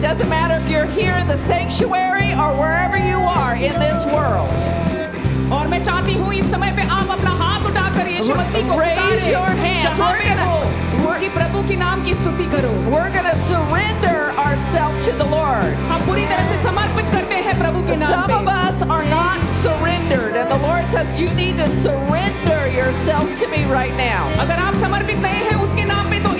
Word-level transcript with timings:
It 0.00 0.02
doesn't 0.02 0.28
matter 0.28 0.56
if 0.56 0.68
you're 0.68 0.86
here 0.86 1.16
in 1.16 1.26
the 1.26 1.38
sanctuary 1.38 2.32
or 2.34 2.48
wherever 2.60 2.98
you 2.98 3.18
are 3.18 3.54
in 3.56 3.74
this 3.80 4.04
world. 4.06 4.50
और 5.56 5.68
मैं 5.68 5.82
चाहती 5.82 6.14
हूँ 6.14 6.32
इस 6.34 6.50
समय 6.50 6.70
पे 6.76 6.82
आप 6.90 7.10
अपना 7.18 7.30
हाथ 7.42 7.66
उठाकर 7.70 8.06
यीशु 8.08 8.34
मसीह 8.34 8.68
को 8.68 8.78
Raise 8.80 8.98
पुकारें। 8.98 9.30
your 9.32 9.50
hands. 9.62 9.82
जहाँ 9.82 10.10
We're 10.10 10.18
पे 10.22 10.28
gonna- 10.28 10.46
हो 10.46 10.58
we're- 10.96 11.08
उसकी 11.10 11.28
प्रभु 11.36 11.62
की 11.68 11.76
नाम 11.84 12.02
की 12.04 12.14
स्तुति 12.14 12.46
करो 12.54 12.72
We're 12.94 13.10
going 13.16 13.28
to 13.30 13.36
surrender 13.50 14.16
ourselves 14.46 14.98
to 15.06 15.12
the 15.22 15.28
Lord. 15.36 15.70
हम 15.92 16.06
पूरी 16.06 16.24
तरह 16.32 16.48
से 16.50 16.56
समर्पित 16.62 17.10
करते 17.14 17.34
हैं 17.46 17.58
प्रभु 17.62 17.82
के 17.90 17.96
नाम 18.02 18.10
Some 18.12 18.34
of 18.38 18.44
पे 18.48 18.56
us 18.66 18.82
are 18.96 19.04
not 19.12 19.38
surrendered, 19.62 20.34
and 20.42 20.50
the 20.54 20.60
Lord 20.66 20.90
says, 20.96 21.16
You 21.22 21.28
need 21.42 21.56
to 21.62 21.68
surrender 21.84 22.60
yourself 22.78 23.32
to 23.40 23.46
me 23.54 23.62
right 23.78 23.94
now. 24.02 24.22
अगर 24.46 24.58
आप 24.66 24.74
समर्पित 24.84 25.18
नहीं 25.28 25.44
हैं 25.50 25.56
उसके 25.68 25.84
नाम 25.94 26.10
पे 26.10 26.18
तो 26.28 26.34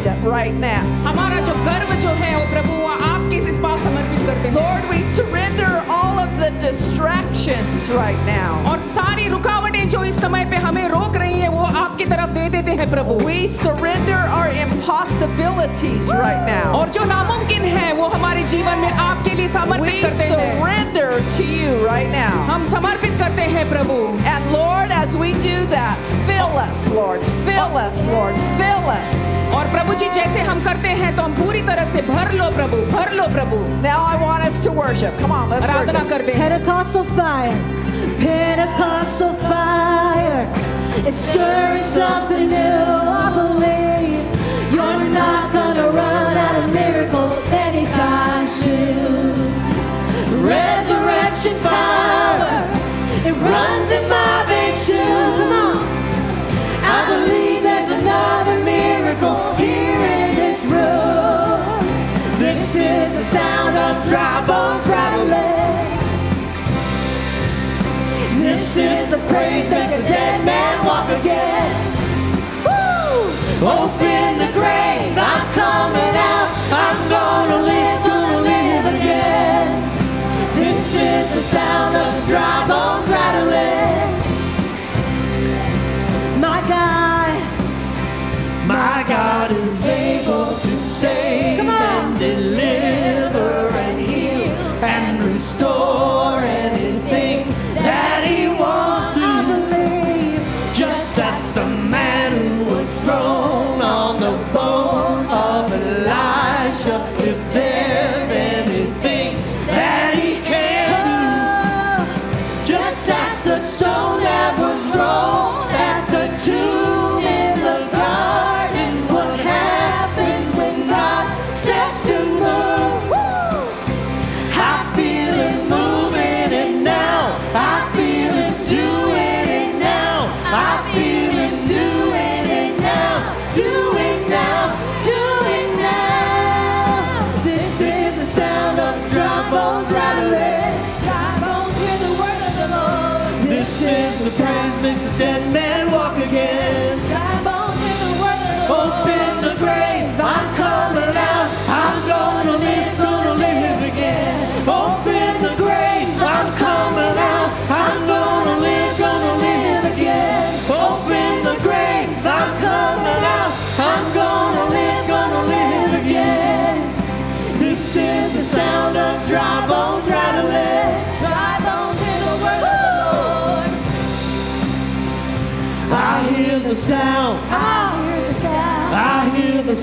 right 0.00 0.54
now. 0.54 0.82
हमारा 1.06 1.40
जो 1.44 1.52
गर्व 1.64 1.94
जो 2.00 2.08
है 2.20 2.34
वो 2.36 2.44
प्रभु 2.52 2.72
वो 2.72 2.86
आपके 2.86 3.36
इस 3.50 3.58
पास 3.62 3.80
समर्पित 3.84 4.26
करते 4.26 4.48
हैं 4.48 4.54
Lord, 4.54 4.88
we 4.90 5.02
surrender 5.16 5.70
all 5.88 6.18
of 6.18 6.30
the 6.40 6.50
distractions 6.64 7.88
right 7.90 8.22
now. 8.28 8.62
और 8.70 8.78
सारी 8.86 9.28
रुकावटें 9.28 9.88
जो 9.88 10.04
इस 10.04 10.20
समय 10.20 10.44
पे 10.50 10.56
हमें 10.66 10.88
रोक 10.88 11.16
रही 11.16 11.38
हैं 11.40 11.48
वो 11.48 11.64
आपकी 11.82 12.04
तरफ 12.04 12.30
दे 12.38 12.48
देते 12.56 12.70
हैं 12.80 12.90
प्रभु 12.90 13.18
We 13.26 13.38
surrender 13.48 14.18
our 14.38 14.48
impossibilities 14.64 16.10
right 16.10 16.42
now. 16.48 16.72
और 16.78 16.88
जो 16.96 17.04
नामुमकिन 17.12 17.62
है 17.76 17.92
वो 18.00 18.08
हमारे 18.16 18.44
जीवन 18.54 18.78
में 18.78 18.90
आपके 18.90 19.34
लिए 19.34 19.48
समर्पित 19.58 19.94
We 19.94 20.02
करते 20.02 20.24
हैं 20.24 20.52
surrender 20.60 21.10
to 21.36 21.48
you 21.52 21.76
right 21.86 22.10
now. 22.16 22.34
हम 22.50 22.64
समर्पित 22.74 23.18
करते 23.24 23.42
हैं 23.56 23.68
प्रभु 23.70 24.00
And 24.34 24.52
Lord, 24.52 24.96
as 25.02 25.16
we 25.16 25.32
do 25.48 25.58
that, 25.76 26.12
fill 26.30 26.60
us, 26.66 26.88
Lord. 26.90 27.24
Fill 27.50 27.82
us, 27.86 28.06
Lord. 28.08 28.44
Fill 28.62 28.94
us. 28.98 29.39
और 29.58 29.70
प्रभु 29.72 29.94
जी 30.00 30.08
जैसे 30.14 30.40
हम 30.50 30.60
करते 30.64 30.88
हैं 31.00 31.14
तो 31.16 31.22
हम 31.22 31.34
पूरी 31.34 31.62
तरह 31.70 31.84
से 31.92 32.02
भर 32.12 32.32
लो 32.40 32.50
प्रभु 32.56 32.76
भर 32.96 33.12
लो 33.20 33.26
प्रभु 33.36 33.56
Now 33.86 33.98
I 34.12 34.16
want 34.22 34.46
us 34.48 34.60
to 34.66 34.72
worship. 34.78 35.18
Come 35.22 35.32
on, 35.38 35.50
let's 35.54 35.68
Aradhana 35.70 36.00
worship. 36.00 36.10
करते 36.10 36.32
हैं 36.32 36.48
Pentecostal 36.48 37.04
fire, 37.18 37.58
Pentecostal 38.24 39.34
fire. 39.48 40.42
It's 41.08 41.16
stirring 41.30 41.82
something 41.92 42.48
new. 42.50 42.84
I 43.24 43.26
believe 43.38 44.74
you're 44.76 45.04
not 45.16 45.52
gonna 45.56 45.88
run 45.98 46.36
out 46.46 46.56
of 46.62 46.72
miracles 46.74 47.46
anytime 47.66 48.46
soon. 48.46 49.34
Resurrection 50.52 51.56
power, 51.62 52.56
it 53.30 53.36
runs 53.50 53.90
in 53.98 54.08
my 54.08 54.44
veins 54.48 54.86
too. 54.86 54.94
Come 55.38 55.52
on. 55.64 55.76
I 56.96 56.98
believe 57.12 57.62
there's 57.62 57.90
another 58.00 58.56
Dry 64.11 64.45
bones 64.45 64.85
rattling. 64.87 66.01
This 68.41 68.75
is 68.75 69.09
the 69.09 69.17
praise 69.29 69.69
make 69.69 69.91
a 69.91 70.03
dead 70.05 70.45
man 70.45 70.85
walk 70.85 71.07
again. 71.17 71.71
Woo! 72.65 73.65
Open 73.65 74.10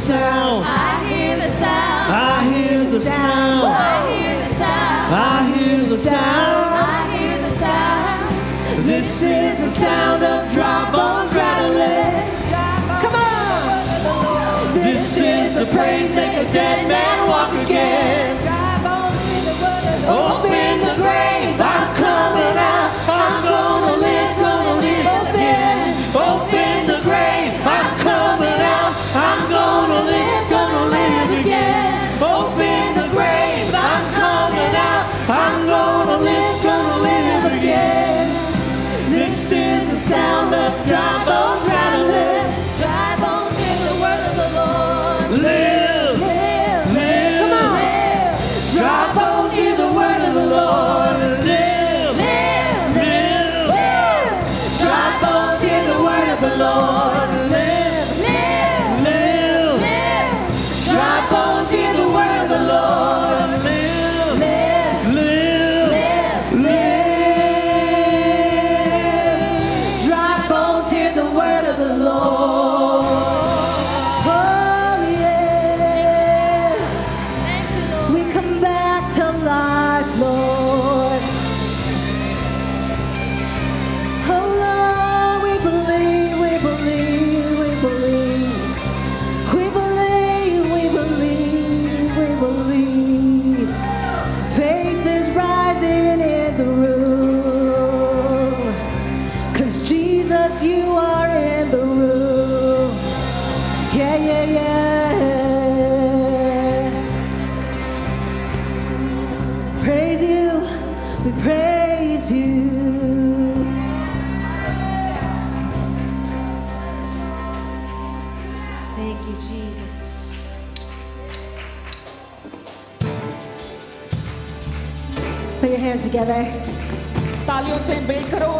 sound. 0.08 0.64
I 0.64 1.04
hear 1.06 1.36
the 1.36 1.52
sound. 1.52 2.12
I 2.12 2.42
hear 2.50 2.84
the 2.84 3.00
sound. 3.00 3.64
I 3.68 4.08
hear 4.08 4.48
the 4.48 4.54
sound. 4.54 5.12
I 5.12 5.52
hear 5.52 5.84
the 5.84 5.98
sound. 5.98 6.74
I 6.74 7.16
hear 7.16 7.36
the 7.42 7.54
sound. 7.62 8.86
This 8.88 9.22
is 9.22 9.58
the 9.60 9.68
sound 9.68 10.24
of 10.24 10.50
dry 10.50 10.90
bones 10.90 11.34
rattling. 11.34 12.24
Come 13.02 13.16
on. 13.16 14.74
This 14.76 15.18
is 15.18 15.52
the 15.60 15.66
praise 15.76 16.10
make 16.14 16.36
a 16.38 16.50
dead 16.54 16.88
man 16.88 17.28
walk 17.28 17.52
again. 17.64 17.77
Together. 126.18 126.42
तालियों 127.48 127.78
से 127.78 127.94
build 128.06 128.30
करो 128.30 128.50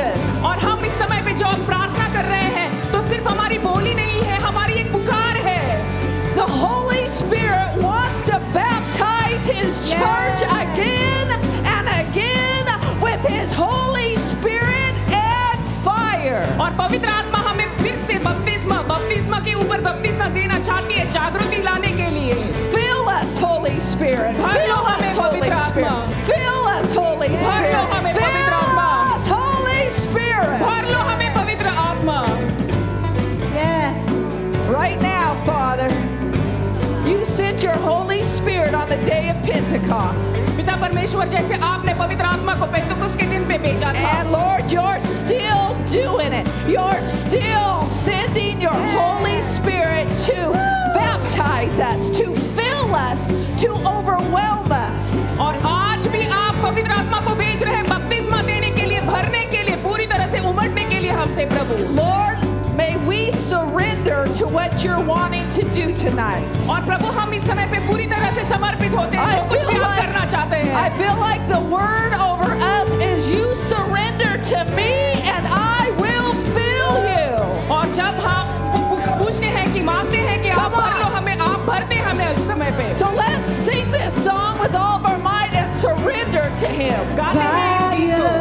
pressure 0.00 0.46
और 0.46 0.58
हम 0.58 0.84
इस 0.84 0.98
समय 0.98 1.22
पे 1.24 1.32
जो 1.34 1.46
प्रार्थना 1.66 2.08
कर 2.14 2.24
रहे 2.24 2.50
हैं 2.56 2.68
तो 2.92 3.02
सिर्फ़ 3.08 3.28
हमारी 3.28 3.58
बोली 3.58 3.94
नहीं 3.94 4.20
है 4.22 4.38
हमारी 4.42 4.74
एक 4.80 4.92
पुकार 4.92 5.36
है। 5.46 5.58
द 6.36 6.48
होली 6.52 7.06
स्पिरिट 7.18 7.88
और 16.60 16.70
पवित्र 16.78 17.08
आत्मा 17.08 17.38
हमें 17.38 17.76
फिर 17.76 17.96
से 17.98 18.14
बपतिस्मा 18.24 18.76
बपतिस्मा 18.88 19.38
के 19.40 19.54
ऊपर 19.54 19.80
बपतिस्मा 19.80 20.28
देना 20.34 20.58
चाहती 20.60 20.94
है 20.94 21.10
जागृति 21.12 21.62
लाने 21.62 21.92
के 21.98 22.08
लिए। 22.10 22.34
Fill 22.72 23.12
us 23.14 23.40
holy 23.42 23.80
spirit 23.80 24.42
fill 24.46 24.70
us 24.70 25.16
holy 25.18 25.42
spirit 25.68 25.88
fill 26.28 26.59
of 39.80 39.88
Pentecost. 39.88 40.56
पिता 40.56 40.76
परमेश्वर 40.80 41.28
जैसे 41.28 41.54
आपने 41.62 41.94
पवित्र 41.94 42.24
आत्मा 42.24 42.54
को 42.60 42.66
पेंतुकुस 42.72 43.16
के 43.16 43.26
दिन 43.26 43.44
पे 43.48 43.58
भेजा 43.58 43.92
था 43.94 44.10
And 44.20 44.30
Lord, 44.32 44.70
you're 44.72 44.98
still 44.98 45.74
doing 45.90 46.32
it. 46.32 46.46
You're 46.68 47.00
still 47.02 47.80
sending 47.86 48.60
your 48.60 48.78
Holy 48.96 49.40
Spirit 49.40 50.08
to 50.26 50.52
baptize 50.94 51.78
us, 51.80 52.10
to 52.18 52.34
fill 52.56 52.94
us, 52.94 53.26
to 53.62 53.68
overwhelm 53.94 54.72
us. 54.72 55.12
और 55.40 55.58
आज 55.66 56.06
भी 56.08 56.26
आप 56.26 56.54
पवित्र 56.62 56.90
आत्मा 56.92 57.20
को 57.28 57.34
भेज 57.34 57.62
रहे 57.62 57.74
हैं 57.74 57.84
बपतिस्मा 57.84 58.42
देने 58.42 58.70
के 58.70 58.84
लिए 58.86 59.00
भरने 59.06 59.44
के 59.54 59.62
लिए 59.62 59.76
पूरी 59.82 60.06
तरह 60.06 60.26
से 60.34 60.38
उमड़ने 60.48 60.84
के 60.90 60.98
लिए 61.00 61.10
हमसे 61.22 61.44
प्रभु 61.54 61.74
Lord, 62.00 62.29
to 64.39 64.47
what 64.47 64.83
you're 64.83 65.03
wanting 65.13 65.45
to 65.57 65.63
do 65.77 65.85
tonight. 66.03 66.45
और 66.69 66.85
प्रभु 66.85 67.07
हम 67.19 67.33
इस 67.33 67.47
समय 67.47 67.65
पे 67.71 67.79
पूरी 67.87 68.05
तरह 68.13 68.31
से 68.35 68.43
समर्पित 68.53 68.93
होते 68.99 69.17
हैं 69.17 69.25
जो 69.31 69.37
I 69.37 69.49
कुछ 69.49 69.59
feel 69.61 69.69
भी 69.69 69.75
हम 69.75 69.83
like- 69.83 69.99
करना 70.01 70.25
चाहते 70.31 70.55
हैं 70.55 70.75
I 70.83 70.89
feel 70.99 71.15
like 71.25 71.43
the 71.53 71.61
word 71.75 72.15
over 72.29 72.49
us 72.69 72.89
is 73.09 73.27
you 73.33 73.45
surrender 73.73 74.31
to 74.51 74.63
me 74.77 74.91
and 75.35 75.47
I 75.59 75.91
will 76.03 76.33
fill 76.55 76.95
you. 77.11 77.69
और 77.77 77.91
जब 77.99 78.19
हम 78.27 78.53
पू- 78.75 79.19
पूछते 79.19 79.45
हैं 79.57 79.71
कि 79.73 79.81
मांगते 79.91 80.17
हैं 80.29 80.41
कि 80.43 80.49
आप 80.49 80.71
Come 80.71 80.81
भर 80.81 80.99
लो 80.99 81.05
on. 81.05 81.15
हमें 81.17 81.37
आप 81.49 81.59
भरते 81.71 81.95
हैं 81.95 82.05
हमें 82.05 82.27
उस 82.35 82.47
समय 82.47 82.71
पे 82.79 82.93
So 83.03 83.11
let's 83.21 83.55
sing 83.67 83.91
this 83.97 84.21
song 84.29 84.59
with 84.63 84.75
all 84.83 84.95
of 84.99 85.09
our 85.11 85.19
might 85.29 85.59
and 85.63 85.75
surrender 85.85 86.45
to 86.63 86.73
Him. 86.79 87.15
गाते 87.21 87.39
हैं 87.39 87.75
इस 87.75 87.97
गीत 87.99 88.15
को 88.19 88.33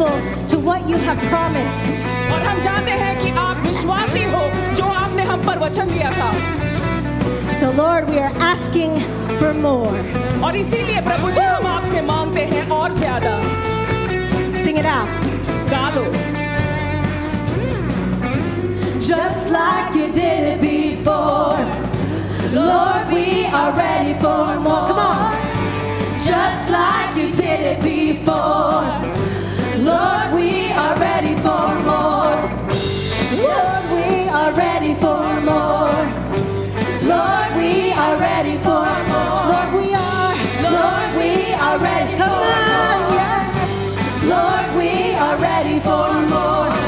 faithful 0.00 0.16
to 0.48 0.58
what 0.58 0.88
you 0.88 0.96
have 1.06 1.18
promised. 1.30 2.06
और 2.32 2.42
हम 2.42 2.60
जानते 2.62 2.90
हैं 3.00 3.14
कि 3.20 3.30
आप 3.38 3.56
विश्वासी 3.66 4.22
हो 4.34 4.42
जो 4.76 4.84
आपने 5.00 5.22
हम 5.30 5.44
पर 5.46 5.58
वचन 5.64 5.88
दिया 5.96 6.10
था 6.20 6.30
So, 7.58 7.68
Lord, 7.76 8.08
we 8.10 8.18
are 8.18 8.32
asking 8.46 8.96
for 9.40 9.52
more. 9.66 9.92
और 10.44 10.56
इसीलिए 10.56 11.00
प्रभु 11.08 11.30
जी 11.36 11.42
हम 11.42 11.66
आपसे 11.66 12.00
मांगते 12.08 12.44
हैं 12.52 12.68
और 12.78 12.98
ज्यादा 12.98 13.34
Sing 14.64 14.80
it 14.82 14.88
out. 14.94 15.28
गा 15.72 15.88
लो 15.96 16.06
just 19.06 19.50
like 19.50 19.94
you 19.94 20.06
did 20.12 20.46
it 20.52 20.60
before. 20.60 21.58
Lord, 22.52 23.12
we 23.16 23.26
are 23.58 23.70
ready 23.76 24.14
for 24.24 24.58
more. 24.66 24.88
Come 24.88 24.98
on. 24.98 25.36
Just 26.28 26.70
like 26.70 27.14
you 27.20 27.28
did 27.42 27.60
it 27.72 27.80
before. 27.82 28.89
Lord, 29.81 30.33
we 30.35 30.71
are 30.73 30.95
ready 30.99 31.33
for 31.37 31.67
more. 31.89 32.37
Lord, 33.47 33.85
we 33.91 34.29
are 34.29 34.53
ready 34.53 34.93
for 34.93 35.23
more. 35.41 35.97
Lord, 37.01 37.49
we 37.57 37.91
are 37.93 38.15
ready 38.17 38.57
for 38.59 38.85
more. 39.09 39.43
Lord, 39.51 39.73
we 39.73 39.93
are. 39.95 40.35
Lord, 40.61 41.09
we 41.17 41.53
are 41.53 41.79
ready 41.79 42.13
for 42.13 42.29
more. 42.29 43.01
Yeah. 43.17 43.41
Lord, 44.33 44.77
we 44.77 45.15
are 45.15 45.37
ready 45.37 45.79
for 45.79 46.13
more. 46.29 46.80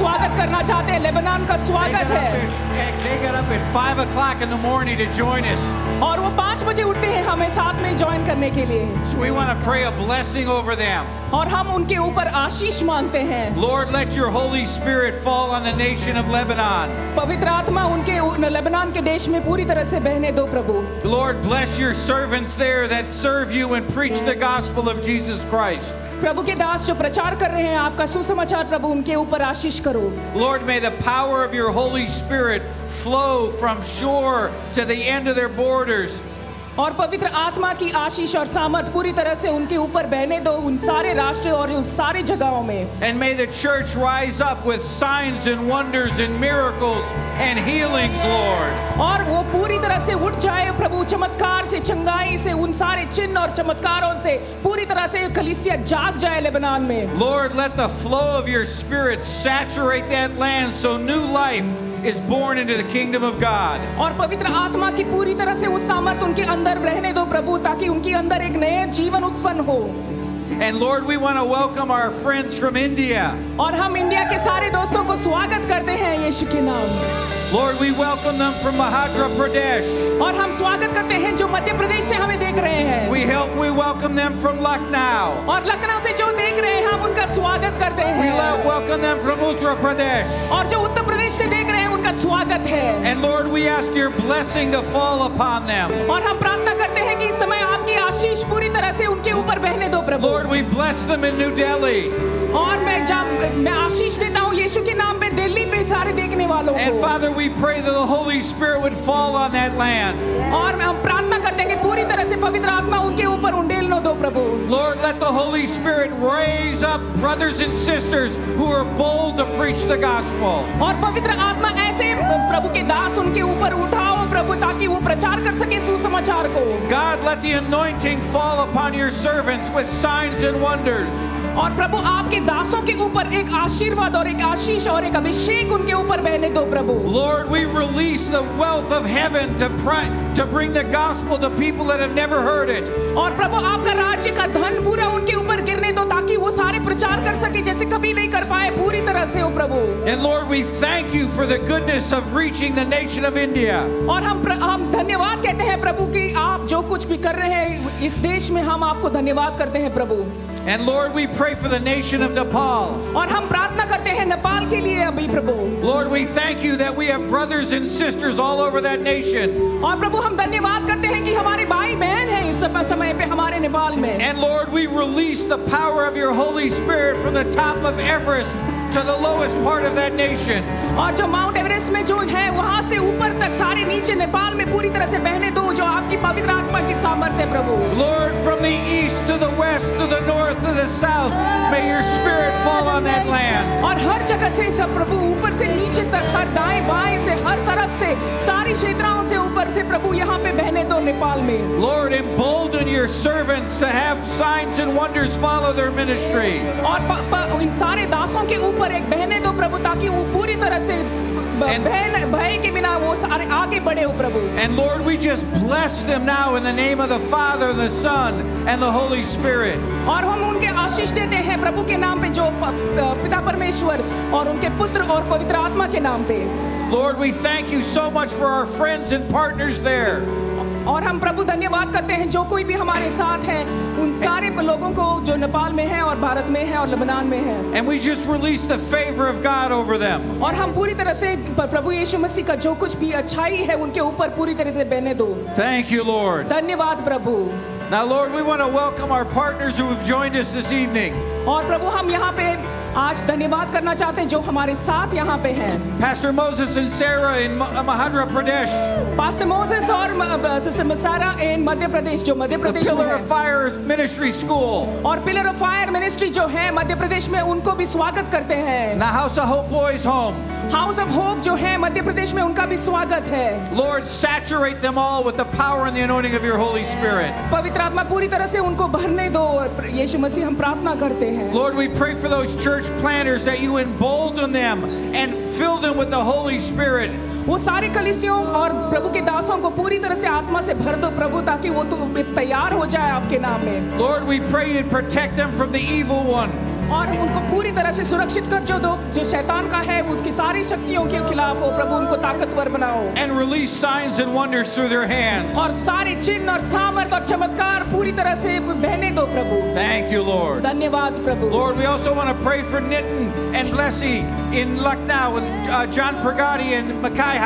स्वागत 0.00 0.36
करना 0.36 0.60
चाहते 0.68 0.92
हैं 0.92 1.00
Lebanon 1.00 1.44
का 1.46 1.56
स्वागत 1.64 2.10
है 2.10 2.28
at, 2.82 2.94
they 3.06 3.16
got 3.24 3.34
up 3.40 3.50
at 3.56 3.64
5 3.74 3.98
o'clock 4.04 4.44
in 4.46 4.48
the 4.52 4.60
morning 4.62 4.96
to 5.00 5.06
join 5.18 5.48
us. 5.50 5.64
और 6.06 6.20
वो 6.20 6.30
पाँच 6.38 6.62
बजे 6.68 6.82
उठते 6.82 7.06
हैं 7.06 7.22
हमें 7.24 7.48
साथ 7.56 7.82
में 7.82 7.96
ज्वाइन 7.96 8.24
करने 8.26 8.50
के 8.50 8.64
लिए 8.70 8.86
So 9.12 9.20
we 9.24 9.30
want 9.38 9.52
to 9.52 9.66
pray 9.66 9.82
a 9.90 9.92
blessing 9.98 10.48
over 10.56 10.78
them. 10.82 11.12
और 11.34 11.48
हम 11.48 11.74
उनके 11.74 11.98
ऊपर 12.06 12.28
आशीष 12.44 12.82
मांगते 12.92 13.22
हैं 13.32 13.44
Lord, 13.66 13.92
let 13.98 14.16
your 14.20 14.30
Holy 14.38 14.64
Spirit 14.78 15.22
fall 15.28 15.54
on 15.58 15.70
the 15.70 15.76
nation 15.84 16.24
of 16.24 16.34
Lebanon. 16.38 16.98
पवित्र 17.22 17.56
आत्मा 17.58 17.86
उनके 17.96 18.48
लेबनान 18.58 18.92
के 18.92 19.02
देश 19.12 19.28
में 19.28 19.40
पूरी 19.46 19.64
तरह 19.72 19.84
से 19.94 20.00
बहने 20.10 20.32
दो 20.40 20.46
प्रभु 20.56 20.82
Lord, 21.16 21.42
bless 21.50 21.78
your 21.78 21.94
servants 22.08 22.60
there 22.66 22.84
that 22.96 23.16
serve 23.24 23.58
you 23.60 23.74
and 23.74 23.96
preach 23.98 24.20
yes. 24.20 24.28
the 24.32 24.40
gospel 24.50 24.94
of 24.94 25.08
Jesus 25.10 25.44
Christ. 25.56 25.99
प्रभु 26.20 26.42
के 26.42 26.54
दास 26.54 26.86
जो 26.86 26.94
प्रचार 26.94 27.34
कर 27.40 27.50
रहे 27.50 27.62
हैं, 27.62 27.76
आपका 27.78 28.06
सुसमाचार 28.06 28.64
प्रभु 28.68 28.88
उनके 28.88 29.14
ऊपर 29.16 29.42
आशीष 29.42 29.78
करो। 29.80 30.00
Lord 30.36 30.62
may 30.62 30.78
the 30.80 30.92
power 31.00 31.46
of 31.46 31.54
your 31.56 31.70
holy 31.72 32.06
spirit 32.08 32.62
flow 33.02 33.28
from 33.60 33.82
shore 33.90 34.50
to 34.76 34.84
the 34.84 34.90
end 34.90 35.28
of 35.28 35.34
their 35.34 35.48
borders 35.56 36.20
और 36.78 36.92
पवित्र 36.94 37.26
आत्मा 37.26 37.72
की 37.74 37.90
आशीष 37.96 38.34
और 38.36 38.46
सामर्थ 38.46 38.92
पूरी 38.92 39.12
तरह 39.12 39.34
से 39.34 39.48
उनके 39.48 39.76
ऊपर 39.76 40.06
बहने 40.06 40.38
दो 40.40 40.50
उन 40.66 40.76
सारे 40.78 41.12
राष्ट्र 41.14 41.50
और 41.50 41.70
उन 41.72 41.82
सारे 41.82 42.22
जगहों 42.22 42.62
में 42.62 43.00
And 43.02 43.18
may 43.18 43.32
the 43.34 43.46
church 43.46 43.96
rise 43.96 44.40
up 44.40 44.64
with 44.64 44.82
signs 44.82 45.46
and 45.46 45.68
wonders 45.68 46.20
and 46.20 46.40
miracles 46.40 47.12
and 47.48 47.58
healings, 47.58 48.22
Lord. 48.24 49.00
और 49.08 49.24
वो 49.28 49.42
पूरी 49.52 49.78
तरह 49.78 49.98
से 50.06 50.14
उठ 50.14 50.38
जाए 50.46 50.70
प्रभु 50.78 51.04
चमत्कार 51.10 51.66
से 51.66 51.80
चंगाई 51.80 52.38
से 52.38 52.52
उन 52.52 52.72
सारे 52.82 53.06
चिन्ह 53.12 53.40
और 53.40 53.50
चमत्कारों 53.60 54.14
से 54.22 54.36
पूरी 54.64 54.86
तरह 54.86 55.06
से 55.14 55.28
कलिसिया 55.36 55.76
जाग 55.84 56.18
जाए 56.18 56.40
लेबनान 56.40 56.82
में 56.82 57.18
Lord, 57.18 57.54
let 57.54 57.76
the 57.76 57.88
flow 58.00 58.26
of 58.38 58.48
your 58.48 58.64
spirit 58.66 59.22
saturate 59.22 60.08
that 60.08 60.38
land 60.38 60.74
so 60.74 60.96
new 60.96 61.22
life 61.38 61.89
is 62.04 62.18
born 62.20 62.58
into 62.58 62.76
the 62.76 62.84
kingdom 62.84 63.22
of 63.22 63.38
God. 63.40 63.80
और 63.98 64.16
पवित्र 64.18 64.46
आत्मा 64.46 64.90
की 64.92 65.04
पूरी 65.04 65.34
तरह 65.34 65.54
से 65.54 65.66
उस 65.66 65.86
सामर्थ 65.88 66.22
उनके 66.22 66.42
अंदर 66.54 66.78
रहने 66.78 67.12
दो 67.12 67.24
प्रभु 67.26 67.56
ताकि 67.64 67.88
उनके 67.88 68.12
अंदर 68.22 68.42
एक 68.42 68.56
नए 68.56 68.86
जीवन 69.00 69.24
उत्पन्न 69.24 69.60
हो 69.68 69.78
And 70.62 70.78
Lord, 70.78 71.04
we 71.06 71.16
want 71.16 71.38
to 71.38 71.44
welcome 71.44 71.90
our 71.90 72.10
friends 72.22 72.58
from 72.58 72.76
India. 72.76 73.26
और 73.60 73.74
हम 73.74 73.96
इंडिया 73.96 74.24
के 74.30 74.38
सारे 74.44 74.70
दोस्तों 74.70 75.04
को 75.04 75.16
स्वागत 75.16 75.68
करते 75.68 75.92
हैं 76.02 76.18
यीशु 76.24 76.46
के 76.46 76.60
नाम 76.60 77.39
Lord, 77.53 77.79
we 77.79 77.91
welcome 77.91 78.37
them 78.37 78.53
from 78.61 78.75
Madhya 78.75 79.27
Pradesh. 79.37 79.87
और 80.21 80.35
हम 80.35 80.51
स्वागत 80.57 80.93
करते 80.93 81.15
हैं 81.23 81.35
जो 81.37 81.47
मध्य 81.47 81.71
प्रदेश 81.77 82.03
से 82.05 82.15
हमें 82.15 82.37
देख 82.39 82.57
रहे 82.57 82.81
हैं 82.89 83.09
We 83.11 83.21
help 83.31 83.55
we 83.61 83.69
welcome 83.79 84.15
them 84.19 84.33
from 84.43 84.59
Lucknow. 84.65 85.45
और 85.53 85.65
लखनऊ 85.65 85.99
से 86.03 86.13
जो 86.21 86.27
देख 86.37 86.59
रहे 86.59 86.73
हैं 86.75 86.85
हम 86.87 87.03
उनका 87.09 87.25
स्वागत 87.33 87.79
करते 87.79 88.03
We 88.19 88.27
हैं 88.27 88.33
lo- 88.39 88.65
welcome 88.69 89.01
them 89.07 89.19
from 89.27 89.43
Uttar 89.49 89.75
Pradesh. 89.83 90.33
और 90.57 90.67
जो 90.73 90.79
उत्तर 90.89 91.05
प्रदेश 91.11 91.33
से 91.33 91.45
देख 91.55 91.67
रहे 91.69 91.81
हैं 91.81 91.87
उनका 91.97 92.11
स्वागत 92.21 92.67
है 92.73 92.83
And 93.11 93.21
Lord, 93.27 93.51
we 93.55 93.67
ask 93.77 93.95
your 94.01 94.11
blessing 94.21 94.71
to 94.77 94.81
fall 94.95 95.25
upon 95.29 95.67
them. 95.73 95.95
और 96.09 96.21
हम 96.29 96.39
प्रार्थना 96.39 96.73
करते 96.83 97.01
हैं 97.09 97.17
कि 97.19 97.27
इस 97.27 97.39
समय 97.39 97.61
आपकी 97.73 97.95
आशीष 98.07 98.43
पूरी 98.51 98.69
तरह 98.77 98.91
से 98.97 99.05
उनके 99.15 99.31
ऊपर 99.43 99.59
बहने 99.67 99.89
दो 99.97 100.01
प्रभु 100.11 100.27
Lord, 100.27 100.49
we 100.55 100.61
bless 100.77 101.05
them 101.13 101.23
in 101.31 101.37
New 101.43 101.51
Delhi. 101.63 102.01
और 102.55 102.83
मैं 102.85 103.05
जब 103.05 103.57
मैं 103.63 103.71
आशीष 103.71 104.17
देता 104.17 104.39
हूँ 104.39 104.53
यीशु 104.55 104.81
के 104.85 104.93
नाम 104.93 105.19
पे 105.19 105.29
दिल्ली 105.35 105.65
पे 105.71 105.83
सारे 105.89 106.11
देखने 106.13 106.45
वालों 106.47 106.73
And 106.75 106.93
को 106.93 107.01
Father, 107.01 107.31
we 107.31 107.49
pray 107.61 107.75
that 107.81 107.93
the 107.93 108.05
Holy 108.11 108.41
Spirit 108.41 108.81
would 108.81 108.97
fall 109.07 109.35
on 109.35 109.51
that 109.53 109.77
land. 109.77 110.21
और 110.59 110.79
हम 110.81 111.01
प्रार्थना 111.01 111.39
करते 111.39 111.63
हैं 111.63 111.67
कि 111.69 111.83
पूरी 111.83 112.03
तरह 112.11 112.25
से 112.29 112.35
पवित्र 112.45 112.69
आत्मा 112.69 112.97
उनके 113.07 113.25
ऊपर 113.33 113.53
उंडेल 113.61 113.87
न 113.93 114.01
दो 114.03 114.13
प्रभु 114.21 114.43
Lord, 114.71 115.01
let 115.07 115.19
the 115.19 115.31
Holy 115.39 115.65
Spirit 115.67 116.11
raise 116.23 116.83
up 116.83 117.01
brothers 117.19 117.59
and 117.67 117.77
sisters 117.77 118.37
who 118.57 118.71
are 118.77 118.85
bold 119.03 119.37
to 119.41 119.45
preach 119.57 119.85
the 119.93 119.99
gospel. 120.05 120.65
और 120.87 121.01
पवित्र 121.01 121.37
आत्मा 121.49 121.69
ऐसे 121.87 122.13
प्रभु 122.23 122.73
के 122.73 122.81
दास 122.87 123.17
उनके 123.17 123.41
ऊपर 123.51 123.73
उठाओ 123.83 124.29
प्रभु 124.29 124.55
ताकि 124.61 124.87
वो 124.87 124.99
प्रचार 125.05 125.43
कर 125.43 125.57
सके 125.59 125.79
सुसमाचार 125.85 126.47
को 126.55 126.63
God, 126.89 127.23
let 127.29 127.41
the 127.41 127.53
anointing 127.61 128.21
fall 128.33 128.63
upon 128.67 128.93
your 129.01 129.11
servants 129.11 129.71
with 129.79 129.87
signs 130.01 130.43
and 130.43 130.61
wonders. 130.61 131.23
और 131.60 131.74
प्रभु 131.76 131.96
आपके 132.08 132.38
दासों 132.40 132.80
के 132.82 132.92
ऊपर 133.04 133.32
एक 133.34 133.50
आशीर्वाद 133.54 134.14
और 134.16 134.28
एक 134.28 134.42
आशीष 134.42 134.86
और 134.88 135.04
एक 135.04 135.16
अभिषेक 135.16 135.72
उनके 135.72 135.92
ऊपर 135.92 136.20
बहने 136.26 136.48
दो 136.50 136.64
प्रभु 136.70 136.92
Lord, 137.16 137.50
we 137.54 137.64
release 137.74 138.28
the 138.34 138.42
wealth 138.60 138.94
of 138.98 139.08
heaven 139.14 139.52
to, 139.62 139.68
pray, 139.82 140.06
to 140.38 140.46
bring 140.46 140.72
the 140.72 140.84
gospel 140.94 141.42
to 141.42 141.50
people 141.58 141.90
that 141.90 142.00
have 142.00 142.14
never 142.14 142.40
heard 142.46 142.72
it. 142.76 142.88
और 143.16 143.36
प्रभु 143.36 143.56
आपका 143.72 143.92
राज्य 144.00 144.30
का 144.38 144.46
धन 144.54 144.82
पूरा 144.84 145.08
उनके 145.18 145.34
ऊपर 145.42 145.60
गिरने 145.64 145.92
दो 145.92 146.04
वो 146.50 146.56
सारे 146.56 146.78
प्रचार 146.84 147.20
कर 147.24 147.34
सके 147.40 147.60
जैसे 147.62 147.86
कभी 147.86 148.12
नहीं 148.12 148.30
कर 148.30 148.44
पाए 148.44 148.70
पूरी 148.76 149.00
तरह 149.06 149.26
से 149.32 149.42
ओ 149.42 149.48
प्रभु 149.54 149.76
And 150.12 150.22
Lord, 150.22 150.48
we 150.52 150.62
thank 150.80 151.12
you 151.14 151.28
for 151.28 151.46
the 151.46 151.58
goodness 151.60 152.10
of 152.12 152.34
reaching 152.34 152.74
the 152.74 152.86
nation 152.86 153.28
of 153.28 153.38
India. 153.42 153.76
और 154.14 154.22
हम 154.22 154.42
हम 154.62 154.90
धन्यवाद 154.92 155.42
कहते 155.44 155.64
हैं 155.64 155.80
प्रभु 155.80 156.06
कि 156.12 156.22
आप 156.38 156.66
जो 156.72 156.80
कुछ 156.88 157.06
भी 157.08 157.18
कर 157.18 157.34
रहे 157.34 157.52
हैं 157.54 158.00
इस 158.06 158.16
देश 158.22 158.50
में 158.50 158.62
हम 158.62 158.84
आपको 158.84 159.10
धन्यवाद 159.10 159.58
करते 159.58 159.78
हैं 159.78 159.94
प्रभु 159.94 160.16
And 160.62 160.86
Lord, 160.86 161.14
we 161.14 161.26
pray 161.36 161.54
for 161.54 161.68
the 161.68 161.80
nation 161.84 162.24
of 162.24 162.34
Nepal. 162.34 162.90
और 163.16 163.28
हम 163.28 163.48
प्रार्थना 163.48 163.84
करते 163.99 164.09
हैं 164.09 164.25
नेपाल 164.25 164.69
के 164.69 164.81
लिए 164.81 165.01
अभी 165.03 165.27
प्रभु 165.27 165.53
Lord, 165.85 166.09
we 166.11 166.25
thank 166.25 166.63
you 166.63 166.75
that 166.77 166.95
we 166.95 167.05
have 167.07 167.27
brothers 167.29 167.71
and 167.71 167.87
sisters 167.87 168.39
all 168.39 168.59
over 168.59 168.81
that 168.81 169.01
nation. 169.01 169.81
और 169.83 169.99
प्रभु 169.99 170.17
हम 170.17 170.37
धन्यवाद 170.37 170.87
करते 170.87 171.07
हैं 171.07 171.23
कि 171.25 171.33
हमारे 171.33 171.65
भाई 171.65 171.95
बहन 171.95 172.29
हैं 172.29 172.49
इस 172.49 172.59
समय 172.59 172.83
समय 172.89 173.13
पे 173.13 173.25
हमारे 173.33 173.59
नेपाल 173.59 173.95
में 173.97 174.17
And 174.29 174.39
Lord, 174.39 174.71
we 174.71 174.87
release 174.87 175.43
the 175.43 175.59
power 175.69 176.05
of 176.05 176.15
your 176.17 176.33
Holy 176.33 176.69
Spirit 176.69 177.21
from 177.23 177.33
the 177.33 177.45
top 177.51 177.77
of 177.83 177.99
Everest 177.99 178.68
to 178.95 179.01
the 179.01 179.17
lowest 179.27 179.55
part 179.63 179.83
of 179.83 179.95
that 179.95 180.13
nation. 180.15 180.63
और 181.03 181.13
जो 181.15 181.27
माउंट 181.27 181.57
एवरेस्ट 181.57 181.91
में 181.93 182.03
जो 182.05 182.17
है 182.29 182.49
वहां 182.57 182.81
से 182.89 182.97
ऊपर 182.97 183.39
तक 183.39 183.53
सारे 183.55 183.83
नीचे 183.85 184.13
नेपाल 184.15 184.53
में 184.55 184.71
पूरी 184.71 184.89
तरह 184.89 185.07
से 185.13 185.17
बहने 185.25 185.49
दो 185.51 185.71
जो 185.79 185.85
आपकी 185.85 186.17
पवित्र 186.27 186.49
आत्मा 186.51 186.79
की 186.87 186.93
सामर्थ्य 187.01 187.43
है 187.43 187.51
प्रभु 187.51 187.73
Lord, 188.01 188.37
from 188.45 188.61
the 188.67 188.73
east 188.99 189.19
to 189.31 189.37
the 189.43 189.51
west, 189.61 189.89
to 189.99 190.07
the 190.13 190.21
north, 190.29 190.61
to 190.67 190.73
the 190.77 190.87
south, 191.01 191.35
may 191.73 191.83
your 191.89 192.03
spirit 192.13 192.53
fall 192.67 192.87
on 192.95 193.03
that 193.09 193.27
land. 193.33 193.83
और 193.89 193.99
हर 194.07 194.25
जगह 194.27 194.49
से 194.59 194.71
सब 194.77 194.93
प्रभु 194.95 195.17
ऊपर 195.31 195.53
से 195.61 195.67
नीचे 195.75 196.03
तक 196.15 196.31
हर 196.35 196.47
दाएं 196.59 196.87
बाएं 196.87 197.17
से 197.25 197.33
हर 197.47 197.65
तरफ 197.67 197.99
से 197.99 198.13
सारी 198.45 198.73
क्षेत्राओं 198.73 199.23
से 199.29 199.37
ऊपर 199.37 199.71
से 199.73 199.83
प्रभु 199.89 200.13
यहाँ 200.13 200.37
पे 200.43 200.51
बहने 200.61 200.83
दो 200.93 200.99
नेपाल 201.09 201.41
में 201.49 201.59
Lord, 201.81 202.13
embolden 202.21 202.87
your 202.87 203.07
servants 203.09 203.77
to 203.83 203.91
have 203.97 204.23
signs 204.31 204.79
and 204.85 204.95
wonders 205.01 205.37
follow 205.45 205.73
their 205.81 205.91
ministry. 206.01 206.55
और 206.93 207.07
प, 207.11 207.19
प, 207.33 207.61
इन 207.61 207.71
सारे 207.81 208.05
दासों 208.15 208.43
के 208.53 208.57
ऊपर 208.69 208.78
एक 208.79 209.09
बहने 209.09 209.39
दो 209.43 209.51
प्रभु 209.57 209.77
ताकि 209.83 210.07
वो 210.09 210.23
पूरी 210.33 210.55
तरह 210.55 210.79
से 210.87 210.93
ब- 211.59 211.67
And- 211.69 211.83
भय 211.87 212.25
भय 212.31 212.57
के 212.63 212.71
बिना 212.71 212.95
वो 212.97 213.15
सारे 213.15 213.45
आगे 213.51 213.79
बढ़े 213.87 214.03
हो 214.03 214.11
प्रभु 214.17 214.39
And 214.63 214.75
Lord, 214.77 215.01
we 215.05 215.15
just 215.17 215.43
bless 215.63 216.03
them 216.03 216.25
now 216.25 216.55
in 216.55 216.63
the 216.63 216.73
name 216.79 216.99
of 217.05 217.09
the 217.09 217.19
Father, 217.33 217.71
the 217.73 217.89
Son, 217.89 218.39
and 218.67 218.81
the 218.81 218.91
Holy 218.91 219.23
Spirit. 219.23 219.77
और 220.13 220.25
हम 220.31 220.43
उनके 220.49 220.67
आशीष 220.85 221.09
देते 221.19 221.35
हैं 221.49 221.59
प्रभु 221.61 221.83
के 221.87 221.97
नाम 221.97 222.21
पे 222.21 222.29
जो 222.39 222.45
प- 222.63 222.73
पिता 223.23 223.39
परमेश्वर 223.51 224.03
और 224.39 224.49
उनके 224.49 224.69
पुत्र 224.79 225.03
और 225.15 225.29
पवित्र 225.29 225.55
आत्मा 225.67 225.87
के 225.95 225.99
नाम 226.09 226.23
पे 226.31 226.39
Lord, 226.91 227.17
we 227.19 227.31
thank 227.43 227.71
you 227.75 227.83
so 227.83 228.09
much 228.17 228.31
for 228.39 228.47
our 228.55 228.65
friends 228.79 229.11
and 229.11 229.29
partners 229.37 229.79
there. 229.91 230.17
और 230.88 231.02
हम 231.04 231.20
प्रभु 231.20 231.44
धन्यवाद 231.44 231.92
करते 231.92 232.12
हैं 232.12 232.28
जो 232.30 232.44
कोई 232.50 232.64
भी 232.64 232.74
हमारे 232.74 233.10
साथ 233.10 233.44
है 233.44 233.62
उन 234.02 234.12
सारे 234.20 234.50
लोगों 234.62 234.90
को 234.90 235.08
जो 235.24 235.36
नेपाल 235.36 235.72
में 235.72 235.84
है 235.86 236.00
और 236.02 236.16
भारत 236.20 236.46
में 236.50 236.64
है 236.64 236.76
और 236.78 236.88
लबनान 236.88 237.26
में 237.26 237.40
है 237.40 237.58
And 237.78 237.88
we 237.88 237.98
just 237.98 238.28
release 238.28 238.64
the 238.64 238.78
favor 238.78 239.26
of 239.28 239.42
God 239.42 239.72
over 239.72 239.98
them. 239.98 240.28
और 240.42 240.54
हम 240.54 240.74
पूरी 240.74 240.94
तरह 240.94 241.14
से 241.14 241.34
प्रभु 241.56 241.92
यीशु 241.92 242.18
मसीह 242.18 242.46
का 242.46 242.54
जो 242.66 242.74
कुछ 242.74 242.96
भी 242.96 243.10
अच्छाई 243.22 243.56
है 243.70 243.76
उनके 243.82 244.00
ऊपर 244.00 244.28
पूरी 244.36 244.54
तरह 244.54 244.74
से 244.74 244.84
बहने 244.84 245.14
दो 245.14 245.26
थैंक 245.58 245.92
यू 245.92 246.04
लॉर्ड 246.04 246.48
धन्यवाद 246.48 247.04
प्रभु 247.04 247.36
Now, 247.90 248.04
Lord, 248.06 248.32
we 248.32 248.40
want 248.40 248.60
to 248.62 248.68
welcome 248.68 249.10
our 249.10 249.24
partners 249.24 249.76
who 249.76 249.86
have 249.86 250.06
joined 250.06 250.36
us 250.36 250.52
this 250.52 250.70
evening. 250.72 251.14
और 251.50 251.66
प्रभु 251.66 251.86
हम 251.86 252.10
यहाँ 252.10 252.32
पे 252.32 252.80
आज 252.96 253.22
धन्यवाद 253.22 253.72
करना 253.72 253.94
चाहते 253.94 254.20
हैं 254.20 254.28
जो 254.28 254.40
हमारे 254.40 254.74
साथ 254.74 255.14
यहाँ 255.14 255.38
पे 255.38 255.48
हैं। 255.48 256.00
Pastor 256.00 256.30
Moses 256.30 256.76
and 256.78 256.90
Sarah 256.90 257.34
in 257.44 257.58
Ma- 257.58 257.84
Mahadra 257.88 258.24
Pradesh, 258.34 258.72
pastor 259.18 259.46
Moses 259.46 259.90
और 259.90 260.60
सिस्टर 260.60 260.84
मसारा 260.84 261.32
इन 261.42 261.64
मध्य 261.64 261.86
प्रदेश 261.86 262.22
जो 262.22 262.34
मध्य 262.34 262.56
प्रदेश 262.56 262.90
में 262.90 262.94
Pillar 262.94 263.10
of 263.12 263.20
है। 263.20 263.28
Fire 263.28 263.88
Ministry 263.90 264.34
School, 264.34 265.04
और 265.04 265.22
पिलर 265.26 265.46
ऑफ़ 265.46 265.56
फायर 265.56 265.90
मिनिस्ट्री 265.90 266.30
जो 266.30 266.46
है 266.46 266.74
मध्य 266.74 266.94
प्रदेश 266.94 267.28
में 267.28 267.40
उनको 267.40 267.72
भी 267.72 267.86
स्वागत 267.86 268.28
करते 268.32 268.54
हैं। 268.54 269.00
The 269.00 269.08
House 269.18 269.38
of 269.38 269.54
Hope 269.54 269.68
Boys 269.78 270.06
Home. 270.06 270.34
House 270.74 270.98
of 270.98 271.08
hope 271.08 271.38
जो 271.38 271.54
है 271.54 271.78
मध्य 271.78 272.02
प्रदेश 272.02 272.34
में 272.34 272.42
उनका 272.42 272.66
भी 272.66 272.76
स्वागत 272.76 273.24
है। 273.28 273.64
Lord, 273.64 274.02
saturate 274.02 274.78
them 274.84 274.98
all 274.98 275.22
with 275.22 275.36
the 275.36 275.48
power 275.60 275.82
and 275.86 275.94
the 275.96 276.04
anointing 276.08 276.34
of 276.38 276.44
your 276.46 276.58
Holy 276.58 276.84
Spirit. 276.84 277.52
पवित्र 277.52 277.80
आत्मा 277.80 278.02
पूरी 278.02 278.28
तरह 278.28 278.46
से 278.46 278.58
उनको 278.58 278.88
भरने 278.88 279.28
दो। 279.28 279.64
यीशु 279.86 280.18
मसीह 280.18 280.46
हम 280.46 280.54
प्रार्थना 280.54 280.94
करते 280.94 281.26
हैं। 281.26 281.39
Lord, 281.53 281.75
we 281.75 281.87
pray 281.87 282.15
for 282.15 282.27
those 282.27 282.55
church 282.61 282.85
planners 282.99 283.45
that 283.45 283.61
you 283.61 283.77
embolden 283.77 284.51
them 284.51 284.83
and 285.13 285.33
fill 285.57 285.77
them 285.77 285.97
with 285.97 286.09
the 286.09 286.23
Holy 286.23 286.59
Spirit. 286.59 287.11
वो 287.47 287.57
सारे 287.57 287.89
कलिसियों 287.93 288.37
और 288.59 288.73
प्रभु 288.89 289.09
के 289.13 289.21
दासों 289.21 289.57
को 289.61 289.69
पूरी 289.69 289.99
तरह 289.99 290.15
से 290.15 290.27
आत्मा 290.27 290.61
से 290.61 290.73
भर 290.73 290.95
दो 291.01 291.09
प्रभु 291.15 291.41
ताकि 291.45 291.69
वो 291.69 291.83
तो 291.91 291.97
तैयार 292.35 292.73
हो 292.73 292.85
जाए 292.85 293.11
आपके 293.11 293.37
नाम 293.39 293.65
में 293.65 293.97
Lord, 293.99 294.25
we 294.27 294.39
pray 294.53 294.65
you'd 294.73 294.89
protect 294.89 295.37
them 295.37 295.51
from 295.51 295.71
the 295.71 295.83
evil 295.97 296.23
one. 296.23 296.51
और 296.92 297.10
उनको 297.18 297.40
पूरी 297.50 297.70
तरह 297.72 297.92
से 297.92 298.04
सुरक्षित 298.04 298.50
कर 298.50 298.62
जो 298.70 298.78
दो 298.78 298.96
जो 299.14 299.24
शैतान 299.30 299.68
का 299.70 299.78
है 299.90 300.00
उसकी 300.12 300.32
सारी 300.32 300.64
शक्तियों 300.64 301.04
के 301.06 301.20
खिलाफ 301.28 301.60
हो। 301.62 301.70
प्रभु 301.76 301.94
उनको 301.96 302.16
ताकतवर 302.24 302.68
बनाओ। 302.76 303.02
And 303.18 303.38
release 303.38 303.70
signs 303.76 304.20
and 304.20 304.34
wonders 304.34 304.74
through 304.74 304.88
their 304.88 305.04
hands 305.12 305.58
और 305.58 305.72
सारे 305.80 306.14
चिन्ह 306.22 306.52
और 306.52 306.60
सामर्थ 306.70 307.12
और 307.12 307.26
चमत्कार 307.26 307.82
पूरी 307.92 308.12
तरह 308.20 308.34
से 308.42 308.58
बहने 308.60 309.10
दो 309.20 309.26
प्रभु। 309.36 309.62
थैंक 309.78 310.12
यू 310.12 310.24
लॉर्ड 310.24 310.64
धन्यवाद 310.64 311.22
प्रभु। 311.24 311.56
Lord 311.56 311.76
we 311.78 311.84
also 311.94 312.14
want 312.14 312.36
to 312.36 312.44
pray 312.44 312.62
for 312.72 312.80
Nitin 312.90 313.54
and 313.56 313.72
Blessy 313.74 314.18
in 314.52 314.70
Lucknow 314.84 315.26
with 315.34 315.50
uh, 315.70 315.86
John 315.96 316.16
Pragati 316.22 316.72
and 316.78 316.88
Mackay 317.02 317.36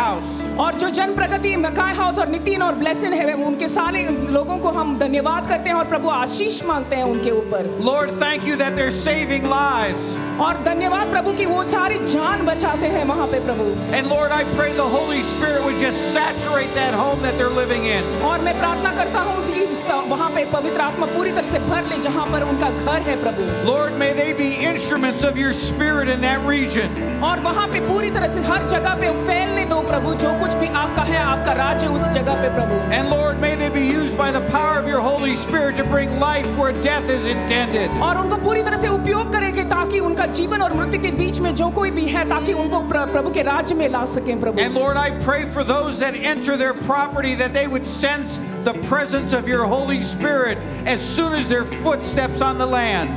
और 0.61 0.75
जो 0.79 0.89
जन 0.97 1.15
प्रगति 1.15 1.55
मकाय 1.57 1.95
हाउस 1.95 2.19
और 2.19 2.29
नितिन 2.29 2.63
और 2.63 2.75
ब्लेसिन 2.75 3.13
है 3.13 3.33
उनके 3.45 3.69
सारे 3.69 4.03
लोगों 4.31 4.59
को 4.59 4.71
हम 4.71 4.99
धन्यवाद 4.99 5.49
करते 5.49 5.69
हैं 5.71 5.77
और 5.77 5.89
प्रभु 5.89 6.09
आशीष 6.11 6.63
मांगते 6.65 6.97
हैं 6.97 7.05
उनके 7.05 7.31
ऊपर 7.31 7.79
Lord, 7.81 8.13
thank 8.21 8.47
you 8.47 8.57
that 8.57 8.77
they're 8.77 8.97
saving 9.01 9.51
lives. 9.51 10.24
और 10.41 10.63
धन्यवाद 10.65 11.11
प्रभु 11.11 11.33
की 11.33 11.47
वो 11.47 11.63
सारी 11.65 11.99
जान 12.07 12.45
बचाते 12.47 12.87
हैं 12.95 13.05
वहाँ 13.05 13.27
पे 13.27 13.41
प्रभु 13.45 13.65
And 13.95 14.09
Lord, 14.09 14.33
I 14.33 14.43
pray 14.55 14.73
the 14.73 14.91
Holy 14.95 15.23
Spirit 15.23 15.65
would 15.65 15.79
just 15.79 16.13
saturate 16.13 16.75
that 16.75 16.95
home 16.95 17.23
that 17.23 17.39
they're 17.39 17.57
living 17.59 17.85
in. 17.87 18.03
और 18.31 18.41
मैं 18.41 18.59
प्रार्थना 18.59 18.95
करता 18.97 19.21
हूँ 19.21 19.43
कि 19.47 19.55
वहाँ 20.09 20.29
पे 20.31 20.45
पवित्र 20.51 20.81
आत्मा 20.81 21.07
पूरी 21.07 21.31
तरह 21.33 21.51
से 21.51 21.59
भर 21.59 21.87
ले 21.87 21.99
जहाँ 22.03 22.27
पर 22.33 22.43
उनका 22.43 22.71
घर 22.71 23.01
है 23.03 23.17
प्रभु 23.21 23.43
Lord, 23.67 23.99
may 23.99 24.13
they 24.13 24.33
be 24.33 24.49
instruments 24.67 25.25
of 25.25 25.37
your 25.37 25.53
spirit 25.53 26.09
in 26.09 26.21
that 26.23 26.47
region. 26.47 27.03
और 27.25 27.41
वहाँ 27.41 27.67
पे 27.69 27.81
पूरी 27.89 28.11
तरह 28.11 28.29
से 28.29 28.41
हर 28.43 28.67
जगह 28.69 28.95
पे 29.01 29.11
फैलने 29.27 29.65
दो 29.65 29.81
प्रभु 29.89 30.15
जो 30.23 30.33
कुछ 30.41 30.55
भी 30.55 30.69
आपका 30.83 31.03
है 31.03 31.19
आपका 31.19 31.53
राज्य 31.61 31.87
उस 31.97 32.09
जगह 32.17 32.43
पे 32.43 32.49
प्रभु 32.55 32.81
And 32.99 33.11
Lord, 33.11 33.41
may 33.41 33.55
they 33.55 33.71
be 33.71 33.85
used 33.89 34.17
by 34.19 34.31
the 34.33 34.43
power 34.51 34.79
of 34.79 34.89
your 34.89 35.01
Holy 35.01 35.37
Spirit 35.37 35.77
to 35.79 35.85
bring 35.85 36.19
life 36.21 36.51
where 36.59 36.73
death 36.89 37.11
is 37.17 37.27
intended. 37.27 38.01
और 38.09 38.19
उनको 38.19 38.37
पूरी 38.45 38.63
तरह 38.63 38.77
से 38.77 38.89
उपयोग 38.89 39.33
करेंगे 39.33 39.65
ताकि 39.75 40.01
उनका 40.11 40.24
उनका 40.25 40.37
जीवन 40.37 40.63
और 40.63 40.73
मृत्यु 40.73 41.01
के 41.01 41.11
बीच 41.17 41.39
में 41.41 41.55
जो 41.55 41.69
कोई 41.77 41.91
भी 41.91 42.05
है 42.09 42.25
ताकि 42.29 42.53
उनको 42.53 42.81
प्रभु 42.89 43.31
के 43.31 43.43
राज्य 43.43 43.75
में 43.75 43.89
ला 43.89 44.05
सकें 44.09 44.41
प्रभु 44.41 44.61
And 44.61 44.75
Lord 44.75 44.97
I 44.97 45.11
pray 45.21 45.45
for 45.45 45.65
those 45.65 45.99
that 46.01 46.17
enter 46.17 46.57
their 46.57 46.73
property 46.73 47.35
that 47.37 47.53
they 47.53 47.67
would 47.67 47.87
sense 47.87 48.39
the 48.65 48.73
presence 48.89 49.35
of 49.35 49.47
your 49.47 49.65
Holy 49.65 50.01
Spirit 50.01 50.57
as 50.87 51.03
soon 51.03 51.35
as 51.35 51.49
their 51.49 51.65
foot 51.65 52.07
steps 52.07 52.41
on 52.41 52.57
the 52.57 52.67
land. 52.67 53.11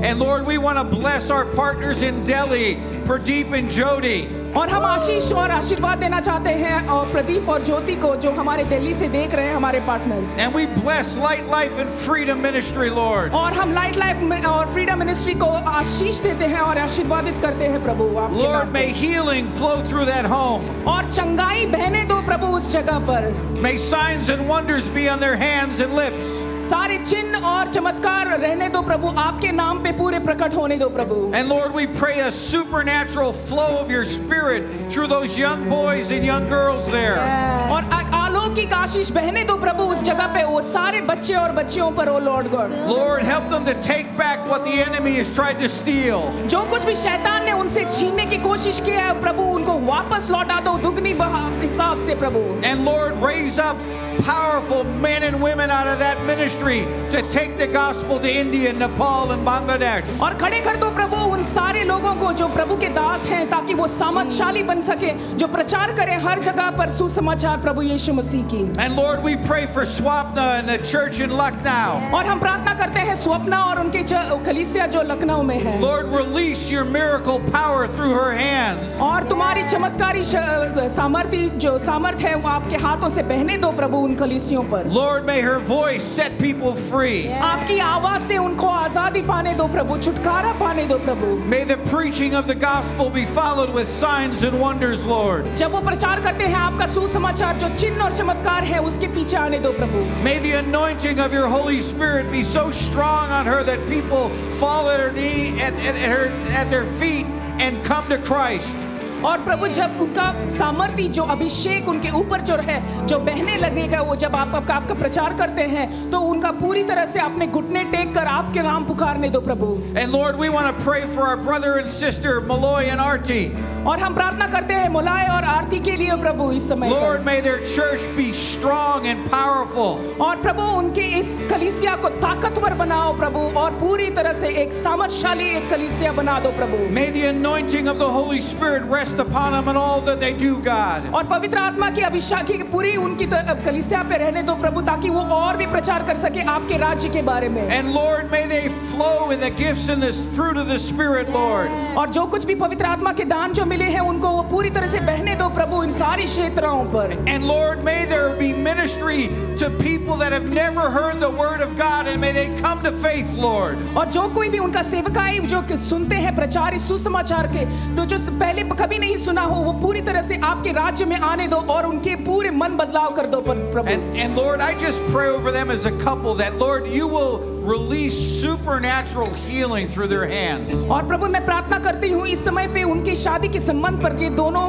And 0.00 0.20
Lord, 0.20 0.46
we 0.46 0.58
want 0.58 0.78
to 0.78 0.84
bless 0.84 1.28
our 1.28 1.44
partners 1.44 2.02
in 2.02 2.24
Delhi, 2.24 2.76
Pradeep 3.04 3.52
and 3.52 3.68
Jyoti. 3.68 4.37
और 4.56 4.68
हम 4.70 4.84
आशीष 4.84 5.30
और 5.32 5.50
आशीर्वाद 5.50 5.98
देना 5.98 6.20
चाहते 6.20 6.50
हैं 6.60 6.88
और 6.88 7.10
प्रदीप 7.12 7.48
और 7.48 7.64
ज्योति 7.64 7.94
को 7.96 8.14
जो 8.16 8.30
हमारे 8.32 8.64
दिल्ली 8.64 8.94
से 8.94 9.08
देख 9.08 9.34
रहे 9.34 9.46
हैं 9.46 9.54
हमारे 9.54 9.80
partners 9.88 10.36
And 10.38 10.54
we 10.54 10.66
bless 10.78 11.16
Light 11.18 11.46
Life 11.50 11.78
and 11.78 11.90
Freedom 12.04 12.40
Ministry, 12.42 12.88
Lord. 12.90 13.32
और 13.34 13.52
हम 13.52 13.72
लाइट 13.72 13.96
लाइफ 13.96 14.46
और 14.48 14.72
फ्रीडम 14.72 14.98
मिनिस्ट्री 14.98 15.34
को 15.34 15.46
आशीष 15.74 16.20
देते 16.20 16.44
हैं 16.44 16.60
और 16.60 16.78
आशीर्वादित 16.78 17.38
करते 17.42 17.64
हैं 17.64 17.82
प्रभु 17.82 18.08
आपके 18.18 18.42
Lord, 18.42 18.72
पे। 18.72 18.78
may 18.78 18.88
healing 19.02 19.48
flow 19.60 19.76
through 19.90 20.06
that 20.06 20.30
home. 20.34 20.68
और 20.88 21.10
चंगाई 21.12 21.66
बहने 21.76 22.04
दो 22.04 22.20
प्रभु 22.26 22.46
उस 22.56 22.70
जगह 22.72 22.98
पर 23.10 23.32
May 23.62 23.76
signs 23.78 24.30
and 24.30 24.48
wonders 24.48 24.88
be 24.98 25.08
on 25.08 25.20
their 25.20 25.36
hands 25.36 25.80
and 25.80 25.94
lips. 25.94 26.32
सारे 26.64 26.96
चिन्ह 26.98 27.46
और 27.46 27.70
चमत्कार 27.72 28.28
रहने 28.38 28.68
दो 28.68 28.80
प्रभु 28.82 29.08
आपके 29.18 29.50
नाम 29.52 29.82
पे 29.82 29.92
पूरे 29.98 30.18
प्रकट 30.20 30.54
होने 30.54 30.76
दो 30.76 30.88
प्रभु। 30.90 31.14
And 31.34 31.48
Lord 31.48 31.74
we 31.76 31.86
pray 31.94 32.20
a 32.20 32.28
supernatural 32.36 33.30
flow 33.40 33.62
of 33.78 33.92
your 33.92 34.04
spirit 34.06 34.90
through 34.92 35.06
those 35.06 35.38
young 35.38 35.66
boys 35.70 36.12
and 36.12 36.24
young 36.24 36.48
girls 36.50 36.88
there 36.92 37.18
और 37.74 37.82
अलौकिक 38.18 38.72
आशीष 38.72 39.10
बहने 39.12 39.44
दो 39.44 39.56
प्रभु 39.58 39.82
उस 39.92 40.02
जगह 40.02 40.26
पे 40.34 40.44
वो 40.44 40.60
सारे 40.68 41.00
बच्चे 41.10 41.34
और 41.34 41.52
बच्चियों 41.52 41.90
पर 41.92 42.08
O 42.08 42.18
Lord 42.20 42.50
God 42.50 42.72
Lord 42.88 43.24
help 43.26 43.52
them 43.52 43.64
to 43.64 43.72
take 43.88 44.12
back 44.18 44.46
what 44.48 44.62
the 44.62 44.78
enemy 44.86 45.16
is 45.20 45.34
tried 45.34 45.60
to 45.60 45.68
steal 45.68 46.48
जो 46.48 46.64
कुछ 46.70 46.84
भी 46.84 46.94
शैतान 47.04 47.44
ने 47.44 47.52
उनसे 47.60 47.84
छीनने 47.92 48.26
की 48.26 48.36
कोशिश 48.48 48.80
किया 48.80 49.06
है 49.06 49.20
प्रभु 49.20 49.42
उनको 49.54 49.78
वापस 49.86 50.30
लौटा 50.30 50.60
दो 50.60 50.76
दुगनी 50.82 51.14
बहा 51.14 51.46
हिसाब 51.60 51.98
से 52.06 52.14
प्रभु। 52.16 52.40
And 52.64 52.84
Lord 52.84 53.24
raise 53.24 53.58
up 53.60 53.76
powerful 54.28 54.84
men 55.02 55.22
and 55.22 55.40
women 55.40 55.70
out 55.70 55.86
of 55.86 55.98
that 55.98 56.22
ministry 56.26 56.80
to 57.10 57.20
take 57.30 57.56
the 57.56 57.66
gospel 57.66 58.18
to 58.20 58.30
India, 58.30 58.72
Nepal, 58.72 59.30
and 59.32 59.42
Bangladesh. 59.46 60.04
और 60.20 60.34
खड़े 60.42 60.60
कर 60.60 60.76
दो 60.76 60.90
प्रभु 60.94 61.16
उन 61.34 61.42
सारे 61.50 61.84
लोगों 61.84 62.14
को 62.20 62.32
जो 62.40 62.48
प्रभु 62.56 62.76
के 62.76 62.88
दास 62.96 63.24
हैं 63.26 63.48
ताकि 63.50 63.74
वो 63.74 63.86
सामर्थशाली 63.88 64.62
बन 64.70 64.82
सके 64.88 65.12
जो 65.38 65.48
प्रचार 65.54 65.92
करें 65.96 66.16
हर 66.24 66.42
जगह 66.48 66.70
पर 66.78 66.90
सुसमाचार 66.98 67.56
प्रभु 67.62 67.82
यीशु 67.82 68.12
मसीह 68.14 68.44
की 68.52 68.60
And 68.78 68.96
Lord, 68.96 69.22
we 69.22 69.36
pray 69.48 69.64
for 69.66 69.86
Swapna 69.94 70.46
and 70.58 70.68
the 70.68 70.78
church 70.92 71.20
in 71.20 71.34
Lucknow. 71.40 71.86
और 72.18 72.26
हम 72.26 72.40
प्रार्थना 72.40 72.74
करते 72.82 73.06
हैं 73.08 73.14
स्वप्ना 73.22 73.62
और 73.64 73.80
उनके 73.80 74.02
कलीसिया 74.44 74.86
जो 74.96 75.02
लखनऊ 75.12 75.42
में 75.42 75.58
है 75.60 75.78
Lord, 75.80 76.12
release 76.16 76.66
your 76.70 76.84
miracle 76.98 77.40
power 77.48 77.88
through 77.88 78.12
her 78.12 78.30
hands. 78.34 79.00
और 79.08 79.28
तुम्हारी 79.28 79.64
चमत्कारी 79.68 80.22
सामर्थ्य 80.98 81.48
जो 81.64 81.76
सामर्थ 81.78 82.20
है 82.28 82.34
वो 82.36 82.48
आपके 82.48 82.76
हाथों 82.86 83.08
से 83.08 83.22
बहने 83.32 83.56
दो 83.58 83.72
प्रभु 83.72 83.96
उन 84.04 84.14
कलीसियों 84.17 84.63
पर 84.69 84.89
Lord, 84.91 85.25
may 85.25 85.41
her 85.41 85.59
voice 85.59 86.03
set 86.03 86.37
people 86.39 86.73
free. 86.73 87.27
आपकी 87.29 87.77
आवाज 87.79 88.21
से 88.27 88.37
उनको 88.37 88.67
आजादी 88.67 89.21
पाने 89.27 89.53
दो 89.55 89.67
प्रभु 89.67 89.97
छुटकारा 89.97 90.53
पाने 90.59 90.87
दो 90.87 90.97
प्रभु 90.99 91.49
May 91.49 91.63
the 91.63 91.77
preaching 91.91 92.33
of 92.33 92.47
the 92.47 92.55
gospel 92.55 93.09
be 93.09 93.25
followed 93.25 93.73
with 93.73 93.87
signs 93.87 94.43
and 94.43 94.59
wonders, 94.59 95.05
Lord. 95.05 95.45
जब 95.55 95.71
वो 95.71 95.81
प्रचार 95.89 96.21
करते 96.23 96.45
हैं 96.45 96.55
आपका 96.55 96.85
सुसमाचार 96.93 97.57
जो 97.59 97.69
चिन्ह 97.75 98.03
और 98.03 98.13
चमत्कार 98.17 98.63
है 98.63 98.79
उसके 98.83 99.07
पीछे 99.15 99.37
आने 99.37 99.59
दो 99.59 99.71
प्रभु 99.79 100.23
May 100.23 100.39
the 100.39 100.53
anointing 100.53 101.19
of 101.19 101.33
your 101.33 101.47
Holy 101.47 101.81
Spirit 101.81 102.31
be 102.31 102.43
so 102.43 102.71
strong 102.71 103.31
on 103.31 103.45
her 103.45 103.63
that 103.63 103.87
people 103.89 104.29
fall 104.61 104.89
at 104.89 104.99
her 104.99 105.11
knee 105.11 105.59
at, 105.59 105.73
at, 105.73 105.95
at 105.95 106.09
her 106.17 106.25
at 106.63 106.69
their 106.71 106.85
feet 106.85 107.25
and 107.59 107.83
come 107.83 108.09
to 108.09 108.17
Christ. 108.17 108.75
और 109.24 109.44
प्रभु 109.44 109.68
जब 109.68 110.00
उनका 110.00 110.26
सामर्थ्य 110.48 111.06
जो 111.08 111.22
अभिषेक 111.34 111.88
उनके 111.88 112.10
ऊपर 112.18 112.40
जो 112.40 112.56
है 112.68 112.78
जो 113.06 113.18
बहने 113.18 113.56
लगेगा 113.56 114.00
वो 114.02 114.16
जब 114.16 114.36
आप 114.36 114.54
आपका, 114.54 114.74
आपका 114.74 114.94
प्रचार 114.94 115.36
करते 115.38 115.62
हैं 115.72 116.10
तो 116.10 116.20
उनका 116.30 116.50
पूरी 116.60 116.82
तरह 116.84 117.06
से 117.06 117.20
आपने 117.20 117.46
घुटने 117.46 117.84
टेक 117.92 118.14
कर 118.14 118.26
आपके 118.34 118.62
नाम 118.62 118.84
पुकारने 118.84 119.28
दो 119.28 119.40
प्रभु 119.40 119.76
And 119.96 120.12
Lord, 120.12 120.38
we 120.38 120.48
want 120.50 120.70
to 120.70 120.84
pray 120.84 121.02
for 121.06 121.22
our 121.22 121.36
brother 121.38 121.78
and 121.78 121.90
sister, 121.90 122.40
Malloy 122.42 122.84
and 122.86 123.00
Artie. 123.00 123.50
और 123.86 123.98
हम 124.00 124.14
प्रार्थना 124.14 124.46
करते 124.52 124.74
हैं 124.74 124.88
मुलाय 124.88 125.26
और 125.32 125.44
आरती 125.44 125.78
के 125.80 125.96
लिए 125.96 126.16
प्रभु 126.20 126.50
इस 126.52 126.68
समय। 126.68 126.90
Lord, 126.90 127.24
may 127.24 127.40
their 127.40 127.58
church 127.74 128.06
be 128.16 128.32
strong 128.32 129.06
and 129.06 129.30
powerful. 129.30 129.98
और 130.20 130.36
प्रभु 130.42 130.62
उनके 130.78 131.02
इस 131.18 131.38
कलीसिया 131.50 131.94
को 131.96 132.08
ताकतवर 132.24 132.74
बनाओ 132.74 133.16
प्रभु 133.16 133.40
और 133.60 133.70
पूरी 133.80 134.08
तरह 134.18 134.32
से 134.40 134.48
एक 134.62 134.72
सामर्थशाली 134.72 135.48
एक 135.56 135.68
कलीसिया 135.70 136.12
बना 136.12 136.38
दो 136.40 136.50
प्रभु 136.58 136.78
May 136.98 137.06
the 137.10 137.24
anointing 137.30 137.88
of 137.88 137.98
the 137.98 138.08
Holy 138.08 138.40
Spirit 138.40 138.82
rest 138.94 139.18
upon 139.26 139.52
them 139.52 139.68
in 139.68 139.76
all 139.76 140.00
that 140.08 140.20
they 140.20 140.32
do, 140.32 140.56
God. 140.68 141.08
और 141.14 141.24
पवित्र 141.34 141.58
आत्मा 141.58 141.90
की 141.90 142.02
अभिषेक 142.10 142.46
की 142.46 142.62
पूरी 142.72 142.96
उनकी 143.06 143.26
कलीसिया 143.64 144.02
पे 144.10 144.18
रहने 144.18 144.42
दो 144.42 144.54
प्रभु 144.64 144.82
ताकि 144.90 145.08
वो 145.10 145.22
और 145.38 145.56
भी 145.56 145.66
प्रचार 145.76 146.06
कर 146.06 146.16
सके 146.16 146.40
आपके 146.56 146.76
राज्य 146.78 147.08
के 147.16 147.22
बारे 147.22 147.48
में 147.48 147.62
And 147.78 147.94
Lord, 147.94 148.30
may 148.30 148.44
they 148.46 148.68
flow 148.92 149.30
in 149.30 149.40
the 149.40 149.50
gifts 149.62 149.88
and 149.88 150.02
the 150.02 150.12
fruit 150.36 150.56
of 150.56 150.68
the 150.68 150.78
Spirit, 150.78 151.32
Lord. 151.32 151.70
और 151.98 152.08
जो 152.18 152.26
कुछ 152.26 152.44
भी 152.46 152.54
पवित्र 152.64 152.84
आत्मा 152.86 153.12
के 153.12 153.24
दान 153.34 153.52
जो 153.52 153.64
मिले 153.68 153.84
हैं 153.94 154.00
उनको 154.08 154.28
वो 154.30 154.42
पूरी 154.50 154.70
तरह 154.70 154.86
से 154.86 155.00
बहने 155.06 155.34
दो 155.36 155.48
प्रभु 155.54 155.82
इन 155.84 155.90
सारी 155.92 156.24
क्षेत्रों 156.24 156.78
पर। 156.94 157.12
And 157.28 157.44
Lord 157.44 157.80
may 157.84 157.94
there 158.06 158.28
be 158.38 158.52
ministry 158.64 159.26
to 159.60 159.68
people 159.78 160.18
that 160.20 160.32
have 160.32 160.52
never 160.54 160.90
heard 160.92 161.20
the 161.20 161.32
word 161.38 161.62
of 161.62 161.74
God 161.80 162.08
and 162.08 162.20
may 162.20 162.32
they 162.32 162.44
come 162.62 162.82
to 162.84 162.90
faith 163.02 163.34
Lord 163.42 163.96
और 163.98 164.06
जो 164.16 164.22
कोई 164.34 164.48
भी 164.48 164.58
उनका 164.58 164.82
सेवक 164.82 165.18
आए 165.18 165.38
जो 165.54 165.62
कि 165.62 165.76
सुनते 165.78 166.16
हैं 166.16 166.34
प्रचार 166.36 166.74
इस 166.74 166.88
सुसमाचार 166.88 167.46
के 167.56 167.64
तो 167.96 168.04
जो 168.06 168.18
पहले 168.38 168.62
कभी 168.78 168.98
नहीं 168.98 169.16
सुना 169.16 169.42
हो 169.42 169.60
वो 169.62 169.72
पूरी 169.80 170.00
तरह 170.08 170.22
से 170.22 170.40
आपके 170.44 170.72
राज्य 170.72 171.04
में 171.04 171.16
आने 171.32 171.48
दो 171.48 171.56
और 171.76 171.86
उनके 171.86 172.14
पूरे 172.24 172.50
मन 172.62 172.76
बदलाव 172.76 173.14
कर 173.14 173.26
दो 173.26 173.40
प्रभु। 173.46 173.88
And 173.88 174.38
Lord 174.38 174.60
I 174.60 174.74
just 174.84 175.12
pray 175.12 175.28
over 175.30 175.50
them 175.50 175.72
as 175.72 175.86
a 175.86 175.96
couple 176.00 176.38
that 176.38 176.60
Lord 176.62 176.94
you 176.94 177.08
will 177.08 177.56
release 177.68 178.16
supernatural 178.42 179.32
healing 179.46 179.86
through 179.86 180.08
their 180.08 180.26
hands. 180.26 180.84
और 180.90 181.06
प्रभु 181.08 181.26
मैं 181.28 181.44
प्रार्थना 181.44 181.78
करती 181.86 182.08
हूँ 182.10 182.26
इस 182.28 182.44
समय 182.44 182.66
पे 182.74 182.82
उनकी 182.92 183.14
शादी 183.16 183.48
के 183.48 183.60
संबंध 183.60 184.02
पर 184.02 184.16
ये 184.22 184.30
दोनों 184.36 184.66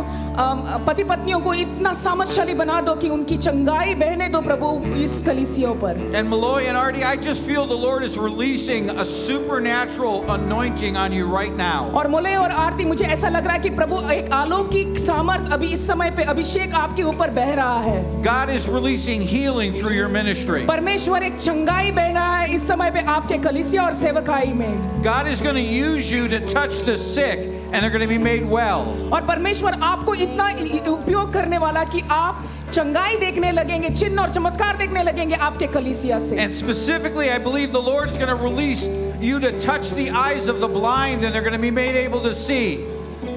पति 0.88 1.03
पत्नियों 1.03 1.39
को 1.41 1.53
इतना 1.53 1.93
सामर्थशाली 1.93 2.53
बना 2.53 2.79
दो 2.81 2.95
कि 2.95 3.09
उनकी 3.09 3.38
चंगाई 3.38 3.95
बहने 4.01 4.27
दो 4.29 4.41
प्रभु 4.41 4.71
इस 5.03 5.21
कलीसियों 5.25 5.73
पर 5.83 5.97
And 6.15 6.29
Malloy 6.29 6.67
and 6.67 6.77
Artie, 6.77 7.03
I 7.03 7.15
just 7.17 7.45
feel 7.45 7.65
the 7.65 7.79
Lord 7.85 8.03
is 8.03 8.17
releasing 8.17 8.89
a 8.91 9.05
supernatural 9.05 10.29
anointing 10.31 10.97
on 10.97 11.13
you 11.13 11.25
right 11.27 11.55
now. 11.55 11.91
और 11.93 12.07
मोले 12.07 12.35
और 12.35 12.51
आरती 12.65 12.85
मुझे 12.85 13.05
ऐसा 13.07 13.29
लग 13.29 13.45
रहा 13.45 13.53
है 13.53 13.59
कि 13.59 13.69
प्रभु 13.79 14.01
एक 14.12 14.31
अलौकिक 14.33 14.97
सामर्थ 14.99 15.51
अभी 15.53 15.71
इस 15.73 15.88
समय 15.88 16.12
पे 16.17 16.23
अभिषेक 16.35 16.73
आपके 16.75 17.03
ऊपर 17.13 17.29
बह 17.39 17.53
रहा 17.53 17.79
है 17.81 17.97
God 18.23 18.53
is 18.57 18.67
releasing 18.69 19.21
healing 19.33 19.73
through 19.73 19.95
your 19.95 20.09
ministry. 20.09 20.65
परमेश्वर 20.67 21.23
एक 21.23 21.38
चंगाई 21.39 21.91
बह 21.91 22.12
रहा 22.12 22.38
है 22.38 22.53
इस 22.55 22.67
समय 22.67 22.88
पे 22.88 23.00
आपके 23.12 23.38
कलिसिया 23.38 23.82
और 23.84 23.94
सेवकाई 23.94 24.52
में 24.58 25.02
God 25.02 25.26
is 25.26 25.40
going 25.40 25.54
to 25.56 25.60
use 25.60 26.10
you 26.12 26.28
to 26.28 26.40
touch 26.46 26.78
the 26.87 26.96
sick 26.96 27.38
and 27.72 27.82
they're 27.82 27.90
going 27.90 28.06
to 28.06 28.12
be 28.12 28.18
made 28.18 28.44
well. 28.50 28.87
और 29.12 29.26
परमेश्वर 29.26 29.78
आपको 29.82 30.14
इतना 30.14 30.48
इ- 30.50 30.66
इ- 30.76 30.87
उपयोग 30.88 31.32
करने 31.32 31.58
वाला 31.58 31.84
कि 31.94 32.00
आप 32.10 32.44
चंगाई 32.72 33.16
देखने 33.16 33.50
लगेंगे 33.52 33.88
चिन्ह 33.90 34.22
और 34.22 34.30
चमत्कार 34.34 34.76
देखने 34.76 35.02
लगेंगे 35.02 35.34
आपके 35.48 35.66
कलिसिया 35.76 36.18
से 36.28 36.37
And 36.44 36.52
specifically, 36.52 37.30
I 37.30 37.38
believe 37.38 37.72
the 37.72 37.82
Lord's 37.90 38.16
going 38.16 38.32
to 38.37 38.40
release 38.42 38.87
you 39.20 39.40
to 39.40 39.52
touch 39.60 39.90
the 39.90 40.10
eyes 40.10 40.48
of 40.48 40.60
the 40.60 40.68
blind 40.68 41.24
and 41.24 41.34
they're 41.34 41.42
going 41.48 41.60
to 41.60 41.66
be 41.66 41.70
made 41.70 41.96
able 41.96 42.20
to 42.20 42.34
see. 42.34 42.78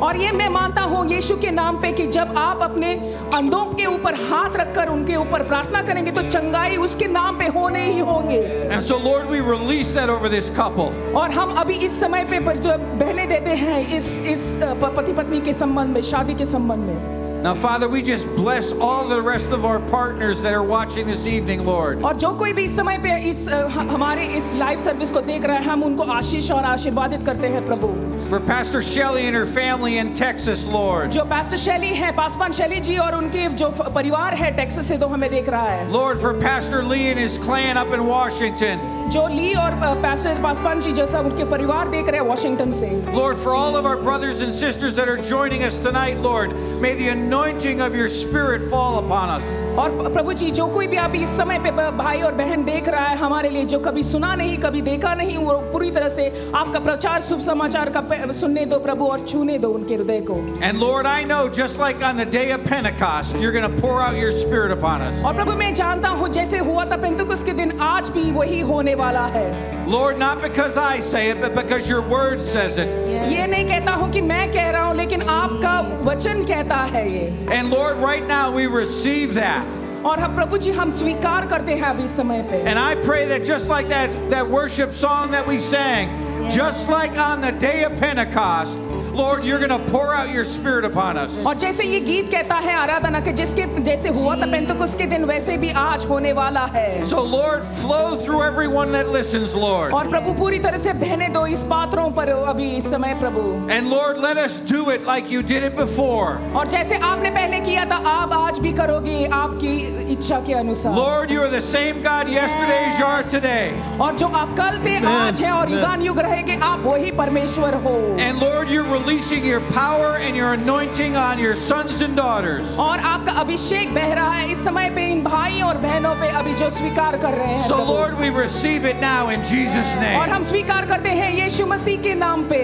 और 0.02 0.16
ये 0.16 0.30
मैं 0.32 0.48
मानता 0.48 0.82
हूँ 0.82 1.04
यीशु 1.10 1.36
के 1.36 1.50
नाम 1.50 1.80
पे 1.82 1.90
कि 1.92 2.06
जब 2.06 2.34
आप 2.38 2.62
अपने 2.62 2.92
अंधों 3.34 3.64
के 3.72 3.84
ऊपर 3.86 4.14
हाथ 4.22 4.56
रखकर 4.56 4.88
उनके 4.88 5.16
ऊपर 5.16 5.42
प्रार्थना 5.42 5.82
करेंगे 5.82 6.12
तो 6.12 6.22
चंगाई 6.22 6.76
उसके 6.86 7.06
नाम 7.08 7.38
पे 7.38 7.46
होने 7.56 7.84
ही 7.84 7.98
होंगे 8.00 8.40
And 8.70 8.82
so, 8.82 8.98
Lord, 8.98 9.30
we 9.30 9.40
release 9.42 9.92
that 9.92 10.10
over 10.10 10.28
this 10.28 10.50
couple. 10.58 10.90
और 11.14 11.30
हम 11.30 11.54
अभी 11.60 11.74
इस 11.86 12.00
समय 12.00 12.24
पे 12.30 12.40
पर 12.40 12.58
जो 12.58 12.76
बहने 12.98 13.26
देते 13.26 13.56
हैं 13.56 13.80
इस 13.96 14.18
इस 14.28 14.54
पति 14.82 15.12
पत्नी 15.12 15.40
के 15.40 15.52
संबंध 15.54 15.94
में 15.94 16.02
शादी 16.04 16.34
के 16.34 16.44
संबंध 16.48 16.86
में 16.86 17.20
Now, 17.42 17.54
Father, 17.56 17.88
we 17.88 18.02
just 18.02 18.26
bless 18.36 18.72
all 18.80 19.08
the 19.08 19.20
rest 19.20 19.50
of 19.50 19.64
our 19.64 19.80
partners 19.88 20.42
that 20.42 20.52
are 20.52 20.62
watching 20.64 21.06
this 21.06 21.26
evening, 21.28 21.64
Lord. 21.66 22.02
और 22.02 22.16
जो 22.16 22.30
कोई 22.38 22.52
भी 22.52 22.64
इस 22.64 22.76
समय 22.76 22.98
पे 22.98 23.16
इस 23.30 23.48
हमारे 23.72 24.26
इस 24.36 24.52
लाइव 24.56 24.78
सर्विस 24.80 25.10
को 25.10 25.20
देख 25.22 25.44
रहा 25.44 25.56
है 25.56 25.64
हम 25.64 25.82
उनको 25.84 26.04
आशीष 26.12 26.50
और 26.50 26.64
आशीर्वादित 26.66 27.26
करते 27.26 27.48
हैं 27.48 27.64
प्रभु 27.66 27.88
For 28.31 28.39
Pastor 28.41 28.81
Shelley 28.81 29.25
and 29.27 29.35
her 29.35 29.45
family 29.45 29.97
in 29.99 30.13
Texas, 30.13 30.67
Lord. 30.67 31.11
जो 31.11 31.23
पास्टर 31.25 31.57
शैली 31.57 31.93
है 31.95 32.11
पासवान 32.15 32.51
शैली 32.53 32.79
जी 32.87 32.97
और 32.97 33.15
उनके 33.15 33.47
जो 33.61 33.69
फ- 33.71 33.93
परिवार 33.95 34.33
है 34.35 34.51
टेक्सास 34.57 34.87
से 34.87 34.97
तो 34.97 35.07
हमें 35.07 35.29
देख 35.31 35.49
रहा 35.49 35.69
है 35.69 35.89
Lord, 35.91 36.19
for 36.19 36.33
Pastor 36.33 36.83
Lee 36.83 37.07
and 37.11 37.19
his 37.19 37.37
clan 37.37 37.77
up 37.77 37.93
in 37.93 38.05
Washington. 38.05 38.79
जो 39.12 39.26
ली 39.28 39.52
और 39.62 39.74
पैसेज 40.02 40.42
पासवान 40.42 40.80
जी 40.80 40.92
जैसा 40.92 41.20
उनके 41.20 41.44
परिवार 41.50 41.88
देख 41.90 42.08
रहे 42.08 42.20
हैं 42.20 42.28
वाशिंगटन 42.28 42.72
से। 42.72 42.90
Lord 43.16 43.38
for 43.38 43.54
all 43.54 43.74
of 43.74 43.86
our 43.86 43.96
brothers 44.02 44.42
and 44.42 44.52
sisters 44.60 44.94
that 44.96 45.08
are 45.08 45.24
joining 45.30 45.64
us 45.64 45.80
tonight 45.84 46.22
Lord 46.24 46.52
may 46.82 46.94
the 46.94 47.08
anointing 47.10 47.80
of 47.80 47.96
your 47.96 48.08
spirit 48.20 48.70
fall 48.70 49.02
upon 49.04 49.34
us 49.34 49.58
और 49.78 50.12
प्रभु 50.12 50.32
जी 50.32 50.50
जो 50.50 50.66
कोई 50.66 50.86
भी 50.86 50.96
आप 50.96 51.14
इस 51.16 51.36
समय 51.36 51.58
पे 51.58 51.70
भाई 51.98 52.20
और 52.22 52.32
बहन 52.34 52.64
देख 52.64 52.88
रहा 52.88 53.06
है 53.06 53.16
हमारे 53.18 53.48
लिए 53.48 53.64
जो 53.64 53.78
कभी 53.80 54.02
सुना 54.02 54.34
नहीं 54.36 54.56
कभी 54.58 54.82
देखा 54.82 55.14
नहीं 55.14 55.36
वो 55.36 55.52
पूरी 55.72 55.90
तरह 55.90 56.08
से 56.16 56.26
आपका 56.54 56.80
प्रचार 56.80 57.22
शुभ 57.28 57.40
समाचार 57.40 57.90
का 57.96 58.32
सुनने 58.32 58.64
दो 58.66 58.78
प्रभु 58.78 59.06
और 59.06 59.24
छूने 59.26 59.58
दो 59.58 59.68
उनके 59.68 59.94
हृदय 59.94 60.20
को। 60.30 60.36
And 60.64 60.80
Lord 60.80 61.06
I 61.06 61.24
know 61.24 61.38
just 61.58 61.80
like 61.80 62.02
on 62.08 62.18
the 62.18 62.28
day 62.32 62.42
of 62.54 62.68
Pentecost 62.68 63.36
you 63.36 63.48
are 63.48 63.54
gonna 63.54 63.68
pour 63.78 64.00
out 64.02 64.18
your 64.22 64.32
spirit 64.40 64.76
upon 64.78 65.06
us 65.06 65.24
और 65.24 65.34
प्रभु 65.34 65.52
मैं 65.62 65.72
जानता 65.74 66.08
हूँ 66.18 66.28
जैसे 66.32 66.58
हुआ 66.68 66.84
था 66.84 66.96
पेंटेकोस्ट 67.02 67.46
के 67.46 67.52
दिन 67.62 67.78
आज 67.88 68.10
भी 68.16 68.30
वही 68.32 68.60
होने 68.72 68.94
वाला 69.01 69.25
है 69.33 69.87
Lord, 69.87 70.19
not 70.19 70.41
because 70.41 70.77
I 70.77 70.99
say 70.99 71.29
it, 71.29 71.39
but 71.41 71.55
because 71.55 71.87
your 71.87 72.01
word 72.01 72.43
says 72.43 72.77
it. 72.77 72.87
ये 73.07 73.47
नहीं 73.47 73.67
कहता 73.67 73.93
हूँ 73.93 74.11
कि 74.11 74.21
मैं 74.21 74.51
कह 74.51 74.69
रहा 74.71 74.83
हूँ 74.83 74.95
लेकिन 74.95 75.21
आपका 75.21 75.79
वचन 76.03 76.43
कहता 76.47 76.75
है 76.93 77.09
ये 77.11 77.47
And 77.49 77.69
Lord, 77.69 77.97
right 77.97 78.27
now 78.27 78.51
we 78.51 78.67
receive 78.67 79.33
that. 79.35 79.65
और 80.05 80.19
हम 80.19 80.35
प्रभु 80.35 80.57
जी 80.57 80.71
हम 80.71 80.91
स्वीकार 80.91 81.45
करते 81.47 81.73
हैं 81.75 81.83
अभी 81.83 82.03
इस 82.03 82.15
समय 82.17 82.41
पे 82.51 82.63
And 82.65 82.79
I 82.79 82.95
pray 82.95 83.25
that 83.27 83.43
just 83.43 83.67
like 83.69 83.87
that, 83.89 84.09
that 84.29 84.47
worship 84.47 84.93
song 84.93 85.31
that 85.31 85.47
we 85.47 85.59
sang, 85.59 86.09
just 86.49 86.89
like 86.89 87.17
on 87.17 87.41
the 87.41 87.51
day 87.51 87.83
of 87.83 87.97
Pentecost, 87.99 88.79
Lord, 89.13 89.43
you're 89.43 89.59
going 89.59 89.75
to 89.75 89.91
pour 89.91 90.13
out 90.13 90.29
your 90.29 90.45
Spirit 90.45 90.85
upon 90.85 91.17
us. 91.17 91.37
और 91.45 91.55
जैसे 91.55 91.83
ये 91.83 91.99
गीत 92.01 92.31
कहता 92.31 92.55
है 92.65 92.73
आराधना 92.77 93.19
के 93.21 93.33
जिसके 93.33 93.65
जैसे 93.83 94.09
हुआ 94.17 94.35
था 94.37 94.45
पेंतुकुस 94.51 94.95
के 94.95 95.05
दिन 95.13 95.25
वैसे 95.25 95.57
भी 95.57 95.69
आज 95.83 96.05
होने 96.05 96.33
वाला 96.33 96.65
है 96.75 96.87
So, 97.03 97.23
Lord, 97.23 97.63
flow 97.81 98.15
through 98.15 98.41
everyone 98.43 98.91
that 98.91 99.09
listens, 99.09 99.55
Lord. 99.55 99.93
और 99.93 100.09
प्रभु 100.09 100.33
पूरी 100.39 100.59
तरह 100.59 100.77
से 100.77 100.93
बहने 101.01 101.27
दो 101.37 101.45
इस 101.47 101.63
पात्रों 101.71 102.09
पर 102.19 102.29
अभी 102.53 102.69
इस 102.77 102.89
समय 102.91 103.13
प्रभु 103.19 103.45
And 103.77 103.89
Lord, 103.89 104.19
let 104.19 104.37
us 104.37 104.59
do 104.73 104.89
it 104.95 105.05
like 105.05 105.31
you 105.31 105.41
did 105.53 105.63
it 105.63 105.75
before. 105.75 106.27
और 106.55 106.67
जैसे 106.67 106.97
आपने 107.11 107.29
पहले 107.39 107.59
किया 107.61 107.85
था 107.91 107.97
आप 108.11 108.33
आज 108.33 108.59
भी 108.59 108.73
करोगे 108.73 109.17
आपकी 109.39 109.75
इच्छा 110.13 110.39
के 110.47 110.53
अनुसार 110.53 110.95
Lord, 110.95 111.31
you 111.31 111.41
are 111.41 111.51
the 111.55 111.61
same 111.61 112.01
God 112.03 112.29
yesterday 112.29 112.79
as 112.91 112.99
you 112.99 113.05
are 113.05 113.23
today. 113.35 113.65
और 114.01 114.15
जो 114.17 114.27
आप 114.41 114.55
कल 114.57 114.79
थे 114.85 114.95
आज 115.15 115.41
है 115.41 115.51
और 115.51 115.71
युगान 115.71 116.01
युग 116.01 116.19
रहेंगे 116.19 116.59
आप 116.71 116.85
वही 116.85 117.11
परमेश्वर 117.17 117.73
हो 117.87 117.95
And 118.27 118.39
Lord, 118.45 118.69
you're 118.69 118.87
releasing 119.02 119.44
your 119.44 119.60
power 119.72 120.18
and 120.18 120.36
your 120.36 120.52
anointing 120.52 121.16
on 121.16 121.38
your 121.38 121.54
sons 121.56 122.02
and 122.02 122.16
daughters. 122.16 122.68
और 122.78 122.98
आपका 123.12 123.32
अभिषेक 123.42 123.94
बह 123.94 124.12
रहा 124.14 124.32
है 124.32 124.50
इस 124.50 124.64
समय 124.64 124.90
पे 124.94 125.06
इन 125.12 125.22
भाइयों 125.24 125.68
और 125.68 125.78
बहनों 125.84 126.14
पे 126.20 126.28
अभी 126.40 126.54
जो 126.60 126.68
स्वीकार 126.70 127.16
कर 127.24 127.34
रहे 127.38 127.46
हैं 127.52 127.68
So 127.68 127.78
Lord, 127.84 128.18
we 128.18 128.30
receive 128.30 128.84
it 128.84 129.00
now 129.00 129.30
in 129.30 129.42
Jesus 129.42 129.94
name. 130.02 130.18
और 130.20 130.28
हम 130.28 130.42
स्वीकार 130.50 130.86
करते 130.86 131.10
हैं 131.20 131.30
यीशु 131.42 131.66
मसीह 131.74 132.02
के 132.02 132.14
नाम 132.26 132.48
पे 132.52 132.62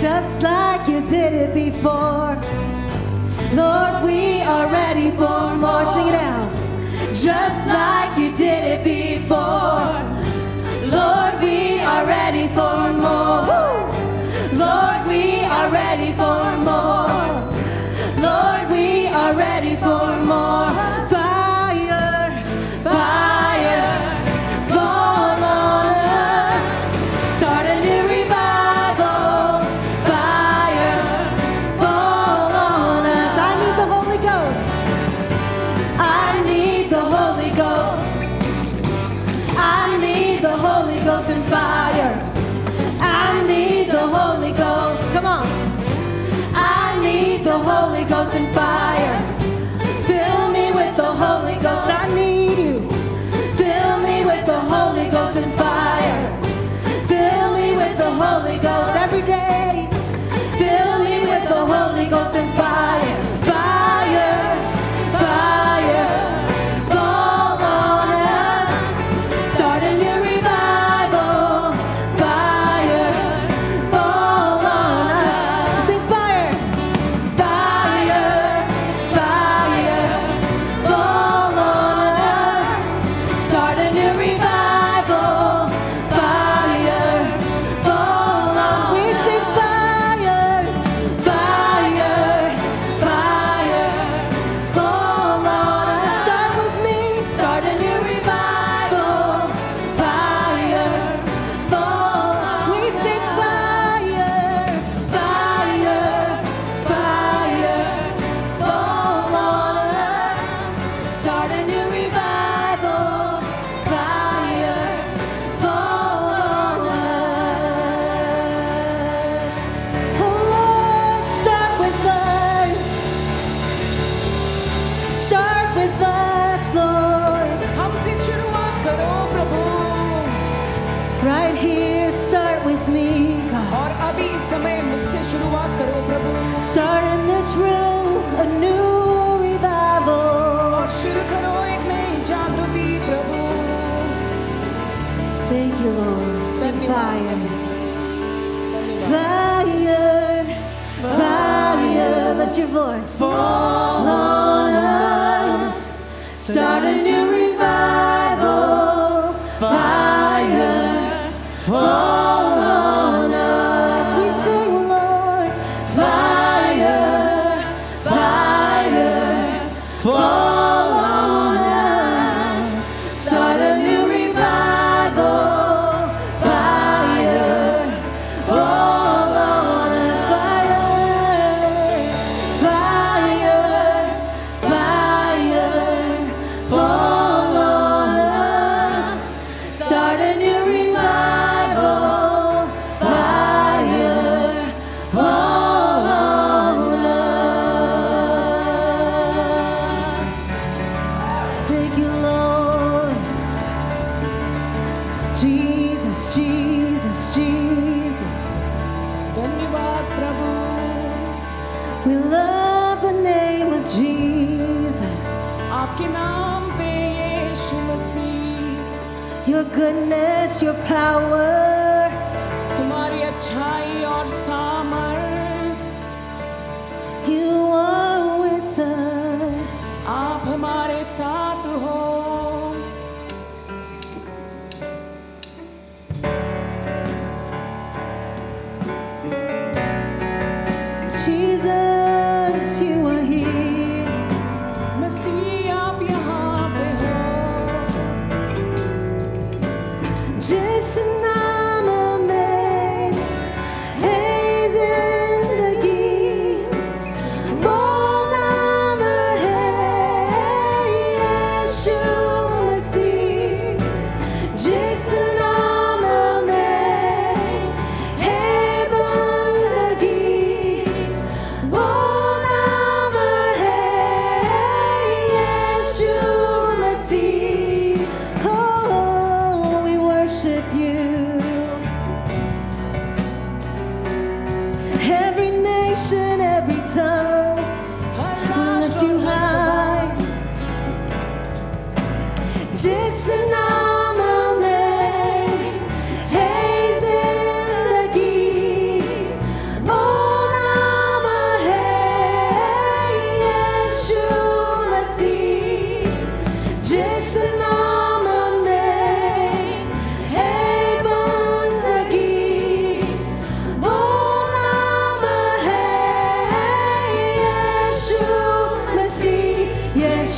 Just 0.00 0.42
like 0.42 0.86
you 0.88 1.00
did 1.02 1.34
it 1.38 1.50
before. 1.54 2.36
Lord, 3.58 4.04
we 4.04 4.40
are 4.52 4.66
ready 4.72 5.10
for 5.18 5.54
more. 5.64 5.84
Sing 5.92 6.08
it 6.08 6.14
out. 6.14 6.54
Just 7.12 7.68
like 7.68 8.16
you 8.16 8.30
did 8.34 8.64
it 8.72 8.82
before. 8.82 10.10
Lord, 10.90 11.40
we 11.40 11.78
are 11.80 12.04
ready 12.04 12.48
for 12.48 12.92
more. 12.92 13.86
Lord, 14.52 15.06
we 15.06 15.42
are 15.44 15.69
and 55.36 55.52
fire. 55.54 56.42
Fill 57.06 57.54
me 57.54 57.76
with 57.76 57.96
the 57.96 58.10
Holy 58.10 58.58
Ghost 58.58 58.96
every 58.96 59.22
day. 59.22 59.88
Fill 60.58 61.04
me 61.04 61.20
with 61.20 61.48
the 61.48 61.64
Holy 61.66 62.06
Ghost 62.08 62.34
and 62.34 62.52
fire. 62.56 63.29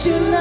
you. 0.07 0.32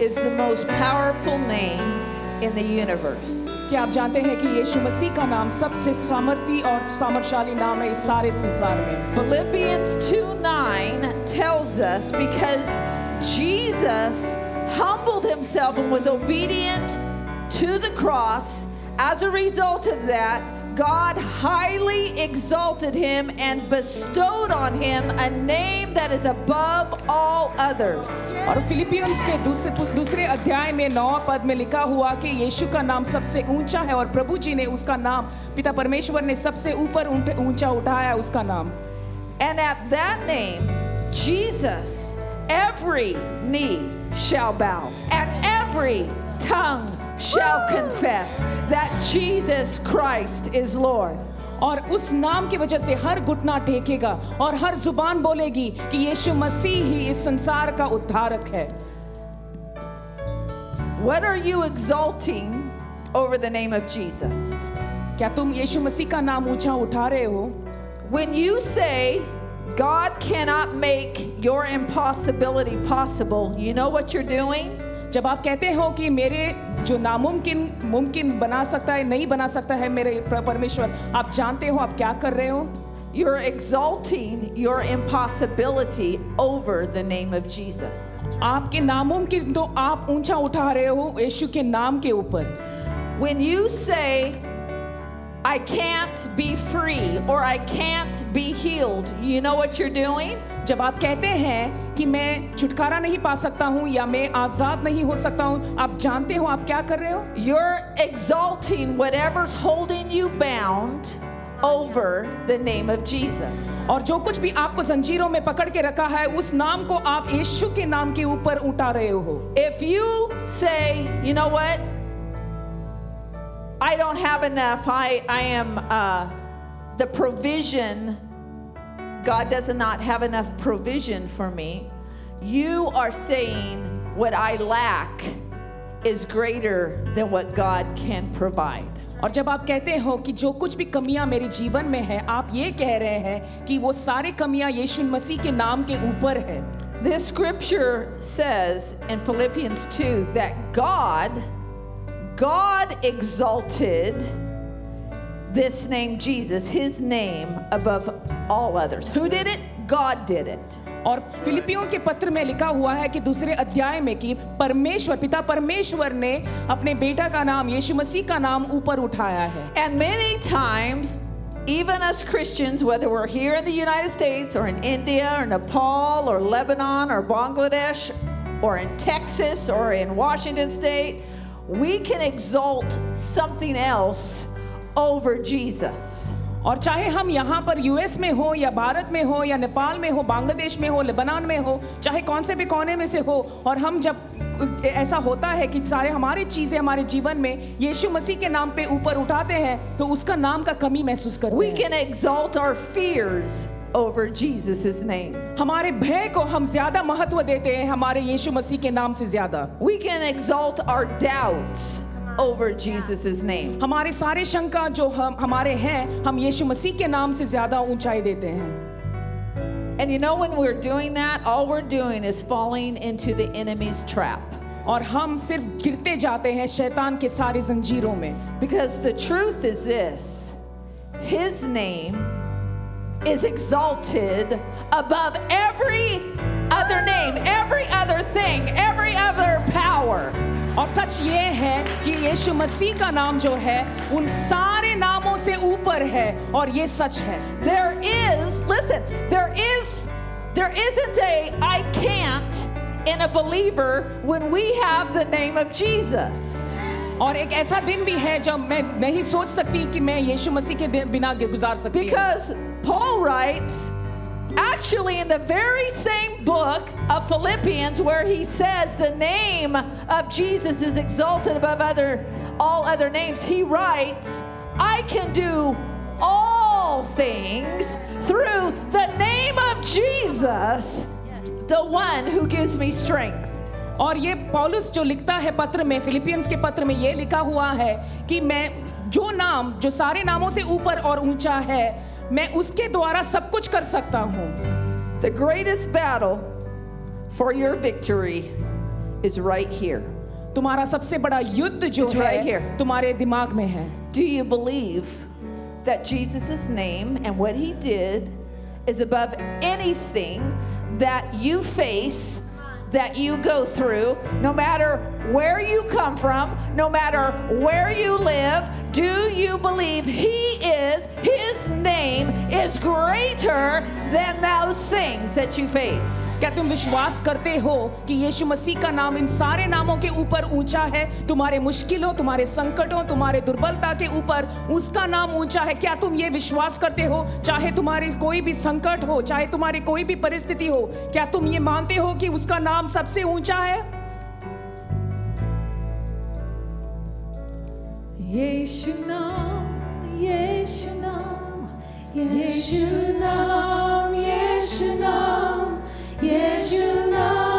is 0.00 0.14
the 0.14 0.30
most 0.30 0.66
powerful 0.68 1.38
name 1.38 1.80
in 2.40 2.54
the 2.54 2.62
universe. 2.62 3.48
क्या 3.68 3.80
आप 3.82 3.90
जानते 3.92 4.20
हैं 4.22 4.36
कि 4.40 4.48
यीशु 4.58 4.80
मसीह 4.80 5.14
का 5.14 5.24
नाम 5.26 5.48
सबसे 5.50 5.92
सामर्थी 5.94 6.60
और 6.70 6.88
सामर्थशाली 6.98 7.54
नाम 7.54 7.80
है 7.82 7.90
इस 7.90 8.06
सारे 8.06 8.30
संसार 8.32 8.76
में 8.78 9.14
Philippians 9.14 9.96
2:9 10.10 11.10
tells 11.26 11.80
us 11.80 12.12
because 12.12 12.70
Jesus 13.34 14.22
humbled 14.78 15.26
himself 15.26 15.78
and 15.78 15.90
was 15.90 16.06
obedient 16.06 16.98
to 17.58 17.78
the 17.86 17.90
cross 18.02 18.66
as 18.98 19.22
a 19.22 19.30
result 19.30 19.90
of 19.96 20.06
that 20.06 20.57
God 20.77 21.17
highly 21.17 22.19
exalted 22.19 22.95
him 22.95 23.29
and 23.37 23.61
bestowed 23.69 24.49
on 24.51 24.81
him 24.81 25.09
a 25.19 25.29
name 25.29 25.93
that 25.93 26.11
is 26.11 26.25
above 26.25 26.95
all 27.07 27.53
others. 27.59 28.09
और 28.47 28.61
Philippians 28.69 29.21
के 29.25 29.37
दूसरे 29.43 29.93
दूसरे 29.95 30.25
अध्याय 30.35 30.71
में 30.71 30.87
नौ 30.89 31.09
पद 31.27 31.45
में 31.45 31.53
लिखा 31.55 31.81
हुआ 31.93 32.13
कि 32.23 32.29
यीशु 32.43 32.67
का 32.73 32.81
नाम 32.81 33.03
सबसे 33.13 33.43
ऊंचा 33.57 33.81
है 33.81 33.93
और 33.93 34.07
प्रभु 34.15 34.37
जी 34.37 34.55
ने 34.55 34.65
उसका 34.77 34.95
नाम 34.95 35.29
पिता 35.55 35.71
परमेश्वर 35.81 36.21
ने 36.21 36.35
सबसे 36.35 36.73
ऊपर 36.83 37.07
ऊंट- 37.07 37.37
ऊंचा 37.47 37.69
उठाया 37.81 38.15
उसका 38.15 38.43
नाम 38.43 38.71
And 39.41 39.59
at 39.59 39.79
that 39.91 40.25
name, 40.27 40.67
Jesus, 41.11 42.15
every 42.49 43.15
knee 43.43 43.79
shall 44.15 44.53
bow 44.53 44.91
and 45.11 45.29
every 45.45 46.09
tongue 46.39 46.89
shall 47.17 47.67
confess 47.69 48.37
that 48.69 48.91
Jesus 49.11 49.79
Christ 49.79 50.53
is 50.53 50.75
Lord. 50.75 51.17
और 51.63 51.79
उस 51.95 52.11
नाम 52.11 52.47
की 52.49 52.57
वजह 52.57 52.77
से 52.79 52.93
हर 53.03 53.19
घुटना 53.19 53.57
टेकेगा 53.65 54.11
और 54.41 54.55
हर 54.63 54.75
जुबान 54.77 55.21
बोलेगी 55.23 55.69
कि 55.91 55.97
यीशु 55.97 56.33
मसीह 56.33 56.85
ही 56.85 57.07
इस 57.09 57.23
संसार 57.25 57.71
का 57.77 57.85
उद्धारक 57.97 58.47
है 58.53 58.67
What 61.03 61.23
are 61.25 61.37
you 61.37 61.63
exalting 61.63 62.51
over 63.13 63.37
the 63.37 63.49
name 63.49 63.73
of 63.73 63.87
Jesus? 63.95 64.35
क्या 65.17 65.29
तुम 65.35 65.53
यीशु 65.53 65.79
मसीह 65.81 66.09
का 66.09 66.21
नाम 66.21 66.47
ऊंचा 66.51 66.73
उठा 66.87 67.07
रहे 67.13 67.23
हो 67.25 67.49
When 68.11 68.33
you 68.33 68.59
say 68.59 69.21
God 69.77 70.19
cannot 70.19 70.75
make 70.75 71.19
your 71.41 71.65
impossibility 71.65 72.75
possible, 72.87 73.55
you 73.57 73.73
know 73.73 73.89
what 73.89 74.13
you're 74.13 74.29
doing? 74.31 74.77
जब 75.12 75.26
आप 75.26 75.42
कहते 75.44 75.72
हो 75.72 75.88
कि 75.90 76.08
मेरे 76.10 76.50
जो 76.86 76.98
नामुमकिन 76.98 77.70
मुमकिन 77.84 78.38
बना 78.38 78.62
सकता 78.64 78.94
है 78.94 79.04
नहीं 79.04 79.26
बना 79.26 79.46
सकता 79.48 79.74
है 79.74 79.88
मेरे 79.88 80.12
परमेश्वर 80.30 80.90
आप 81.16 81.30
जानते 81.30 81.68
हो 81.68 81.78
आप 81.78 81.96
क्या 81.96 82.12
कर 82.22 82.32
रहे 82.32 82.48
हो 82.48 82.66
You're 83.14 83.38
exalting 83.38 84.54
your 84.54 84.82
impossibility 84.82 86.20
over 86.38 86.74
the 86.86 87.02
name 87.02 87.32
of 87.32 87.46
Jesus. 87.48 88.02
आपके 88.42 88.80
नामुमकिन 88.80 89.52
तो 89.52 89.62
आप 89.78 90.06
ऊँचा 90.10 90.36
उठा 90.36 90.70
रहे 90.72 90.86
हो 90.86 91.14
यीशु 91.20 91.48
के 91.48 91.62
नाम 91.62 92.00
के 92.00 92.12
ऊपर 92.12 92.52
When 93.20 93.40
you 93.40 93.68
say, 93.68 94.34
I 95.45 95.59
can't 95.59 96.29
be 96.37 96.55
free 96.55 97.19
or 97.27 97.43
I 97.43 97.57
can't 97.57 98.23
be 98.33 98.53
healed, 98.53 99.11
you 99.21 99.41
know 99.41 99.55
what 99.55 99.77
you're 99.77 99.89
doing? 99.89 100.37
जब 100.65 100.81
आप 100.81 100.99
कहते 100.99 101.27
हैं 101.27 101.95
कि 101.95 102.05
मैं 102.05 102.55
छुटकारा 102.57 102.99
नहीं 102.99 103.17
पा 103.19 103.33
सकता 103.35 103.65
हूँ 103.65 103.87
या 103.93 104.05
मैं 104.05 104.29
आजाद 104.41 104.83
नहीं 104.83 105.03
हो 105.03 105.15
सकता 105.15 105.43
हूँ 105.43 105.75
आप 105.79 105.97
जानते 105.99 106.35
हो 106.35 106.45
आप 106.45 106.65
क्या 106.65 106.81
कर 106.81 106.99
रहे 106.99 107.11
हो 107.13 107.23
You're 107.35 107.81
exalting 108.05 108.95
whatever's 108.97 109.53
holding 109.53 110.09
you 110.11 110.29
bound 110.39 111.13
over 111.63 112.27
the 112.47 112.57
name 112.57 112.89
of 112.89 113.03
Jesus. 113.03 113.85
और 113.89 114.01
जो 114.01 114.17
कुछ 114.19 114.37
भी 114.39 114.49
आपको 114.63 114.83
जंजीरों 114.83 115.27
में 115.29 115.43
पकड़ 115.43 115.69
के 115.69 115.81
रखा 115.81 116.07
है 116.15 116.25
उस 116.37 116.53
नाम 116.53 116.85
को 116.87 116.95
आप 117.15 117.27
यीशु 117.33 117.69
के 117.75 117.85
नाम 117.85 118.13
के 118.13 118.23
ऊपर 118.23 118.57
उठा 118.69 118.89
रहे 118.91 119.09
हो 119.09 119.39
If 119.57 119.81
you 119.81 120.07
say, 120.61 121.07
you 121.25 121.33
know 121.33 121.49
what, 121.49 121.79
I 123.81 123.95
don't 123.95 124.17
have 124.17 124.43
enough, 124.43 124.87
I, 124.87 125.23
I 125.27 125.41
am 125.41 125.77
uh, 125.77 126.29
the 126.97 127.07
provision, 127.07 128.17
God 129.25 129.49
does 129.49 129.67
not 129.67 129.99
have 130.01 130.23
enough 130.23 130.49
provision 130.57 131.27
for 131.27 131.51
me, 131.51 131.89
you 132.41 132.87
are 132.95 133.11
saying 133.11 133.83
what 134.15 134.33
I 134.33 134.55
lack 134.55 135.23
is 136.05 136.25
greater 136.25 137.05
than 137.15 137.31
what 137.31 137.55
God 137.55 137.85
can 137.95 138.31
provide. 138.33 138.89
और 139.23 139.31
जब 139.31 139.49
आप 139.49 139.65
कहते 139.67 139.97
हो 140.03 140.17
कि 140.17 140.31
जो 140.33 140.51
कुछ 140.51 140.75
भी 140.75 140.85
कमियां 140.85 141.25
मेरे 141.27 141.47
जीवन 141.47 141.85
में 141.85 142.01
है 142.03 142.25
आप 142.27 142.49
ये 142.53 142.71
कह 142.71 142.97
रहे 143.03 143.19
हैं 143.19 143.65
कि 143.65 143.77
वो 143.79 143.91
सारी 143.93 144.31
कमियां 144.41 144.71
यीशु 144.71 145.03
मसीह 145.03 145.41
के 145.43 145.51
नाम 145.51 145.83
के 145.91 145.95
ऊपर 146.09 146.37
है 146.47 146.61
This 147.03 147.27
scripture 147.27 148.17
says 148.21 148.95
in 149.09 149.19
Philippians 149.25 149.87
2 149.95 150.27
that 150.33 150.55
God, 150.73 151.31
God 152.37 152.97
exalted 153.03 154.15
this 155.53 155.87
name 155.87 156.17
Jesus, 156.17 156.67
his 156.67 156.99
name 156.99 157.47
above 157.71 158.09
all 158.49 158.75
others. 158.77 159.07
Who 159.09 159.29
did 159.29 159.47
it? 159.47 159.59
God 159.87 160.25
did 160.25 160.47
it. 160.47 160.79
और 161.05 161.19
फिलिपियों 161.43 161.85
के 161.91 161.97
पत्र 161.99 162.29
में 162.29 162.43
लिखा 162.45 162.67
हुआ 162.67 162.93
है 162.95 163.07
कि 163.09 163.19
दूसरे 163.19 163.53
अध्याय 163.63 163.99
में 164.01 164.15
कि 164.19 164.33
परमेश्वर 164.59 165.17
पिता 165.17 165.41
परमेश्वर 165.49 166.13
ने 166.13 166.35
अपने 166.75 166.93
बेटा 166.95 167.27
का 167.29 167.43
नाम 167.43 167.69
यीशु 167.69 167.95
मसीह 167.95 168.27
का 168.27 168.37
नाम 168.39 168.65
ऊपर 168.77 168.99
उठाया 168.99 169.45
है 169.55 169.65
And 169.77 169.99
many 169.99 170.39
times, 170.39 171.19
even 171.67 172.01
us 172.01 172.23
Christians, 172.23 172.83
whether 172.83 173.09
we're 173.09 173.27
here 173.27 173.55
in 173.55 173.65
the 173.65 173.71
United 173.71 174.11
States 174.11 174.55
or 174.55 174.67
in 174.67 174.81
India 174.83 175.35
or 175.39 175.45
Nepal 175.45 176.29
or 176.29 176.39
Lebanon 176.39 177.11
or 177.11 177.21
Bangladesh 177.21 178.11
or 178.61 178.77
in 178.77 178.97
Texas 178.97 179.69
or 179.69 179.93
in 179.93 180.15
Washington 180.15 180.71
State, 180.71 181.23
we 181.68 181.98
can 181.98 182.22
exalt 182.22 182.98
something 183.34 183.76
else 183.76 184.46
over 184.96 185.36
Jesus. 185.36 186.24
और 186.66 186.78
चाहे 186.78 187.08
हम 187.08 187.30
यहाँ 187.30 187.60
पर 187.66 187.78
US 187.78 188.18
में 188.20 188.30
हो 188.32 188.52
या 188.54 188.70
भारत 188.70 189.08
में 189.12 189.22
हो 189.24 189.42
या 189.44 189.56
नेपाल 189.56 189.98
में 189.98 190.10
हो 190.10 190.22
बांग्लादेश 190.22 190.78
में 190.80 190.88
हो 190.88 191.02
लेबनान 191.02 191.46
में 191.46 191.58
हो 191.58 191.80
चाहे 192.02 192.22
कौन 192.22 192.42
से 192.42 192.54
भी 192.54 192.64
कोने 192.64 192.96
में 192.96 193.06
से 193.06 193.18
हो 193.18 193.62
और 193.66 193.78
हम 193.78 194.00
जब 194.00 194.82
ऐसा 194.86 195.16
होता 195.16 195.48
है 195.48 195.66
कि 195.66 195.84
सारे 195.86 196.10
हमारे 196.10 196.44
चीज़ें 196.44 196.78
हमारे 196.78 197.04
जीवन 197.04 197.38
में 197.38 197.78
यीशु 197.80 198.10
मसीह 198.10 198.38
के 198.38 198.48
नाम 198.48 198.70
पे 198.76 198.86
ऊपर 198.96 199.16
उठाते 199.16 199.54
हैं 199.54 199.96
तो 199.98 200.06
उसका 200.08 200.36
नाम 200.36 200.62
का 200.62 200.72
कमी 200.72 201.02
महसूस 201.02 201.36
करते 201.38 201.56
We 201.56 201.72
can 201.82 201.92
exalt 201.92 202.56
our 202.56 202.74
fears 202.96 203.77
over 203.93 204.27
Jesus' 204.27 205.03
name. 205.03 205.33
हमारे 205.59 205.91
भय 205.91 206.27
को 206.33 206.41
हम 206.53 206.65
ज्यादा 206.71 207.03
महत्व 207.03 207.41
देते 207.41 207.75
हैं 207.75 207.85
हमारे 207.87 208.21
यीशु 208.21 208.51
मसीह 208.51 208.79
के 208.81 208.89
नाम 208.91 209.13
से 209.13 209.25
ज्यादा 209.25 209.67
We 209.79 209.97
can 209.97 210.21
exalt 210.21 210.79
our 210.87 211.05
doubts 211.19 212.01
over 212.39 212.71
Jesus' 212.71 213.43
name. 213.43 213.79
हमारे 213.81 214.11
सारे 214.11 214.45
शंका 214.45 214.87
जो 214.89 215.07
हम 215.09 215.37
हमारे 215.39 215.73
हैं 215.75 216.23
हम 216.25 216.39
यीशु 216.39 216.65
मसीह 216.65 216.97
के 216.97 217.07
नाम 217.07 217.31
से 217.31 217.45
ज्यादा 217.45 217.81
ऊंचाई 217.81 218.21
देते 218.21 218.47
हैं 218.47 218.91
And 219.99 220.11
you 220.11 220.17
know, 220.17 220.35
when 220.35 220.55
we're 220.57 220.81
doing 220.81 221.13
that, 221.13 221.45
all 221.45 221.67
we're 221.67 221.87
doing 221.87 222.23
is 222.23 222.41
falling 222.41 222.97
into 222.97 223.35
the 223.35 223.47
enemy's 223.55 224.03
trap. 224.05 224.39
और 224.87 225.03
हम 225.03 225.35
सिर्फ 225.37 225.63
गिरते 225.83 226.15
जाते 226.17 226.51
हैं 226.53 226.65
शैतान 226.67 227.17
के 227.17 227.29
सारे 227.29 227.61
जंजीरों 227.61 228.15
में 228.15 228.59
Because 228.59 228.97
the 228.99 229.13
truth 229.13 229.63
is 229.63 229.83
this 229.83 230.51
His 231.29 231.63
name 231.67 232.17
is 233.25 233.43
exalted 233.43 234.59
above 234.91 235.37
every 235.49 236.21
other 236.71 237.01
name, 237.01 237.35
every 237.45 237.87
other 237.87 238.21
thing, 238.33 238.69
every 238.69 239.15
other 239.15 239.63
power. 239.71 240.31
और 240.77 240.87
सच 240.87 241.19
ये 241.21 241.41
है 241.53 242.03
कि 242.03 242.11
यीशु 242.25 242.53
मसीह 242.53 242.97
का 242.97 243.09
नाम 243.11 243.39
जो 243.39 243.53
है 243.65 243.79
उन 244.15 244.27
सारे 244.27 244.93
नामों 244.95 245.35
से 245.37 245.55
ऊपर 245.55 246.01
है 246.13 246.27
और 246.55 246.69
ये 246.69 246.87
सच 246.87 247.19
है 247.21 247.37
There 247.63 247.99
is, 248.01 248.59
listen, 248.65 249.03
there 249.29 249.53
is, 249.53 250.07
there 250.55 250.71
isn't 250.71 251.19
a 251.19 251.53
I 251.61 251.83
can't 251.93 252.67
in 253.05 253.21
a 253.21 253.27
believer 253.27 254.19
when 254.23 254.49
we 254.49 254.73
have 254.81 255.13
the 255.13 255.25
name 255.25 255.57
of 255.57 255.71
Jesus. 255.71 256.66
और 257.21 257.37
एक 257.37 257.53
ऐसा 257.53 257.79
दिन 257.85 258.03
भी 258.05 258.17
है 258.17 258.37
जब 258.43 258.67
मैं 258.69 258.81
नहीं 258.99 259.23
सोच 259.23 259.49
सकती 259.49 259.85
कि 259.91 259.99
मैं 259.99 260.19
यीशु 260.19 260.51
मसीह 260.51 260.77
के 260.77 260.87
दिन 260.87 261.11
बिना 261.11 261.33
गुजार 261.33 261.75
सकती 261.75 261.99
हूँ 261.99 262.05
Because 262.05 262.53
Paul 262.83 263.21
writes, 263.21 263.91
actually, 264.57 265.19
in 265.19 265.27
the 265.27 265.37
very 265.37 265.89
same 265.89 266.43
book 266.45 266.89
of 267.09 267.27
Philippians, 267.27 268.01
where 268.01 268.25
he 268.25 268.43
says 268.43 268.95
the 268.97 269.15
name 269.15 269.75
of 269.75 270.29
Jesus 270.29 270.81
is 270.81 270.97
exalted 270.97 271.55
above 271.57 271.81
other 271.81 272.25
all 272.59 272.85
other 272.85 273.09
names, 273.09 273.41
he 273.41 273.63
writes, 273.63 274.43
I 274.77 275.03
can 275.07 275.33
do 275.33 275.75
all 276.21 277.03
things 277.15 277.95
through 278.27 278.71
the 278.91 279.07
name 279.17 279.57
of 279.57 279.81
Jesus, 279.81 281.05
the 281.67 281.83
one 281.83 282.27
who 282.27 282.47
gives 282.47 282.77
me 282.77 282.91
strength. 282.91 283.46
और 284.00 284.18
ये 284.18 284.34
polish 284.34 284.90
जो 284.92 285.02
लिखता 285.02 285.34
है 285.34 285.50
पत्र 285.50 285.84
में 285.84 286.00
Philippians 286.00 286.48
के 286.48 286.56
पत्र 286.56 286.84
में 286.84 286.94
ये 286.94 287.12
लिखा 287.12 287.38
हुआ 287.38 287.70
है 287.72 287.94
कि 288.28 288.40
मैं 288.40 289.10
जो 289.10 289.30
नाम 289.30 289.72
जो 289.80 289.90
सारे 289.90 290.22
नामों 290.24 290.50
से 290.50 290.62
ऊपर 290.62 290.98
और 291.00 291.20
ऊँचा 291.28 291.54
है 291.54 291.84
मैं 292.32 292.48
उसके 292.52 292.88
द्वारा 292.88 293.22
सब 293.22 293.50
कुछ 293.50 293.68
कर 293.68 293.84
सकता 293.84 294.18
हूँ। 294.18 294.46
The 295.20 295.32
greatest 295.36 295.88
battle 295.90 296.34
for 297.38 297.56
your 297.56 297.76
victory 297.76 298.38
is 299.28 299.40
right 299.40 299.68
here 299.70 299.98
तुम्हारा 300.56 300.84
सबसे 300.84 301.18
बड़ा 301.18 301.38
युद्ध 301.38 301.84
जो 301.84 302.06
It's 302.06 302.16
है 302.16 302.34
right 302.34 302.78
तुम्हारे 302.78 303.12
दिमाग 303.12 303.52
में 303.52 303.66
है। 303.66 303.88
Do 304.14 304.22
you 304.22 304.44
believe 304.44 305.02
that 305.84 306.04
Jesus 306.04 306.50
is 306.50 306.68
name 306.70 307.16
and 307.16 307.36
what 307.36 307.54
he 307.54 307.72
did 307.72 308.88
is 308.88 309.02
above 309.02 309.40
anything 309.64 310.40
that 310.98 311.30
you 311.34 311.60
face 311.60 312.47
that 312.90 313.16
you 313.16 313.36
go 313.38 313.64
through, 313.64 314.16
no 314.40 314.52
matter 314.52 315.17
where 315.26 315.60
you 315.60 315.82
come 315.84 316.16
from, 316.16 316.56
no 316.74 316.88
matter 316.88 317.32
where 317.64 317.90
you 317.90 318.16
live, 318.16 318.68
do 318.92 319.30
you 319.30 319.58
believe 319.58 320.04
He 320.04 320.58
is, 320.62 321.06
His 321.22 321.68
name 321.68 322.30
is 322.50 322.78
greater 322.78 323.84
than 324.10 324.40
those 324.40 324.88
things 324.88 325.34
that 325.34 325.58
you 325.58 325.68
face? 325.68 326.24
क्या 326.38 326.50
तुम 326.50 326.68
विश्वास 326.68 327.20
करते 327.20 327.56
हो 327.58 327.76
कि 328.08 328.14
यीशु 328.14 328.46
मसीह 328.46 328.80
का 328.80 328.90
नाम 328.90 329.16
इन 329.18 329.26
सारे 329.26 329.66
नामों 329.66 329.96
के 329.96 330.08
ऊपर 330.08 330.44
ऊँचा 330.54 330.82
है? 330.94 331.26
तुम्हारे 331.26 331.58
मुश्किलों 331.58 332.12
तुम्हारे 332.14 332.46
संकटों 332.46 333.04
तुम्हारे 333.04 333.40
दुर्बलता 333.40 333.92
के 333.94 334.06
ऊपर 334.18 334.44
उसका 334.70 335.06
नाम 335.06 335.34
ऊँचा 335.36 335.62
है। 335.62 335.74
क्या 335.74 335.94
तुम 335.94 336.14
ये 336.14 336.28
विश्वास 336.28 336.78
करते 336.78 337.04
हो? 337.04 337.26
चाहे 337.44 337.72
तुम्हारी 337.72 338.10
कोई 338.10 338.40
भी 338.40 338.54
संकट 338.54 339.04
हो 339.04 339.22
चाहे 339.22 339.46
तुम्हारी 339.46 339.80
कोई 339.80 340.04
भी 340.04 340.14
परिस्थिति 340.14 340.66
हो 340.66 340.80
क्या 341.12 341.24
तुम 341.26 341.46
ये 341.46 341.58
मानते 341.58 341.96
हो 341.96 342.14
कि 342.14 342.28
उसका 342.28 342.58
नाम 342.58 342.86
सबसे 342.86 343.22
ऊँचा 343.22 343.56
है? 343.56 344.07
Yeshu 348.30 349.06
nam, 349.06 349.80
Yeshu 350.20 351.00
nam, 351.00 351.80
Yeshu 352.14 353.18
nam, 353.18 354.12
Yeshu 354.12 354.98
nam, 355.00 355.82
Yeshu 356.20 357.10
nam. 357.10 357.57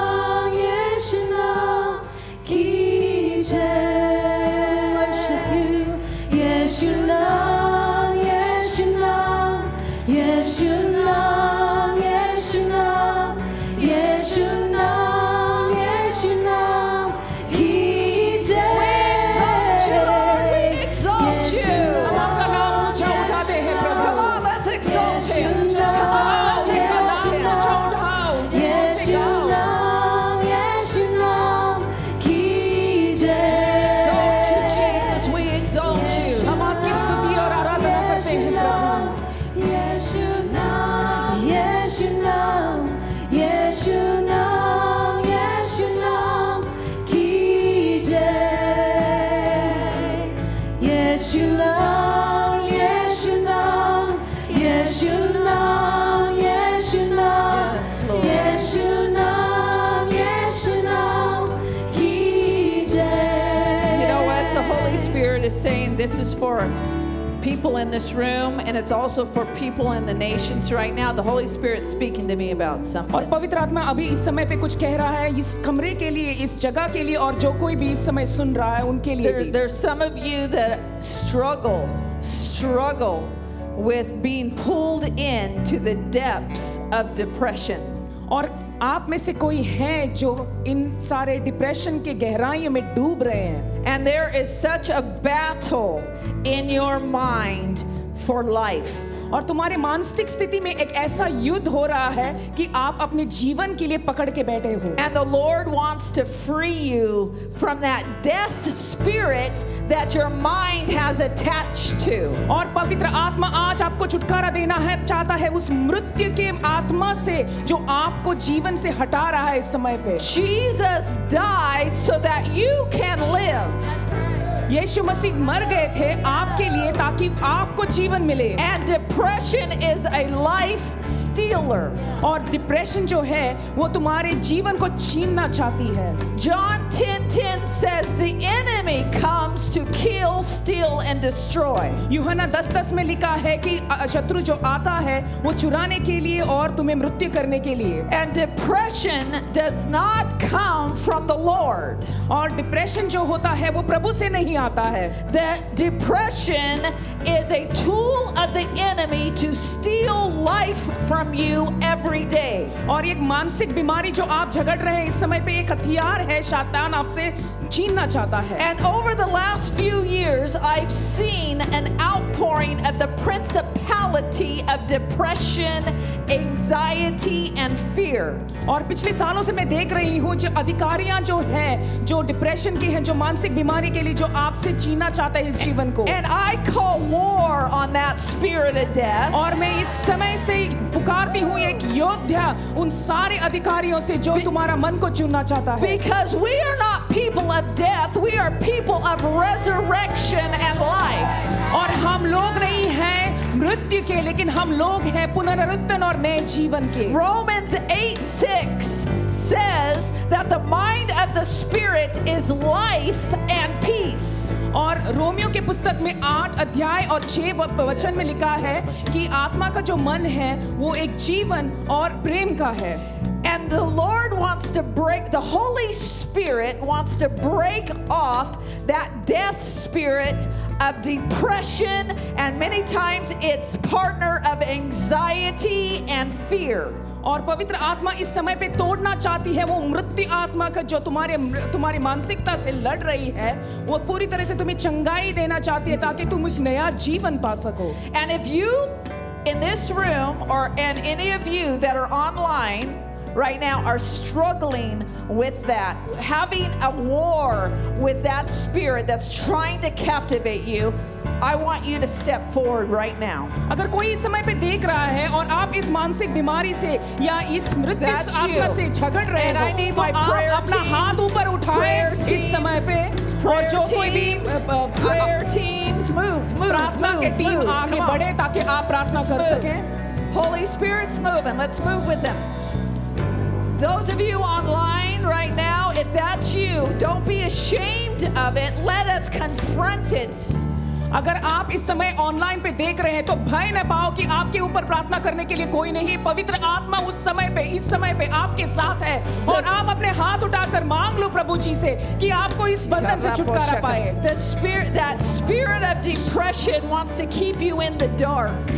people 67.59 67.77
in 67.79 67.91
this 67.91 68.13
room 68.15 68.61
and 68.61 68.77
it's 68.77 68.91
also 68.91 69.25
for 69.25 69.45
people 69.57 69.93
in 69.93 70.07
the 70.07 70.15
nations 70.15 70.73
right 70.73 70.95
now. 70.95 71.13
The 71.13 71.23
Holy 71.23 71.49
Spirit's 71.49 71.91
speaking 71.91 72.27
to 72.29 72.37
me 72.37 72.51
about 72.53 72.79
और 72.81 72.93
something. 72.93 73.31
पवित्र 73.31 73.57
आत्मा 73.59 73.83
अभी 73.91 74.07
इस 74.09 74.25
समय 74.25 74.45
पे 74.49 74.57
कुछ 74.57 74.75
कह 74.81 74.97
रहा 74.97 75.19
है 75.19 75.39
इस 75.39 75.55
कमरे 75.65 75.95
के 75.95 76.11
लिए 76.11 76.33
इस 76.45 76.59
जगह 76.61 76.89
के 76.93 77.03
लिए 77.03 77.17
और 77.17 77.39
जो 77.39 77.53
कोई 77.61 77.77
भी 77.77 77.91
इस 77.93 78.05
समय 78.07 78.27
सुन 78.27 78.55
रहा 78.55 78.77
है 78.77 78.85
उनके 78.85 79.15
लिए 79.15 79.33
There, 79.33 79.45
भी 79.45 79.53
there's 79.53 79.79
some 79.79 80.03
of 80.03 80.19
you 80.19 80.47
that 80.49 80.81
struggle, 81.01 81.89
struggle 82.23 83.29
with 83.77 84.23
being 84.23 84.55
pulled 84.57 85.05
into 85.19 85.79
the 85.79 85.97
depths 86.11 86.79
of 86.93 87.15
depression. 87.17 87.91
और 88.33 88.51
आप 88.83 89.07
में 89.09 89.19
से 89.19 89.33
कोई 89.33 89.63
हैं 89.63 90.15
जो 90.15 90.31
इन 90.67 90.93
सारे 91.03 91.39
डिप्रेशन 91.39 91.99
के 92.03 92.15
गहराइयों 92.15 92.71
में 92.71 92.83
डूब 92.95 93.23
रहे 93.23 93.43
हैं 93.43 93.68
and 93.86 94.06
there 94.06 94.30
is 94.34 94.50
such 94.50 94.90
a 94.90 95.02
battle 95.02 96.04
in 96.44 96.70
your 96.70 97.00
mind 97.00 97.84
for 98.16 98.44
life. 98.44 99.00
और 99.34 99.44
तुम्हारे 99.44 99.78
मानसिक 99.78 100.30
स्थिति 100.30 100.60
में 100.60 100.74
एक 100.74 100.92
ऐसा 100.98 101.28
युद्ध 101.28 101.68
हो 101.68 101.86
रहा 101.86 102.08
है 102.10 102.34
कि 102.58 102.70
आप 102.76 102.98
अपने 103.02 103.26
जीवन 103.40 103.76
के 103.76 103.88
लिए 103.88 103.98
पकड़ 104.08 104.30
के 104.30 104.44
बैठे 104.44 104.74
हो 104.74 104.96
And 105.00 105.16
the 105.16 105.26
Lord 105.34 105.68
wants 105.72 106.10
to 106.12 106.26
free 106.26 106.80
you 106.94 107.36
from 107.60 107.82
that 107.82 108.10
death 108.24 108.70
spirit 108.78 109.64
that 109.90 110.16
your 110.16 110.30
mind 110.30 110.90
has 110.92 111.20
attached 111.20 112.02
to. 112.06 112.18
और 112.52 112.74
पवित्र 112.76 113.06
आत्मा 113.22 113.48
आज 113.60 113.82
आपको 113.82 114.08
छुटकारा 114.08 114.50
देना 114.52 114.76
है 114.88 115.06
चाहता 115.06 115.36
है 115.44 115.50
उस 115.60 115.70
मृत्यु 115.72 116.30
के 116.36 116.50
आत्मा 116.68 117.14
से 117.26 117.44
जो 117.66 117.78
आपको 117.90 118.34
जीवन 118.48 118.76
से 118.78 118.90
हटा 119.00 119.30
रहा 119.30 119.50
है 119.50 119.60
इस 119.60 119.72
समय 119.72 119.98
पे 120.08 120.18
Jesus 120.32 121.16
died 121.30 121.96
so 121.98 122.20
that 122.20 122.52
you 122.56 122.74
can 122.92 123.30
live. 123.32 124.29
यीशु 124.72 125.04
मसीह 125.04 125.36
मर 125.46 125.66
गए 125.70 125.88
थे 125.96 126.12
आपके 126.30 126.70
लिए 126.70 126.92
ताकि 126.94 127.30
आपको 127.44 127.86
जीवन 127.98 128.22
मिले 128.22 128.50
And 128.62 128.86
depression 128.88 129.72
is 129.84 130.08
a 130.08 130.24
life 130.44 130.96
stealer. 131.20 131.84
और 132.24 132.44
डिप्रेशन 132.52 133.06
जो 133.06 133.22
है 133.22 133.46
वो 133.76 133.88
तुम्हारे 133.88 134.32
जीवन 134.50 134.78
को 134.78 134.88
छीनना 134.98 135.48
चाहती 135.48 135.88
है 135.96 136.10
John 136.46 136.86
10:10 136.98 137.66
says 137.80 138.08
the 138.20 138.32
enemy 138.52 138.98
comes 139.16 139.70
to 139.76 139.84
kill, 139.94 140.44
steal 140.44 141.02
and 141.02 141.22
destroy. 141.22 141.86
यूहन्ना 142.12 142.48
दस 142.58 142.70
दस 142.76 142.94
में 142.94 143.04
लिखा 143.04 143.34
है 143.46 143.56
कि 143.66 143.78
शत्रु 144.14 144.42
जो 144.42 144.60
आता 144.66 144.98
है 145.08 145.20
वो 145.44 145.54
चुराने 145.54 146.00
के 146.10 146.20
लिए 146.20 146.40
और 146.58 146.76
तुम्हें 146.78 146.96
मृत्यु 146.96 147.30
करने 147.34 147.60
के 147.68 147.76
लिए 147.76 148.04
And 148.20 148.34
depression 148.36 149.42
does 149.54 149.86
not 149.98 150.38
come 150.46 150.96
from 151.06 151.28
the 151.28 151.40
Lord. 151.50 152.08
और 152.32 152.56
डिप्रेशन 152.56 153.08
जो 153.10 153.24
होता 153.26 153.50
है 153.64 153.70
वो 153.72 153.82
प्रभु 153.84 154.12
से 154.14 154.30
नहीं 154.30 154.58
आता 154.60 154.82
है 154.96 155.08
That 155.32 155.76
depression 155.76 156.80
is 157.26 157.52
a 157.52 157.68
tool 157.84 158.30
of 158.38 158.54
the 158.54 158.66
enemy 158.80 159.32
to 159.42 159.54
steal 159.54 160.30
life 160.30 160.84
from 161.08 161.34
you 161.34 161.68
every 161.84 162.26
day. 162.26 162.70
और 162.90 163.06
एक 163.08 163.22
मानसिक 163.34 163.74
बीमारी 163.76 164.12
जो 164.12 164.24
आप 164.40 164.52
झगड़ 164.52 164.78
रहे 164.80 164.96
हैं 164.96 165.08
इस 165.08 165.20
समय 165.20 165.42
पे 165.46 165.60
एक 165.60 165.72
हथियार 165.72 166.22
है 166.30 166.42
शैतान 166.52 166.94
आपसे 166.94 167.32
छीनना 167.72 168.06
चाहता 168.08 168.38
है 168.50 168.60
And 168.70 168.80
over 168.92 169.16
the 169.16 169.28
last 169.28 169.76
few 169.76 170.04
years, 170.04 170.56
I've 170.56 170.92
seen 170.92 171.62
an 171.62 171.90
outpouring 172.02 172.80
of 172.86 172.98
the 173.00 173.08
principality 173.24 174.64
of 174.74 174.88
depression, 174.88 175.84
anxiety, 176.30 177.54
and 177.58 177.80
fear. 177.96 178.26
और 178.70 178.84
पिछले 178.88 179.12
सालों 179.14 179.44
से 179.44 179.52
मैं 179.52 179.68
देख 179.70 179.94
रही 179.94 180.18
हूँ 180.18 180.36
जो 180.36 180.50
अधिकारियाँ 180.60 181.20
जो 181.30 181.38
हैं 181.52 182.06
जो 182.06 182.22
डिप्रेशन 182.22 182.78
के 182.80 182.86
हैं 182.86 183.04
जो 183.04 183.14
मानसिक 183.14 183.56
बीमारी 183.56 183.90
के 183.92 184.02
लिए 184.02 184.14
जो 184.14 184.26
आपसे 184.50 184.72
जीना 184.84 185.10
चाहता 185.10 185.40
है 185.40 185.50
इस 185.50 185.58
जीवन 185.62 185.92
को। 185.92 186.04
And 186.08 186.26
I 186.26 186.56
call 186.68 187.02
war 187.10 187.58
on 187.80 187.92
that 187.94 188.18
spirit 188.20 188.78
of 188.78 188.94
death 188.94 189.34
और 189.36 189.56
मैं 189.56 189.70
इस 189.82 189.88
समय 190.06 190.38
से 190.38 190.56
पुकारती 190.94 191.40
हूँ 191.40 191.60
एक 191.62 191.84
योद्धा 191.96 192.48
उन 192.82 192.90
सारे 192.90 193.38
अधिकारियों 193.48 194.00
से 194.00 194.18
जो 194.28 194.38
तुम्हारा 194.42 194.76
मन 194.76 194.98
को 194.98 195.10
चुनना 195.10 195.44
चाहता 195.44 195.74
है। 195.74 195.82
Because 195.82 196.36
we 196.38 196.54
are 196.62 196.76
not 196.78 197.00
people 197.14 197.52
of 197.58 197.68
death 197.82 198.18
we 198.18 198.32
are 198.38 198.50
people 198.64 199.08
of 199.12 199.22
resurrection 199.38 200.58
and 200.58 200.82
life 200.82 201.74
और 201.76 201.90
हम 202.06 202.26
लोग 202.26 202.58
नहीं 202.64 202.86
हैं 202.98 203.22
मृत्यु 203.60 204.02
के 204.08 204.22
लेकिन 204.22 204.50
हम 204.58 204.72
लोग 204.74 205.02
हैं 205.16 205.34
पुनरुत्थान 205.34 206.04
और 206.04 206.18
नए 206.26 206.40
जीवन 206.56 206.88
के। 206.98 207.08
Romans 207.14 207.76
8:6 208.00 209.29
says 209.49 210.11
that 210.31 210.49
the 210.49 210.59
mind 210.59 211.11
of 211.13 211.35
the 211.35 211.45
Spirit 211.45 212.17
is 212.27 212.51
life 212.51 213.35
and 213.49 213.73
peace. 213.85 214.31
और 214.75 214.99
रोमियो 215.17 215.49
के 215.53 215.61
पुस्तक 215.67 215.99
में 216.03 216.21
आठ 216.25 216.59
अध्याय 216.61 217.05
और 217.13 217.23
छह 217.23 217.53
व- 217.59 217.87
वचन 217.89 218.17
में 218.17 218.25
लिखा 218.25 218.55
है 218.65 218.81
कि 219.13 219.27
आत्मा 219.41 219.69
का 219.71 219.81
जो 219.81 219.97
मन 219.97 220.27
है 220.27 220.55
वो 220.79 220.95
एक 220.95 221.17
जीवन 221.17 221.71
और 221.91 222.11
प्रेम 222.23 222.55
का 222.57 222.71
है 222.81 222.97
And 223.47 223.71
the 223.71 223.83
Lord 223.97 224.33
wants 224.33 224.71
to 224.71 224.83
break, 224.83 225.31
the 225.31 225.41
Holy 225.41 225.93
Spirit 225.93 226.81
wants 226.91 227.17
to 227.23 227.29
break 227.29 227.91
off 228.11 228.57
that 228.87 229.11
death 229.27 229.67
spirit 229.69 230.47
of 230.81 231.03
depression, 231.03 232.13
and 232.37 232.59
many 232.59 232.83
times 232.85 233.35
it's 233.43 233.77
partner 233.89 234.43
of 234.51 234.63
anxiety 234.63 236.05
and 236.09 236.33
fear. 236.49 236.93
और 237.25 237.43
पवित्र 237.43 237.75
आत्मा 237.75 238.13
इस 238.21 238.35
समय 238.35 238.55
पे 238.61 238.69
तोड़ना 238.69 239.15
चाहती 239.17 239.55
है 239.55 239.65
वो 239.65 239.79
मृत्यु 239.89 240.31
आत्मा 240.35 240.69
का 240.71 240.83
जो 240.93 240.99
तुम्हारे 241.07 241.37
तुम्हारी 241.73 241.99
मानसिकता 242.07 242.57
से 242.65 242.73
लड़ 242.73 242.99
रही 242.99 243.31
है 243.37 243.53
वो 243.87 243.99
पूरी 244.07 244.27
तरह 244.27 244.45
से 244.45 244.55
तुम्हें 244.55 244.77
चंगाई 244.77 245.33
देना 245.33 245.61
चाहती 245.61 245.91
है 245.91 245.97
ताकि 246.01 246.25
तुम 246.31 246.47
एक 246.49 246.59
नया 246.69 246.91
जीवन 247.07 247.39
पा 247.47 247.55
सको 247.65 247.95
And 248.23 248.31
if 248.31 248.47
you 248.47 248.71
in 249.47 249.61
this 249.61 249.91
room 249.91 250.45
or 250.51 250.61
and 250.79 250.99
any 251.15 251.33
of 251.33 251.49
you 251.49 251.79
that 251.79 251.97
are 251.97 252.11
online 252.13 252.95
right 253.35 253.61
now 253.61 253.83
are 253.85 253.99
struggling 253.99 255.05
with 255.29 255.67
that, 255.67 255.97
having 256.17 256.71
a 256.83 256.91
war 256.91 257.73
with 257.99 258.23
that 258.23 258.49
spirit 258.49 259.07
that's 259.07 259.45
trying 259.45 259.81
to 259.83 259.91
captivate 259.91 260.65
you, 260.65 260.93
I 261.43 261.57
want 261.57 261.85
you 261.85 261.99
to 262.01 262.07
step 262.09 262.45
forward 262.55 262.89
right 262.97 263.19
now. 263.21 263.41
अगर 263.73 263.89
कोई 263.95 264.07
इस 264.13 264.23
समय 264.23 264.43
पे 264.47 264.53
देख 264.61 264.85
रहा 264.85 265.05
है 265.07 265.27
और 265.29 265.47
आप 265.57 265.73
इस 265.77 265.91
मानसिक 265.91 266.33
बीमारी 266.35 266.75
से 266.75 266.93
या 267.23 267.41
इस 267.57 267.77
मृत्यु 267.79 268.07
That's 268.09 268.29
आत्मा 268.43 268.67
you. 268.67 268.75
से 268.77 268.89
झगड़ 268.91 269.25
रहे 269.25 269.49
And 269.49 269.59
I 269.59 269.71
हो 269.73 269.79
need 269.79 269.95
तो 269.95 270.03
my 270.03 270.11
आप 270.15 270.31
prayer 270.31 270.51
अपना 270.57 270.77
teams, 270.77 270.93
हाथ 270.95 271.21
ऊपर 271.27 271.43
prayer 271.43 271.55
उठाएं 271.55 272.35
इस 272.35 272.51
समय 272.53 272.81
पे 272.89 272.99
और 273.09 273.55
Prayer 273.55 273.71
जो 273.73 273.81
कोई 273.97 274.11
भी 274.11 274.25
teams, 274.35 274.49
अ, 274.49 274.73
अ, 274.75 274.87
prayer 275.03 275.45
teams, 275.57 276.11
move, 276.19 276.47
move, 276.61 276.69
प्रार्थना 276.69 277.13
के 277.21 277.31
move, 277.31 277.39
टीम 277.39 277.61
move. 277.61 277.71
आगे 277.71 277.97
Come 277.97 278.05
on. 278.05 278.09
बढ़े 278.13 278.33
ताकि 278.39 278.61
आप 278.77 278.87
प्रार्थना 278.89 279.23
कर 279.23 279.43
Move. 279.43 279.59
सकें 279.59 280.03
Holy 280.35 280.67
Spirit's 280.67 281.19
moving. 281.25 281.59
Let's 281.59 281.81
move 281.81 282.07
with 282.07 282.23
them. 282.23 282.39
Those 283.79 284.09
of 284.09 284.21
you 284.21 284.39
online 284.41 285.25
right 285.25 285.55
now, 285.57 285.91
if 286.03 286.13
that's 286.17 286.55
you, 286.55 286.89
don't 286.99 287.27
be 287.27 287.43
ashamed 287.43 288.25
of 288.47 288.57
it. 288.57 288.73
Let 288.85 289.07
us 289.07 289.29
confront 289.29 290.13
it. 290.13 290.47
अगर 291.16 291.36
आप 291.50 291.72
इस 291.72 291.86
समय 291.88 292.16
ऑनलाइन 292.20 292.60
पे 292.62 292.72
देख 292.72 293.00
रहे 293.02 293.14
हैं 293.14 293.26
तो 293.26 293.34
भय 293.36 293.72
न 293.76 293.84
पाओ 293.90 294.14
कि 294.16 294.26
आपके 294.32 294.60
ऊपर 294.60 294.86
प्रार्थना 294.86 295.20
करने 295.20 295.46
के 295.46 295.56
लिए 295.56 295.68
कोई 295.68 295.92
नहीं। 295.92 296.18
पवित्र 296.24 296.60
आत्मा 296.64 296.98
उस 297.08 297.24
समय 297.26 297.50
पे 297.56 297.62
इस 297.78 297.90
समय 297.90 298.14
पे 298.20 298.26
आपके 298.40 298.68
साथ 298.68 299.02
है। 299.04 299.46
और 299.46 299.64
आप 299.64 299.90
अपने 299.96 300.10
हाथ 300.20 300.44
उठाकर 300.44 300.84
मांग 300.84 301.20
लो 301.20 301.30
प्रभु 301.30 301.58
जी 301.58 301.76
से 301.76 301.96
कि 302.22 302.30
आपको 302.30 302.68
इस 302.68 302.86
बंधन 302.88 303.18
से 303.20 303.36
छुटकारा 303.36 303.80
पाए। 303.82 304.14
The 304.24 304.36
spirit, 304.44 304.94
that 304.94 305.22
spirit 305.22 305.84
of 305.84 306.04
depression 306.04 306.90
wants 306.90 307.18
to 307.18 307.28
keep 307.40 307.62
you 307.70 307.82
in 307.82 307.98
the 307.98 308.12
dark. 308.24 308.74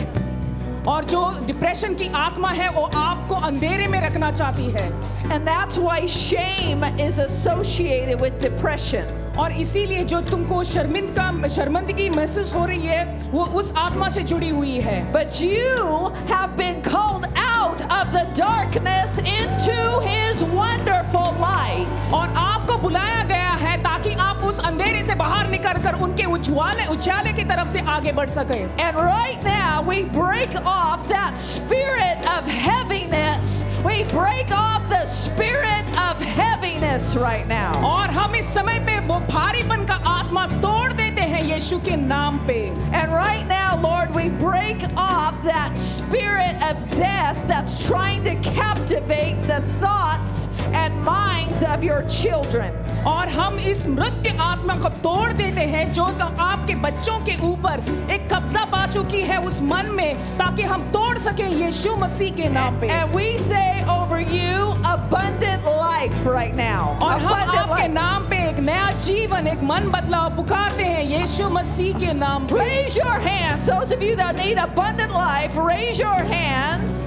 और 0.88 1.06
जो 1.06 1.24
डिप्रेशन 1.48 1.96
की 1.96 2.12
आत्मा 2.18 2.50
है 2.50 2.70
वो 2.76 2.90
आपको 2.98 3.36
अंधेरे 3.48 3.88
में 3.88 4.02
रखना 4.02 4.32
चाहती 4.32 4.72
है। 4.72 4.90
And 5.30 5.48
that's 5.48 5.78
why 5.78 6.06
shame 6.08 6.84
is 7.08 7.20
associated 7.20 8.22
with 8.22 8.40
depression. 8.40 9.21
और 9.40 9.52
इसीलिए 9.52 10.04
जो 10.04 10.22
तुमको 10.22 10.64
शर्मिंद 10.64 11.10
का 11.18 11.48
शर्मिंदगी 11.48 12.10
महसूस 12.10 12.54
हो 12.56 12.66
रही 12.66 12.86
है 12.86 13.04
वो 13.32 13.46
उस 13.60 13.74
आत्मा 13.78 14.10
से 14.10 14.24
जुड़ी 14.24 14.50
हुई 14.50 14.78
है। 14.80 15.00
But 15.12 15.42
you 15.42 15.98
have 16.32 16.56
been 16.58 16.82
called 16.88 17.38
out 17.38 17.82
of 17.92 18.12
the 18.16 18.26
darkness 18.38 19.20
into 19.20 20.00
his 20.08 20.44
wonderful 20.54 21.42
light 21.42 22.14
और 22.14 22.34
आपको 22.38 22.78
बुलाया 22.78 23.24
गया 23.24 23.41
ताकि 23.81 24.13
आप 24.21 24.43
उस 24.45 24.59
अंधेरे 24.67 25.03
से 25.03 25.15
बाहर 25.15 25.49
निकल 25.51 25.83
कर 25.83 25.95
उनके 26.03 26.25
उज्ज्वल 26.33 26.85
उजाले 26.91 27.33
की 27.33 27.45
तरफ 27.45 27.69
से 27.73 27.81
आगे 27.81 28.13
बढ़ 28.13 28.29
सके 28.31 28.65
And 28.79 28.97
right 28.97 29.43
now, 29.45 29.83
we 29.83 30.03
break 30.05 30.55
off 30.65 31.09
that 31.09 31.39
spirit 31.39 32.27
of 32.27 32.47
heaviness. 32.47 33.65
We 33.85 34.05
break 34.05 34.51
off 34.53 34.89
the 34.89 35.05
spirit 35.07 35.89
of 35.99 36.21
heaviness 36.21 37.17
right 37.17 37.47
now. 37.49 37.73
और 37.85 38.11
हम 38.11 38.35
इस 38.35 38.53
समय 38.55 38.79
पे 38.87 38.99
वो 39.07 39.19
भारीपन 39.33 39.85
का 39.87 39.95
आत्मा 39.95 40.47
तोड़ 40.63 40.93
देते 40.93 41.23
हैं 41.23 41.43
यीशु 41.43 41.79
के 41.89 41.97
नाम 41.97 42.39
पे 42.47 42.59
And 42.93 43.13
right 43.13 43.47
now, 43.49 43.81
Lord, 43.81 44.15
we 44.15 44.29
break 44.29 44.85
off 44.97 45.43
that 45.45 45.79
spirit 45.79 46.57
of 46.71 46.91
death 46.97 47.39
that's 47.49 47.87
trying 47.87 48.25
to 48.25 48.35
captivate 48.51 49.47
the 49.47 49.61
thoughts 49.81 50.49
and 50.83 51.03
minds 51.05 51.63
of 51.75 51.85
your 51.91 52.03
children. 52.19 52.83
और 53.07 53.29
हम 53.29 53.59
इस 53.71 53.87
मृत्यु 53.87 54.33
आत्मा 54.43 54.75
को 54.83 54.89
तोड़ 55.03 55.33
देते 55.33 55.65
हैं 55.73 55.83
जो 55.93 56.07
तो 56.21 56.25
आपके 56.45 56.75
बच्चों 56.85 57.19
के 57.27 57.37
ऊपर 57.49 57.81
एक 58.13 58.29
कब्जा 58.33 58.65
पा 58.73 58.87
चुकी 58.95 59.21
है 59.29 59.39
उस 59.47 59.61
मन 59.63 59.91
में 59.97 60.15
ताकि 60.39 60.63
हम 60.73 60.83
तोड़ 60.93 61.19
सकें 61.27 61.49
यीशु 61.49 61.95
मसीह 61.97 62.33
के 62.37 62.49
नाम 62.57 62.81
पे 62.81 62.89
And 62.97 63.15
we 63.19 63.27
say 63.51 63.85
over 63.97 64.19
you 64.21 64.75
abundant 64.95 65.69
life 65.77 66.19
right 66.27 66.57
now. 66.63 66.83
और 67.03 67.19
हम 67.21 67.35
Abundant 67.35 67.57
आपके 67.59 67.83
life. 67.83 67.95
नाम 67.95 68.29
पे 68.31 68.37
एक 68.49 68.59
नया 68.71 68.91
जीवन 69.07 69.47
एक 69.47 69.63
मन 69.71 69.89
बदलाव 69.95 70.37
पुकारते 70.37 70.85
हैं 70.95 71.05
यीशु 71.13 71.49
मसीह 71.59 71.99
के 71.99 72.13
नाम 72.25 72.47
पे 72.47 72.59
Raise 72.65 72.97
your 72.97 73.19
hands. 73.29 73.71
Those 73.75 73.93
of 73.99 74.03
you 74.03 74.17
that 74.17 74.43
need 74.45 74.59
abundant 74.67 75.15
life, 75.15 75.57
raise 75.71 75.99
your 76.07 76.19
hands. 76.35 77.07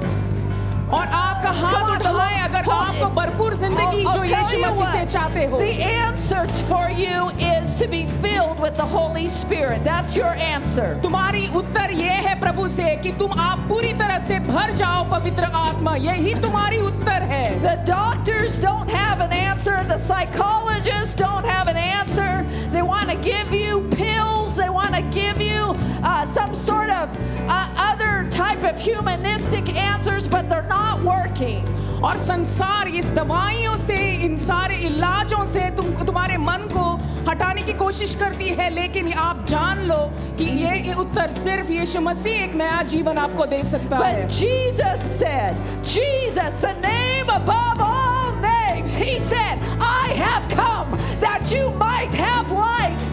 और 0.97 1.07
आपका 1.15 1.49
Come 1.51 1.63
हाथ 1.63 1.84
on, 1.84 1.95
उठाएं 1.95 2.39
hold- 2.39 2.45
अगर 2.49 2.63
hold- 2.70 2.88
आपको 2.88 3.09
भरपूर 3.15 3.53
जिंदगी 3.55 4.03
I'll- 4.03 4.13
जो 4.13 4.20
I'll 4.20 4.30
tell 4.30 4.38
यीशु 4.38 4.57
you 4.57 4.67
मसीह 4.67 4.91
से 4.91 4.99
what, 4.99 5.11
चाहते 5.13 5.45
हो 5.51 5.57
The 5.59 5.84
answer 5.89 6.47
for 6.70 6.86
you 7.01 7.30
is 7.49 7.76
to 7.82 7.88
be 7.91 7.99
filled 8.24 8.59
with 8.63 8.76
the 8.78 8.88
Holy 8.95 9.28
Spirit. 9.28 9.84
That's 9.89 10.15
your 10.17 10.34
answer. 10.47 10.88
तुम्हारी 11.03 11.47
उत्तर 11.61 11.91
ये 11.99 12.15
है 12.28 12.39
प्रभु 12.39 12.67
से 12.78 12.95
कि 13.03 13.11
तुम 13.20 13.39
आप 13.39 13.59
पूरी 13.70 13.93
तरह 14.01 14.20
से 14.28 14.39
भर 14.49 14.72
जाओ 14.82 15.03
पवित्र 15.11 15.51
आत्मा 15.61 15.95
यही 16.07 16.34
तुम्हारी 16.47 16.78
उत्तर 16.89 17.22
है 17.34 17.45
The 17.67 17.76
doctors 17.91 18.59
don't 18.67 18.89
have 18.89 19.22
an 19.28 19.32
answer. 19.32 19.78
The 19.93 19.99
psychologists 20.09 21.15
don't 21.24 21.45
have 21.55 21.67
an 21.67 21.78
answer. 21.78 22.32
They 22.74 22.82
want 22.82 23.09
to 23.09 23.17
give 23.32 23.53
you 23.61 23.82
pills. 24.93 24.93
They 24.93 24.93
want 24.93 24.95
to 24.95 25.20
give 25.20 25.41
you 25.41 25.76
uh, 26.03 26.26
some 26.26 26.53
sort 26.55 26.89
of 26.89 27.09
uh, 27.47 27.67
other 27.78 28.30
type 28.30 28.63
of 28.63 28.80
humanistic 28.80 29.76
answers, 29.76 30.28
but 30.28 30.49
they're 30.49 30.63
not 30.63 31.03
working. 31.03 31.65
और 31.99 32.17
संसार 32.17 32.88
इस 32.88 33.09
दवाइयों 33.15 33.76
से 33.76 33.95
इन 34.24 34.39
सारे 34.39 34.76
इलाजों 34.88 35.45
से 35.45 35.70
तुमको 35.76 36.03
तुम्हारे 36.05 36.38
मन 36.38 36.61
को 36.72 36.86
हटाने 37.30 37.61
की 37.61 37.74
कोशिश 37.74 38.15
करती 38.15 38.49
है 38.59 38.70
लेकिन 38.70 39.11
आप 39.13 39.45
जान 39.47 39.84
लो 39.88 39.99
कि 40.38 40.43
ये 40.63 40.78
ये 40.88 40.93
उत्तर 40.95 41.32
सिर्फ 41.32 41.72
यीशु 41.72 42.01
मसीह 42.01 42.43
एक 42.43 42.55
नया 42.55 42.82
जीवन 42.95 43.17
आपको 43.17 43.45
दे 43.45 43.63
सकता 43.63 43.97
है 43.97 44.24
But 44.24 44.32
Jesus 44.32 44.99
said, 45.20 45.59
Jesus, 45.84 46.61
the 46.61 46.74
name 46.88 47.30
above 47.30 47.82
all 47.82 48.32
names, 48.39 48.95
He 48.95 49.20
said, 49.20 49.59
I 49.82 50.15
have 50.24 50.47
come 50.47 50.95
that 51.20 51.51
you 51.51 51.70
might 51.72 52.13
have 52.13 52.49
life 52.49 53.09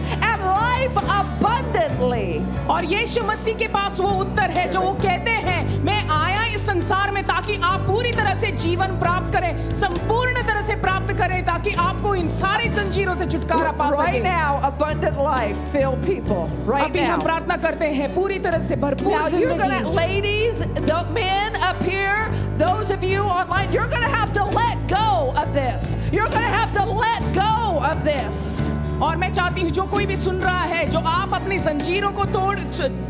life 0.82 0.96
abundantly. 0.96 2.40
और 2.70 2.84
यीशु 2.84 3.22
मसीह 3.24 3.54
के 3.58 3.66
पास 3.68 3.98
वो 4.00 4.08
उत्तर 4.20 4.50
है 4.50 4.68
जो 4.70 4.80
वो 4.80 4.92
कहते 5.02 5.30
हैं 5.46 5.82
मैं 5.84 6.00
आया 6.08 6.44
इस 6.54 6.66
संसार 6.66 7.10
में 7.10 7.22
ताकि 7.26 7.56
आप 7.64 7.80
पूरी 7.86 8.10
तरह 8.12 8.34
से 8.40 8.50
जीवन 8.64 8.98
प्राप्त 8.98 9.32
करें 9.32 9.74
संपूर्ण 9.74 10.42
तरह 10.46 10.62
से 10.62 10.74
प्राप्त 10.80 11.12
करें 11.18 11.44
ताकि 11.46 11.72
आपको 11.86 12.14
इन 12.14 12.28
सारी 12.28 12.68
जंजीरों 12.68 13.14
से 13.14 13.26
छुटकारा 13.26 13.72
पा 13.72 13.90
सके 13.90 14.02
Right 14.02 14.24
now, 14.24 14.60
abundant 14.70 15.18
life, 15.18 15.58
fill 15.74 15.96
people. 16.06 16.48
Right 16.66 16.84
अभी 16.84 17.00
हम 17.00 17.20
प्रार्थना 17.22 17.56
करते 17.66 17.86
हैं 17.98 18.14
पूरी 18.14 18.38
तरह 18.46 18.60
से 18.68 18.76
भरपूर 18.86 19.12
Now 19.12 19.26
you're 19.28 19.58
gonna, 19.58 19.82
ladies, 19.90 20.64
the 20.92 21.00
men 21.18 21.60
up 21.70 21.82
here, 21.82 22.30
those 22.58 22.90
of 22.90 23.04
you 23.04 23.22
online, 23.38 23.72
you're 23.72 23.90
gonna 23.96 24.14
have 24.16 24.32
to 24.34 24.44
let 24.60 24.86
go 24.88 25.34
of 25.44 25.54
this. 25.54 25.96
You're 26.12 26.28
gonna 26.28 26.54
have 26.58 26.72
to 26.72 26.84
let 26.84 27.32
go 27.34 27.82
of 27.90 28.04
this. 28.04 28.62
और 29.02 29.16
मैं 29.16 29.32
चाहती 29.32 29.60
हूँ 29.60 29.70
जो 29.70 29.82
कोई 29.92 30.06
भी 30.06 30.16
सुन 30.16 30.36
रहा 30.40 30.62
है 30.72 30.84
जो 30.86 30.98
आप 30.98 31.34
अपनी 31.34 31.58
जंजीरों 31.58 32.10
को 32.12 32.24
तोड़ 32.32 32.58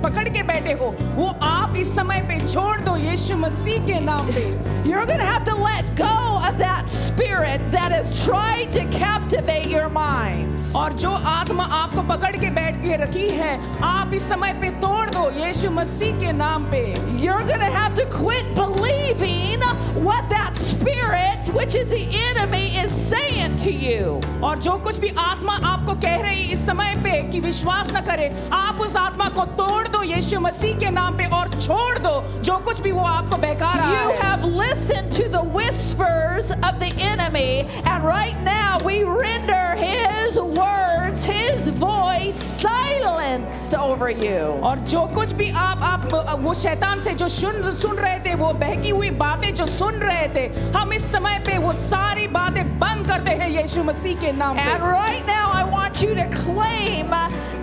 पकड़ 0.03 0.29
के 0.29 0.43
बैठे 0.43 0.73
हो 0.73 0.87
वो 1.17 1.27
आप 1.43 1.77
इस 1.77 1.95
समय 1.97 2.21
पे 2.29 2.39
छोड़ 2.47 2.81
दो 2.81 2.97
यीशु 2.97 3.37
मसीह 3.37 3.87
के 3.87 3.99
नाम 4.01 4.33
पे। 4.33 4.45
You 4.91 4.99
are 4.99 5.21
have 5.21 5.45
to 5.45 5.57
let 5.57 5.91
go 6.01 6.15
of 6.39 6.55
that 6.55 6.87
spirit 6.89 7.61
that 7.75 7.93
is 7.99 8.25
trying 8.25 8.73
to 8.73 8.81
captivate 8.99 9.67
your 9.67 9.87
mind 9.93 10.75
और 10.77 10.93
जो 11.03 11.11
आत्मा 11.11 11.65
आपको 11.81 12.03
पकड़ 12.09 12.37
के 12.37 12.51
बैठ 12.51 12.83
के 12.83 12.97
रखी 13.03 13.29
है 13.41 13.53
आप 13.85 14.15
इस 14.15 14.29
समय 14.29 14.53
पे 14.63 14.71
तोड़ 14.81 15.09
दो 15.11 15.31
यीशु 15.39 15.71
मसीह 15.71 16.19
के 16.21 16.33
नाम 16.33 16.65
पे। 16.71 16.85
You 17.25 17.33
are 17.33 17.71
have 17.77 17.97
to 17.97 18.05
quit 18.19 18.59
believing 18.59 19.63
what 20.03 20.25
that 20.33 20.63
spirit 20.73 21.55
which 21.55 21.77
is 21.77 21.91
the 21.91 21.99
enemy 22.25 22.65
is 22.83 22.93
saying 23.09 23.59
to 23.65 23.71
you 23.87 24.21
और 24.49 24.59
जो 24.59 24.77
कुछ 24.85 24.99
भी 25.01 25.13
आत्मा 25.19 25.59
आप 25.73 25.82
आपको 25.83 25.95
कह 26.01 26.21
रही 26.23 26.43
इस 26.55 26.67
समय 26.67 26.95
पे 27.03 27.11
कि 27.31 27.39
विश्वास 27.41 27.91
न 27.95 28.01
करे। 28.07 28.31
आप 28.55 28.81
उस 28.81 28.95
आत्मा 28.97 29.29
को 29.35 29.45
तोड़ 29.59 29.89
दो 29.89 30.03
यीशु 30.03 30.41
मसीह 30.41 30.79
के 30.79 30.91
नाम 30.91 31.17
पे 31.19 31.27
और 31.35 31.49
छोड़ 31.61 31.99
दो। 31.99 32.13
जो 32.47 32.57
कुछ 32.67 32.81
भी 32.81 32.93
वो 32.93 33.03
आपको 33.03 33.37
बहका 33.43 33.73
रहा 33.73 33.91
You 33.91 34.11
है। 34.11 34.21
have 34.21 34.45
listened 34.61 35.11
to 35.19 35.29
the 35.29 35.43
whispers 35.57 36.53
of 36.69 36.79
the 36.85 36.93
enemy, 37.11 37.67
and 37.83 38.07
right 38.07 38.39
now 38.47 38.79
we 38.87 39.03
render 39.03 39.65
his 39.83 40.39
words, 40.61 41.25
his 41.25 41.69
voice 41.83 42.39
silenced 42.63 43.75
over 43.75 44.11
you. 44.23 44.39
और 44.71 44.79
जो 44.95 45.05
कुछ 45.15 45.33
भी 45.43 45.51
आप 45.67 45.83
आप 45.83 46.39
वो 46.45 46.55
शैतान 46.63 46.99
से 47.01 47.15
जो 47.23 47.29
सुन 47.41 47.73
सुन 47.83 47.97
रहे 47.97 48.19
थे 48.27 48.35
वो 48.45 48.53
बहकी 48.63 48.91
हुई 48.91 49.11
बातें 49.27 49.55
जो 49.55 49.67
सुन 49.75 49.95
रहे 50.07 50.27
थे 50.35 50.47
हम 50.79 50.93
इस 50.93 51.11
समय 51.13 51.39
पे 51.47 51.59
वो 51.67 51.73
सारी 51.83 52.27
बातें 52.39 52.79
बंद 52.79 53.09
करते 53.09 53.33
हैं 53.43 53.49
यीशु 53.51 53.85
मसीह 53.85 54.21
के 54.21 54.33
नाम 54.33 54.59
And 54.63 54.83
right 54.83 55.27
now, 55.27 55.47
I 55.61 55.62
want 55.98 56.02
you 56.02 56.14
to 56.16 56.28
claim 56.30 57.10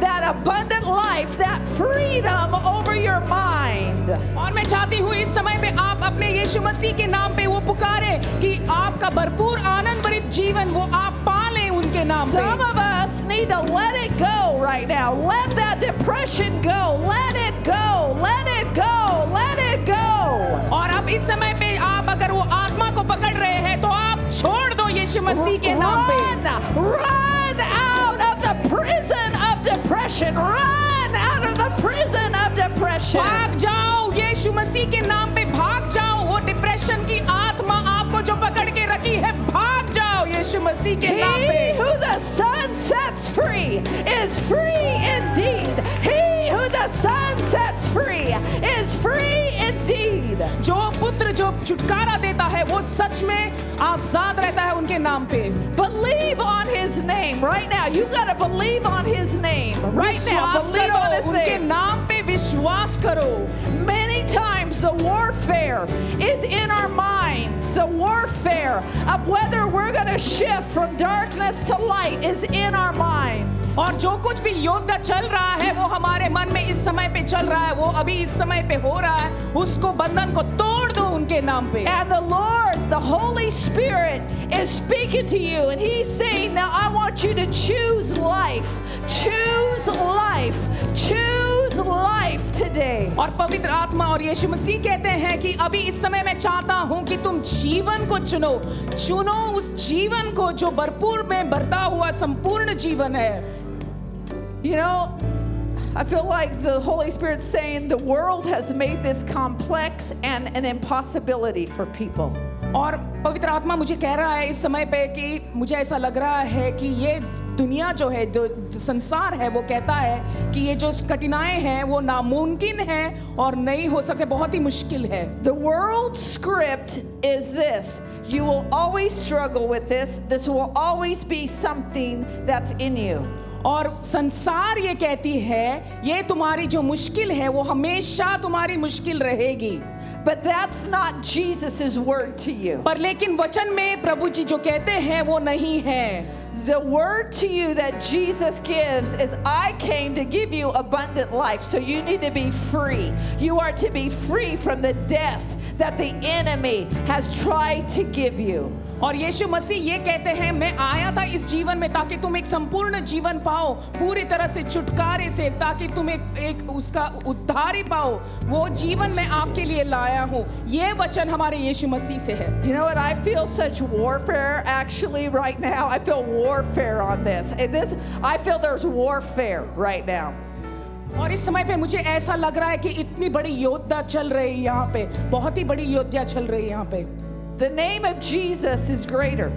that 0.01 0.23
abundant 0.27 0.87
life, 0.87 1.37
that 1.39 1.61
freedom 1.77 2.55
over 2.55 2.95
your 2.97 3.21
mind. 3.21 4.11
और 4.37 4.53
मैं 4.53 4.65
चाहती 4.65 4.99
हूँ 4.99 5.15
इस 5.15 5.35
समय 5.35 5.59
पे 5.61 5.71
आप 5.81 6.03
अपने 6.03 6.31
यीशु 6.39 6.61
मसीह 6.63 6.97
के 6.97 7.07
नाम 7.07 7.35
पे 7.37 7.47
वो 7.47 7.61
पुकारे 7.67 8.17
कि 8.41 8.55
आपका 8.71 9.11
भरपूर 9.11 9.59
आनंद 9.59 10.03
भरित 10.05 10.27
जीवन 10.37 10.71
वो 10.71 10.89
आप 10.95 11.23
पा 11.27 11.49
लें 11.51 11.69
उनके 11.71 12.05
नाम 12.05 12.31
Some 12.31 12.59
पे 12.59 12.71
of 12.71 12.79
us 12.79 13.23
need 13.25 13.49
to 13.49 13.61
let 13.75 13.95
it 13.97 14.17
go 14.19 14.59
right 14.63 14.89
now. 14.89 15.15
Let 15.33 15.57
that 15.57 15.81
depression 15.81 16.61
go. 16.63 16.81
Let 17.05 17.37
it 17.47 17.63
go. 17.65 18.17
Let 18.21 18.51
it 18.57 18.75
go. 18.75 18.95
Let 19.35 19.63
it 19.69 19.87
go. 19.87 20.03
और 20.79 20.97
अब 20.99 21.09
इस 21.09 21.27
समय 21.27 21.55
पे 21.61 21.77
आप 21.93 22.09
अगर 22.17 22.33
वो 22.33 22.41
आत्मा 22.63 22.91
को 22.95 23.03
पकड़ 23.15 23.35
रहे 23.37 23.61
हैं 23.69 23.81
तो 23.83 23.89
आप 23.89 24.29
छोड़ 24.33 24.75
दो 24.75 24.89
यीशु 24.99 25.23
मसीह 25.23 25.59
के 25.59 25.75
नाम 25.75 26.09
पे 26.09 26.25
Run, 26.75 26.85
run 26.85 26.95
out 26.97 27.15
of 27.15 27.25
the 27.25 27.28
prison 28.82 29.32
of 29.50 29.64
depression. 29.64 30.36
Run 30.36 31.16
out 31.16 31.44
of 31.50 31.56
the 31.64 31.70
prison 31.84 32.36
of 32.44 32.56
depression. 32.56 33.22
भाग 33.22 33.56
जाओ 33.66 34.12
यीशु 34.14 34.52
मसीह 34.54 34.90
के 34.92 35.02
नाम 35.08 35.36
पे 35.36 35.46
भाग 35.58 35.90
जाओ 35.96 36.18
वो 36.30 36.38
डिप्रेशन 36.46 37.06
की 37.08 37.20
आत्मा 37.36 37.78
आपको 37.98 38.22
जो 38.30 38.36
पकड़ 38.46 38.70
के 38.78 38.86
रखी 38.94 39.16
है 39.26 39.32
भाग 39.52 39.92
जाओ 40.00 40.26
यीशु 40.36 40.62
मसीह 40.68 41.00
के 41.02 41.16
नाम 41.22 41.40
पे. 41.48 41.58
He 41.60 41.78
who 41.82 41.90
the 42.06 42.16
son 42.30 42.78
sets 42.90 43.30
free 43.38 43.82
is 44.20 44.40
free 44.50 44.88
indeed. 45.16 45.84
He 46.08 46.19
the 46.72 46.88
son 47.02 47.38
sets 47.50 47.90
free 47.90 48.34
is 48.64 48.96
free 48.96 49.56
indeed. 49.58 50.38
जो 50.64 50.76
पुत्र 51.00 51.32
जो 51.32 51.52
छुटकारा 51.66 52.18
देता 52.22 52.44
है 52.56 52.64
वो 52.72 52.82
सच 52.82 53.24
में 53.24 53.78
आजाद 53.80 54.40
रहता 54.40 54.62
है 54.62 54.74
उनके 54.76 54.98
नाम 54.98 55.26
पे. 55.32 55.42
Believe 55.76 56.40
on 56.40 56.68
his 56.68 57.04
name 57.04 57.44
right 57.44 57.70
now. 57.70 57.88
You 57.88 58.06
gotta 58.06 58.36
believe 58.36 58.86
on 58.86 59.06
his 59.06 59.36
name 59.38 59.76
right 59.96 60.20
now. 60.32 60.60
Believe 60.60 60.96
on 60.96 61.12
his 61.12 61.26
उनके 61.28 61.60
name. 61.60 61.68
नाम 61.68 62.08
पे 62.08 62.22
विश्वास 62.32 63.00
करो. 63.06 63.30
Many 63.86 64.24
times 64.28 64.82
the 64.82 64.94
warfare 65.04 65.88
is 66.20 66.44
in 66.44 66.72
our 66.72 66.90
minds. 66.90 67.74
The 67.74 67.86
warfare 67.86 68.84
of 69.08 69.28
whether 69.28 69.68
we're 69.68 69.92
gonna 69.92 70.20
shift 70.20 70.70
from 70.74 70.96
darkness 70.98 71.62
to 71.64 71.78
light 71.78 72.24
is 72.24 72.44
in 72.44 72.76
our 72.76 72.94
minds. 72.94 73.59
और 73.78 73.96
जो 74.00 74.12
कुछ 74.24 74.40
भी 74.44 74.52
योद्धा 74.52 74.98
चल 74.98 75.28
रहा 75.28 75.54
है 75.56 75.72
वो 75.74 75.88
हमारे 75.88 76.30
मन 76.30 76.50
में 76.54 76.68
इस 76.68 76.84
समय 76.86 77.08
पे 77.14 77.24
चल 77.24 77.46
रहा 77.46 77.66
है 77.66 77.74
वो 77.76 77.92
अभी 78.00 78.14
इस 78.24 78.38
समय 78.38 78.62
पे 78.70 78.76
हो 78.82 79.00
रहा 79.00 79.16
है 79.16 79.54
उसको 79.58 79.92
बंधन 80.02 80.34
को 80.34 80.42
तोड़ 80.58 80.92
दो 80.92 81.04
उनके 81.16 81.42
नाम 81.42 81.72
पे 81.74 81.86
And 81.90 82.12
the 82.12 82.22
Lord, 82.24 82.90
the 82.90 83.00
Holy 83.02 83.50
Spirit, 83.52 84.22
is 84.52 84.70
speaking 84.72 85.28
to 85.28 85.40
you, 85.40 85.70
and 85.70 85.82
He's 85.82 86.12
saying, 86.14 86.54
Now 86.54 86.70
I 86.74 86.88
want 86.92 87.24
you 87.24 87.34
to 87.36 87.46
choose 87.54 88.18
life. 88.18 88.72
Choose 89.10 89.88
life. 89.88 90.60
Choose 90.96 91.78
life 91.80 92.44
today. 92.54 93.16
और 93.20 93.30
पवित्र 93.40 93.70
आत्मा 93.70 94.08
और 94.08 94.22
यीशु 94.22 94.48
मसीह 94.50 94.82
कहते 94.84 95.10
हैं 95.24 95.40
कि 95.42 95.54
अभी 95.62 95.80
इस 95.90 96.02
समय 96.02 96.24
मैं 96.24 96.38
चाहता 96.40 96.74
हूँ 96.92 97.04
कि 97.06 97.18
तुम 97.24 97.42
जीवन 97.44 98.06
को 98.08 98.20
चुनो 98.26 98.54
चुनो 98.96 99.38
उस 99.58 99.72
जीवन 99.88 100.32
को 100.36 100.52
जो 100.54 100.72
भरपूर 100.72 101.24
में 101.30 101.50
भरता 101.50 101.82
हुआ 101.84 102.12
संपूर्ण 102.20 102.76
जीवन 102.78 103.16
है 103.16 103.59
You 104.63 104.77
know, 104.77 105.19
I 105.97 106.03
feel 106.03 106.25
like 106.25 106.63
the 106.63 106.81
Holy 106.81 107.11
Spirit's 107.11 107.45
saying 107.45 107.89
the 107.89 107.99
world 107.99 108.47
has 108.47 108.73
made 108.73 109.03
this 109.03 109.23
complex 109.23 110.13
and 110.23 110.57
an 110.57 110.65
impossibility 110.65 111.67
for 111.67 111.87
people. 111.87 112.31
और 112.75 112.97
पवित्र 113.25 113.49
आत्मा 113.49 113.77
मुझे 113.77 113.97
कह 113.97 114.15
रहा 114.15 114.35
है 114.35 114.49
इस 114.49 114.63
समय 114.63 114.85
पे 114.93 115.07
कि 115.09 115.53
मुझे 115.57 115.77
ऐसा 115.77 115.97
लग 115.97 116.19
रहा 116.19 116.41
है 116.55 116.71
कि 116.79 116.87
ये 117.05 117.19
दुनिया 117.57 117.93
जो 117.93 118.09
है 118.09 118.25
जो 118.33 118.47
जो 118.49 118.79
संसार 118.79 119.35
है 119.43 119.49
वो 119.49 119.63
कहता 119.69 119.95
है 119.95 120.53
कि 120.55 120.61
ये 120.61 120.75
जो 120.77 120.91
कठिनाई 121.11 121.61
हैं 121.67 121.83
वो 121.93 122.01
नामुमकिन 122.01 122.81
है 122.89 123.05
और 123.45 123.57
नहीं 123.57 123.87
हो 123.89 124.03
सकते 124.03 124.25
बहुत 124.35 124.55
ही 124.55 124.61
मुश्किल 124.61 125.07
है 125.13 125.23
The 125.45 125.55
world's 125.55 126.27
script 126.33 126.99
is 127.25 127.53
this 127.53 128.01
you 128.27 128.45
will 128.45 128.67
always 128.73 129.13
struggle 129.13 129.69
with 129.69 129.89
this, 129.89 130.21
this 130.29 130.49
will 130.49 130.73
always 130.75 131.25
be 131.25 131.47
something 131.47 132.25
that's 132.45 132.73
in 132.73 132.97
you. 132.97 133.27
और 133.66 133.90
संसार 134.06 134.78
ये 134.78 134.94
कहती 134.96 135.40
है 135.40 136.02
ये 136.06 136.22
तुम्हारी 136.28 136.68
जो 136.68 136.82
मुश्किल 136.82 137.32
है 137.32 137.48
वो 137.48 137.62
हमेशा 137.72 138.36
तुम्हारी 138.42 138.78
मुश्किल 138.78 139.20
रहेगी 139.24 139.80
But 140.26 140.44
that's 140.44 140.86
not 140.86 141.22
Jesus' 141.24 141.98
word 141.98 142.38
to 142.40 142.52
you. 142.52 142.82
पर 142.86 142.98
लेकिन 142.98 143.38
वचन 143.38 143.74
में 143.74 144.02
प्रभु 144.02 144.30
जी 144.30 144.44
जो 144.44 144.58
कहते 144.58 144.92
हैं 144.92 145.22
वो 145.26 145.40
नहीं 145.40 145.82
है 145.82 146.40
The 146.66 146.80
word 146.80 147.32
to 147.34 147.48
you 147.48 147.74
that 147.76 148.02
Jesus 148.02 148.60
gives 148.60 149.14
is 149.14 149.38
I 149.46 149.74
came 149.80 150.14
to 150.16 150.26
give 150.26 150.52
you 150.54 150.70
abundant 150.72 151.34
life. 151.34 151.62
So 151.62 151.78
you 151.78 152.02
need 152.04 152.22
to 152.22 152.32
be 152.32 152.52
free. 152.52 153.14
You 153.40 153.60
are 153.60 153.72
to 153.72 153.90
be 153.90 154.10
free 154.10 154.58
from 154.58 154.82
the 154.82 154.94
death 155.08 155.56
that 155.78 155.98
the 155.98 156.10
enemy 156.22 156.84
has 157.08 157.32
tried 157.42 157.90
to 157.92 158.04
give 158.04 158.40
you. 158.40 158.72
और 159.04 159.16
यीशु 159.16 159.48
मसीह 159.48 159.78
ये 159.84 159.98
कहते 159.98 160.30
हैं 160.38 160.52
मैं 160.52 160.72
आया 160.78 161.12
था 161.16 161.24
इस 161.26 161.48
जीवन 161.50 161.78
में 161.78 161.92
ताकि 161.94 162.16
तुम 162.22 162.36
एक 162.38 162.46
संपूर्ण 162.46 163.00
जीवन 163.06 163.38
पाओ 163.40 163.74
पूरी 163.98 164.24
तरह 164.32 164.48
से 164.48 164.64
छुटकारे 164.64 165.30
से 165.30 165.50
ताकि 165.60 165.88
तुम 165.96 166.10
एक 166.10 166.38
एक 166.40 166.70
उसका 166.70 167.06
उद्धार 167.28 167.76
ही 167.76 167.84
पाओ 167.84 168.12
वो 168.46 168.68
जीवन 168.76 169.12
मैं 169.12 169.28
आपके 169.36 169.64
लिए 169.66 169.84
लाया 169.86 170.24
हूँ 170.32 170.46
ये 170.70 170.92
वचन 171.00 171.30
हमारे 171.30 171.58
यीशु 171.60 171.88
मसीह 171.88 172.18
से 172.20 172.34
है 172.34 172.50
You 172.62 172.74
know 172.74 172.84
what? 172.84 172.98
I 172.98 173.16
feel 173.18 173.48
such 173.48 173.82
warfare 173.84 174.64
actually 174.68 175.30
right 175.30 175.60
now. 175.60 175.88
I 175.88 176.00
feel 176.00 176.24
warfare 176.26 177.02
on 177.04 177.24
this. 177.24 177.54
And 177.54 177.74
this 177.74 177.96
I 178.24 178.38
feel 178.40 178.60
there's 178.60 178.86
warfare 178.98 179.64
right 179.78 180.06
now. 180.08 180.28
और 181.18 181.32
इस 181.32 181.46
समय 181.46 181.64
पे 181.64 181.76
मुझे 181.76 181.98
ऐसा 181.98 182.36
लग 182.36 182.58
रहा 182.58 182.70
है 182.70 182.78
कि 182.78 182.90
इतनी 183.02 183.30
बड़ी 183.30 183.54
योद्धा 183.54 184.02
चल 184.04 184.30
रही 184.30 184.50
है 184.50 184.60
यहाँ 184.60 184.86
पे 184.94 185.06
बहुत 185.32 185.58
ही 185.58 185.64
बड़ी 185.64 185.84
योद्धा 185.86 186.24
चल 186.26 186.44
रही 186.44 186.64
है 186.64 186.70
यहाँ 186.70 186.86
पे 186.92 187.29
The 187.60 187.68
name 187.68 188.06
of 188.06 188.22
Jesus 188.22 188.90
is 188.90 189.06
greater. 189.06 189.52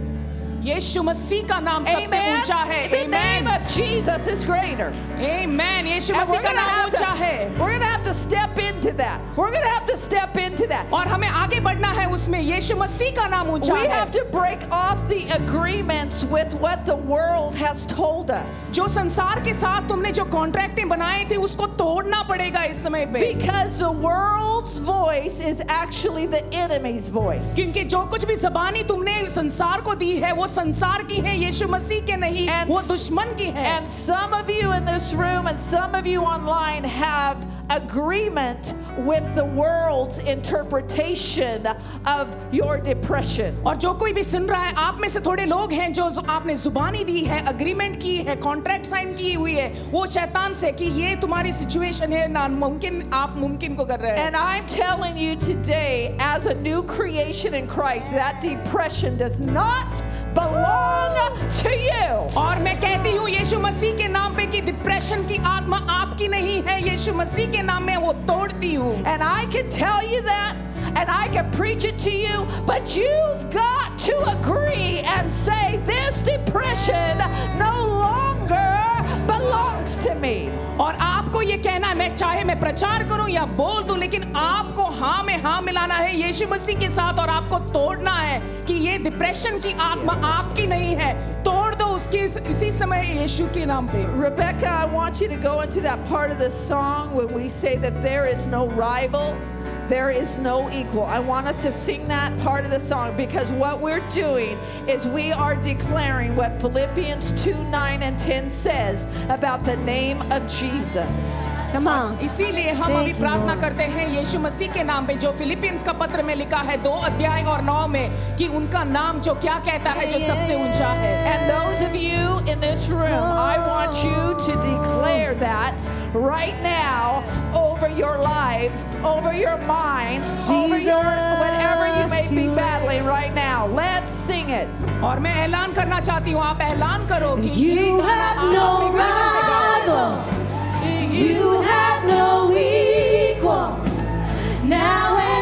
यीशु 0.68 1.02
मसीह 1.04 1.48
का 1.48 1.60
नाम 1.60 1.84
सबसे 1.86 2.18
Amen. 2.18 2.38
ऊंचा 2.40 2.56
है 2.70 2.80
The 2.92 3.08
name 3.08 3.14
amen 3.14 3.48
of 3.56 3.68
Jesus 3.74 4.28
is 4.28 4.44
greater. 4.44 4.88
Amen 5.18 5.88
Yeshu 5.88 6.14
And 6.14 6.22
Masih 6.22 6.34
we're 6.34 6.42
का 6.44 6.50
gonna, 6.50 6.56
नाम 6.56 6.80
have 6.80 6.90
ऊंचा 6.90 7.12
to, 7.12 7.24
है 7.24 7.60
we're 7.60 7.72
gonna 7.74 7.92
have 7.92 8.04
to 8.04 8.14
step 8.14 8.58
into 8.64 8.92
that. 8.98 9.22
We're 9.38 9.52
gonna 9.54 9.70
have 9.70 9.86
to 9.92 9.96
step 9.98 10.38
into 10.38 10.68
that. 10.68 10.90
और 10.94 11.08
हमें 11.08 11.28
आगे 11.28 11.60
बढ़ना 11.68 11.92
है 12.00 12.06
उसमें 12.18 12.40
यीशु 12.40 12.76
मसीह 12.78 13.12
का 13.16 13.28
नाम 13.36 13.50
ऊंचा 13.54 13.74
We 13.74 13.88
है 13.88 14.00
have 14.00 14.12
to 14.18 14.26
break 14.34 14.66
off 14.80 15.06
the 15.14 15.22
agreements 15.38 16.26
with 16.36 16.54
what 16.66 16.86
the 16.86 16.98
world 17.14 17.56
has 17.56 17.86
told 17.94 18.30
us. 18.40 18.60
जो 18.74 18.88
संसार 18.98 19.42
के 19.46 19.54
साथ 19.54 19.88
तुमने 19.90 20.12
जो 20.20 20.26
कॉन्ट्रैक्टें 20.36 20.88
बनाए 20.90 21.24
थे 21.32 21.36
उसको 21.48 21.68
तोड़ना 21.84 22.22
पड़ेगा 22.34 22.64
इस 22.74 22.84
समय 22.84 23.06
पे 23.14 23.24
Because 23.34 23.80
the 23.86 23.92
world's 24.10 24.80
voice 24.82 25.40
is 25.54 25.64
actually 25.70 26.28
the 26.28 26.44
enemy's 26.66 27.10
voice. 27.22 27.56
क्योंकि 27.56 27.84
जो 27.96 28.04
कुछ 28.12 28.26
भी 28.26 28.36
जबानी 28.46 28.84
तुमने 28.94 29.18
संसार 29.30 29.82
को 29.82 29.96
दी 29.96 30.16
है 30.20 30.32
वो 30.34 30.48
संसार 30.52 31.04
की 31.04 31.16
है 31.16 31.38
यीशु 31.38 31.68
मसीह 31.68 32.02
के 32.06 32.16
नहीं 32.18 32.48
And- 32.50 32.70
वो 32.70 32.82
दुश्मन 32.88 33.36
की 33.38 33.46
है 33.46 33.66
And 33.78 33.88
some 33.88 34.34
of 34.34 34.50
you 34.50 34.72
in 34.72 34.86
this 34.86 35.14
room 35.14 35.48
and 35.48 35.60
some 35.60 35.96
of 35.96 36.06
you 36.06 36.22
online 36.24 36.84
have 36.84 37.38
agreement 37.70 38.74
with 39.06 39.24
the 39.36 39.44
world's 39.44 40.18
interpretation 40.20 41.68
of 42.06 42.28
your 42.52 42.78
depression. 42.78 43.56
और 43.66 43.76
जो 43.76 43.94
कोई 43.94 44.14
भी 44.14 44.24
सुन 44.24 44.48
रहा 44.50 44.62
है 44.64 44.74
आप 44.76 44.98
में 45.02 45.08
से 45.10 45.20
थोड़े 45.26 45.46
लोग 45.46 45.74
हैं 45.74 45.92
जो 45.94 46.10
जो 46.12 46.22
आपने 46.30 46.56
जुबानी 46.56 47.04
दी 47.06 47.20
है 47.26 47.44
अग्रीमेंट 47.54 48.00
की 48.02 48.16
है 48.28 48.36
कॉन्ट्रैक्ट 48.36 48.86
साइन 48.86 49.14
की 49.16 49.34
हुई 49.34 49.54
है 49.54 49.68
वो 49.92 50.06
शैतान 50.08 50.54
से 50.54 50.72
कि 50.72 50.86
ये 51.02 51.16
तुम्हारी 51.22 51.52
सिचुएशन 51.52 52.14
है 52.14 52.28
नामुमकिन 52.32 53.04
आप 53.14 53.36
मुमकिन 53.38 53.76
को 53.76 53.86
कर 53.86 54.00
रहे 54.00 54.18
हैं 54.18 54.28
And 54.28 54.36
I'm 54.36 54.68
telling 54.68 55.18
you 55.18 55.36
today, 55.36 56.16
as 56.20 56.46
a 56.48 56.56
new 56.56 56.84
creation 56.84 57.54
in 57.54 57.68
Christ, 57.68 58.12
that 58.12 58.42
depression 58.42 59.18
does 59.18 59.40
not 59.40 60.02
belong 60.34 61.16
to 61.64 61.70
you. 61.90 62.36
और 62.38 62.60
मैं 62.64 62.76
कहती 62.82 63.16
हूँ 63.16 63.30
यीशु 63.30 63.60
मसीह 63.60 63.96
के 63.98 64.08
नाम 64.08 64.36
पे 64.36 64.46
कि 64.52 64.62
डिप्रेशन 64.62 65.24
की 65.28 65.38
आत्मा 65.56 65.78
आपकी 66.02 66.28
नहीं 66.28 66.62
है 66.64 66.76
यीशु 66.90 67.14
मसीह 67.14 67.52
के 67.52 67.62
नाम 67.72 67.84
में 67.84 67.98
वो 68.06 68.14
तोड़ती 68.30 68.74
हूँ 68.74 68.94
And 69.14 69.24
I 69.24 69.46
can 69.56 69.70
tell 69.70 70.04
you 70.14 70.22
that, 70.24 70.56
and 71.00 71.10
I 71.10 71.28
can 71.36 71.52
preach 71.52 71.84
it 71.86 71.98
to 72.06 72.12
you, 72.12 72.46
but 72.68 72.96
you've 72.96 73.46
got 73.54 73.98
to 74.08 74.16
agree 74.36 75.00
and 75.16 75.32
say, 75.32 75.80
This 75.86 76.22
depression 76.22 77.18
no 77.58 77.74
longer 78.04 78.66
belongs 79.27 80.07
to 80.07 80.15
me. 80.23 80.63
और 80.81 80.95
आपको 80.95 81.43
ये 81.43 81.57
कहना 81.57 81.89
है 81.89 81.95
मैं 81.95 82.17
चाहे 82.17 82.45
मैं 82.45 82.61
प्रचार 82.61 83.03
करूँ 83.09 83.29
या 83.31 83.45
बोल 83.45 83.83
दूँ 83.83 83.99
लेकिन 83.99 84.37
आपको 84.37 84.83
हाँ 84.83 85.23
में 85.23 85.43
हाँ 85.43 85.63
मिलाना 85.63 85.95
है 85.95 86.27
यीशु 86.27 86.47
मसीह 86.49 86.79
के 86.79 86.91
साथ 86.91 87.19
और 87.19 87.29
आपको 87.29 87.59
तोड़ना 87.59 88.13
है 88.13 88.41
कि 88.65 88.75
ये 88.75 88.99
डिप्रेशन 88.99 89.59
की 89.59 89.77
आत्मा 89.81 90.13
आपकी 90.13 90.67
नहीं 90.67 90.97
है। 90.97 91.43
तोड़ 91.43 91.75
दो 91.75 91.85
उसकी 91.85 92.19
इस- 92.19 92.79
समय 92.79 93.19
यीशु 93.21 93.45
के 93.45 93.67
नाम 93.67 93.89
पे। 93.89 94.05
Rebecca, 94.21 94.71
I 94.71 94.95
want 94.97 95.21
you 95.21 95.29
to 95.29 95.39
go 95.49 95.61
into 95.67 95.81
that 95.89 95.99
part 96.13 96.31
of 96.31 96.39
the 96.41 96.51
song 96.51 97.13
where 97.17 97.31
we 97.39 97.49
say 97.49 97.77
that 97.77 98.03
there 98.03 98.27
is 98.35 98.47
no 98.55 98.63
rival, 98.69 99.27
There 99.93 100.09
is 100.09 100.39
no 100.39 100.71
equal. 100.71 101.05
I 101.05 101.21
want 101.21 101.47
us 101.47 101.61
to 101.65 101.71
sing 101.71 102.09
that 102.09 102.33
part 102.41 102.65
of 102.65 102.71
the 102.71 102.81
song 102.81 103.15
because 103.15 103.51
what 103.51 103.79
we're 103.79 104.01
doing 104.09 104.57
is 104.89 105.07
we 105.07 105.33
are 105.33 105.55
declaring 105.55 106.35
what 106.35 106.59
Philippians 106.63 107.31
2 107.43 107.53
9 107.53 108.03
and 108.03 108.19
10 108.19 108.49
says 108.49 109.07
about 109.29 109.67
the 109.67 109.77
name 109.77 110.23
of 110.33 110.47
Jesus. 110.49 111.15
Come 111.73 111.89
on. 111.89 112.17
इसीलिए 112.25 112.71
हम 112.81 112.93
अभी 113.01 113.13
प्रार्थना 113.21 113.55
करते 113.61 113.85
हैं 113.93 114.09
यीशु 114.17 114.39
मसीह 114.39 114.73
के 114.73 114.83
नाम 114.85 115.07
पे 115.07 115.15
जो 115.25 115.33
फिलिपियंस 115.43 115.83
का 115.83 115.93
पत्र 116.01 116.23
में 116.23 116.35
लिखा 116.35 116.61
है 116.71 116.77
दो 116.83 116.93
अध्याय 117.11 117.45
और 117.53 117.63
नौ 117.69 117.87
में 117.89 118.37
कि 118.37 118.49
उनका 118.61 118.85
नाम 118.97 119.21
जो 119.29 119.35
क्या 119.45 119.59
कहता 119.69 119.91
है 120.01 120.11
जो 120.13 120.19
सबसे 120.27 120.55
ऊंचा 120.65 120.89
है 121.03 121.13
And 121.35 121.51
those 121.53 121.85
of 121.89 121.95
you 122.05 122.41
in 122.55 122.65
this 122.65 122.89
room, 122.89 123.29
I 123.29 123.59
want 123.69 124.05
you 124.09 124.21
to 124.47 124.53
oh. 124.57 124.65
declare 124.73 125.35
that 125.45 125.93
right 126.15 126.57
now 126.63 127.25
over 127.55 127.89
your 127.89 128.17
life 128.19 128.42
lives, 128.53 128.85
over 129.05 129.33
your 129.33 129.57
minds, 129.59 130.29
Jesus, 130.31 130.51
over 130.51 130.79
your 130.79 131.05
whatever 131.43 131.87
you 131.99 132.07
may 132.17 132.27
be 132.41 132.47
battling 132.55 133.05
right 133.05 133.35
now. 133.35 133.67
Let's 133.67 134.13
sing 134.29 134.51
it. 134.51 134.69
और 135.03 135.19
मैं 135.21 135.35
ऐलान 135.45 135.73
करना 135.75 136.01
you 137.57 138.01
have 138.01 138.37
no 138.59 138.69
rival, 139.01 140.13
you 141.21 141.63
have 141.63 142.01
no 142.05 142.53
equal. 142.57 143.71
Now 144.65 145.19
and 145.19 145.42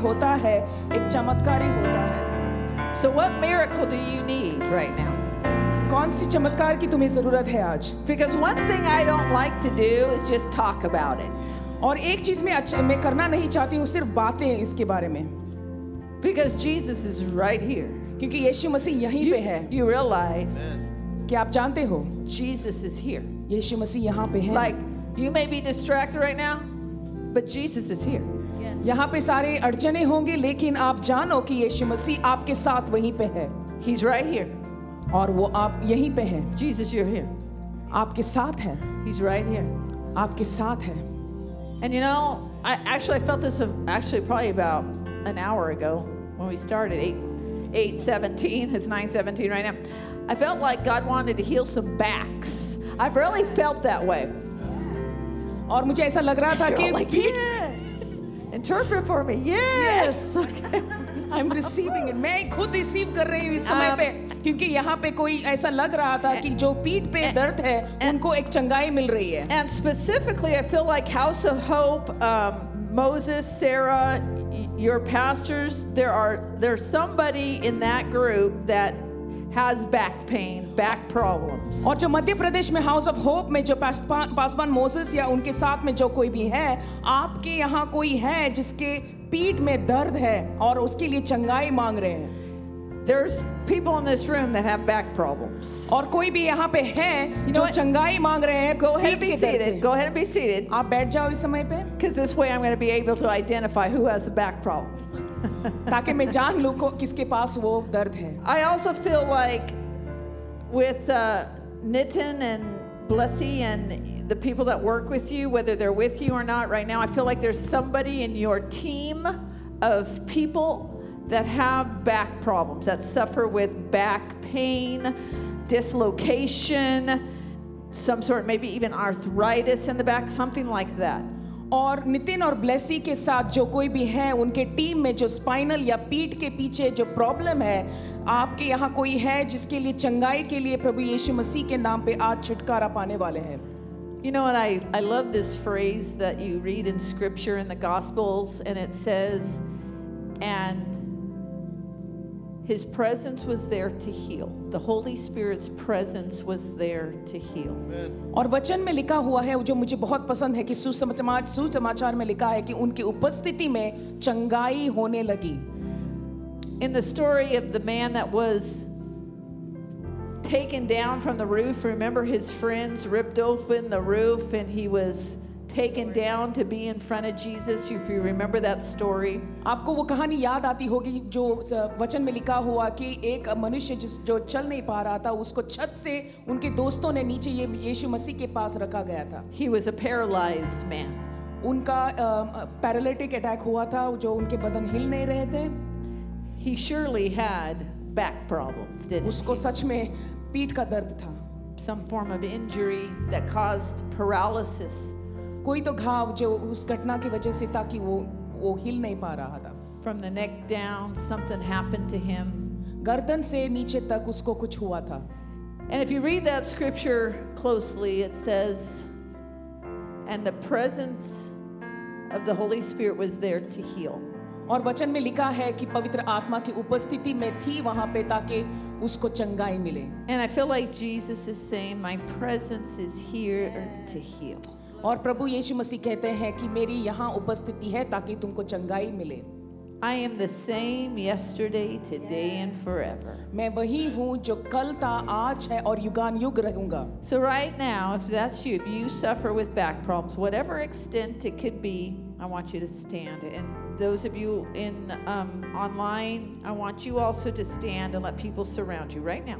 होता 0.00 0.34
है 0.44 0.56
एक 0.96 1.08
चमत्कारी 1.08 1.68
होता 1.68 2.00
है। 2.00 2.94
So 2.94 3.10
what 3.12 3.40
miracle 3.40 3.90
do 3.90 3.96
you 3.96 4.22
need 4.26 4.72
right 4.72 5.00
now 5.00 5.18
कौन 5.90 6.10
सी 6.12 6.26
चमत्कार 6.30 6.76
की 6.76 6.86
तुम्हें 6.86 7.08
ज़रूरत 7.08 7.48
है 7.48 7.62
आज? 7.62 7.92
Because 8.06 8.36
one 8.36 8.68
thing 8.68 8.86
I 8.86 9.04
don't 9.04 9.32
like 9.32 9.52
to 9.62 9.70
do 9.76 10.14
is 10.14 10.30
just 10.32 10.56
talk 10.56 10.84
about 10.86 11.20
it 11.20 11.82
और 11.84 11.98
एक 11.98 12.20
चीज़ 12.20 12.44
में 12.44 12.52
अच्छा 12.52 12.82
मैं 12.82 13.00
करना 13.00 13.26
नहीं 13.28 13.48
चाहती 13.48 13.76
हूँ 13.76 13.86
सिर्फ़ 13.86 14.08
बातें 14.14 14.46
इसके 14.56 14.84
बारे 14.84 15.08
में। 15.08 15.24
Because 16.22 16.56
Jesus 16.58 17.04
is 17.06 17.36
right 17.38 17.62
here 17.62 18.16
क्योंकि 18.20 18.38
यीशु 18.38 18.70
मसीह 18.70 19.02
यहीं 19.02 19.30
पे 19.32 19.38
है। 19.38 19.58
यू 19.72 19.88
रियलाइज़ 19.88 20.58
कि 21.28 21.34
आप 21.34 21.50
जानते 21.50 21.84
हो? 21.84 22.02
जीसस 22.36 22.84
इज़ 22.84 23.00
हियर 23.02 23.22
यीशु 23.50 23.76
मसीह 23.76 24.04
यहाँ 24.04 24.26
पे 24.32 24.40
है। 24.40 24.54
Like 24.54 25.16
you 25.18 25.30
may 25.32 25.46
be 25.46 25.60
distracted 25.60 26.20
right 26.22 26.36
now 26.36 26.58
but 27.34 27.46
Jesus 27.52 27.90
is 27.90 28.08
here 28.08 28.22
यहाँ 28.85 29.07
पे 29.11 29.21
सारे 29.21 29.57
अड़चने 29.67 30.03
होंगे 30.03 30.35
लेकिन 30.35 30.77
आप 30.77 31.01
जानो 31.01 31.39
कि 31.47 31.55
यीशु 31.55 31.85
मसीह 31.85 32.25
आपके 32.27 32.55
साथ 32.55 32.89
वहीं 32.89 33.11
पे 33.17 33.25
है 33.37 33.49
He's 33.85 34.03
right 34.03 34.25
here. 34.25 34.47
और 35.13 35.31
वो 35.31 35.45
आप 35.55 35.81
यहीं 35.85 36.13
पे 36.15 36.21
है 36.21 36.41
Jesus, 36.57 36.93
you're 36.93 37.09
here. 37.15 37.27
आपके 38.03 38.21
साथ 38.21 38.59
है 38.67 38.77
He's 39.05 39.21
right 39.21 39.45
here. 39.45 39.65
आपके 40.17 40.43
साथ 40.43 40.83
है 40.83 40.95
And 41.83 41.93
you 41.93 42.01
know, 42.01 42.39
I 42.63 42.73
actually 42.85 43.17
I 43.17 43.19
felt 43.19 43.41
this 43.41 43.59
of, 43.59 43.69
actually 43.87 44.21
probably 44.21 44.49
about 44.49 44.85
an 45.31 45.37
hour 45.37 45.71
ago 45.71 45.97
when 46.37 46.47
we 46.47 46.55
started, 46.55 46.99
8, 46.99 47.15
8 47.73 47.99
17. 47.99 48.75
It's 48.75 48.87
9 48.87 49.11
17 49.11 49.51
right 49.51 49.65
now. 49.65 49.75
I 50.27 50.35
felt 50.35 50.59
like 50.59 50.83
God 50.85 51.05
wanted 51.05 51.37
to 51.37 51.43
heal 51.43 51.65
some 51.65 51.97
backs. 51.97 52.77
I've 52.97 53.15
really 53.15 53.43
felt 53.55 53.83
that 53.83 54.03
way. 54.03 54.25
और 55.69 55.83
मुझे 55.85 56.03
ऐसा 56.03 56.21
लग 56.21 56.39
रहा 56.39 56.55
था 56.55 56.69
कि 56.69 56.83
You're 56.83 56.93
like, 56.93 57.13
yes. 57.13 57.58
Interpret 58.53 59.05
for 59.05 59.23
me. 59.23 59.35
Yes. 59.45 60.19
Okay. 60.43 60.81
I 61.33 61.39
am 61.39 61.51
receiving 61.53 62.09
it 62.09 62.15
मैं 62.15 62.49
खुद 62.49 62.73
receive 62.73 63.13
कर 63.15 63.27
रही 63.27 63.47
हूँ 63.47 63.55
इस 63.55 63.67
समय 63.67 63.89
Um, 63.91 63.97
पे 63.97 64.05
क्योंकि 64.43 64.65
यहाँ 64.65 64.95
पे 65.01 65.11
कोई 65.11 65.41
ऐसा 65.53 65.69
लग 65.69 65.93
रहा 65.95 66.17
था 66.23 66.33
कि 66.41 66.49
जो 66.63 66.71
पीठ 66.83 67.07
पे 67.13 67.31
दर्द 67.35 67.59
है 67.65 67.77
उनको 68.09 68.33
एक 68.33 68.47
चंगाई 68.49 68.89
मिल 68.99 69.07
रही 69.11 69.31
है 69.31 69.45
And 69.59 69.71
specifically, 69.77 70.55
I 70.57 70.61
feel 70.73 70.85
like 70.91 71.09
House 71.15 71.43
of 71.53 71.59
Hope, 71.71 72.11
um, 72.29 72.61
Moses, 73.01 73.49
Sarah, 73.59 74.21
y- 74.51 74.69
your 74.85 74.99
pastors, 75.11 75.79
there 75.99 76.13
are 76.21 76.37
there's 76.61 76.85
somebody 76.85 77.49
in 77.71 77.79
that 77.85 78.11
group 78.17 78.53
that 78.67 79.01
has 79.52 79.84
back 79.86 80.26
pain, 80.26 80.72
back 80.76 81.08
problems. 81.12 81.84
और 81.86 81.96
जो 81.98 82.08
मध्य 82.08 82.34
प्रदेश 82.34 82.70
में 82.72 82.80
हाउस 82.80 83.08
ऑफ़ 83.08 83.18
होप 83.20 83.48
में 83.50 83.62
जो 83.64 83.76
पासवान 83.76 84.70
मोसेस 84.70 85.14
या 85.14 85.26
उनके 85.26 85.52
साथ 85.52 85.84
में 85.84 85.94
जो 85.94 86.08
कोई 86.08 86.28
भी 86.28 86.46
है 86.48 86.68
आपके 87.06 87.50
यहाँ 87.50 87.88
कोई 87.90 88.16
है 88.16 88.50
जिसके 88.50 88.94
पीठ 89.30 89.60
में 89.60 89.86
दर्द 89.86 90.16
है 90.16 90.38
और 90.58 90.78
उसके 90.78 91.06
लिए 91.06 91.20
चंगाई 91.22 91.70
मांग 91.70 91.98
रहे 91.98 92.12
हैं 92.12 92.48
There's 93.06 93.40
people 93.66 93.96
in 93.98 94.04
this 94.04 94.26
room 94.26 94.52
that 94.52 94.64
have 94.64 94.84
back 94.86 95.06
problems. 95.16 95.88
और 95.92 96.06
कोई 96.06 96.30
भी 96.30 96.44
यहाँ 96.44 96.68
पे 96.68 96.80
है 96.96 97.52
जो? 97.52 97.66
चंगाई 97.66 98.18
मांग 98.18 98.44
रहे 98.44 98.66
हैं 98.66 98.78
Go 98.78 98.94
ahead 98.96 99.12
and 99.12 99.20
be 99.20 99.36
seated. 99.36 99.80
Go 99.82 99.92
ahead 99.92 100.06
and 100.06 100.14
be 100.14 100.24
seated. 100.24 100.68
आप 100.72 100.86
बैठ 100.86 101.08
जाओ 101.08 101.30
इस 101.30 101.42
समय 101.42 101.64
पे 101.70 101.82
Because 101.96 102.14
this 102.14 102.36
way 102.36 102.50
I'm 102.50 102.60
going 102.60 102.76
to 102.76 102.80
be 102.84 102.90
able 102.90 103.16
to 103.16 103.28
identify 103.28 103.88
who 103.88 104.04
has 104.06 104.28
a 104.28 104.30
back 104.30 104.62
problem. 104.62 105.09
ताकि 105.89 106.13
मैं 106.13 106.29
जान 106.31 106.59
लूँ 106.61 106.73
को 106.79 106.89
किसके 107.01 107.25
पास 107.25 107.57
वो 107.57 107.73
दर्द 107.91 108.15
है 108.15 108.31
I 108.45 108.63
also 108.63 108.93
feel 108.93 109.25
like 109.25 109.73
with 110.71 111.09
uh, 111.09 111.45
Nitin 111.83 112.41
and 112.41 112.63
Blessy 113.07 113.61
and 113.61 114.29
the 114.29 114.35
people 114.35 114.65
that 114.65 114.81
work 114.81 115.09
with 115.09 115.31
you, 115.31 115.49
whether 115.49 115.75
they're 115.75 115.93
with 115.93 116.21
you 116.21 116.33
or 116.33 116.43
not 116.43 116.69
right 116.69 116.87
now, 116.87 116.99
I 116.99 117.07
feel 117.07 117.25
like 117.25 117.41
there's 117.41 117.59
somebody 117.59 118.23
in 118.23 118.35
your 118.35 118.59
team 118.59 119.27
of 119.81 120.25
people 120.25 121.03
that 121.27 121.45
have 121.45 122.03
back 122.03 122.41
problems, 122.41 122.85
that 122.87 123.03
suffer 123.03 123.47
with 123.47 123.91
back 123.91 124.39
pain, 124.41 125.15
dislocation, 125.67 127.31
some 127.91 128.21
sort, 128.21 128.45
maybe 128.45 128.67
even 128.67 128.93
arthritis 128.93 129.87
in 129.87 129.97
the 129.97 130.03
back, 130.03 130.29
something 130.29 130.67
like 130.67 130.95
that. 130.97 131.23
और 131.72 132.04
नितिन 132.04 132.42
और 132.42 132.54
ब्लेसी 132.54 132.98
के 133.00 133.14
साथ 133.14 133.50
जो 133.52 133.64
कोई 133.66 133.88
भी 133.88 134.04
है 134.06 134.30
उनके 134.32 134.64
team 134.76 135.02
में 135.02 135.14
जो 135.16 135.28
स्पाइनल 135.28 135.82
या 135.88 135.96
पीठ 136.10 136.38
के 136.40 136.48
पीछे 136.50 136.90
जो 136.90 137.04
प्रॉब्लम 137.04 137.62
है 137.62 137.80
आपके 138.28 138.64
यहाँ 138.64 138.92
कोई 138.94 139.16
है 139.18 139.44
जिसके 139.44 139.78
लिए 139.78 139.92
चंगाई 139.92 140.42
के 140.44 140.58
लिए 140.58 140.76
प्रभु 140.76 141.00
यीशु 141.00 141.32
मसीह 141.32 141.66
के 141.68 141.76
नाम 141.76 142.04
पे 142.06 142.18
आज 142.22 142.44
छुटकारा 142.44 142.88
पाने 142.88 143.16
वाले 143.16 143.40
हैं? 143.40 143.58
You 144.22 144.32
know 144.32 144.46
and 144.46 144.56
I, 144.56 144.82
I 144.92 145.00
love 145.00 145.32
this 145.32 145.56
phrase 145.56 146.12
that 146.14 146.40
you 146.40 146.58
read 146.58 146.86
in 146.86 146.98
scripture 147.00 147.56
in 147.56 147.68
the 147.68 147.76
Gospels, 147.76 148.60
and 148.60 148.76
it 148.76 148.94
says, 148.94 149.60
and 150.42 150.99
his 152.65 152.83
presence 152.83 153.45
was 153.45 153.67
there 153.67 153.89
to 153.89 154.11
heal. 154.11 154.47
The 154.71 154.79
Holy 154.79 155.15
Spirit's 155.15 155.69
presence 155.69 156.43
was 156.43 156.73
there 156.73 157.13
to 157.27 157.37
heal. 157.37 157.75
और 158.33 158.47
वचन 158.47 158.79
में 158.79 158.91
लिखा 158.93 159.15
हुआ 159.15 159.41
है 159.41 159.63
जो 159.63 159.75
मुझे 159.75 159.95
बहुत 159.95 160.27
पसंद 160.27 160.55
है 160.55 160.63
कि 160.63 160.75
सुसमाचार 160.75 161.45
सुसमाचार 161.45 162.15
में 162.15 162.25
लिखा 162.25 162.47
है 162.47 162.61
कि 162.61 162.73
उनकी 162.73 163.03
उपस्थिति 163.03 163.67
में 163.67 164.19
चंगाई 164.19 164.87
होने 164.97 165.23
लगी 165.23 165.57
In 166.81 166.91
the 166.91 167.01
story 167.01 167.55
of 167.55 167.71
the 167.71 167.79
man 167.79 168.13
that 168.13 168.31
was 168.31 168.87
taken 170.43 170.87
down 170.87 171.21
from 171.21 171.37
the 171.37 171.45
roof, 171.45 171.85
remember 171.85 172.23
his 172.23 172.51
friends 172.51 173.07
ripped 173.07 173.39
open 173.39 173.89
the 173.89 174.01
roof 174.01 174.53
and 174.53 174.69
he 174.69 174.87
was 174.87 175.37
taken 175.70 176.12
down 176.12 176.52
to 176.52 176.64
be 176.64 176.88
in 176.88 176.98
front 176.98 177.26
of 177.26 177.36
Jesus. 177.36 177.90
If 177.90 178.08
you 178.08 178.20
remember 178.22 178.60
that 178.60 178.84
story. 178.84 179.40
आपको 179.66 179.94
वो 179.94 180.04
कहानी 180.12 180.40
याद 180.42 180.66
आती 180.66 180.86
होगी 180.86 181.20
जो 181.36 181.44
वचन 182.00 182.22
में 182.22 182.32
लिखा 182.32 182.56
हुआ 182.68 182.88
कि 183.00 183.10
एक 183.32 183.48
मनुष्य 183.58 183.96
जिस 183.96 184.16
जो 184.30 184.38
चल 184.38 184.66
नहीं 184.68 184.82
पा 184.82 185.00
रहा 185.02 185.18
था 185.26 185.30
उसको 185.44 185.62
छत 185.62 185.94
से 185.98 186.14
उनके 186.48 186.70
दोस्तों 186.76 187.12
ने 187.12 187.22
नीचे 187.24 187.50
ये 187.50 187.66
यीशु 187.86 188.08
मसीह 188.08 188.38
के 188.38 188.46
पास 188.58 188.76
रखा 188.82 189.02
गया 189.02 189.24
था 189.32 189.44
He 189.60 189.68
was 189.68 189.86
a 189.86 189.92
paralyzed 189.92 190.88
man. 190.88 191.12
उनका 191.66 192.00
पैरालिटिक 192.82 193.34
अटैक 193.34 193.62
हुआ 193.62 193.84
था 193.94 194.10
जो 194.16 194.34
उनके 194.34 194.56
बदन 194.56 194.90
हिल 194.92 195.08
नहीं 195.10 195.26
रहे 195.26 195.46
थे 195.54 195.68
He 196.64 196.76
surely 196.76 197.28
had 197.30 197.86
back 198.14 198.42
problems, 198.48 199.06
didn't 199.06 199.28
उसको 199.28 199.54
सच 199.54 199.84
में 199.84 200.12
पीठ 200.52 200.72
का 200.72 200.84
दर्द 200.96 201.16
था? 201.22 201.36
Some 201.78 202.04
form 202.06 202.32
of 202.32 202.44
injury 202.44 203.08
that 203.30 203.48
caused 203.48 204.04
paralysis. 204.16 204.98
कोई 205.64 205.80
तो 205.80 205.92
घाव 205.92 206.34
जो 206.34 206.50
उस 206.70 206.88
घटना 206.88 207.16
की 207.18 207.28
वजह 207.28 207.52
से 207.52 207.66
था 207.74 207.82
कि 207.88 207.98
वो 207.98 208.16
वो 208.60 208.74
हिल 208.84 209.00
नहीं 209.00 209.16
पा 209.20 209.34
रहा 209.34 209.58
था 209.58 209.76
From 210.02 210.20
the 210.22 210.30
neck 210.30 210.52
down, 210.68 211.14
something 211.28 211.60
happened 211.60 212.08
to 212.10 212.18
him. 212.18 212.52
गर्दन 213.04 213.42
से 213.42 213.68
नीचे 213.68 214.00
तक 214.08 214.28
उसको 214.28 214.54
कुछ 214.54 214.80
हुआ 214.80 215.00
था 215.00 215.20
And 215.90 216.02
if 216.02 216.10
you 216.10 216.20
read 216.20 216.44
that 216.44 216.66
scripture 216.66 217.46
closely, 217.56 218.22
it 218.22 218.36
says, 218.36 219.02
and 220.28 220.46
the 220.46 220.52
presence 220.68 221.50
of 222.30 222.44
the 222.44 222.54
Holy 222.54 222.80
Spirit 222.80 223.16
was 223.16 223.36
there 223.36 223.60
to 223.60 223.82
heal. 223.82 224.20
और 224.70 224.82
वचन 224.82 225.10
में 225.10 225.20
लिखा 225.20 225.48
है 225.50 225.72
कि 225.72 225.86
पवित्र 225.86 226.20
आत्मा 226.28 226.58
की 226.66 226.72
उपस्थिति 226.80 227.34
में 227.34 227.60
थी 227.60 227.80
वहाँ 227.80 228.06
पे 228.14 228.22
ताकि 228.28 228.62
उसको 229.04 229.28
चंगाई 229.28 229.78
मिले 229.78 230.02
And 230.28 230.40
I 230.40 230.46
feel 230.46 230.66
like 230.66 230.94
Jesus 230.94 231.48
is 231.48 231.58
saying, 231.58 232.00
My 232.00 232.16
presence 232.38 232.98
is 232.98 233.18
here 233.18 233.88
to 234.12 234.20
heal. 234.20 234.79
और 235.05 235.17
प्रभु 235.23 235.47
यीशु 235.47 235.75
मसीह 235.75 235.99
कहते 236.03 236.29
हैं 236.41 236.55
कि 236.57 236.67
मेरी 236.67 237.01
यहाँ 237.03 237.31
उपस्थिति 237.41 237.89
है 237.89 238.09
ताकि 238.09 238.35
तुमको 238.41 238.63
चंगाई 238.63 239.11
मिले 239.11 239.41
I 240.03 240.13
am 240.15 240.37
the 240.37 240.47
same 240.47 241.17
yesterday, 241.17 241.99
today, 242.07 242.57
and 242.63 242.73
forever. 242.83 243.37
मैं 243.53 243.69
वही 243.75 244.05
हूँ 244.15 244.37
जो 244.37 244.55
कल 244.71 244.93
था 245.03 245.13
आज 245.35 245.67
है 245.71 245.79
और 245.81 245.99
युगान 246.03 246.37
युग 246.41 246.59
रहूंगा 246.59 247.21
So, 247.21 247.39
right 247.39 247.77
now, 247.79 248.13
if 248.15 248.27
that's 248.27 248.65
you, 248.65 248.75
if 248.75 248.87
you 248.87 249.07
suffer 249.09 249.53
with 249.53 249.73
back 249.73 250.03
problems, 250.03 250.37
whatever 250.37 250.79
extent 250.79 251.45
it 251.45 251.57
could 251.57 251.81
be, 251.81 252.19
I 252.39 252.45
want 252.45 252.73
you 252.73 252.79
to 252.81 252.87
stand. 252.87 253.43
And 253.43 253.97
those 253.97 254.25
of 254.25 254.37
you 254.37 254.67
in 254.75 255.17
um, 255.25 255.63
online, 255.75 256.61
I 256.65 256.71
want 256.71 257.05
you 257.05 257.17
also 257.17 257.49
to 257.49 257.65
stand 257.65 258.15
and 258.15 258.23
let 258.23 258.37
people 258.37 258.65
surround 258.65 259.13
you 259.13 259.21
right 259.21 259.45
now. 259.45 259.59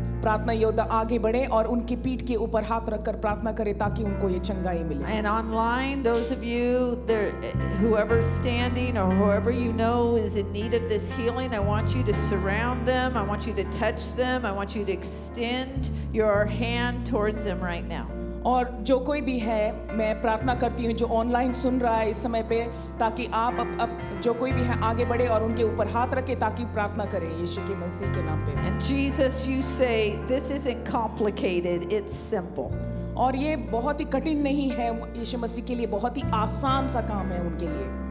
प्रार्थना 0.21 0.53
योद्धा 0.53 0.83
आगे 0.99 1.19
बढ़े 1.19 1.43
और 1.57 1.67
उनकी 1.67 1.95
पीठ 2.03 2.25
के 2.27 2.35
ऊपर 2.45 2.63
हाथ 2.63 2.89
रखकर 2.89 3.15
प्रार्थना 3.21 3.51
करें 3.53 3.77
ताकि 3.77 4.03
उनको 4.03 4.29
ये 4.29 4.39
चंगाई 4.39 4.83
मिले। 4.83 5.17
And 5.17 5.27
online 5.27 6.03
those 6.03 6.31
of 6.31 6.45
you 6.45 6.79
there 7.11 7.75
whoever 7.81 8.21
standing 8.29 8.97
और 8.97 9.13
whoever 9.15 9.51
you 9.53 9.71
know 9.73 10.17
is 10.17 10.39
in 10.39 10.51
need 10.51 10.75
of 10.75 10.87
this 10.89 11.11
healing 11.17 11.53
I 11.53 11.65
want 11.67 11.95
you 11.97 12.03
to 12.03 12.13
surround 12.21 12.85
them 12.85 13.17
I 13.17 13.27
want 13.27 13.47
you 13.47 13.53
to 13.53 13.69
touch 13.79 14.09
them 14.21 14.45
I 14.45 14.55
want 14.57 14.77
you 14.77 14.85
to 14.85 14.91
extend 14.91 16.15
your 16.15 16.47
hand 16.61 17.05
towards 17.11 17.43
them 17.43 17.65
right 17.65 17.87
now 17.89 18.20
और 18.45 18.69
जो 18.81 18.97
कोई 18.99 19.21
भी 19.21 19.37
है 19.39 19.95
मैं 19.97 20.21
प्रार्थना 20.21 20.55
करती 20.55 20.85
हूँ 20.85 20.93
जो 20.93 21.05
ऑनलाइन 21.05 21.53
सुन 21.53 21.79
रहा 21.79 21.95
है 21.95 22.09
इस 22.09 22.23
समय 22.23 22.43
पे 22.43 22.63
ताकि 22.99 23.25
आप 23.33 23.59
अब, 23.59 23.77
अब 23.81 24.21
जो 24.23 24.33
कोई 24.33 24.51
भी 24.51 24.61
है 24.61 24.79
आगे 24.83 25.05
बढ़े 25.05 25.27
और 25.27 25.43
उनके 25.43 25.63
ऊपर 25.63 25.87
हाथ 25.87 26.13
रखे 26.13 26.35
ताकि 26.35 26.65
प्रार्थना 26.65 27.05
करें 27.05 27.29
यीशु 27.39 27.61
के 27.61 27.75
मसीह 27.75 28.13
के 28.13 28.23
नाम 28.23 28.45
पे 28.45 28.51
And 28.61 28.81
Jesus, 28.81 29.45
you 29.47 29.61
say, 29.61 30.17
this 30.27 30.51
isn't 30.51 30.85
complicated, 30.85 31.91
it's 31.93 32.17
simple. 32.33 32.71
और 33.17 33.35
ये 33.35 33.55
बहुत 33.71 33.99
ही 33.99 34.05
कठिन 34.05 34.41
नहीं 34.41 34.69
है 34.69 34.89
यीशु 35.19 35.37
मसीह 35.37 35.65
के 35.65 35.75
लिए 35.75 35.87
बहुत 35.87 36.17
ही 36.17 36.21
आसान 36.33 36.87
सा 36.87 37.01
काम 37.01 37.27
है 37.27 37.41
उनके 37.41 37.65
लिए 37.65 38.10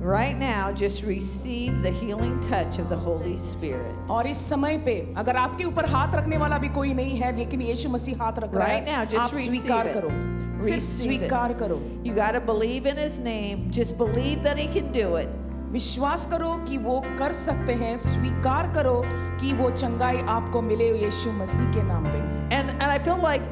Right 0.00 0.38
now, 0.38 0.72
just 0.72 1.04
receive 1.04 1.82
the 1.82 1.90
healing 1.90 2.40
touch 2.40 2.78
of 2.78 2.88
the 2.88 2.96
Holy 2.96 3.36
Spirit. 3.36 3.94
और 4.10 4.26
इस 4.26 4.38
समय 4.50 4.76
पे 4.84 4.94
अगर 5.18 5.36
आपके 5.36 5.64
ऊपर 5.64 5.86
हाथ 5.90 6.14
रखने 6.14 6.36
वाला 6.38 6.58
भी 6.58 6.68
कोई 6.74 6.92
नहीं 6.94 7.16
है 7.20 7.34
लेकिन 7.36 7.62
यीशु 7.62 7.88
मसीह 7.90 8.22
हाथ 8.22 8.38
रख 8.44 8.54
रहा 8.54 8.66
Right 8.66 8.86
now, 8.88 8.98
है 9.00 9.08
just 9.10 9.20
आप 9.22 9.30
receive 9.30 9.48
स्वीकार 9.48 9.86
it. 9.86 9.94
करो 9.94 10.10
सिर्फ 10.10 10.66
Receive 10.66 10.82
it. 10.82 11.02
स्वीकार 11.02 11.52
करो 11.62 11.80
You 12.04 12.14
got 12.14 12.38
to 12.38 12.40
believe 12.52 12.86
in 12.86 12.96
His 12.96 13.18
name. 13.20 13.64
Just 13.78 13.98
believe 13.98 14.44
that 14.44 14.58
He 14.58 14.68
can 14.76 14.92
do 14.92 15.08
it. 15.22 15.34
विश्वास 15.72 16.26
करो 16.30 16.52
कि 16.68 16.78
वो 16.78 17.00
कर 17.18 17.32
सकते 17.32 17.74
हैं 17.80 17.98
स्वीकार 18.00 18.72
करो 18.74 19.00
कि 19.40 19.52
वो 19.52 19.70
चंगाई 19.70 20.20
आपको 20.36 20.62
मिले 20.62 20.90
यीशु 21.04 21.32
मसीह 21.40 21.72
के 21.74 21.82
नाम 21.88 22.04
पे 22.12 22.20
And, 22.58 22.70
and 22.70 22.90
I 22.90 22.98
feel 22.98 23.18
like 23.18 23.42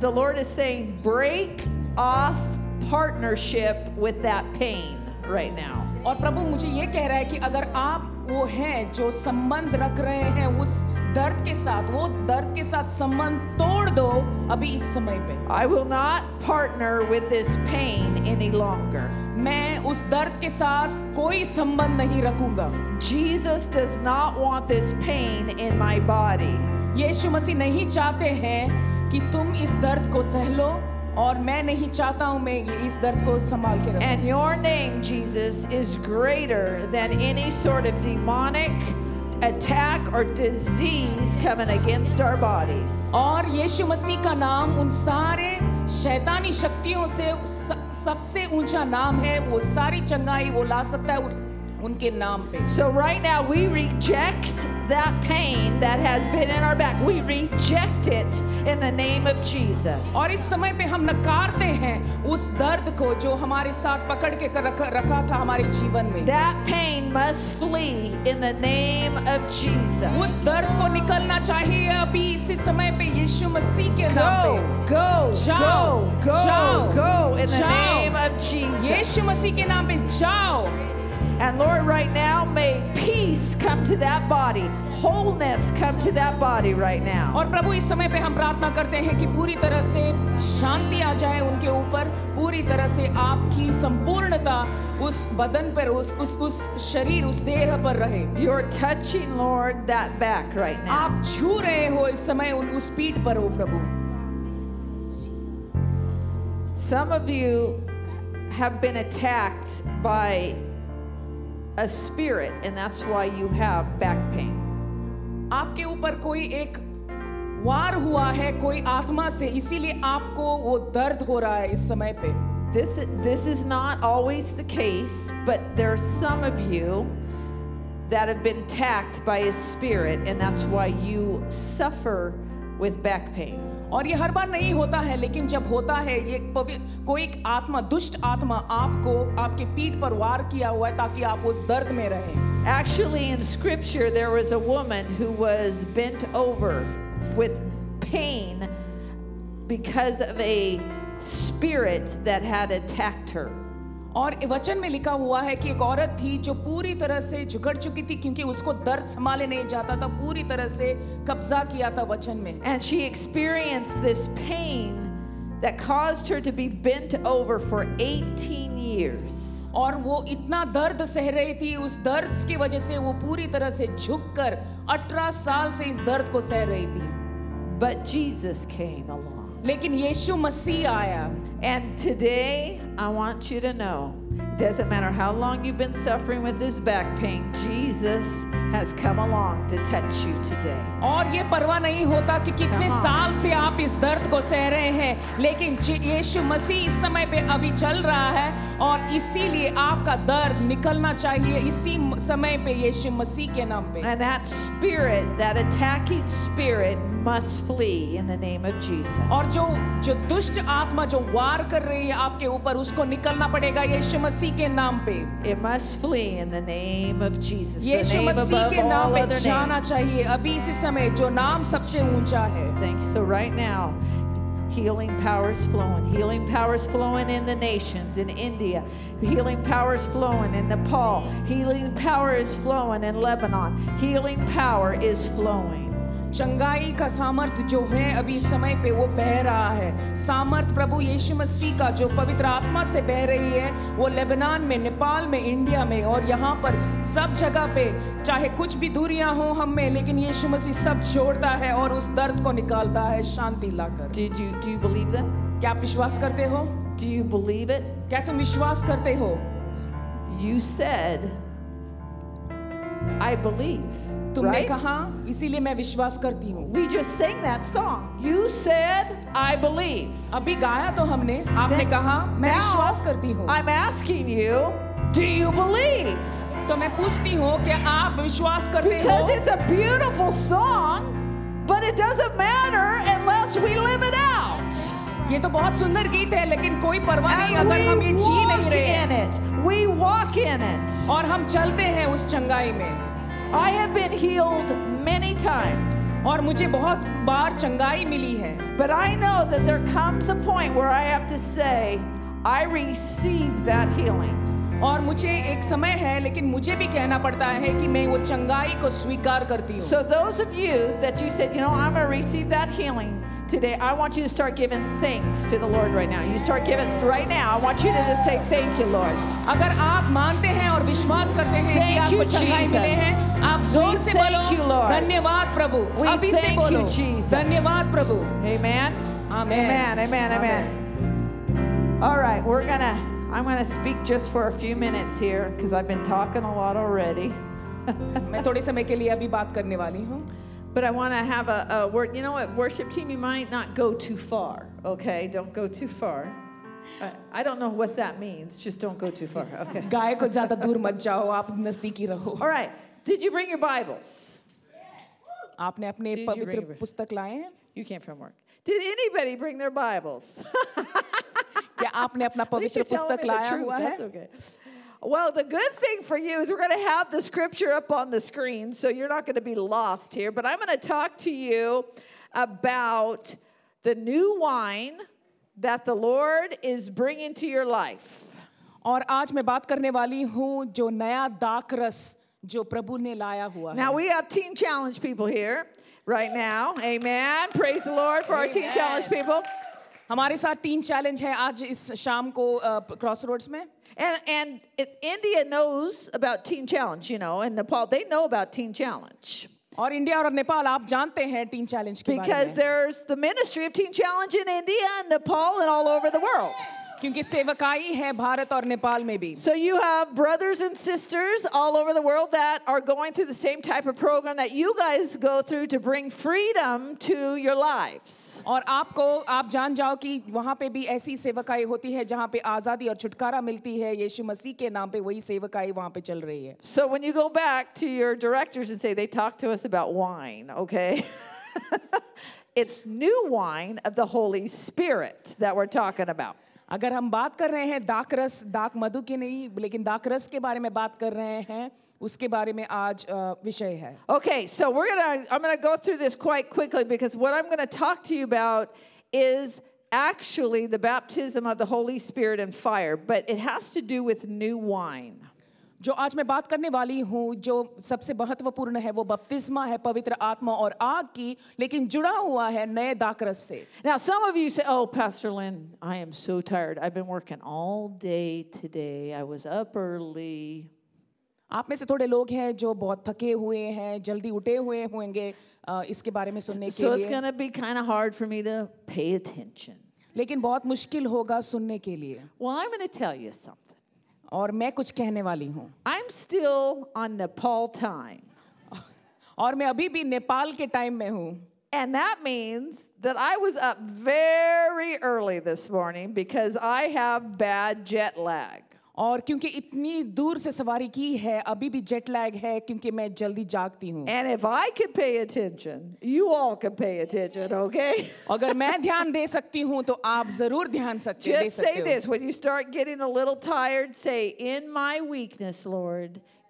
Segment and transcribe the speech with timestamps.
[0.00, 1.62] the Lord is saying, break
[1.98, 2.40] off
[2.88, 4.96] partnership with that pain
[5.27, 5.83] right now.
[6.05, 9.99] और प्रभु मुझे ये कह रहा है कि अगर आप वो हैं जो संबंध रख
[9.99, 10.77] रहे हैं उस
[11.15, 14.07] दर्द के साथ वो दर्द के साथ संबंध तोड़ दो
[14.53, 19.05] अभी इस समय पे I will not partner with this pain any longer.
[19.45, 22.69] मैं उस दर्द के साथ कोई संबंध नहीं रखूँगा
[23.09, 26.55] Jesus does not want this pain in my body.
[26.97, 30.69] यीशु मसीह नहीं चाहते हैं कि तुम इस दर्द को सह लो
[31.17, 35.67] और मैं नहीं चाहता हूँ मैं इस दर्द को संभाल के and your name Jesus
[35.73, 43.49] is greater than any sort of demonic attack और disease coming against our bodies और
[43.55, 45.51] यीशु मसीह का नाम उन सारे
[45.93, 47.33] शैतानी शक्तियों से
[47.95, 51.44] सबसे ऊँचा नाम है वो सारी चंगाई वो ला सकता है
[51.85, 56.75] उनके नाम पे। So right now we reject that pain that has been in our
[56.77, 61.65] back we reject it in the name of Jesus और इस समय पे हम नकारते
[61.83, 66.25] हैं उस दर्द को जो हमारे साथ पकड़ के रख, रखा था हमारे जीवन में।
[66.25, 67.89] That pain must flee
[68.29, 73.49] in the name of Jesus उस दर्द को निकलना चाहिए अभी इसी समय पे यीशु
[73.49, 79.29] मसीह के नाम पे। गो जाओ गो जाओ go in the name of Jesus यीशु
[79.29, 80.67] मसीह के नाम पे जाओ।
[81.37, 84.67] And Lord, right now, may peace come to that body,
[85.01, 87.33] wholeness come to that body right now.
[87.35, 90.03] और प्रभु इस समय पे हम प्रार्थना करते हैं कि पूरी तरह से
[90.49, 94.57] शांति आ जाए उनके ऊपर पूरी तरह से आपकी संपूर्णता
[95.05, 100.17] उस बदन पर उस उस उस शरीर उस देह पर रहे You're touching, Lord, that
[100.19, 100.91] back right now.
[100.91, 103.81] आप छू रहे हो इस समय उन उस पीठ पर हो प्रभु
[106.85, 107.81] Some of you
[108.51, 110.55] have been attacked by
[111.76, 114.56] a spirit, and that's why you have back pain.
[115.52, 116.76] आपके ऊपर कोई एक
[117.64, 122.12] वार हुआ है कोई आत्मा से इसीलिए आपको वो दर्द हो रहा है इस समय
[122.22, 122.32] पे
[122.72, 127.04] This, this is not always the case, but there are some of you
[128.10, 132.32] that have been attacked by a spirit, and that's why you suffer
[132.78, 133.58] with back pain.
[133.93, 138.19] और ये हर बार नहीं होता है लेकिन जब होता है ये कोई आत्मा दुष्ट
[138.23, 142.53] आत्मा आपको आपके पीठ पर वार किया हुआ है ताकि आप उस दर्द में रहें
[142.65, 146.83] Actually, in scripture, there was a woman who was bent over
[147.35, 147.61] with
[148.01, 148.67] pain
[149.67, 150.79] because of a
[151.19, 153.51] spirit that had attacked her.
[154.15, 157.75] और वचन में लिखा हुआ है कि एक औरत थी जो पूरी तरह से झुकड़
[157.77, 160.93] चुकी थी क्योंकि उसको दर्द संभाले नहीं जाता था पूरी तरह से
[161.29, 164.93] कब्जा किया था वचन में And she experienced this pain
[165.61, 169.41] that caused her to be bent over for 18 years.
[169.75, 173.69] और वो इतना दर्द सह रही थी उस दर्द की वजह से वो पूरी तरह
[173.69, 174.57] से झुककर
[174.91, 177.13] 18 साल से इस दर्द को सह रही थी
[177.79, 179.65] But Jesus came along.
[179.65, 181.23] लेकिन यीशु मसीह आया
[181.65, 186.42] And today, I want you to know it doesn't matter how long you've been suffering
[186.42, 188.26] with this back pain, Jesus
[188.72, 190.78] has come along to touch you today.
[191.02, 193.02] और ये परवाह नहीं होता कि कितने Come on.
[193.02, 197.26] साल से आप इस दर्द को सह रहे हैं लेकिन जे- यीशु मसीह इस समय
[197.30, 202.74] पे अभी चल रहा है और इसीलिए आपका दर्द निकलना चाहिए इसी म- समय पे
[202.84, 208.36] यीशु मसीह के नाम पे And that spirit, that attacking spirit, must flee in the
[208.36, 209.18] name of Jesus.
[209.32, 209.66] और जो
[210.04, 214.56] जो दुष्ट आत्मा जो वार कर रही है आपके ऊपर उसको निकलना पड़ेगा यीशु मसीह
[214.56, 215.16] के नाम पे
[215.50, 217.82] It must flee in the name of Jesus.
[217.82, 219.88] The Yeshu name Masih above के नाम all पे other जाना names.
[219.88, 223.10] चाहिए अभी इसी समय जो नाम सबसे ऊंचा है Thank you.
[223.12, 223.92] So right now,
[224.70, 226.08] healing power is flowing.
[226.16, 228.82] Healing power is flowing in the nations, in India.
[229.20, 231.22] Healing power is flowing in Nepal.
[231.46, 233.76] Healing power is flowing in Lebanon.
[233.98, 235.88] Healing power is flowing.
[236.35, 241.35] चंगाई का सामर्थ जो है अभी समय पे वो बह रहा है सामर्थ प्रभु यीशु
[241.35, 245.85] मसीह का जो पवित्र आत्मा से बह रही है वो लेबनान में नेपाल में इंडिया
[245.85, 246.75] में और यहाँ पर
[247.05, 247.85] सब जगह पे
[248.23, 252.09] चाहे कुछ भी दूरियाँ हो हम में लेकिन यीशु मसीह सब जोड़ता है और उस
[252.15, 255.31] दर्द को निकालता है शांति लाकर Did you do you believe that?
[255.61, 256.65] क्या आप विश्वास करते हो
[256.99, 257.89] Do you believe it?
[258.09, 259.35] क्या तुम विश्वास करते हो
[260.41, 261.29] You said,
[263.25, 263.83] I believe.
[264.35, 264.67] तुमने right?
[264.67, 264.95] कहा
[265.29, 268.01] इसीलिए मैं विश्वास करती हूँ We just sang that song.
[268.23, 270.09] You said, I believe.
[270.33, 274.57] अभी गाया तो हमने आपने Then कहा मैं now विश्वास करती हूँ I'm asking you,
[275.19, 276.17] do you believe?
[276.69, 281.09] तो मैं पूछती हूँ कि आप विश्वास करते हो Because it's a beautiful song,
[281.67, 282.85] but it doesn't matter
[283.15, 284.85] unless we live it out.
[285.31, 288.69] ये तो बहुत सुंदर गीत है लेकिन कोई परवाह नहीं अगर हम ये जी नहीं
[288.69, 289.41] रहे it.
[289.65, 291.09] We walk in it.
[291.09, 293.14] और हम चलते हैं उस चंगाई में
[293.54, 294.70] I have been healed
[295.04, 300.28] many times, और मुझे बहुत बार चंगाई मिली है but I know that there comes
[300.28, 302.00] a point where I have to say,
[302.44, 304.36] I received that healing.
[304.82, 308.74] और मुझे एक समय है लेकिन मुझे भी कहना पड़ता है कि मैं वो चंगाई
[308.82, 312.06] को स्वीकार करती हूँ So, those of you that you said, you know, I'm going
[312.06, 313.12] to receive that healing
[313.48, 316.22] today, I want you to start giving thanks to the Lord right now.
[316.22, 317.56] You start giving right now.
[317.56, 319.16] I want you to just say, Thank you, Lord.
[319.54, 322.74] अगर आप मानते हैं और विश्वास करते हैं कि Thank आपको you, चंगाई Jesus.
[322.74, 324.90] मिले हैं आप जोर से Thank बोलो you, Lord.
[324.90, 327.30] धन्यवाद प्रभु We अभी से thank you, बोलो Jesus.
[327.30, 328.18] धन्यवाद प्रभु
[328.54, 328.94] Amen.
[329.30, 329.70] Amen.
[329.70, 329.98] Amen.
[330.06, 330.32] Amen.
[330.38, 332.00] Amen.
[332.02, 332.94] All right, we're going to,
[333.30, 336.54] I'm going to speak just for a few minutes here because I've been talking a
[336.54, 337.32] lot already.
[338.30, 340.20] मैं थोड़े समय के लिए अभी बात करने वाली हूँ
[340.74, 342.14] But I want to have a, a word.
[342.16, 345.28] You know what, worship team, you might not go too far, okay?
[345.32, 346.32] Don't go too far.
[347.00, 348.62] I, I don't know what that means.
[348.62, 349.80] Just don't go too far, okay?
[349.90, 352.70] गाय को ज्यादा दूर मत जाओ आप नजदीकी रहो All right.
[353.04, 354.40] Did you bring your Bibles?
[355.58, 356.78] आपने अपने Did you पवित्र bring it?
[356.80, 358.34] पुस्तक लाए हैं You came from work.
[358.64, 360.24] Did anybody bring their Bibles?
[361.80, 363.64] क्या आपने अपना At least पवित्र you're telling पुस्तक me the लाया truth.
[363.64, 364.26] हुआ That's है okay.
[365.02, 368.10] Well, the good thing for you is we're going to have the scripture up on
[368.10, 370.30] the screen, so you're not going to be lost here.
[370.30, 371.86] But I'm going to talk to you
[372.34, 373.34] about
[373.82, 374.98] the new wine
[375.56, 378.26] that the Lord is bringing to your life.
[378.84, 383.72] और आज मैं बात करने वाली हूँ जो नया दाकरस जो प्रभु ने लाया हुआ
[383.72, 385.66] है Now, we have Teen Challenge people here
[386.06, 386.74] right now.
[386.82, 387.48] Amen.
[387.52, 388.74] Praise the Lord for our Teen Amen.
[388.74, 389.42] Challenge people.
[390.10, 392.46] हमारे साथ तीन चैलेंज है आज इस शाम को
[393.00, 393.64] क्रॉस रोड्स में
[393.96, 398.52] And, and it, India knows about Teen Challenge, you know, and Nepal, they know about
[398.52, 399.48] Teen Challenge.
[399.78, 403.16] और इंडिया और नेपाल आप जानते हैं टीन चैलेंज के बारे Because में there's the
[403.16, 406.54] ministry of Teen Challenge in India and Nepal and all over the world.
[407.04, 411.76] क्योंकि सेवकाई है भारत और नेपाल में भी So you have brothers and sisters all
[411.76, 415.16] over the world that are going through the same type of program that you guys
[415.16, 418.42] go through to bring freedom to your lives.
[418.46, 422.38] और आपको आप जान जाओ कि वहाँ पे भी ऐसी सेवकाई होती है जहाँ पे
[422.38, 426.20] आज़ादी और छुटकारा मिलती है यीशु मसीह के नाम पे वही सेवकाई वहाँ पे चल
[426.20, 429.50] रही है So when you go back to your directors and say, they talked to
[429.50, 431.02] us about wine, okay?
[432.54, 436.36] it's new wine of the Holy Spirit that we're talking about.
[436.72, 440.60] अगर हम बात कर रहे हैं दाकरस दाक मधु की नहीं लेकिन दाकरस के बारे
[440.66, 441.70] में बात कर रहे हैं
[442.08, 445.98] उसके बारे में आज अ, विषय है Okay, so we're gonna, I'm gonna go through
[446.04, 448.74] this quite quickly because what I'm gonna talk to you about
[449.12, 449.60] is
[449.92, 454.26] actually the baptism of the Holy Spirit and fire, but it has to do with
[454.28, 455.16] new wine.
[455.85, 457.55] जो आज मैं बात करने वाली हूँ जो
[457.85, 462.65] सबसे महत्वपूर्ण है वो बपतिस्मा है पवित्र आत्मा और आग की लेकिन जुड़ा हुआ है
[462.65, 466.79] नए दाकरस से Now, some of you say, Oh, Pastor Lynn, I am so tired.
[466.79, 469.13] I've been working all day today.
[469.13, 470.71] I was up early.
[471.51, 475.27] आप में से थोड़े लोग हैं जो बहुत थके हुए हैं जल्दी उठे हुए होंगे
[475.89, 478.31] इसके बारे में सुनने के So के it's लिए gonna be kind of hard for
[478.33, 478.55] me to
[478.87, 479.77] pay attention.
[480.15, 483.74] लेकिन बहुत मुश्किल होगा सुनने के लिए Well, I'm gonna tell you something.
[484.32, 488.22] और मैं कुछ कहने वाली हूँ I'm still on Nepal time.
[489.38, 491.38] और मैं अभी भी नेपाल के टाइम में हूँ
[491.72, 497.84] And that means that I was up very early this morning because I have bad
[497.86, 498.62] jet lag.
[498.97, 503.13] और क्योंकि इतनी दूर से सवारी की है अभी भी जेट लैग है क्योंकि मैं
[503.13, 504.05] जल्दी जागती हूँ
[507.65, 507.93] okay?
[508.31, 511.43] अगर मैं ध्यान दे सकती हूँ तो आप ज़रूर ध्यान सकते हैं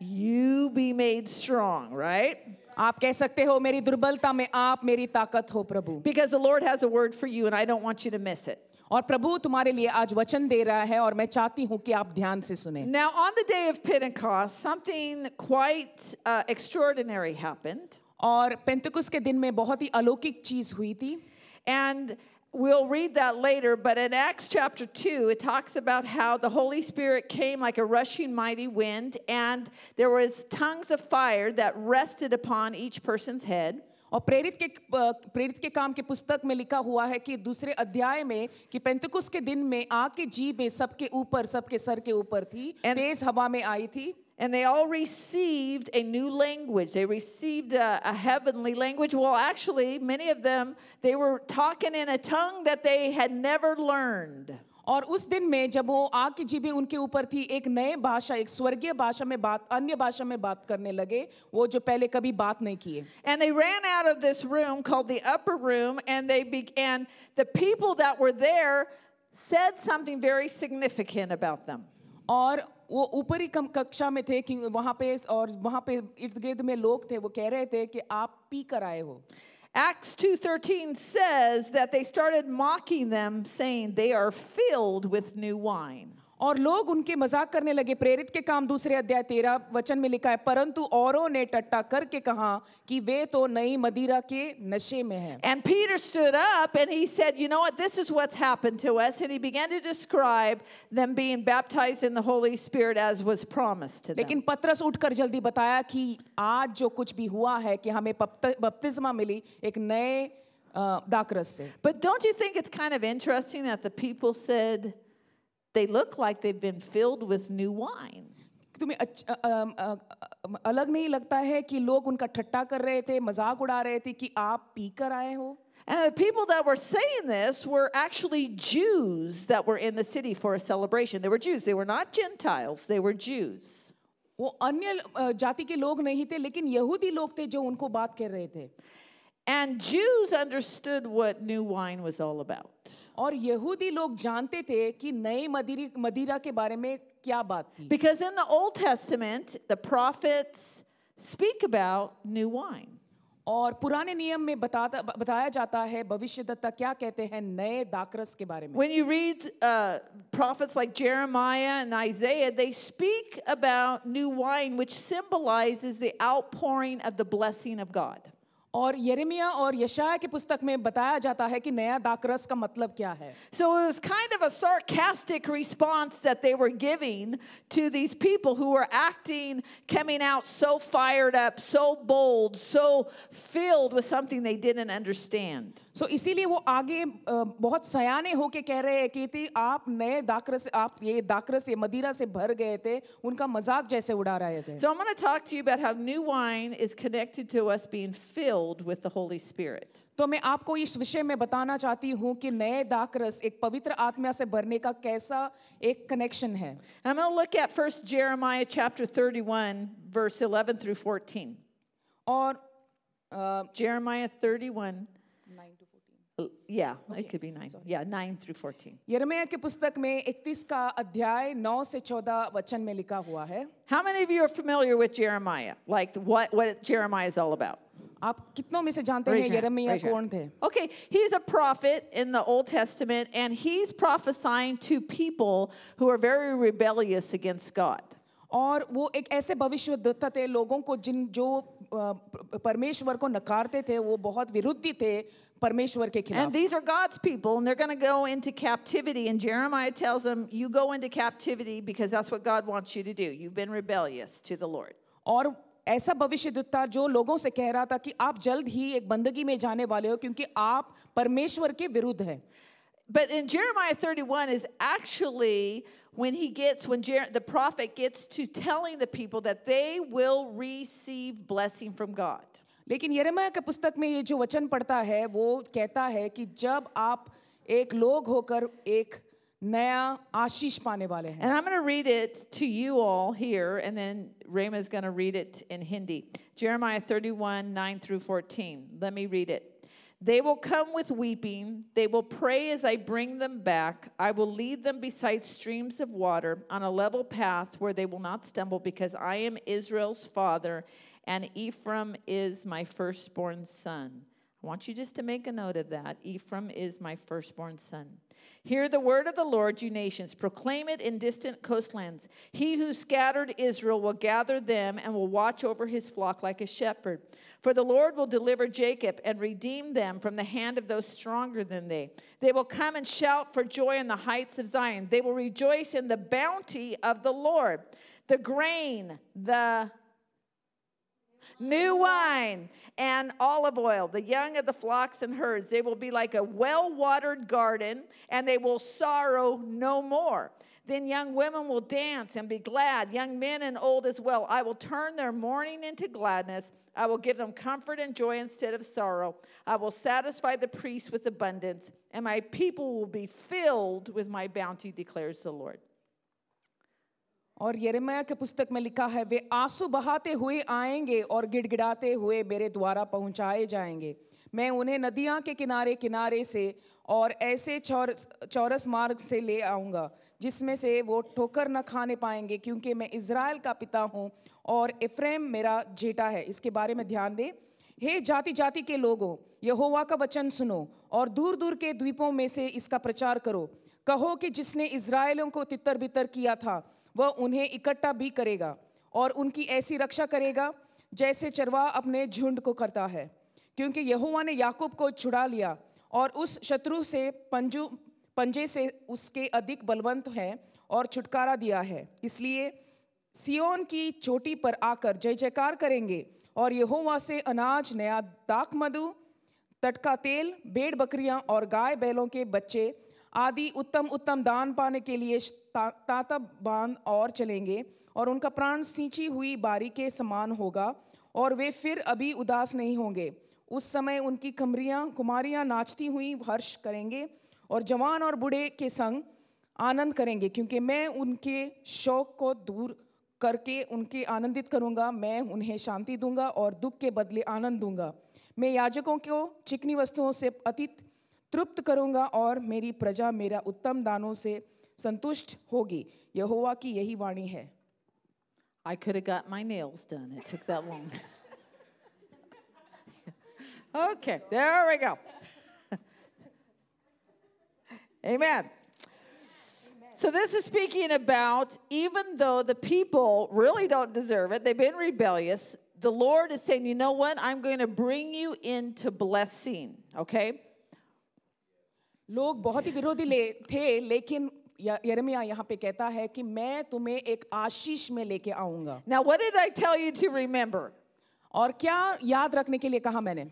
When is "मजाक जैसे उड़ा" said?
193.46-194.36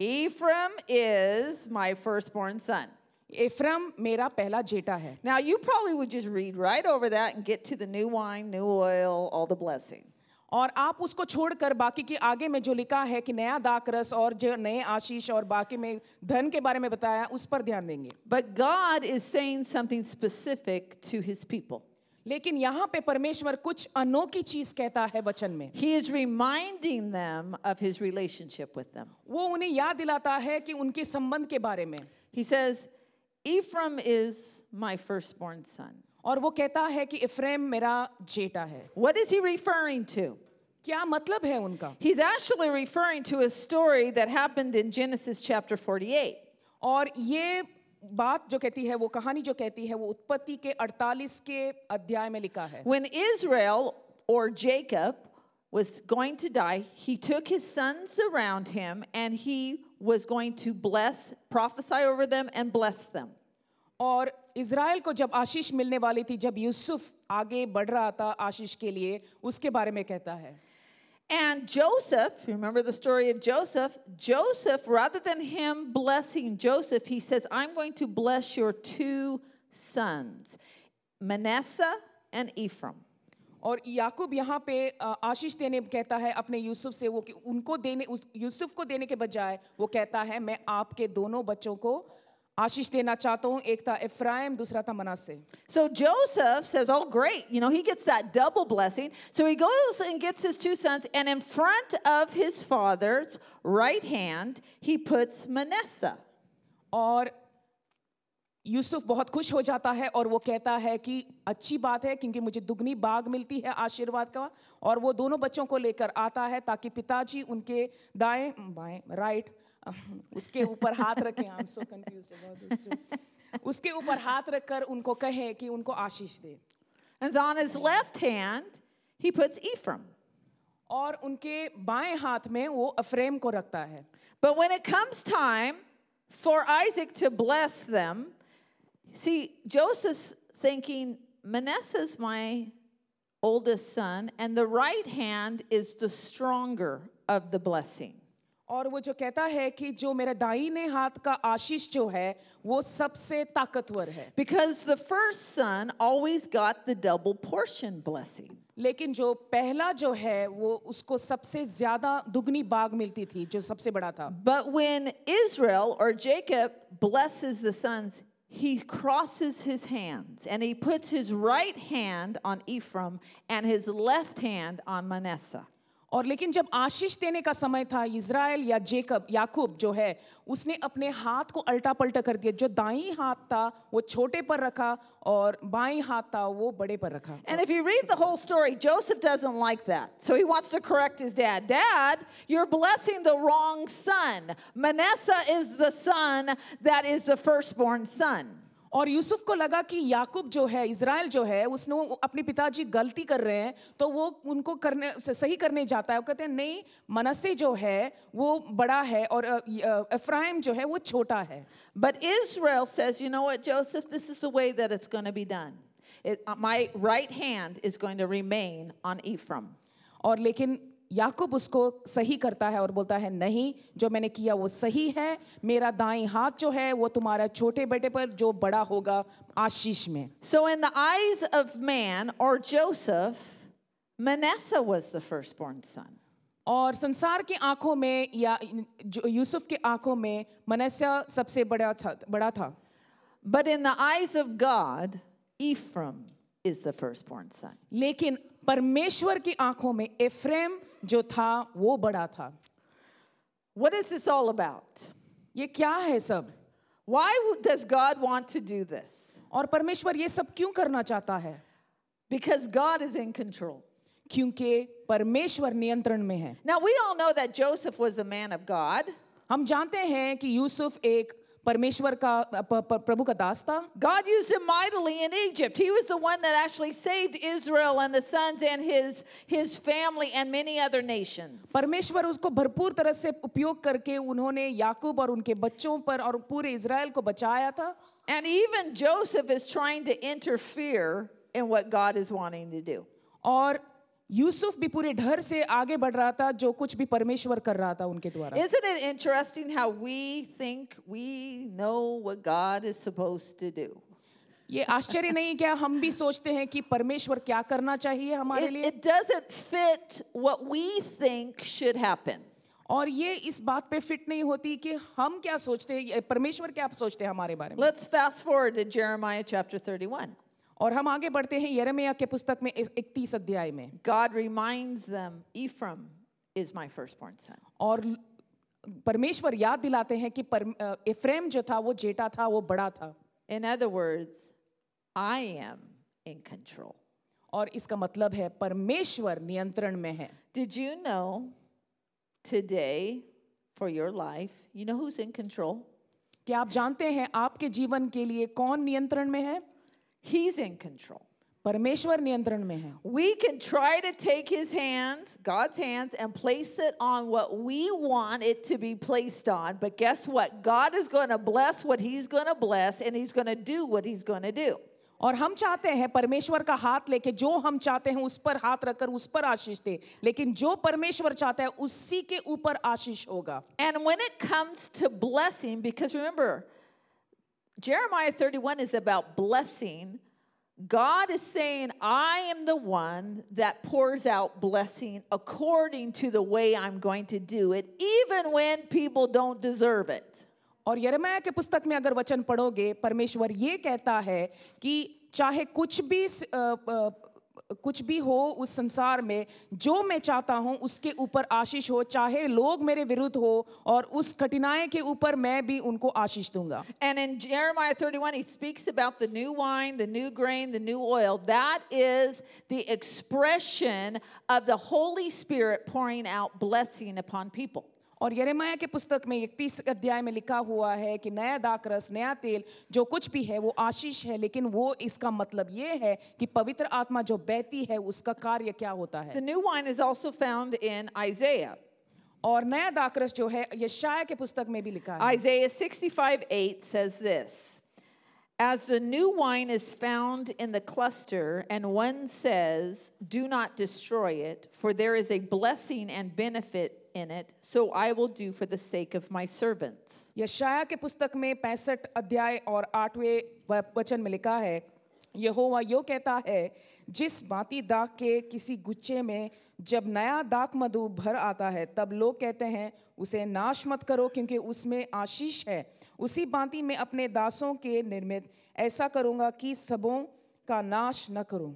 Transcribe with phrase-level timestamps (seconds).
[0.00, 2.86] Ephraim is my firstborn son.
[3.34, 7.44] एफ्रम मेरा पहला जेटा है Now, you probably would just read right over that and
[7.44, 10.04] get to the new wine, new oil, all the blessing.
[10.51, 14.33] और आप उसको छोड़कर बाकी के आगे में जो लिखा है कि नया दाकरस और
[14.33, 18.11] जो नए आशीष और बाकी में धन के बारे में बताया उस पर ध्यान देंगे।
[18.27, 21.79] But God is saying something specific to his people
[22.25, 27.55] लेकिन यहाँ पे परमेश्वर कुछ अनोखी चीज़ कहता है वचन में। He is reminding them
[27.65, 31.85] of his relationship with them वो उन्हें याद दिलाता है कि उनके संबंध के बारे
[31.85, 31.99] में।
[32.35, 32.87] He says
[33.45, 34.37] Ephraim is
[34.75, 39.30] my first born son और वो कहता है कि इफ्रेम मेरा जेटा है What is
[39.30, 40.36] he referring to?
[40.84, 45.76] क्या मतलब है उनका He's actually referring to a story that happened in Genesis chapter
[45.76, 46.36] 48.
[46.82, 47.62] और ये
[48.12, 52.28] बात जो कहती है वो कहानी जो कहती है वो उत्पत्ति के 48 के अध्याय
[52.30, 53.94] में लिखा है When Israel
[54.28, 55.16] or Jacob
[55.72, 60.72] was going to die, he took his sons around him and he was going to
[60.72, 63.28] bless, prophesy over them, and bless them.
[64.01, 68.75] और इज़राइल को जब आशीष मिलने वाली थी जब यूसुफ आगे बढ़ रहा था आशीष
[68.83, 69.21] के लिए
[69.51, 70.59] उसके बारे में कहता है
[71.29, 73.93] And Joseph, remember the story of Joseph?
[74.23, 79.39] Joseph, rather than him blessing Joseph, he says, I'm going to bless your two
[79.71, 80.57] sons,
[81.21, 81.93] Manasseh
[82.33, 82.99] and Ephraim.
[83.63, 88.05] और याकूब यहाँ पे अ, आशीष देने कहता है अपने यूसुफ से वो उनको देने
[88.35, 91.93] यूसुफ को देने के बजाय वो कहता है मैं आपके दोनों बच्चों को
[92.57, 95.39] आशीष देना चाहता हूँ एक था इफ्राइम दूसरा था Manasseh.
[95.69, 100.01] So Joseph says all great you know he gets that double blessing so he goes
[100.01, 105.47] and gets his two sons and in front of his father's right hand he puts
[105.49, 106.17] Manasseh
[106.93, 107.31] और
[108.65, 112.39] यूसुफ बहुत खुश हो जाता है और वो कहता है कि अच्छी बात है क्योंकि
[112.39, 114.49] मुझे दुगनी बाग मिलती है आशीर्वाद का
[114.81, 119.49] और वो दोनों बच्चों को लेकर आता है ताकि पिताजी उनके दाएँ बाएँ राइट
[120.36, 124.82] उसके ऊपर हाथ रखें I am so confused about this to उसके ऊपर हाथ रखकर
[124.94, 126.58] उनको कहें कि उनको आशीष दे
[127.20, 128.66] And on his left hand,
[129.18, 130.02] he puts Ephraim.
[130.90, 134.04] और उनके बाएं हाथ में वो अफ्रेम को रखता है
[134.42, 135.76] But when it comes time
[136.30, 138.26] for Isaac to bless them,
[139.12, 142.70] see, Joseph's thinking, Manasseh's my
[143.42, 148.14] oldest son, and the right hand is the stronger of the blessing.
[148.70, 152.34] और वो जो कहता है कि जो मेरे दाहिने हाथ का आशीष जो है
[152.66, 158.50] वो सबसे ताकतवर है Because the first son always got the double portion blessing.
[158.78, 163.90] लेकिन जो पहला जो है वो उसको सबसे ज्यादा दुगनी बाग मिलती थी जो सबसे
[163.90, 170.62] बड़ा था But when Israel or Jacob blesses the sons, he crosses his hands and
[170.62, 175.66] he puts his right hand on Ephraim and his left hand on Manasseh.
[176.12, 180.74] और लेकिन जब आशीष देने का समय था इज़राइल या जेकब याकूब जो है उसने
[180.82, 184.96] अपने हाथ को अल्टा पल्टा कर दिया जो दाई हाथ था वो छोटे पर रखा
[185.26, 188.76] और बाई हाथ था वो बड़े पर रखा And if you read the whole story,
[188.76, 190.12] Joseph doesn't like that.
[190.18, 191.66] So he wants to correct his dad.
[191.66, 194.54] Dad, you're blessing the wrong son.
[194.74, 198.46] Manasseh is the son that is the firstborn son.
[198.93, 203.23] और यूसुफ को लगा कि याकूब जो है Israel जो है उसने अपने पिताजी गलती
[203.23, 206.81] कर रहे हैं तो वो उनको करने सही करने जाता है। वो कहते हैं नहीं
[207.09, 211.65] मनसे जो है वो बड़ा है और अफ्राइम जो है वो छोटा है।
[211.95, 214.45] But Israel you know Joseph this is
[214.77, 215.79] that it's gonna be done
[216.59, 219.67] my right hand is going to remain on Ephraim
[220.23, 220.79] और लेकिन
[221.11, 225.37] याकूब उसको सही करता है और बोलता है नहीं जो मैंने किया वो सही है
[225.65, 229.23] मेरा दाएँ हाथ जो है वो तुम्हारा छोटे बेटे पर जो बड़ा होगा
[229.57, 233.41] आशीष में So, in the eyes of man or Joseph,
[234.19, 236.17] Manasseh was the firstborn son.
[236.67, 238.57] और संसार की आँखों में या
[239.05, 242.73] जो यूसुफ की आँखों में मनस्या सबसे बड़ा था बड़ा था
[243.45, 245.19] But in the eyes of God,
[245.59, 246.25] Ephraim
[246.63, 247.75] is the firstborn son.
[247.93, 252.51] लेकिन परमेश्वर की आँखों में एफ्रेम जो था वो बड़ा था
[253.75, 255.07] What is this all about?
[255.55, 256.51] ये क्या है सब
[257.07, 259.39] Why does God want to do this?
[259.51, 261.61] और परमेश्वर ये सब क्यों करना चाहता है
[262.31, 263.81] Because God is in control.
[264.29, 268.65] क्योंकि परमेश्वर नियंत्रण में है Now, we all know that Joseph was a man of
[268.65, 269.11] God.
[269.49, 271.33] हम जानते हैं कि यूसुफ एक
[271.66, 275.76] परमेश्वर का प- प- प्रभु का दास था God used him mightily in Egypt.
[275.76, 280.30] He was the one that actually saved Israel and the sons and his, his family
[280.32, 281.72] and many other nations.
[281.72, 286.72] परमेश्वर उसको भरपूर तरह से उपयोग करके उन्होंने याकूब और उनके बच्चों पर और पूरे
[286.72, 287.94] इज़राइल को बचाया था
[288.28, 293.04] And even Joseph is trying to interfere in what God is wanting to do.
[293.44, 293.80] और
[294.31, 297.93] यूसुफ भी पूरे डर से आगे बढ़ रहा था जो कुछ भी परमेश्वर कर रहा
[297.93, 303.57] था उनके द्वारा Isn't it interesting how we think we know what God is supposed
[303.59, 303.89] to do?
[304.69, 308.71] ये आश्चर्य नहीं क्या हम भी सोचते हैं कि परमेश्वर क्या करना चाहिए हमारे It,
[308.71, 310.85] लिए it doesn't fit what we
[311.19, 312.39] think should happen.
[312.89, 316.87] और ये इस बात पे फिट नहीं होती कि हम क्या सोचते हैं परमेश्वर क्या
[316.93, 320.35] सोचते हैं हमारे बारे में Let's fast forward to Jeremiah chapter 31.
[320.81, 325.43] और हम आगे बढ़ते हैं यरमिया के पुस्तक में इकतीस अध्याय में God reminds them,
[325.55, 326.07] Ephraim
[326.55, 327.59] is my firstborn son.
[327.79, 328.01] और
[329.05, 330.43] परमेश्वर याद दिलाते हैं कि
[331.11, 333.13] एफ्रेम जो था वो जेटा था वो बड़ा था
[333.49, 334.53] In other words,
[335.15, 335.79] I am
[336.25, 336.93] in control.
[337.53, 341.49] और इसका मतलब है परमेश्वर नियंत्रण में है Did you know
[342.45, 343.23] today
[343.77, 345.77] for your life, you know who's in control?
[346.47, 349.61] क्या आप जानते हैं आपके जीवन के लिए कौन नियंत्रण में है
[350.22, 351.22] He's in control.
[351.64, 356.78] परमेश्वर नियंत्रण में है We can try to take his hands, God's hands, and place
[356.78, 359.78] it on what we want it to be placed on.
[359.80, 360.62] But guess what?
[360.62, 363.84] God is going to bless what he's going to bless, and he's going to do
[363.84, 364.76] what he's going to do.
[365.20, 368.84] और हम चाहते हैं परमेश्वर का हाथ लेके जो हम चाहते हैं उस पर हाथ
[368.84, 373.62] रखकर उस पर आशीष दे लेकिन जो परमेश्वर चाहता है उसी के ऊपर आशीष होगा
[373.78, 376.66] And when it comes to blessing, because remember,
[377.80, 380.18] Jeremiah 31 is about blessing.
[380.78, 386.74] God is saying, I am the one that pours out blessing according to the way
[386.76, 390.46] I'm going to do it, even when people don't deserve it.
[390.86, 396.00] और यरमया के पुस्तक में अगर वचन पढ़ोगे परमेश्वर ये कहता है कि चाहे कुछ
[396.04, 397.10] भी स- अ, अ,
[397.83, 402.45] कुछ भी हो उस संसार में जो मैं चाहता हूँ उसके ऊपर आशीष हो चाहे
[402.47, 407.19] लोग मेरे विरुद्ध हो और उस कठिनाई के ऊपर मैं भी उनको आशीष दूँगा And
[407.19, 411.39] in Jeremiah 31, he speaks about the new wine, the new grain, the new oil.
[411.45, 414.19] That is the expression
[414.49, 417.90] of the Holy Spirit pouring out blessing upon people.
[418.21, 422.33] और यरेमाया के पुस्तक में इकतीस अध्याय में लिखा हुआ है कि नया दाकरस नया
[422.41, 426.45] तेल जो कुछ भी है वो आशीष है लेकिन वो इसका मतलब ये है कि
[426.57, 430.31] पवित्र आत्मा जो बहती है उसका कार्य क्या होता है The new wine is also
[430.31, 431.73] found in Isaiah.
[432.43, 436.85] और नया दाकरस जो है यशाया के पुस्तक में भी लिखा है Isaiah 65 8
[436.85, 437.59] says this
[438.59, 444.33] As the new wine is found in the cluster, and one says, Do not destroy
[444.33, 448.65] it, for there is a blessing and benefit in it, so I will do for
[448.65, 450.31] the sake of my servants.
[450.37, 453.41] यशाया के पुस्तक में पैंसठ अध्याय और आठवें
[453.97, 454.81] वचन में लिखा है
[455.35, 456.61] यहोवा यो कहता है
[457.09, 459.49] जिस बाती दाग के किसी गुच्छे में
[459.81, 464.27] जब नया दाक मधु भर आता है तब लोग कहते हैं उसे नाश मत करो
[464.33, 465.85] क्योंकि उसमें आशीष है
[466.19, 470.19] उसी बाती में अपने दासों के निर्मित ऐसा करूँगा कि सबों
[470.67, 471.75] का नाश न करूँ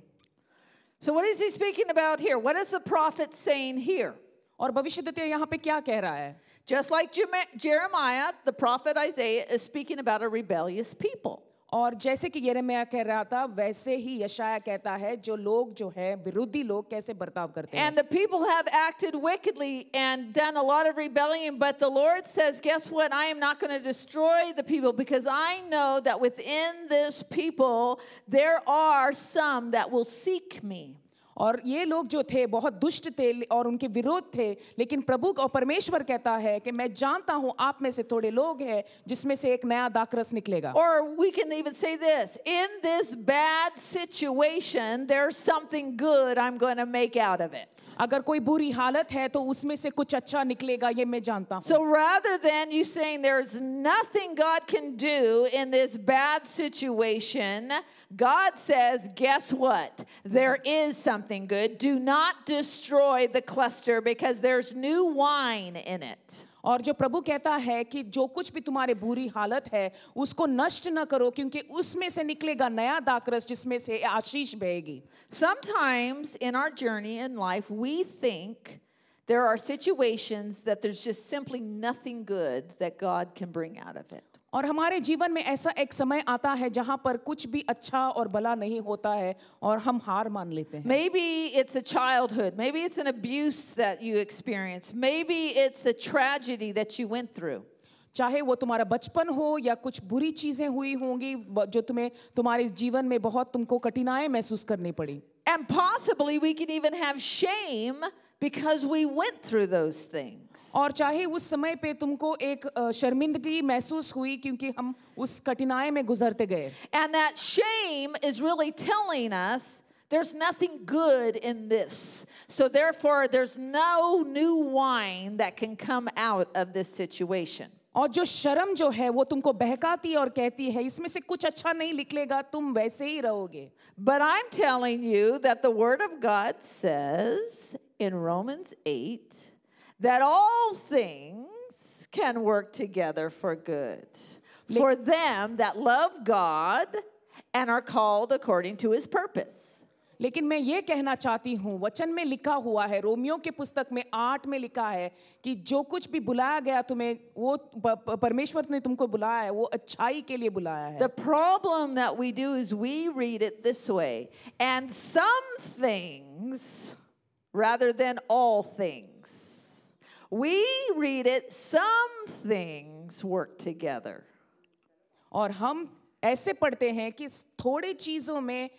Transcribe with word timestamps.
So, 1.01 1.13
what 1.13 1.25
is 1.25 1.39
he 1.39 1.49
speaking 1.51 1.89
about 1.89 2.19
here? 2.19 2.39
What 2.39 2.55
is 2.55 2.69
the 2.69 2.79
prophet 2.79 3.33
saying 3.35 3.77
here? 3.77 4.15
और 4.58 4.70
भविष्य 4.72 5.02
यहाँ 5.28 5.46
पे 5.46 5.56
क्या 5.58 5.80
कह 5.80 6.00
रहा 6.00 6.14
है 6.16 6.40
Just 6.66 6.90
like 6.90 7.12
Jeme- 7.12 7.56
Jeremiah, 7.56 8.32
the 8.44 8.52
prophet 8.52 8.96
Isaiah 8.96 9.44
is 9.50 9.62
speaking 9.62 9.98
about 9.98 10.22
a 10.22 10.28
rebellious 10.28 10.94
people. 10.94 11.42
और 11.72 11.94
जैसे 11.94 12.28
कि 12.30 12.40
यिर्मयाह 12.40 12.84
कह 12.92 13.02
रहा 13.02 13.24
था 13.32 13.44
वैसे 13.54 13.96
ही 13.96 14.22
यशाया 14.22 14.58
कहता 14.58 14.94
है 14.96 15.16
जो 15.16 15.36
लोग 15.36 15.74
जो 15.74 15.88
है 15.96 16.14
विरोधी 16.24 16.62
लोग 16.62 16.90
कैसे 16.90 17.14
बर्ताव 17.14 17.52
करते 17.54 17.76
हैं 17.76 17.86
And 17.86 17.96
the 17.96 18.02
people 18.04 18.42
have 18.44 18.66
acted 18.72 19.14
wickedly 19.14 19.86
and 19.94 20.32
done 20.32 20.56
a 20.56 20.62
lot 20.62 20.88
of 20.88 20.96
rebellion, 20.96 21.58
but 21.58 21.78
the 21.78 21.88
Lord 21.88 22.26
says, 22.26 22.60
Guess 22.60 22.90
what? 22.90 23.12
I 23.12 23.26
am 23.26 23.38
not 23.38 23.60
going 23.60 23.70
to 23.76 23.82
destroy 23.82 24.52
the 24.56 24.64
people 24.64 24.92
because 24.92 25.28
I 25.28 25.60
know 25.68 26.00
that 26.00 26.20
within 26.20 26.88
this 26.88 27.22
people 27.22 28.00
there 28.28 28.60
are 28.68 29.12
some 29.12 29.70
that 29.70 29.88
will 29.90 30.04
seek 30.04 30.62
me. 30.64 30.96
और 31.37 31.61
ये 31.65 31.85
लोग 31.85 32.07
जो 32.07 32.23
थे 32.23 32.45
बहुत 32.47 32.73
दुष्ट 32.73 33.09
थे 33.19 33.31
और 33.51 33.67
उनके 33.67 33.87
विरोध 33.87 34.29
थे 34.35 34.49
लेकिन 34.79 35.01
प्रभु 35.01 35.33
और 35.39 35.47
परमेश्वर 35.47 36.03
कहता 36.03 36.35
है 36.37 36.59
कि 36.59 36.71
मैं 36.71 36.91
जानता 36.93 37.33
हूँ 37.33 37.53
आप 37.59 37.81
में 37.81 37.89
से 37.91 38.03
थोड़े 38.03 38.29
लोग 38.31 38.61
हैं 38.61 38.83
जिसमें 39.07 39.35
से 39.35 39.53
एक 39.53 39.65
नया 39.65 39.87
दाकरस 39.89 40.33
निकलेगा। 40.33 40.71
और 40.71 41.01
we 41.19 41.31
can 41.31 41.51
even 41.51 41.73
say 41.73 41.95
this 41.97 42.37
in 42.47 42.77
this 42.83 43.13
bad 43.25 43.79
situation 43.81 45.05
there 45.05 45.27
is 45.27 45.37
something 45.37 45.91
good 45.97 46.39
I 46.39 46.47
am 46.47 46.57
going 46.57 46.79
to 46.79 46.85
make 46.91 47.17
out 47.17 47.41
of 47.41 47.55
it 47.55 47.89
अगर 47.99 48.21
कोई 48.21 48.39
बुरी 48.49 48.71
हालत 48.71 49.11
है 49.11 49.27
तो 49.29 49.41
उसमें 49.53 49.75
से 49.75 49.89
कुछ 49.89 50.15
अच्छा 50.15 50.43
निकलेगा 50.43 50.89
ये 50.97 51.05
मैं 51.05 51.21
जानता 51.23 51.55
हूँ। 51.55 51.63
So 51.63 51.83
rather 51.93 52.37
than 52.43 52.71
you 52.71 52.83
saying 52.83 53.23
there 53.23 53.39
is 53.39 53.57
nothing 53.63 54.35
God 54.37 54.65
can 54.71 54.95
do 55.03 55.45
in 55.59 55.71
this 55.71 55.97
bad 56.05 56.43
situation 56.47 57.81
God 58.16 58.56
says, 58.56 59.08
guess 59.14 59.52
what? 59.52 60.04
There 60.24 60.58
is 60.64 60.96
something 60.96 61.46
good. 61.46 61.78
Do 61.78 61.98
not 61.98 62.44
destroy 62.44 63.28
the 63.28 63.40
cluster 63.40 64.00
because 64.00 64.40
there's 64.40 64.74
new 64.74 65.04
wine 65.06 65.76
in 65.76 66.02
it. 66.02 66.46
और 66.64 66.82
जो 66.82 66.92
प्रभु 66.92 67.20
कहता 67.20 67.54
है 67.56 67.82
कि 67.84 68.02
जो 68.12 68.26
कुछ 68.34 68.52
भी 68.52 68.60
तुम्हारे 68.60 68.94
बुरी 68.94 69.26
हालत 69.36 69.68
है 69.72 69.90
उसको 70.16 70.46
नष्ट 70.46 70.88
न 70.88 71.04
करो 71.04 71.30
क्योंकि 71.30 71.60
उसमें 71.70 72.08
से 72.10 72.22
निकलेगा 72.24 72.68
नया 72.68 72.98
दाकरस 73.00 73.46
जिसमें 73.46 73.78
से 73.78 74.02
आशीष 74.02 74.54
बहेगी 74.60 75.02
Sometimes 75.30 76.36
in 76.36 76.54
our 76.54 76.70
journey 76.70 77.18
in 77.18 77.36
life, 77.36 77.70
we 77.70 78.04
think 78.04 78.80
there 79.26 79.46
are 79.46 79.56
situations 79.56 80.60
that 80.60 80.82
there's 80.82 81.02
just 81.02 81.30
simply 81.30 81.60
nothing 81.60 82.24
good 82.24 82.70
that 82.78 82.98
God 82.98 83.34
can 83.34 83.50
bring 83.52 83.78
out 83.78 83.96
of 83.96 84.12
it. 84.12 84.33
और 84.55 84.65
हमारे 84.65 84.99
जीवन 84.99 85.31
में 85.31 85.41
ऐसा 85.43 85.71
एक 85.79 85.93
समय 85.93 86.23
आता 86.27 86.51
है 86.53 86.69
जहाँ 86.69 86.95
पर 87.03 87.17
कुछ 87.27 87.45
भी 87.47 87.63
अच्छा 87.69 88.07
और 88.09 88.27
भला 88.27 88.53
नहीं 88.55 88.79
होता 88.81 89.13
है 89.13 89.35
और 89.61 89.79
हम 89.79 89.99
हार 90.03 90.29
मान 90.29 90.51
लेते 90.51 90.77
हैं। 90.77 90.85
Maybe 91.09 91.45
it's 91.59 91.77
a 91.77 91.79
childhood 92.31 92.57
maybe 92.71 92.83
it's 92.85 92.99
an 92.99 93.05
abuse 93.05 93.59
that 93.77 94.03
you 94.03 94.17
experience 94.17 94.91
maybe 95.23 95.47
it's 95.63 95.87
a 95.87 95.91
tragedy 96.03 96.71
that 96.73 96.99
you 96.99 97.07
went 97.07 97.29
through 97.37 97.59
चाहे 98.15 98.41
वो 98.41 98.55
तुम्हारा 98.55 98.83
बचपन 98.89 99.29
हो 99.37 99.57
या 99.61 99.75
कुछ 99.83 100.03
बुरी 100.05 100.31
चीज़ें 100.41 100.67
हुई 100.67 100.93
होंगी 101.01 101.35
जो 101.69 101.81
तुम्हें 101.81 102.09
तुम्हारे 102.35 102.67
जीवन 102.81 103.05
में 103.05 103.21
बहुत 103.21 103.51
तुमको 103.53 103.79
कठिनाई 103.79 104.27
महसूस 104.29 104.63
करनी 104.63 104.91
पड़ी। 104.99 105.21
And 105.47 105.65
possibly 105.67 106.37
we 106.37 106.53
can 106.53 106.69
even 106.75 106.93
have 107.03 107.17
shame 107.25 108.05
because 108.44 108.86
we 108.86 109.04
went 109.04 109.42
through 109.42 109.66
those 109.66 109.98
things. 110.12 110.70
और 110.74 110.92
चाहे 110.92 111.24
उस 111.24 111.48
समय 111.50 111.74
पे 111.82 111.92
तुमको 111.94 112.34
एक 112.42 112.66
अ, 112.66 112.90
शर्मिंदगी 112.90 113.60
महसूस 113.62 114.14
हुई 114.16 114.36
क्योंकि 114.36 114.72
हम 114.78 114.94
उस 115.18 115.40
कठिनाई 115.46 115.90
में 115.90 116.04
गुजरते 116.06 116.46
गए 116.46 116.70
And 116.92 117.14
that 117.14 117.36
shame 117.36 118.16
is 118.22 118.40
really 118.40 118.72
telling 118.72 119.32
us 119.32 119.82
there's 120.08 120.34
nothing 120.34 120.80
good 120.86 121.36
in 121.36 121.68
this. 121.68 122.26
So 122.48 122.66
therefore, 122.68 123.28
there's 123.28 123.56
no 123.58 124.22
new 124.22 124.56
wine 124.78 125.36
that 125.36 125.56
can 125.56 125.76
come 125.76 126.08
out 126.16 126.48
of 126.56 126.72
this 126.72 126.88
situation. 126.92 127.68
और 127.96 128.08
जो 128.08 128.24
शर्म 128.24 128.72
जो 128.74 128.88
है 128.90 129.08
वो 129.10 129.24
तुमको 129.24 129.52
बहकाती 129.52 130.14
और 130.16 130.28
कहती 130.34 130.70
है 130.70 130.82
इसमें 130.86 131.08
से 131.08 131.20
कुछ 131.20 131.44
अच्छा 131.46 131.72
नहीं 131.72 131.92
निकलेगा 131.94 132.40
तुम 132.52 132.72
वैसे 132.74 133.06
ही 133.06 133.20
रहोगे 133.20 133.68
But 133.98 134.22
I'm 134.22 134.48
telling 134.50 135.02
you 135.02 135.38
that 135.40 135.60
the 135.62 135.70
Word 135.70 136.00
of 136.00 136.20
God 136.20 136.54
says 136.62 137.76
in 137.98 138.14
Romans 138.14 138.74
8 138.86 139.34
that 140.00 140.22
all 140.22 140.74
things 140.74 142.08
can 142.10 142.42
work 142.42 142.72
together 142.72 143.30
for 143.30 143.54
good 143.54 144.06
for 144.72 144.94
them 144.94 145.56
that 145.56 145.76
love 145.76 146.12
God 146.24 146.88
and 147.52 147.68
are 147.70 147.82
called 147.82 148.32
according 148.32 148.76
to 148.78 148.90
his 148.92 149.06
purpose. 149.06 149.76
लेकिन 150.20 150.44
मैं 150.44 150.56
ये 150.58 150.80
कहना 150.82 151.14
चाहती 151.16 151.54
हूँ 151.56 151.78
वचन 151.80 152.08
में 152.12 152.24
लिखा 152.24 152.54
हुआ 152.64 152.84
है 152.86 153.00
रोमियो 153.00 153.36
के 153.44 153.50
पुस्तक 153.50 153.86
में 153.92 154.02
आठ 154.14 154.46
में 154.46 154.58
लिखा 154.58 154.88
है 154.90 155.10
कि 155.44 155.54
जो 155.70 155.82
कुछ 155.92 156.08
भी 156.10 156.20
बुलाया 156.20 156.58
गया 156.60 156.82
तुम्हें 156.90 157.16
वो 157.36 157.56
प- 157.56 157.94
प- 158.06 158.18
परमेश्वर 158.22 158.66
ने 158.70 158.80
तुमको 158.80 159.06
बुलाया 159.14 159.40
है 159.42 159.50
वो 159.50 159.64
अच्छाई 159.78 160.20
के 160.28 160.36
लिए 160.36 160.50
बुलाया 160.58 160.86
है 160.86 160.98
The 161.00 161.08
problem 161.08 161.94
that 161.94 162.18
we 162.18 162.32
do 162.32 162.52
is 162.54 162.74
we 162.74 163.08
read 163.08 163.40
it 163.48 163.62
this 163.64 163.88
way 163.88 164.28
and 164.58 164.92
some 164.92 165.48
things 165.58 166.96
rather 167.54 167.92
than 167.92 168.18
all 168.28 168.62
things. 168.62 169.86
We 170.30 170.64
read 170.96 171.26
it 171.26 171.52
some 171.52 172.26
things 172.46 173.24
work 173.24 173.58
together. 173.58 174.24
और 175.32 175.50
हम 175.50 175.96
ऐसे 176.24 176.52
पढ़ते 176.52 176.90
हैं 176.90 177.12
कि 177.12 177.28
थोड़े 177.64 177.94
चीजों 177.94 178.40
में 178.40 178.70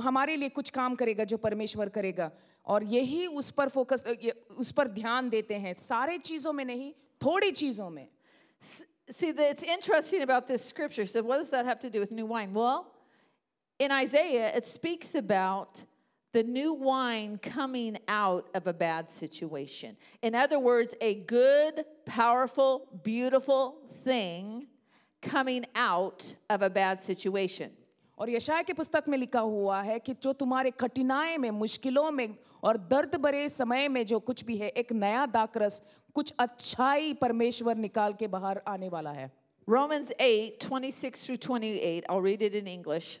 हमारे 0.00 0.36
लिए 0.36 0.48
कुछ 0.48 0.70
काम 0.70 0.94
करेगा 0.94 1.24
जो 1.24 1.36
परमेश्वर 1.36 1.88
करेगा 1.88 2.30
और 2.66 2.84
यही 2.84 3.26
उस 3.26 3.50
पर 3.50 3.68
फोकस 3.68 4.02
ये- 4.22 4.36
उस 4.56 4.72
पर 4.72 4.88
ध्यान 4.88 5.28
देते 5.28 5.54
हैं 5.54 5.74
सारे 5.74 6.18
चीजों 6.18 6.52
में 6.52 6.64
नहीं 6.64 6.92
थोड़ी 7.26 7.52
चीजों 7.52 7.90
में 7.90 8.08
See, 9.10 9.32
the, 9.32 9.50
it's 9.50 9.64
interesting 9.64 10.22
about 10.22 10.46
this 10.46 10.64
scripture. 10.64 11.04
So, 11.04 11.20
what 11.22 11.38
does 11.38 11.50
that 11.50 11.64
have 11.64 11.80
to 11.80 11.90
do 11.90 11.98
with 11.98 12.12
new 12.12 12.26
wine? 12.26 12.54
Well, 12.54 12.92
in 13.80 13.90
Isaiah, 13.90 14.52
it 14.54 14.66
speaks 14.66 15.16
about 15.16 15.82
the 16.34 16.42
new 16.42 16.74
wine 16.74 17.38
coming 17.42 17.98
out 18.06 18.48
of 18.54 18.66
a 18.66 18.72
bad 18.72 19.10
situation. 19.10 19.96
In 20.22 20.34
other 20.34 20.58
words, 20.58 20.94
a 21.00 21.14
good, 21.14 21.84
powerful, 22.06 22.86
beautiful 23.02 23.78
thing 24.04 24.68
coming 25.22 25.66
out 25.74 26.32
of 26.48 26.62
a 26.62 26.70
bad 26.70 27.02
situation. 27.02 27.70
और 28.18 28.30
यशाया 28.30 28.62
के 28.62 28.72
पुस्तक 28.72 29.04
में 29.08 29.16
लिखा 29.18 29.40
हुआ 29.40 29.80
है 29.82 29.98
कि 29.98 30.14
जो 30.22 30.32
तुम्हारे 30.32 30.70
कठिनाई 30.80 31.36
में 31.36 31.50
मुश्किलों 31.50 32.10
में 32.10 32.36
और 32.62 32.76
दर्द 32.76 33.16
भरे 33.16 33.48
समय 33.48 33.88
में 33.88 34.04
जो 34.06 34.18
कुछ 34.20 34.44
भी 34.44 34.56
है 34.56 34.68
एक 34.76 34.92
नया 34.92 35.24
दाकरस 35.26 35.82
कुछ 36.14 36.32
अच्छाई 36.38 37.12
परमेश्वर 37.20 37.76
निकाल 37.76 38.12
के 38.20 38.26
बाहर 38.28 38.60
आने 38.68 38.88
वाला 38.88 39.12
है 39.12 39.30
Romans 39.68 40.12
8, 40.18 40.58
26 40.58 41.18
through 41.24 41.36
28, 41.36 42.04
I'll 42.08 42.20
read 42.20 42.42
it 42.42 42.54
in 42.54 42.66
English. 42.66 43.20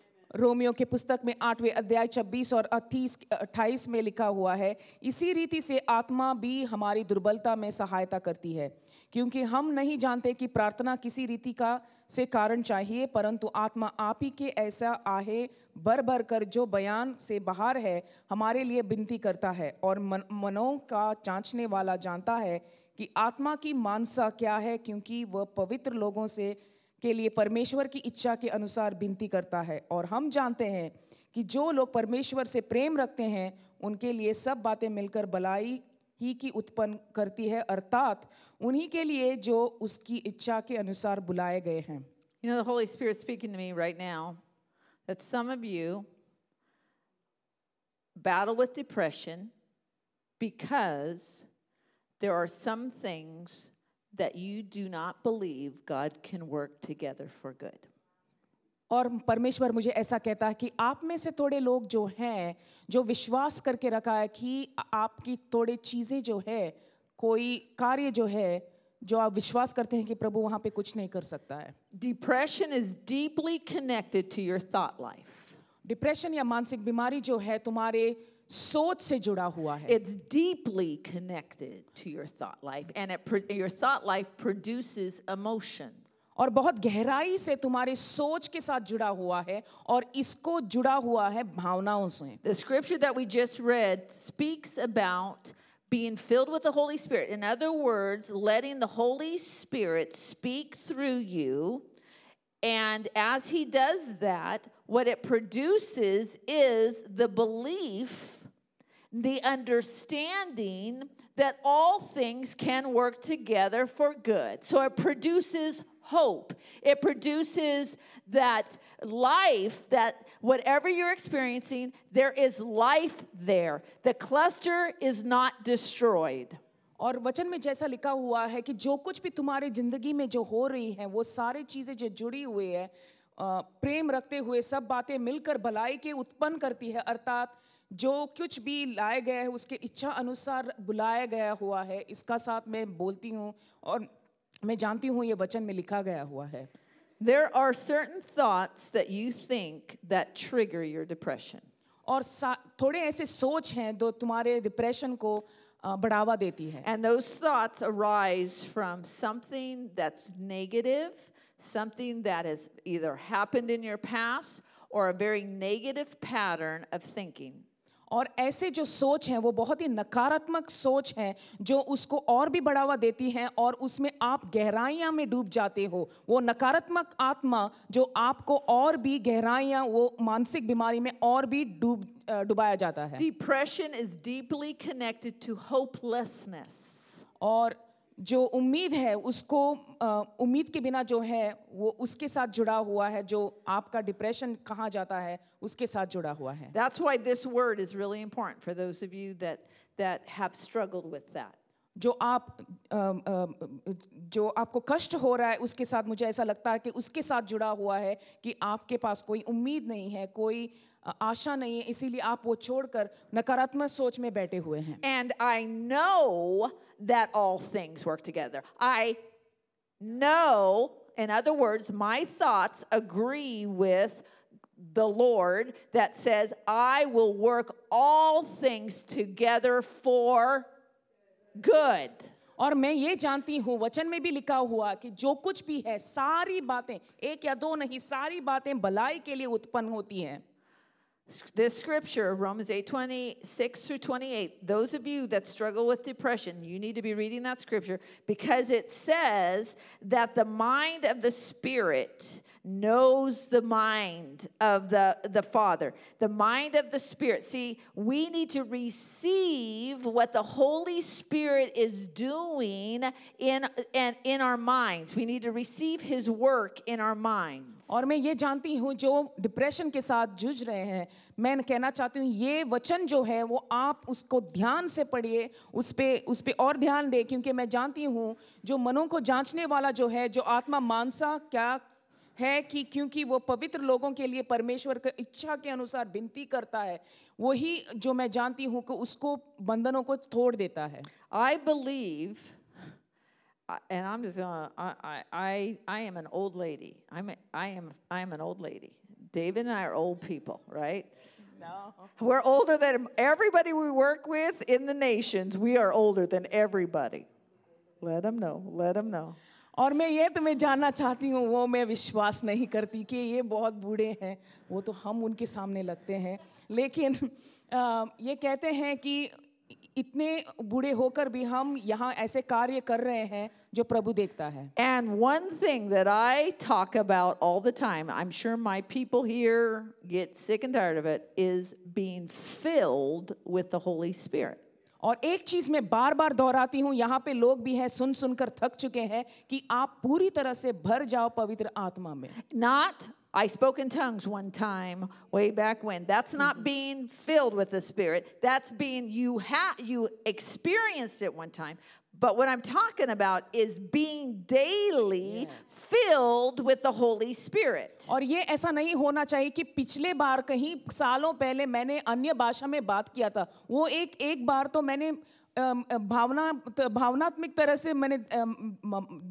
Romeo 0.35 0.71
के 0.73 0.85
पुस्तक 0.85 1.19
में 1.25 1.33
आठवें 1.41 1.71
अध्याय 1.71 2.07
26 2.07 2.53
और 2.53 2.67
38 2.73 3.15
अट्ठाईस 3.33 3.87
में 3.89 4.01
लिखा 4.01 4.25
हुआ 4.27 4.53
है 4.55 4.75
इसी 5.03 5.31
रीति 5.33 5.59
से 5.61 5.79
आत्मा 5.89 6.33
भी 6.33 6.63
हमारी 6.63 7.03
दुर्बलता 7.03 7.55
में 7.55 7.69
सहायता 7.71 8.19
करती 8.19 8.53
है 8.53 8.71
क्योंकि 9.13 9.41
हम 9.43 9.71
नहीं 9.71 9.97
जानते 9.97 10.33
कि 10.33 10.47
प्रार्थना 10.47 10.95
किसी 10.95 11.25
रीति 11.25 11.53
का 11.53 11.79
से 12.09 12.25
कारण 12.27 12.61
चाहिए 12.61 13.05
परंतु 13.05 13.51
आत्मा 13.55 13.91
आप 13.99 14.19
ही 14.23 14.29
के 14.37 14.47
ऐसा 14.57 14.91
आहे 15.07 15.47
भर 15.77 16.01
भर 16.01 16.21
कर 16.21 16.43
जो 16.45 16.65
बयान 16.67 17.15
से 17.19 17.39
बाहर 17.41 17.77
है 17.77 18.01
हमारे 18.29 18.63
लिए 18.63 18.81
विनती 18.83 19.17
करता 19.17 19.51
है 19.51 19.75
और 19.83 19.99
मन, 19.99 20.21
मनों 20.33 20.77
का 20.89 21.13
जांचने 21.25 21.65
वाला 21.65 21.95
जानता 21.97 22.35
है 22.37 22.57
कि 22.99 23.09
आत्मा 23.17 23.55
की 23.55 23.73
मानसा 23.75 24.29
क्या 24.29 24.57
है 24.57 24.77
क्योंकि 24.77 25.23
वह 25.25 25.43
पवित्र 25.57 25.93
लोगों 25.93 26.27
से 26.27 26.55
के 27.01 27.13
लिए 27.13 27.29
परमेश्वर 27.29 27.87
की 27.87 27.99
इच्छा 27.99 28.35
के 28.35 28.47
अनुसार 28.47 28.95
विनती 28.95 29.27
करता 29.27 29.61
है। 29.61 29.87
और 29.91 30.05
हम 30.05 30.29
जानते 30.29 30.65
हैं 30.65 30.91
कि 31.33 31.43
जो 31.43 31.71
लोग 31.71 31.93
परमेश्वर 31.93 32.45
से 32.45 32.61
प्रेम 32.61 32.97
रखते 32.97 33.23
हैं 33.23 33.77
उनके 33.83 34.13
लिए 34.13 34.33
सब 34.33 34.57
बातें 34.57 34.89
मिलकर 34.89 35.25
भलाई 35.25 35.79
ही 36.21 36.33
की 36.33 36.49
उत्पन्न 36.49 36.99
करती 37.15 37.49
है 37.49 37.61
अर्थात 37.61 38.29
उन्हीं 38.61 38.89
के 38.89 39.03
लिए 39.03 39.35
जो 39.35 39.65
उसकी 39.65 40.17
इच्छा 40.17 40.61
के 40.61 40.77
अनुसार 40.77 41.19
बुलाए 41.19 41.61
गए 41.61 41.79
हैं। 41.79 42.11
You 42.45 42.51
know, 42.51 42.81
the 53.07 53.80
that 54.19 54.35
you 54.35 54.63
do 54.77 54.89
not 54.89 55.13
believe 55.23 55.71
God 55.91 56.21
can 56.23 56.49
work 56.49 56.81
together 56.89 57.27
for 57.27 57.53
good. 57.63 57.79
और 58.91 59.17
परमेश्वर 59.17 59.71
मुझे 59.71 59.89
ऐसा 59.89 60.17
कहता 60.17 60.47
है 60.47 60.53
कि 60.53 60.71
आप 60.79 61.03
में 61.03 61.17
से 61.17 61.31
थोड़े 61.31 61.59
लोग 61.59 61.87
जो 61.87 62.05
हैं 62.19 62.55
जो 62.89 63.03
विश्वास 63.03 63.59
करके 63.59 63.89
रखा 63.89 64.13
है 64.13 64.27
कि 64.27 64.75
आपकी 64.93 65.37
थोड़े 65.53 65.75
चीज़ें 65.75 66.23
जो 66.23 66.43
है 66.47 66.81
कोई 67.17 67.75
कार्य 67.79 68.11
जो 68.11 68.25
है 68.25 68.71
जो 69.03 69.17
आप 69.17 69.33
विश्वास 69.33 69.73
करते 69.73 69.97
हैं 69.97 70.05
कि 70.05 70.15
प्रभु 70.15 70.39
वहाँ 70.39 70.59
पे 70.59 70.69
कुछ 70.69 70.97
नहीं 70.97 71.07
कर 71.07 71.21
सकता 71.21 71.55
है 71.55 71.75
Depression 71.99 72.73
is 72.73 72.95
deeply 73.11 73.59
connected 73.73 74.23
to 74.23 74.39
your 74.39 74.59
thought 74.59 74.99
life. 75.01 75.55
Depression 75.87 76.33
या 76.33 76.43
मानसिक 76.43 76.85
बीमारी 76.85 77.21
जो 77.21 77.37
है 77.37 77.59
तुम्हारे 77.59 78.30
सोच 78.50 79.00
से 79.00 79.18
जुड़ा 79.18 79.44
हुआ 79.44 79.76
है 79.76 79.88
It's 79.88 80.16
deeply 80.28 80.98
connected 80.98 81.84
to 81.96 82.10
your 82.10 82.26
thought 82.26 82.62
life, 82.62 82.86
and 82.94 83.10
it 83.10 83.24
pro- 83.24 83.42
your 83.50 83.68
thought 83.68 84.06
life 84.06 84.28
produces 84.36 85.20
emotion. 85.28 85.90
और 86.38 86.50
बहुत 86.50 86.78
गहराई 86.80 87.36
से 87.38 87.56
तुम्हारे 87.56 87.94
सोच 87.96 88.48
के 88.48 88.60
साथ 88.60 88.80
जुड़ा 88.80 89.08
हुआ 89.08 89.40
है 89.48 89.62
और 89.88 90.04
इसको 90.14 90.60
जुड़ा 90.60 90.94
हुआ 90.94 91.28
है 91.30 91.42
भावनाओं 91.56 92.08
से 92.08 92.38
The 92.42 92.54
scripture 92.54 92.98
that 92.98 93.14
we 93.16 93.24
just 93.26 93.58
read 93.58 94.12
speaks 94.12 94.76
about 94.76 95.52
being 95.88 96.16
filled 96.16 96.50
with 96.50 96.62
the 96.62 96.72
Holy 96.72 96.96
Spirit. 96.98 97.30
In 97.30 97.42
other 97.42 97.72
words, 97.72 98.30
letting 98.30 98.80
the 98.80 98.86
Holy 98.86 99.38
Spirit 99.38 100.16
speak 100.16 100.76
through 100.76 101.18
you. 101.18 101.82
And 102.62 103.08
as 103.14 103.48
he 103.48 103.64
does 103.64 104.14
that, 104.20 104.66
what 104.86 105.06
it 105.06 105.22
produces 105.22 106.38
is 106.48 107.04
the 107.08 107.28
belief, 107.28 108.39
the 109.12 109.42
understanding 109.42 111.04
that 111.36 111.58
all 111.64 112.00
things 112.00 112.54
can 112.54 112.92
work 112.92 113.20
together 113.20 113.86
for 113.86 114.14
good. 114.22 114.64
So 114.64 114.80
it 114.82 114.96
produces 114.96 115.82
hope. 116.00 116.54
It 116.82 117.00
produces 117.02 117.96
that 118.30 118.76
life 119.02 119.88
that 119.90 120.26
whatever 120.40 120.88
you're 120.88 121.12
experiencing, 121.12 121.92
there 122.12 122.32
is 122.32 122.60
life 122.60 123.22
there. 123.34 123.82
The 124.02 124.14
cluster 124.14 124.92
is 125.00 125.24
not 125.24 125.52
destroyed. 125.64 126.56
और 127.00 127.18
वचन 127.22 127.46
में 127.50 127.60
जैसा 127.60 127.86
लिखा 127.86 128.10
हुआ 128.10 128.46
है 128.48 128.60
कि 128.62 128.72
जो 128.72 128.96
कुछ 129.04 129.20
भी 129.22 129.30
तुम्हारी 129.30 129.68
जिंदगी 129.70 130.12
में 130.16 130.28
जो 130.28 130.42
हो 130.42 130.66
रही 130.66 130.92
हैं 130.98 131.06
वो 131.12 131.22
सारी 131.22 131.62
चीज़ें 131.64 131.96
जो 131.96 132.08
जुड़ी 132.08 132.42
हुई 132.42 132.68
है 132.70 132.84
अ, 133.38 133.60
प्रेम 133.82 134.10
रखते 134.10 134.38
हुए 134.38 134.60
सब 134.62 134.86
बातें 134.88 135.18
मिलकर 135.18 135.58
भलाई 135.66 135.96
के 136.02 136.12
उत्पन्न 136.12 136.58
करती 136.58 136.90
है 136.92 137.00
अर्थात 137.12 137.52
जो 137.92 138.12
कुछ 138.36 138.58
भी 138.60 138.84
लाया 138.94 139.18
गया 139.20 139.40
है 139.40 139.46
उसके 139.48 139.74
इच्छा 139.82 140.10
अनुसार 140.10 140.72
बुलाया 140.86 141.26
गया 141.26 141.50
हुआ 141.60 141.82
है 141.82 142.00
इसका 142.10 142.36
साथ 142.38 142.68
मैं 142.68 142.84
बोलती 142.96 143.30
हूँ 143.30 143.52
और 143.82 144.06
मैं 144.64 144.76
जानती 144.78 145.08
हूँ 145.08 145.24
ये 145.24 145.34
वचन 145.44 145.62
में 145.62 145.74
लिखा 145.74 146.02
गया 146.02 146.22
हुआ 146.22 146.46
है 146.46 146.68
There 147.20 147.44
are 147.56 147.72
certain 147.72 148.20
thoughts 148.20 148.90
that 148.90 149.08
you 149.08 149.32
think 149.32 149.96
that 150.08 150.34
trigger 150.34 150.82
your 150.84 151.04
depression. 151.06 151.60
और 152.08 152.22
सा- 152.22 152.58
थोड़े 152.82 153.00
ऐसे 153.00 153.24
सोच 153.26 153.72
हैं 153.74 153.96
जो 153.98 154.10
तुम्हारे 154.20 154.58
डिप्रेशन 154.60 155.14
को 155.16 155.36
अ, 155.84 155.94
बढ़ावा 155.96 156.36
देती 156.36 156.68
है 156.70 156.82
And 156.84 157.04
those 157.04 157.28
thoughts 157.38 157.82
arise 157.82 158.64
from 158.64 159.04
something 159.04 159.88
that's 159.94 160.30
negative, 160.36 161.12
something 161.58 162.22
that 162.22 162.44
has 162.44 162.68
either 162.84 163.14
happened 163.16 163.70
in 163.70 163.82
your 163.82 163.96
past 163.98 164.62
or 164.90 165.08
a 165.08 165.14
very 165.14 165.42
negative 165.42 166.20
pattern 166.20 166.84
of 166.92 167.02
thinking. 167.02 167.54
और 168.11 168.29
ऐसे 168.39 168.69
जो 168.69 168.85
सोच 168.85 169.29
हैं 169.29 169.37
वो 169.37 169.51
बहुत 169.51 169.81
ही 169.81 169.87
नकारात्मक 169.87 170.69
सोच 170.69 171.13
हैं 171.17 171.35
जो 171.61 171.79
उसको 171.89 172.17
और 172.29 172.49
भी 172.49 172.61
बढ़ावा 172.61 172.95
देती 172.95 173.29
हैं 173.31 173.47
और 173.57 173.73
उसमें 173.81 174.11
आप 174.21 174.45
गहराइयाँ 174.55 175.11
में 175.11 175.29
डूब 175.29 175.49
जाते 175.49 175.85
हो। 175.85 176.09
वो 176.29 176.39
नकारात्मक 176.39 177.15
आत्मा 177.19 177.69
जो 177.91 178.03
आपको 178.17 178.57
और 178.69 178.97
भी 178.97 179.17
गहराइयाँ 179.19 179.85
वो 179.85 180.15
मानसिक 180.21 180.67
बीमारी 180.67 180.99
में 180.99 181.11
और 181.21 181.45
भी 181.45 181.63
डूब 181.79 182.05
डुबाया 182.47 182.75
जाता 182.75 183.05
है। 183.05 183.17
Depression 183.17 183.93
is 183.95 184.17
deeply 184.17 184.73
connected 184.81 185.33
to 185.47 185.55
hopelessness 185.71 187.25
और 187.41 187.75
जो 188.21 188.41
उम्मीद 188.55 188.93
है 188.93 189.13
उसको 189.15 189.61
उम्मीद 190.39 190.69
के 190.73 190.79
बिना 190.79 191.03
जो 191.03 191.19
है 191.19 191.43
वो 191.73 191.89
उसके 191.99 192.27
साथ 192.27 192.47
जुड़ा 192.57 192.75
हुआ 192.89 193.07
है 193.09 193.23
जो 193.23 193.39
आपका 193.67 194.01
डिप्रेशन 194.01 194.55
कहाँ 194.67 194.89
जाता 194.89 195.19
है 195.19 195.39
उसके 195.61 195.87
साथ 195.87 196.05
जुड़ा 196.07 196.31
हुआ 196.31 196.53
है 196.53 196.71
That's 196.73 196.99
why 196.99 197.17
this 197.17 197.45
word 197.45 197.79
is 197.79 197.95
really 197.95 198.21
important 198.21 198.61
for 198.61 198.73
those 198.73 199.01
of 199.01 199.13
you 199.13 199.33
that, 199.35 199.65
that 199.97 200.27
have 200.27 200.53
struggled 200.53 201.09
with 201.11 201.33
that. 201.33 201.55
जो 201.95 202.11
आप 202.21 202.57
जो 204.33 204.47
आपको 204.47 204.79
कष्ट 204.79 205.15
हो 205.15 205.35
रहा 205.35 205.49
है 205.49 205.57
उसके 205.57 205.85
साथ 205.85 206.03
मुझे 206.07 206.25
ऐसा 206.25 206.43
लगता 206.43 206.71
है 206.71 206.79
कि 206.79 206.89
उसके 206.89 207.21
साथ 207.21 207.41
जुड़ा 207.51 207.69
हुआ 207.69 207.97
है 207.97 208.15
कि 208.43 208.55
आपके 208.63 208.97
पास 208.97 209.21
कोई 209.27 209.41
उम्मीद 209.47 209.87
नहीं 209.87 210.09
है 210.09 210.25
कोई 210.27 210.69
आशा 211.21 211.55
नहीं 211.55 211.77
है 211.77 211.83
इसीलिए 211.89 212.19
आप 212.21 212.41
वो 212.45 212.55
छोड़कर 212.55 213.09
नकारात्मक 213.35 213.89
सोच 213.89 214.19
में 214.19 214.33
बैठे 214.33 214.57
हुए 214.57 214.79
हैं 214.79 214.99
and 215.03 215.33
I 215.41 215.65
know 215.65 216.71
that 217.00 217.30
all 217.34 217.58
things 217.58 218.04
work 218.06 218.22
together. 218.22 218.62
I 218.80 219.16
know, 220.00 220.92
in 221.16 221.30
other 221.30 221.52
words, 221.52 221.92
my 221.92 222.24
thoughts 222.24 222.84
agree 222.92 223.66
with 223.66 224.22
the 224.92 225.06
Lord 225.06 225.74
that 225.92 226.16
says, 226.16 226.52
I 226.66 227.06
will 227.06 227.34
work 227.34 227.74
all 227.90 228.42
things 228.42 229.04
together 229.04 229.82
for 229.82 230.66
good. 231.60 232.10
और 232.58 232.74
मैं 232.74 232.92
ये 232.92 233.16
जानती 233.16 233.56
हूँ 233.58 233.78
वचन 233.78 234.08
में 234.08 234.20
भी 234.22 234.30
लिखा 234.30 234.56
हुआ 234.56 234.92
कि 234.94 235.10
जो 235.10 235.34
कुछ 235.44 235.64
भी 235.66 235.82
है 235.86 235.98
सारी 235.98 236.60
बातें 236.60 236.98
एक 237.30 237.44
या 237.44 237.54
दो 237.54 237.74
नहीं 237.76 237.98
सारी 237.98 238.40
बातें 238.40 238.80
भलाई 238.80 239.18
के 239.24 239.34
लिए 239.34 239.46
उत्पन्न 239.46 239.88
होती 239.88 240.20
हैं 240.20 240.42
this 241.55 241.77
scripture, 241.77 242.35
Romans 242.35 242.69
8 242.69 242.85
26 242.85 243.81
through 243.81 243.97
28, 243.99 244.67
those 244.67 244.93
of 244.93 245.07
you 245.07 245.27
that 245.27 245.47
struggle 245.47 245.87
with 245.87 246.03
depression, 246.03 246.63
you 246.63 246.79
need 246.79 246.95
to 246.95 247.01
be 247.01 247.13
reading 247.13 247.43
that 247.43 247.61
scripture 247.61 247.99
because 248.27 248.69
it 248.69 248.91
says 248.91 249.77
that 250.01 250.35
the 250.35 250.45
mind 250.45 251.05
of 251.05 251.21
the 251.21 251.31
Spirit 251.31 252.41
knows 252.64 253.46
the 253.46 253.62
mind 253.62 254.48
of 254.60 254.90
the, 254.90 255.16
the 255.30 255.42
Father, 255.42 255.94
the 256.18 256.28
mind 256.28 256.74
of 256.74 256.90
the 256.90 256.98
Spirit. 256.98 257.44
See, 257.44 257.78
we 257.94 258.28
need 258.30 258.50
to 258.50 258.64
receive 258.64 260.04
what 260.04 260.32
the 260.32 260.42
Holy 260.42 261.00
Spirit 261.00 261.72
is 261.76 262.08
doing 262.08 263.04
in, 263.38 263.66
in, 263.92 264.16
in 264.24 264.40
our 264.40 264.56
minds. 264.56 265.14
We 265.14 265.24
need 265.24 265.42
to 265.42 265.52
receive 265.52 266.00
His 266.00 266.28
work 266.28 266.80
in 266.86 267.00
our 267.00 267.14
minds. 267.14 267.76
और 267.90 268.04
मैं 268.04 268.16
ये 268.16 268.34
जानती 268.34 268.74
हूँ 268.76 268.92
जो 268.94 269.34
depression 269.40 269.90
के 269.90 270.00
साथ 270.00 270.34
जूझ 270.38 270.62
रहे 270.62 270.84
हैं 270.86 271.06
मैं 271.40 271.56
कहना 271.62 271.90
चाहती 271.90 272.20
हूँ 272.20 272.28
ये 272.28 272.62
वचन 272.64 273.06
जो 273.06 273.22
है 273.22 273.42
वो 273.42 273.66
आप 273.72 274.02
उसको 274.08 274.40
ध्यान 274.54 274.86
से 274.88 275.04
पढ़िए 275.04 275.48
उस 275.74 275.92
पे 275.92 276.16
उस 276.28 276.40
पे 276.40 276.52
और 276.60 276.76
ध्यान 276.76 277.10
दें 277.10 277.24
क्योंकि 277.24 277.52
मैं 277.52 277.68
जानती 277.68 278.04
हूँ 278.04 278.36
जो 278.64 278.78
मनों 278.78 279.06
को 279.06 279.20
जांचने 279.20 279.66
वाला 279.66 279.90
जो 280.00 280.08
है 280.08 280.28
जो 280.28 280.42
आत्मा 280.56 280.80
मानसा 280.80 281.36
क्या 281.50 281.78
है 282.40 282.60
कि 282.62 282.82
क्योंकि 282.92 283.24
वो 283.24 283.38
पवित्र 283.48 283.80
लोगों 283.80 284.12
के 284.12 284.26
लिए 284.26 284.42
परमेश्वर 284.48 284.98
की 285.06 285.10
इच्छा 285.22 285.56
के 285.56 285.70
अनुसार 285.70 286.08
विनती 286.14 286.44
करता 286.44 286.82
है 286.82 287.00
वही 287.40 287.76
जो 287.96 288.12
मैं 288.14 288.30
जानती 288.30 288.64
हूँ 288.64 288.82
कि 288.88 288.94
उसको 289.06 289.36
बंधनों 289.70 290.02
को 290.02 290.16
तोड़ 290.36 290.54
देता 290.56 290.86
है 290.86 291.02
I 291.32 291.56
believe, 291.56 292.38
I- 293.68 293.78
and 293.90 294.06
I'm 294.06 294.22
just 294.22 294.36
gonna, 294.38 294.70
I, 294.78 294.92
I, 295.02 295.22
I, 295.32 295.78
I 295.88 296.00
am 296.00 296.16
an 296.16 296.28
old 296.30 296.54
lady. 296.54 296.96
I'm 297.10 297.30
a, 297.30 297.36
I 297.52 297.66
am, 297.68 297.90
I 298.10 298.20
am 298.20 298.32
an 298.32 298.40
old 298.40 298.60
lady. 298.60 298.92
David 299.32 299.66
and 299.66 299.74
I 299.74 299.82
are 299.84 299.94
old 299.94 300.20
people, 300.20 300.60
right? 300.68 301.04
No. 301.60 301.94
We're 302.20 302.42
older 302.42 302.76
than 302.78 303.06
everybody 303.18 303.72
we 303.72 303.90
work 303.90 304.26
with 304.28 304.62
in 304.68 304.86
the 304.86 304.94
nations. 304.94 305.58
We 305.58 305.76
are 305.78 305.92
older 305.92 306.26
than 306.26 306.46
everybody. 306.52 307.26
Let 308.00 308.22
them 308.22 308.38
know. 308.38 308.62
Let 308.66 308.94
them 308.94 309.10
know. 309.10 309.34
और 309.77 309.93
मैं 309.93 310.09
ये 310.09 310.29
तुम्हें 310.29 310.57
जानना 310.57 310.89
चाहती 310.91 311.29
हूँ, 311.29 311.45
वो 311.47 311.65
मैं 311.67 311.83
विश्वास 311.85 312.43
नहीं 312.43 312.67
करती 312.67 313.03
कि 313.03 313.17
ये 313.17 313.41
बहुत 313.41 313.73
बूढ़े 313.73 314.15
हैं, 314.21 314.37
वो 314.71 314.81
तो 314.81 314.91
हम 315.03 315.23
उनके 315.23 315.45
सामने 315.45 315.83
लगते 315.83 316.15
हैं। 316.15 316.37
लेकिन 316.71 317.15
ये 318.21 318.35
कहते 318.35 318.71
हैं 318.71 318.97
कि 318.97 319.31
इतने 319.97 320.43
बूढ़े 320.63 320.91
होकर 320.91 321.29
भी 321.29 321.43
हम 321.43 321.75
यहाँ 321.85 322.11
ऐसे 322.13 322.41
कार्य 322.41 322.79
कर 322.79 322.99
रहे 322.99 323.25
हैं 323.25 323.49
जो 323.73 323.83
प्रभु 323.83 324.13
देखता 324.13 324.47
है। 324.47 324.65
And 324.79 325.09
one 325.19 325.49
thing 325.61 325.89
that 325.89 326.07
I 326.07 326.51
talk 326.61 326.97
about 326.97 327.39
all 327.43 327.61
the 327.61 327.73
time 327.79 328.09
I 328.11 328.21
am 328.21 328.31
sure 328.31 328.55
my 328.57 328.81
people 328.93 329.25
here 329.27 329.59
get 330.07 330.35
second 330.37 330.75
is 331.39 331.75
being 331.95 332.27
filled 332.29 333.33
with 333.47 333.69
the 333.73 333.81
Holy 333.85 334.13
Spirit 334.13 334.60
और 335.03 335.19
एक 335.23 335.43
चीज़ 335.47 335.71
मैं 335.71 335.87
बार 335.89 336.13
बार 336.13 336.33
दोहराती 336.33 336.79
हूँ 336.79 336.93
यहाँ 336.95 337.21
पे 337.25 337.33
लोग 337.33 337.63
भी 337.63 337.75
हैं 337.75 337.87
सुन 337.87 338.13
सुनकर 338.13 338.49
थक 338.63 338.75
चुके 338.75 339.01
हैं 339.13 339.23
कि 339.49 339.63
आप 339.71 339.97
पूरी 340.03 340.29
तरह 340.29 340.53
से 340.53 340.71
भर 340.85 341.05
जाओ 341.13 341.29
पवित्र 341.37 341.69
आत्मा 341.77 342.13
में 342.15 342.29
not 342.55 343.09
I 343.33 343.47
spoke 343.47 343.79
in 343.79 343.87
tongues 343.87 344.27
one 344.27 344.51
time 344.51 345.07
way 345.31 345.51
back 345.51 345.83
when. 345.85 346.03
That's 346.05 346.33
not 346.33 346.65
being 346.65 347.07
filled 347.07 347.53
with 347.53 347.69
the 347.69 347.79
Spirit. 347.79 348.41
That's 348.41 348.73
being, 348.73 349.09
you, 349.09 349.39
ha- 349.39 349.75
you 349.81 350.09
experienced 350.25 351.21
it 351.21 351.33
one 351.33 351.49
time. 351.49 351.77
But 352.20 352.36
what 352.38 352.48
I'm 352.48 352.62
talking 352.62 353.10
about 353.10 353.42
is 353.52 353.78
being 353.78 354.42
daily 354.46 355.46
filled 355.64 356.60
with 356.60 356.82
the 356.82 356.90
Holy 356.92 357.34
Spirit. 357.34 358.06
और 358.10 358.22
ये 358.22 358.40
ऐसा 358.54 358.70
नहीं 358.70 358.94
होना 358.94 359.24
चाहिए 359.24 359.50
कि 359.50 359.62
पिछले 359.62 360.14
बार 360.14 360.40
कहीं 360.42 360.74
सालों 360.92 361.32
पहले 361.32 361.66
मैंने 361.66 361.98
अन्य 361.98 362.32
भाषा 362.34 362.66
में 362.66 362.86
बात 362.86 363.08
किया 363.14 363.30
था 363.30 363.46
वो 363.70 363.86
एक 363.86 364.16
एक 364.20 364.46
बार 364.46 364.66
तो 364.66 364.82
मैंने 364.82 365.08
अम, 365.08 365.16
अ, 365.16 365.39
भावना 365.57 366.51
भावनात्मक 366.89 367.53
तरह 367.57 367.75
से 367.75 367.93
मैंने 367.93 368.17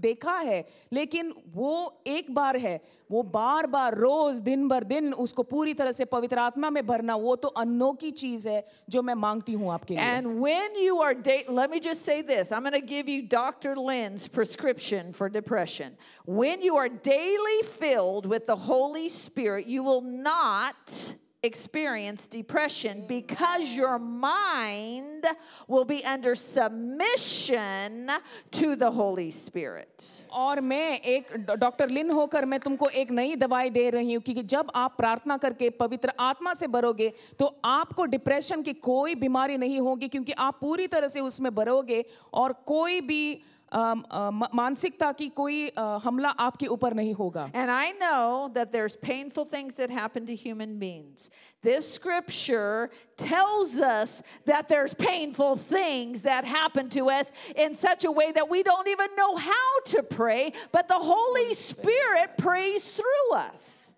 देखा 0.00 0.36
है, 0.38 0.64
लेकिन 0.92 1.32
वो 1.54 2.02
एक 2.06 2.34
बार 2.34 2.56
है, 2.56 2.80
वो 3.10 3.22
बार 3.22 3.66
बार, 3.66 3.94
रोज, 3.94 4.36
दिन 4.40 4.66
भर, 4.68 4.84
दिन 4.84 5.12
उसको 5.14 5.42
पूरी 5.42 5.74
तरह 5.74 5.92
से 5.92 6.04
पवित्र 6.04 6.38
आत्मा 6.38 6.70
में 6.70 6.86
भरना, 6.86 7.14
वो 7.16 7.36
तो 7.36 7.48
अनोखी 7.48 8.10
चीज़ 8.12 8.48
है, 8.48 8.64
जो 8.90 9.02
मैं 9.02 9.14
मांगती 9.14 9.52
हूँ 9.52 9.72
आपके 9.72 9.94
लिए। 9.94 10.04
And 10.04 10.26
when 10.42 10.76
you 10.82 10.98
are 10.98 11.14
let 11.26 11.70
me 11.70 11.80
just 11.80 12.02
say 12.02 12.20
this 12.22 12.52
I 12.52 12.58
am 12.58 12.64
gonna 12.64 12.78
give 12.86 13.08
you 13.08 13.22
doctor 13.32 13.76
lens 13.88 14.26
prescription 14.34 15.10
for 15.12 15.30
depression 15.30 15.96
when 16.28 16.62
you 16.64 16.76
are 16.76 16.88
daily 17.08 17.62
filled 17.62 18.26
with 18.32 18.44
the 18.48 18.58
Holy 18.68 19.08
Spirit 19.08 19.68
you 19.68 19.82
will 19.82 20.14
not 20.22 21.18
experience 21.42 22.28
depression 22.28 23.04
because 23.08 23.74
your 23.74 23.98
mind 23.98 25.24
will 25.68 25.86
be 25.86 26.04
under 26.04 26.34
submission 26.34 28.10
to 28.50 28.76
the 28.76 28.90
Holy 28.90 29.30
Spirit. 29.30 30.26
और 30.30 30.60
मैं 30.60 31.00
एक 31.00 31.32
doctor 31.58 31.88
लिन 31.88 32.10
होकर 32.10 32.44
मैं 32.44 32.58
तुमको 32.60 32.88
एक 32.88 33.10
नई 33.10 33.36
दवाई 33.36 33.70
दे 33.70 33.88
रही 33.90 34.14
हूँ 34.14 34.22
कि 34.22 34.42
जब 34.42 34.70
आप 34.74 34.96
प्रार्थना 34.98 35.36
करके 35.36 35.70
पवित्र 35.80 36.12
आत्मा 36.20 36.52
से 36.54 36.66
भरोगे 36.66 37.12
तो 37.38 37.54
आपको 37.64 38.04
डिप्रेशन 38.04 38.62
की 38.62 38.72
कोई 38.72 39.14
बीमारी 39.14 39.56
नहीं 39.56 39.80
होगी, 39.80 40.08
क्योंकि 40.08 40.32
आप 40.32 40.58
पूरी 40.60 40.86
तरह 40.86 41.08
से 41.08 41.20
उसमें 41.20 41.54
भरोगे 41.54 42.04
और 42.34 42.52
कोई 42.66 43.00
भी 43.00 43.42
मानसिकता 43.73 45.11
की 45.17 45.29
कोई 45.35 45.67
अ, 45.69 45.99
हमला 46.03 46.29
आपके 46.39 46.67
ऊपर 46.67 46.93
नहीं 46.95 47.13
होगा 47.15 47.51
And 47.53 47.69
I 47.71 47.91
know 47.91 48.49
that 48.53 48.71
there's 48.71 48.95
painful 48.95 49.45
things 49.45 49.73
that 49.75 49.89
happen 49.89 50.25
to 50.27 50.35
human 50.35 50.77
beings. 50.79 51.29
This 51.61 51.91
scripture 51.91 52.89
tells 53.17 53.75
us 53.79 54.21
that 54.45 54.67
there's 54.69 54.93
painful 54.93 55.55
things 55.57 56.21
that 56.21 56.45
happen 56.45 56.89
to 56.89 57.09
us 57.09 57.31
in 57.55 57.73
such 57.73 58.05
a 58.05 58.11
way 58.11 58.31
that 58.31 58.47
we 58.49 58.61
don't 58.63 58.87
even 58.87 59.09
know 59.17 59.35
how 59.35 59.79
to 59.85 60.03
pray, 60.03 60.53
but 60.71 60.87
the 60.87 60.99
Holy 60.99 61.53
Spirit 61.53 62.37
prays 62.37 62.93
through 62.93 63.37
us. 63.37 63.78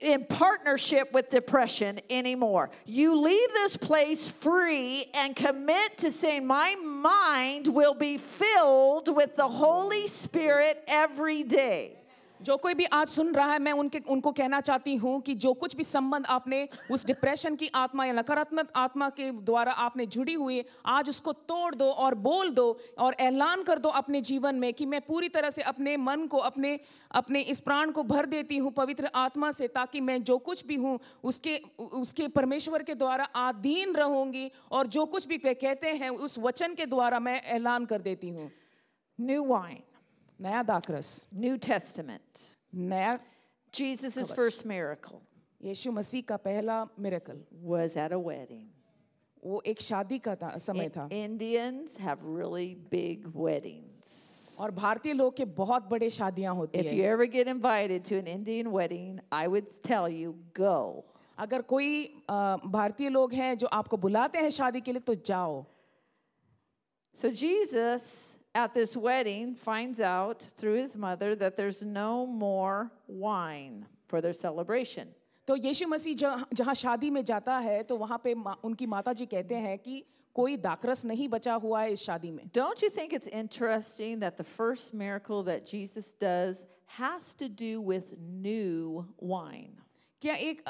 in 0.00 0.24
partnership 0.26 1.12
with 1.12 1.30
depression 1.30 2.00
anymore. 2.10 2.70
You 2.84 3.18
leave 3.18 3.48
this 3.50 3.76
place 3.76 4.30
free 4.30 5.06
and 5.14 5.34
commit 5.34 5.98
to 5.98 6.12
saying, 6.12 6.46
My 6.46 6.74
mind 6.74 7.66
will 7.66 7.94
be 7.94 8.18
filled 8.18 9.14
with 9.14 9.36
the 9.36 9.48
Holy 9.48 10.06
Spirit 10.06 10.82
every 10.86 11.42
day. 11.42 11.96
जो 12.40 12.56
कोई 12.56 12.74
भी 12.74 12.84
आज 12.84 13.08
सुन 13.08 13.32
रहा 13.34 13.52
है, 13.52 13.58
मैं 13.58 13.72
उनके, 13.72 13.98
उनको 13.98 14.32
कहना 14.32 14.60
चाहती 14.60 14.94
हूँ 14.96 15.20
कि 15.20 15.34
जो 15.34 15.52
कुछ 15.52 15.76
भी 15.76 15.84
संबंध 15.84 16.26
आपने 16.26 16.68
उस 16.90 17.06
डिप्रेशन 17.06 17.56
की 17.56 17.70
आत्मा 17.74 18.04
या 18.04 18.12
नकारात्मक 18.12 18.72
आत्मा 18.76 19.08
के 19.10 19.30
द्वारा 19.32 19.72
आपने 19.72 20.06
जुड़ी 20.06 20.34
हुई, 20.34 20.64
आज 20.86 21.08
उसको 21.08 21.32
तोड़ 21.32 21.74
दो 21.74 21.90
और 21.90 22.14
बोल 22.14 22.50
दो 22.50 22.78
और 22.98 23.14
ऐलान 23.20 23.62
कर 23.62 23.78
दो 23.78 23.88
अपने 23.88 24.20
जीवन 24.20 24.54
में 24.54 24.72
कि 24.74 24.86
मैं 24.86 25.00
पूरी 25.00 25.28
तरह 25.28 25.50
से 25.50 25.62
अपने 25.62 25.96
मन 25.96 26.26
को, 26.26 26.38
अपने 26.38 26.78
अपने 27.10 27.40
इस 27.40 27.60
प्राण 27.60 27.90
को 27.90 28.02
भर 28.02 28.26
देती 28.26 28.56
हूँ 28.58 28.72
पवित्र 28.72 29.10
आत्मा 29.14 29.50
से 29.52 29.68
ताकि 29.68 30.00
मैं 30.00 30.22
जो 30.22 30.38
कुछ 30.38 30.66
भी 30.66 30.76
हूँ, 30.76 30.98
उसके 31.24 31.60
उसके 31.78 32.28
परमेश्वर 32.28 32.82
के 32.82 32.94
द्वारा 32.94 33.24
आधीन 33.24 33.94
रहूँगी 33.94 34.50
और 34.70 34.86
जो 34.86 35.04
कुछ 35.06 35.26
भी 35.28 35.38
कहते 35.38 35.88
हैं, 35.88 36.10
उस 36.10 36.38
वचन 36.38 36.74
के 36.74 36.86
द्वारा 36.86 37.20
मैं 37.20 37.40
ऐलान 37.42 37.84
कर 37.84 38.00
देती 38.00 38.28
हूँ। 38.28 38.50
नया 39.18 39.40
दाखरस 39.40 39.95
New 41.31 41.57
Testament. 41.57 42.55
नया 42.75 43.19
Jesus' 43.71 44.31
first 44.33 44.65
miracle 44.65 45.21
यीशु 45.63 45.91
मसीह 45.91 46.21
का 46.27 46.37
पहला 46.37 46.85
miracle 46.99 47.43
was 47.63 47.95
at 47.97 48.11
a 48.11 48.19
wedding. 48.19 48.67
वो 49.43 49.61
एक 49.65 49.81
शादी 49.81 50.19
का 50.19 50.35
था, 50.35 50.57
समय 50.59 50.89
था 50.89 51.07
Indians 51.09 51.97
have 51.97 52.19
really 52.23 52.75
big 52.89 53.25
weddings. 53.35 54.57
और 54.59 54.71
भारतीय 54.71 55.13
लोग 55.13 55.35
के 55.37 55.45
बहुत 55.45 55.87
बड़े 55.89 56.09
शादियां 56.09 56.55
होती 56.55 56.79
If 56.79 56.91
you 56.93 57.03
है 57.03 57.11
ever 57.13 57.25
get 57.25 57.47
invited 57.47 58.03
to 58.05 58.17
an 58.17 58.27
Indian 58.27 58.71
wedding, 58.71 59.19
I 59.31 59.47
would 59.47 59.69
tell 59.83 60.07
you 60.09 60.35
go. 60.53 61.03
अगर 61.39 61.61
कोई 61.61 62.03
अ, 62.29 62.57
भारतीय 62.65 63.09
लोग 63.09 63.33
हैं 63.33 63.57
जो 63.57 63.67
आपको 63.67 63.97
बुलाते 63.97 64.39
हैं 64.39 64.49
शादी 64.49 64.81
के 64.81 64.91
लिए 64.91 65.01
तो 65.01 65.15
जाओ 65.25 65.65
So 67.15 67.29
Jesus 67.29 68.34
at 68.55 68.73
this 68.73 68.95
wedding 68.97 69.55
finds 69.55 69.99
out 69.99 70.41
through 70.57 70.75
his 70.75 70.97
mother 70.97 71.35
that 71.35 71.55
there's 71.57 71.81
no 71.83 72.25
more 72.25 72.91
wine 73.07 73.85
for 74.07 74.21
their 74.21 74.33
celebration. 74.33 75.07
तो 75.47 75.55
यीशु 75.55 75.87
मसीह 75.87 76.15
जहाँ 76.15 76.47
जहाँ 76.53 76.73
शादी 76.75 77.09
में 77.09 77.23
जाता 77.25 77.57
है 77.57 77.81
तो 77.83 77.97
वहाँ 77.97 78.19
पे 78.23 78.33
मा, 78.35 78.55
उनकी 78.63 78.85
माता 78.85 79.13
जी 79.13 79.25
कहते 79.25 79.55
हैं 79.55 79.77
कि 79.79 80.03
कोई 80.35 80.57
दाखरस 80.57 81.05
नहीं 81.05 81.27
बचा 81.29 81.53
हुआ 81.63 81.81
है 81.81 81.91
इस 81.93 82.01
शादी 82.05 82.31
में 82.31 82.51
Don't 82.53 82.81
you 82.81 82.89
think 82.89 83.13
it's 83.13 83.27
interesting 83.27 84.19
that 84.19 84.37
the 84.37 84.43
first 84.43 84.93
miracle 84.93 85.43
that 85.43 85.65
Jesus 85.65 86.13
does 86.13 86.65
has 86.87 87.33
to 87.35 87.49
do 87.49 87.81
with 87.81 88.15
new 88.19 89.05
wine? 89.19 89.75
क्या 90.22 90.34
एक 90.34 90.62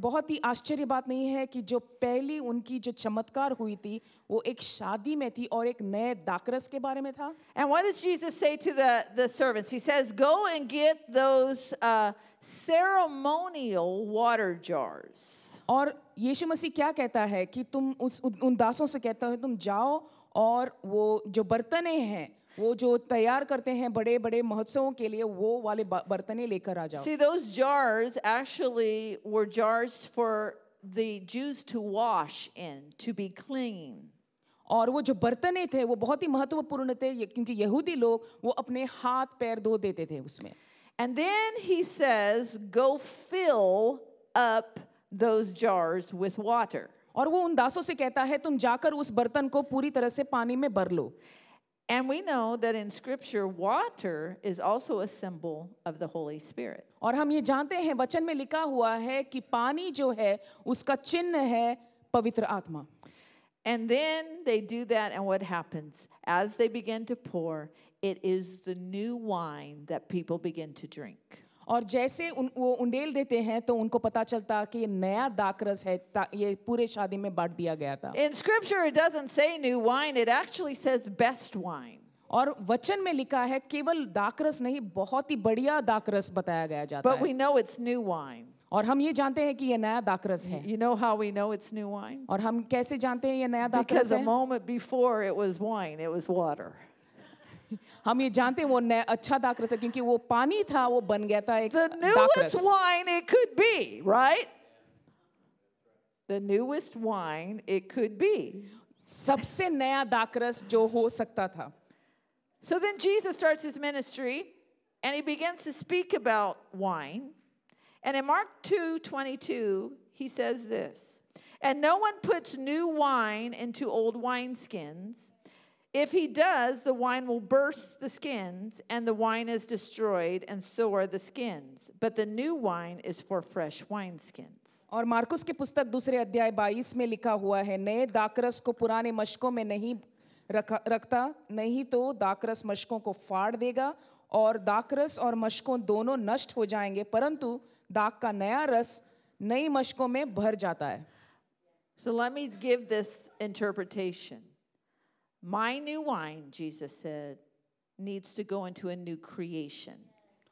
बहुत 0.00 0.30
ही 0.30 0.38
आश्चर्य 0.44 0.84
बात 0.84 1.08
नहीं 1.08 1.26
है 1.26 1.44
कि 1.46 1.60
जो 1.62 1.78
पहली 2.02 2.38
उनकी 2.38 2.78
जो 2.78 2.92
चमत्कार 2.92 3.52
हुई 3.60 3.76
थी 3.84 4.00
वो 4.30 4.42
एक 4.46 4.62
शादी 4.62 5.14
में 5.16 5.30
थी 5.38 5.46
और 5.52 5.66
एक 5.66 5.80
नए 5.82 6.14
दाखरस 6.26 6.68
के 6.68 6.78
बारे 6.78 7.00
में 7.00 7.12
था 7.12 7.34
And 7.56 7.70
what 7.70 7.84
does 7.84 8.02
Jesus 8.02 8.36
say 8.36 8.56
to 8.56 8.74
the, 8.74 9.04
the 9.16 9.28
servants? 9.28 9.70
He 9.70 9.78
says, 9.78 10.12
Go 10.12 10.46
and 10.46 10.68
get 10.68 11.12
those 11.12 11.72
uh, 11.80 12.12
ceremonial 12.40 14.06
water 14.06 14.54
jars. 14.54 15.60
और 15.68 15.92
यीशु 16.18 16.46
मसीह 16.46 16.70
क्या 16.70 16.90
कहता 16.92 17.24
है 17.24 17.44
कि 17.46 17.64
तुम 17.72 17.94
उस 18.00 18.20
उन 18.24 18.56
दासों 18.56 18.86
से 18.86 18.98
कहता 19.00 19.26
है 19.26 19.36
तुम 19.40 19.56
जाओ 19.58 20.00
और 20.36 20.76
वो 20.84 21.22
जो 21.28 21.44
बर्तने 21.44 21.96
हैं 21.96 22.28
वो 22.58 22.74
जो 22.74 22.96
तैयार 23.10 23.44
करते 23.44 23.70
हैं 23.70 23.92
बड़े 23.92 24.18
बड़े 24.18 24.42
महोत्सवों 24.42 24.92
के 24.92 25.08
लिए 25.08 25.22
वो 25.22 25.60
वाले 25.62 25.84
बर्तने 25.84 26.46
लेकर 26.46 26.78
आ 26.78 26.86
जाओ 26.86 27.04
See, 27.04 27.16
those 27.16 27.46
jars 27.50 28.18
actually 28.24 29.18
were 29.24 29.46
jars 29.46 30.06
for 30.06 30.56
the 30.94 31.20
Jews 31.20 31.64
to 31.64 31.80
wash 31.80 32.50
in, 32.56 32.82
to 32.98 33.14
be 33.14 33.28
clean. 33.28 34.10
और 34.70 34.90
वो 34.90 35.00
जो 35.02 35.14
बर्तने 35.14 35.66
थे 35.72 35.84
वो 35.84 35.96
बहुत 35.96 36.22
ही 36.22 36.28
महत्वपूर्ण 36.28 36.94
थे 37.02 37.12
क्योंकि 37.26 37.52
यहूदी 37.52 37.94
लोग 37.94 38.28
वो 38.44 38.50
अपने 38.62 38.84
हाथ 38.92 39.38
पैर 39.40 39.60
धो 39.60 39.76
देते 39.78 40.06
थे 40.10 40.20
उसमें 40.20 40.52
And 40.98 41.16
then 41.16 41.56
he 41.58 41.82
says, 41.82 42.56
Go 42.70 42.98
fill 42.98 44.00
up 44.34 44.78
those 45.12 45.54
jars 45.54 46.12
with 46.14 46.38
water. 46.38 46.88
और 47.16 47.28
वो 47.28 47.40
उन 47.42 47.54
दासों 47.54 47.82
से 47.82 47.94
कहता 47.94 48.22
है 48.22 48.38
तुम 48.38 48.56
जाकर 48.58 48.92
उस 48.92 49.10
बर्तन 49.12 49.48
को 49.48 49.62
पूरी 49.62 49.90
तरह 49.90 50.08
से 50.08 50.22
पानी 50.24 50.56
में 50.56 50.72
भर 50.74 50.90
लो 50.90 51.12
And 51.89 52.07
we 52.07 52.21
know 52.21 52.55
that 52.57 52.75
in 52.75 52.91
Scripture, 52.91 53.47
water 53.47 54.37
is 54.43 54.59
also 54.59 54.99
a 54.99 55.07
symbol 55.07 55.71
of 55.85 55.97
the 55.97 56.05
Holy 56.07 56.37
Spirit. 56.37 56.85
और 57.01 57.15
हम 57.15 57.31
ये 57.31 57.41
जानते 57.41 57.75
हैं 57.75 57.93
वचन 57.97 58.23
में 58.23 58.33
लिखा 58.33 58.61
हुआ 58.61 58.95
है 58.95 59.23
कि 59.23 59.39
पानी 59.51 59.91
जो 59.91 60.11
है 60.11 60.37
उसका 60.65 60.95
चिन्ह 60.95 61.37
है 61.37 61.77
पवित्र 62.13 62.43
आत्मा 62.43 62.85
And 63.65 63.89
then 63.89 64.43
they 64.45 64.61
do 64.61 64.85
that, 64.85 65.11
and 65.11 65.25
what 65.25 65.41
happens? 65.41 66.07
As 66.25 66.55
they 66.55 66.67
begin 66.67 67.05
to 67.07 67.15
pour, 67.15 67.69
it 68.01 68.19
is 68.23 68.61
the 68.61 68.75
new 68.75 69.15
wine 69.15 69.83
that 69.87 70.07
people 70.07 70.37
begin 70.37 70.73
to 70.75 70.87
drink. 70.87 71.42
और 71.68 71.84
जैसे 71.86 72.28
उन 72.30 72.50
वो 72.56 72.72
उंडेल 72.74 73.12
देते 73.12 73.40
हैं 73.40 73.60
तो 73.62 73.74
उनको 73.76 73.98
पता 73.98 74.22
चलता 74.24 74.64
कि 74.64 74.78
ये 74.78 74.86
नया 74.86 75.28
दाकरस 75.36 75.84
है 75.86 75.94
ये 76.34 76.54
पूरे 76.66 76.86
शादी 76.86 77.16
में 77.16 77.34
बांट 77.34 77.56
दिया 77.56 77.74
गया 77.74 77.96
था। 77.96 78.12
In 78.16 78.32
scripture 78.34 78.86
it 78.86 78.94
doesn't 78.94 79.30
say 79.30 79.46
new 79.58 79.80
wine 79.82 80.16
it 80.16 80.28
actually 80.30 80.74
says 80.76 81.08
best 81.18 81.56
wine 81.56 81.98
और 82.30 82.54
वचन 82.68 83.02
में 83.02 83.12
लिखा 83.12 83.42
है 83.44 83.60
केवल 83.70 84.04
दाकरस 84.14 84.60
नहीं 84.62 84.80
बहुत 84.94 85.30
ही 85.30 85.36
बढ़िया 85.44 85.80
दाकरस 85.82 86.30
बताया 86.34 86.66
गया 86.66 86.84
जाता 86.84 87.10
है। 87.10 87.16
But 87.16 87.22
we 87.22 87.32
know 87.32 87.56
it's 87.58 87.80
new 87.80 88.02
wine 88.04 88.46
और 88.72 88.84
हम 88.84 89.00
ये 89.00 89.12
जानते 89.12 89.42
हैं 89.42 89.54
कि 89.56 89.66
ये 89.66 89.76
नया 89.76 90.00
दाकरस 90.02 90.46
है। 90.48 90.62
You 90.70 90.76
know 90.76 90.94
how 90.94 91.16
we 91.18 91.30
know 91.32 91.52
it's 91.54 91.74
new 91.74 91.90
wine 91.90 92.24
और 92.30 92.40
हम 92.40 92.62
कैसे 92.70 92.98
जानते 92.98 93.28
हैं 93.28 93.36
ये 93.36 93.48
नया 93.48 93.68
दाकरस 93.68 93.90
है? 93.90 93.98
Because 93.98 94.14
a 94.14 94.18
moment 94.24 94.62
before 94.66 95.24
it 95.24 95.32
was 95.32 95.58
wine 95.60 96.00
it 96.00 96.08
was 96.08 96.26
water 96.30 96.72
हम 98.05 98.21
ये 98.21 98.29
जानते 98.29 98.61
हैं 98.61 98.69
वो 98.69 98.79
नया 98.79 99.03
अच्छा 99.13 99.37
दाकरस 99.37 99.71
है 99.71 99.77
क्योंकि 99.77 100.01
वो 100.01 100.17
पानी 100.29 100.63
था 100.71 100.87
वो 100.87 101.01
बन 101.01 101.27
गया 101.27 101.41
था 101.41 101.57
एक 101.59 101.71
The 101.71 101.87
दाकरस 102.01 102.55
newest 102.55 102.65
wine 102.65 103.07
it 103.07 103.27
could 103.27 103.55
be, 103.55 104.01
right? 104.03 104.47
The 106.29 106.39
newest 106.39 106.95
wine 106.95 107.61
it 107.67 107.89
could 107.89 108.17
be. 108.17 108.65
सबसे 109.05 109.69
नया 109.69 110.03
दाकरस 110.09 110.63
जो 110.69 110.85
हो 110.87 111.09
सकता 111.09 111.47
था 111.55 111.71
So 112.61 112.77
then 112.77 112.97
Jesus 112.97 113.37
starts 113.37 113.63
his 113.63 113.79
ministry 113.79 114.45
and 115.03 115.15
he 115.15 115.21
begins 115.21 115.63
to 115.63 115.73
speak 115.73 116.13
about 116.13 116.57
wine. 116.73 117.29
And 118.03 118.17
in 118.17 118.25
Mark 118.25 118.47
2 118.63 118.99
22, 118.99 119.91
he 120.13 120.27
says 120.27 120.67
this 120.67 121.21
And 121.61 121.81
no 121.81 121.97
one 121.97 122.19
puts 122.21 122.57
new 122.57 122.87
wine 122.87 123.53
into 123.53 123.89
old 123.89 124.21
wineskins. 124.21 125.31
If 125.94 126.10
he 126.10 126.26
does, 126.26 126.82
the 126.82 126.92
wine 126.92 127.24
will 127.24 127.38
burst 127.38 128.00
the 128.00 128.08
skins, 128.08 128.80
and 128.90 129.06
the 129.06 129.14
wine 129.14 129.48
is 129.48 129.64
destroyed, 129.64 130.44
and 130.48 130.60
so 130.60 130.92
are 130.92 131.06
the 131.06 131.20
skins. 131.20 131.92
But 132.00 132.16
the 132.16 132.26
new 132.26 132.56
wine 132.56 132.98
is 132.98 133.22
for 133.22 133.40
fresh 133.40 133.84
wineskins. 133.88 134.82
और 134.92 135.04
मार्कुस 135.04 135.42
की 135.42 135.52
पुस्तक 135.52 135.86
दूसरे 135.86 136.16
अध्याय 136.16 136.50
22 136.52 136.94
में 136.96 137.06
लिखा 137.06 137.32
हुआ 137.32 137.60
है 137.62 137.76
नए 137.78 138.06
दाकरस 138.06 138.60
को 138.60 138.72
पुराने 138.72 139.12
मशकों 139.12 139.50
में 139.50 139.64
नहीं 139.64 139.94
रखता 140.50 141.22
नहीं 141.50 141.84
तो 141.84 142.12
दाकरस 142.12 142.62
मशकों 142.66 142.98
को 142.98 143.12
फाड़ 143.12 143.56
देगा 143.56 143.94
और 144.32 144.58
दाकरस 144.58 145.18
और 145.18 145.34
मशकों 145.34 145.80
दोनों 145.80 146.16
नष्ट 146.16 146.56
हो 146.56 146.66
जाएँगे 146.74 147.02
परंतु 147.02 147.60
दाक 147.92 148.18
का 148.22 148.32
नया 148.32 148.64
रस 148.64 149.02
नई 149.42 149.68
मशकों 149.68 150.08
में 150.08 150.34
भर 150.34 150.54
जाता 150.54 150.88
है 150.88 151.06
so 151.96 152.22
let 152.22 152.32
me 152.32 152.46
give 152.66 152.86
this 152.90 153.30
interpretation 153.40 154.42
My 155.43 155.79
new 155.79 156.01
wine, 156.01 156.45
Jesus 156.51 156.95
said, 156.95 157.37
needs 157.97 158.33
to 158.35 158.43
go 158.43 158.65
into 158.65 158.89
a 158.89 158.95
new 158.95 159.17
creation. 159.17 159.97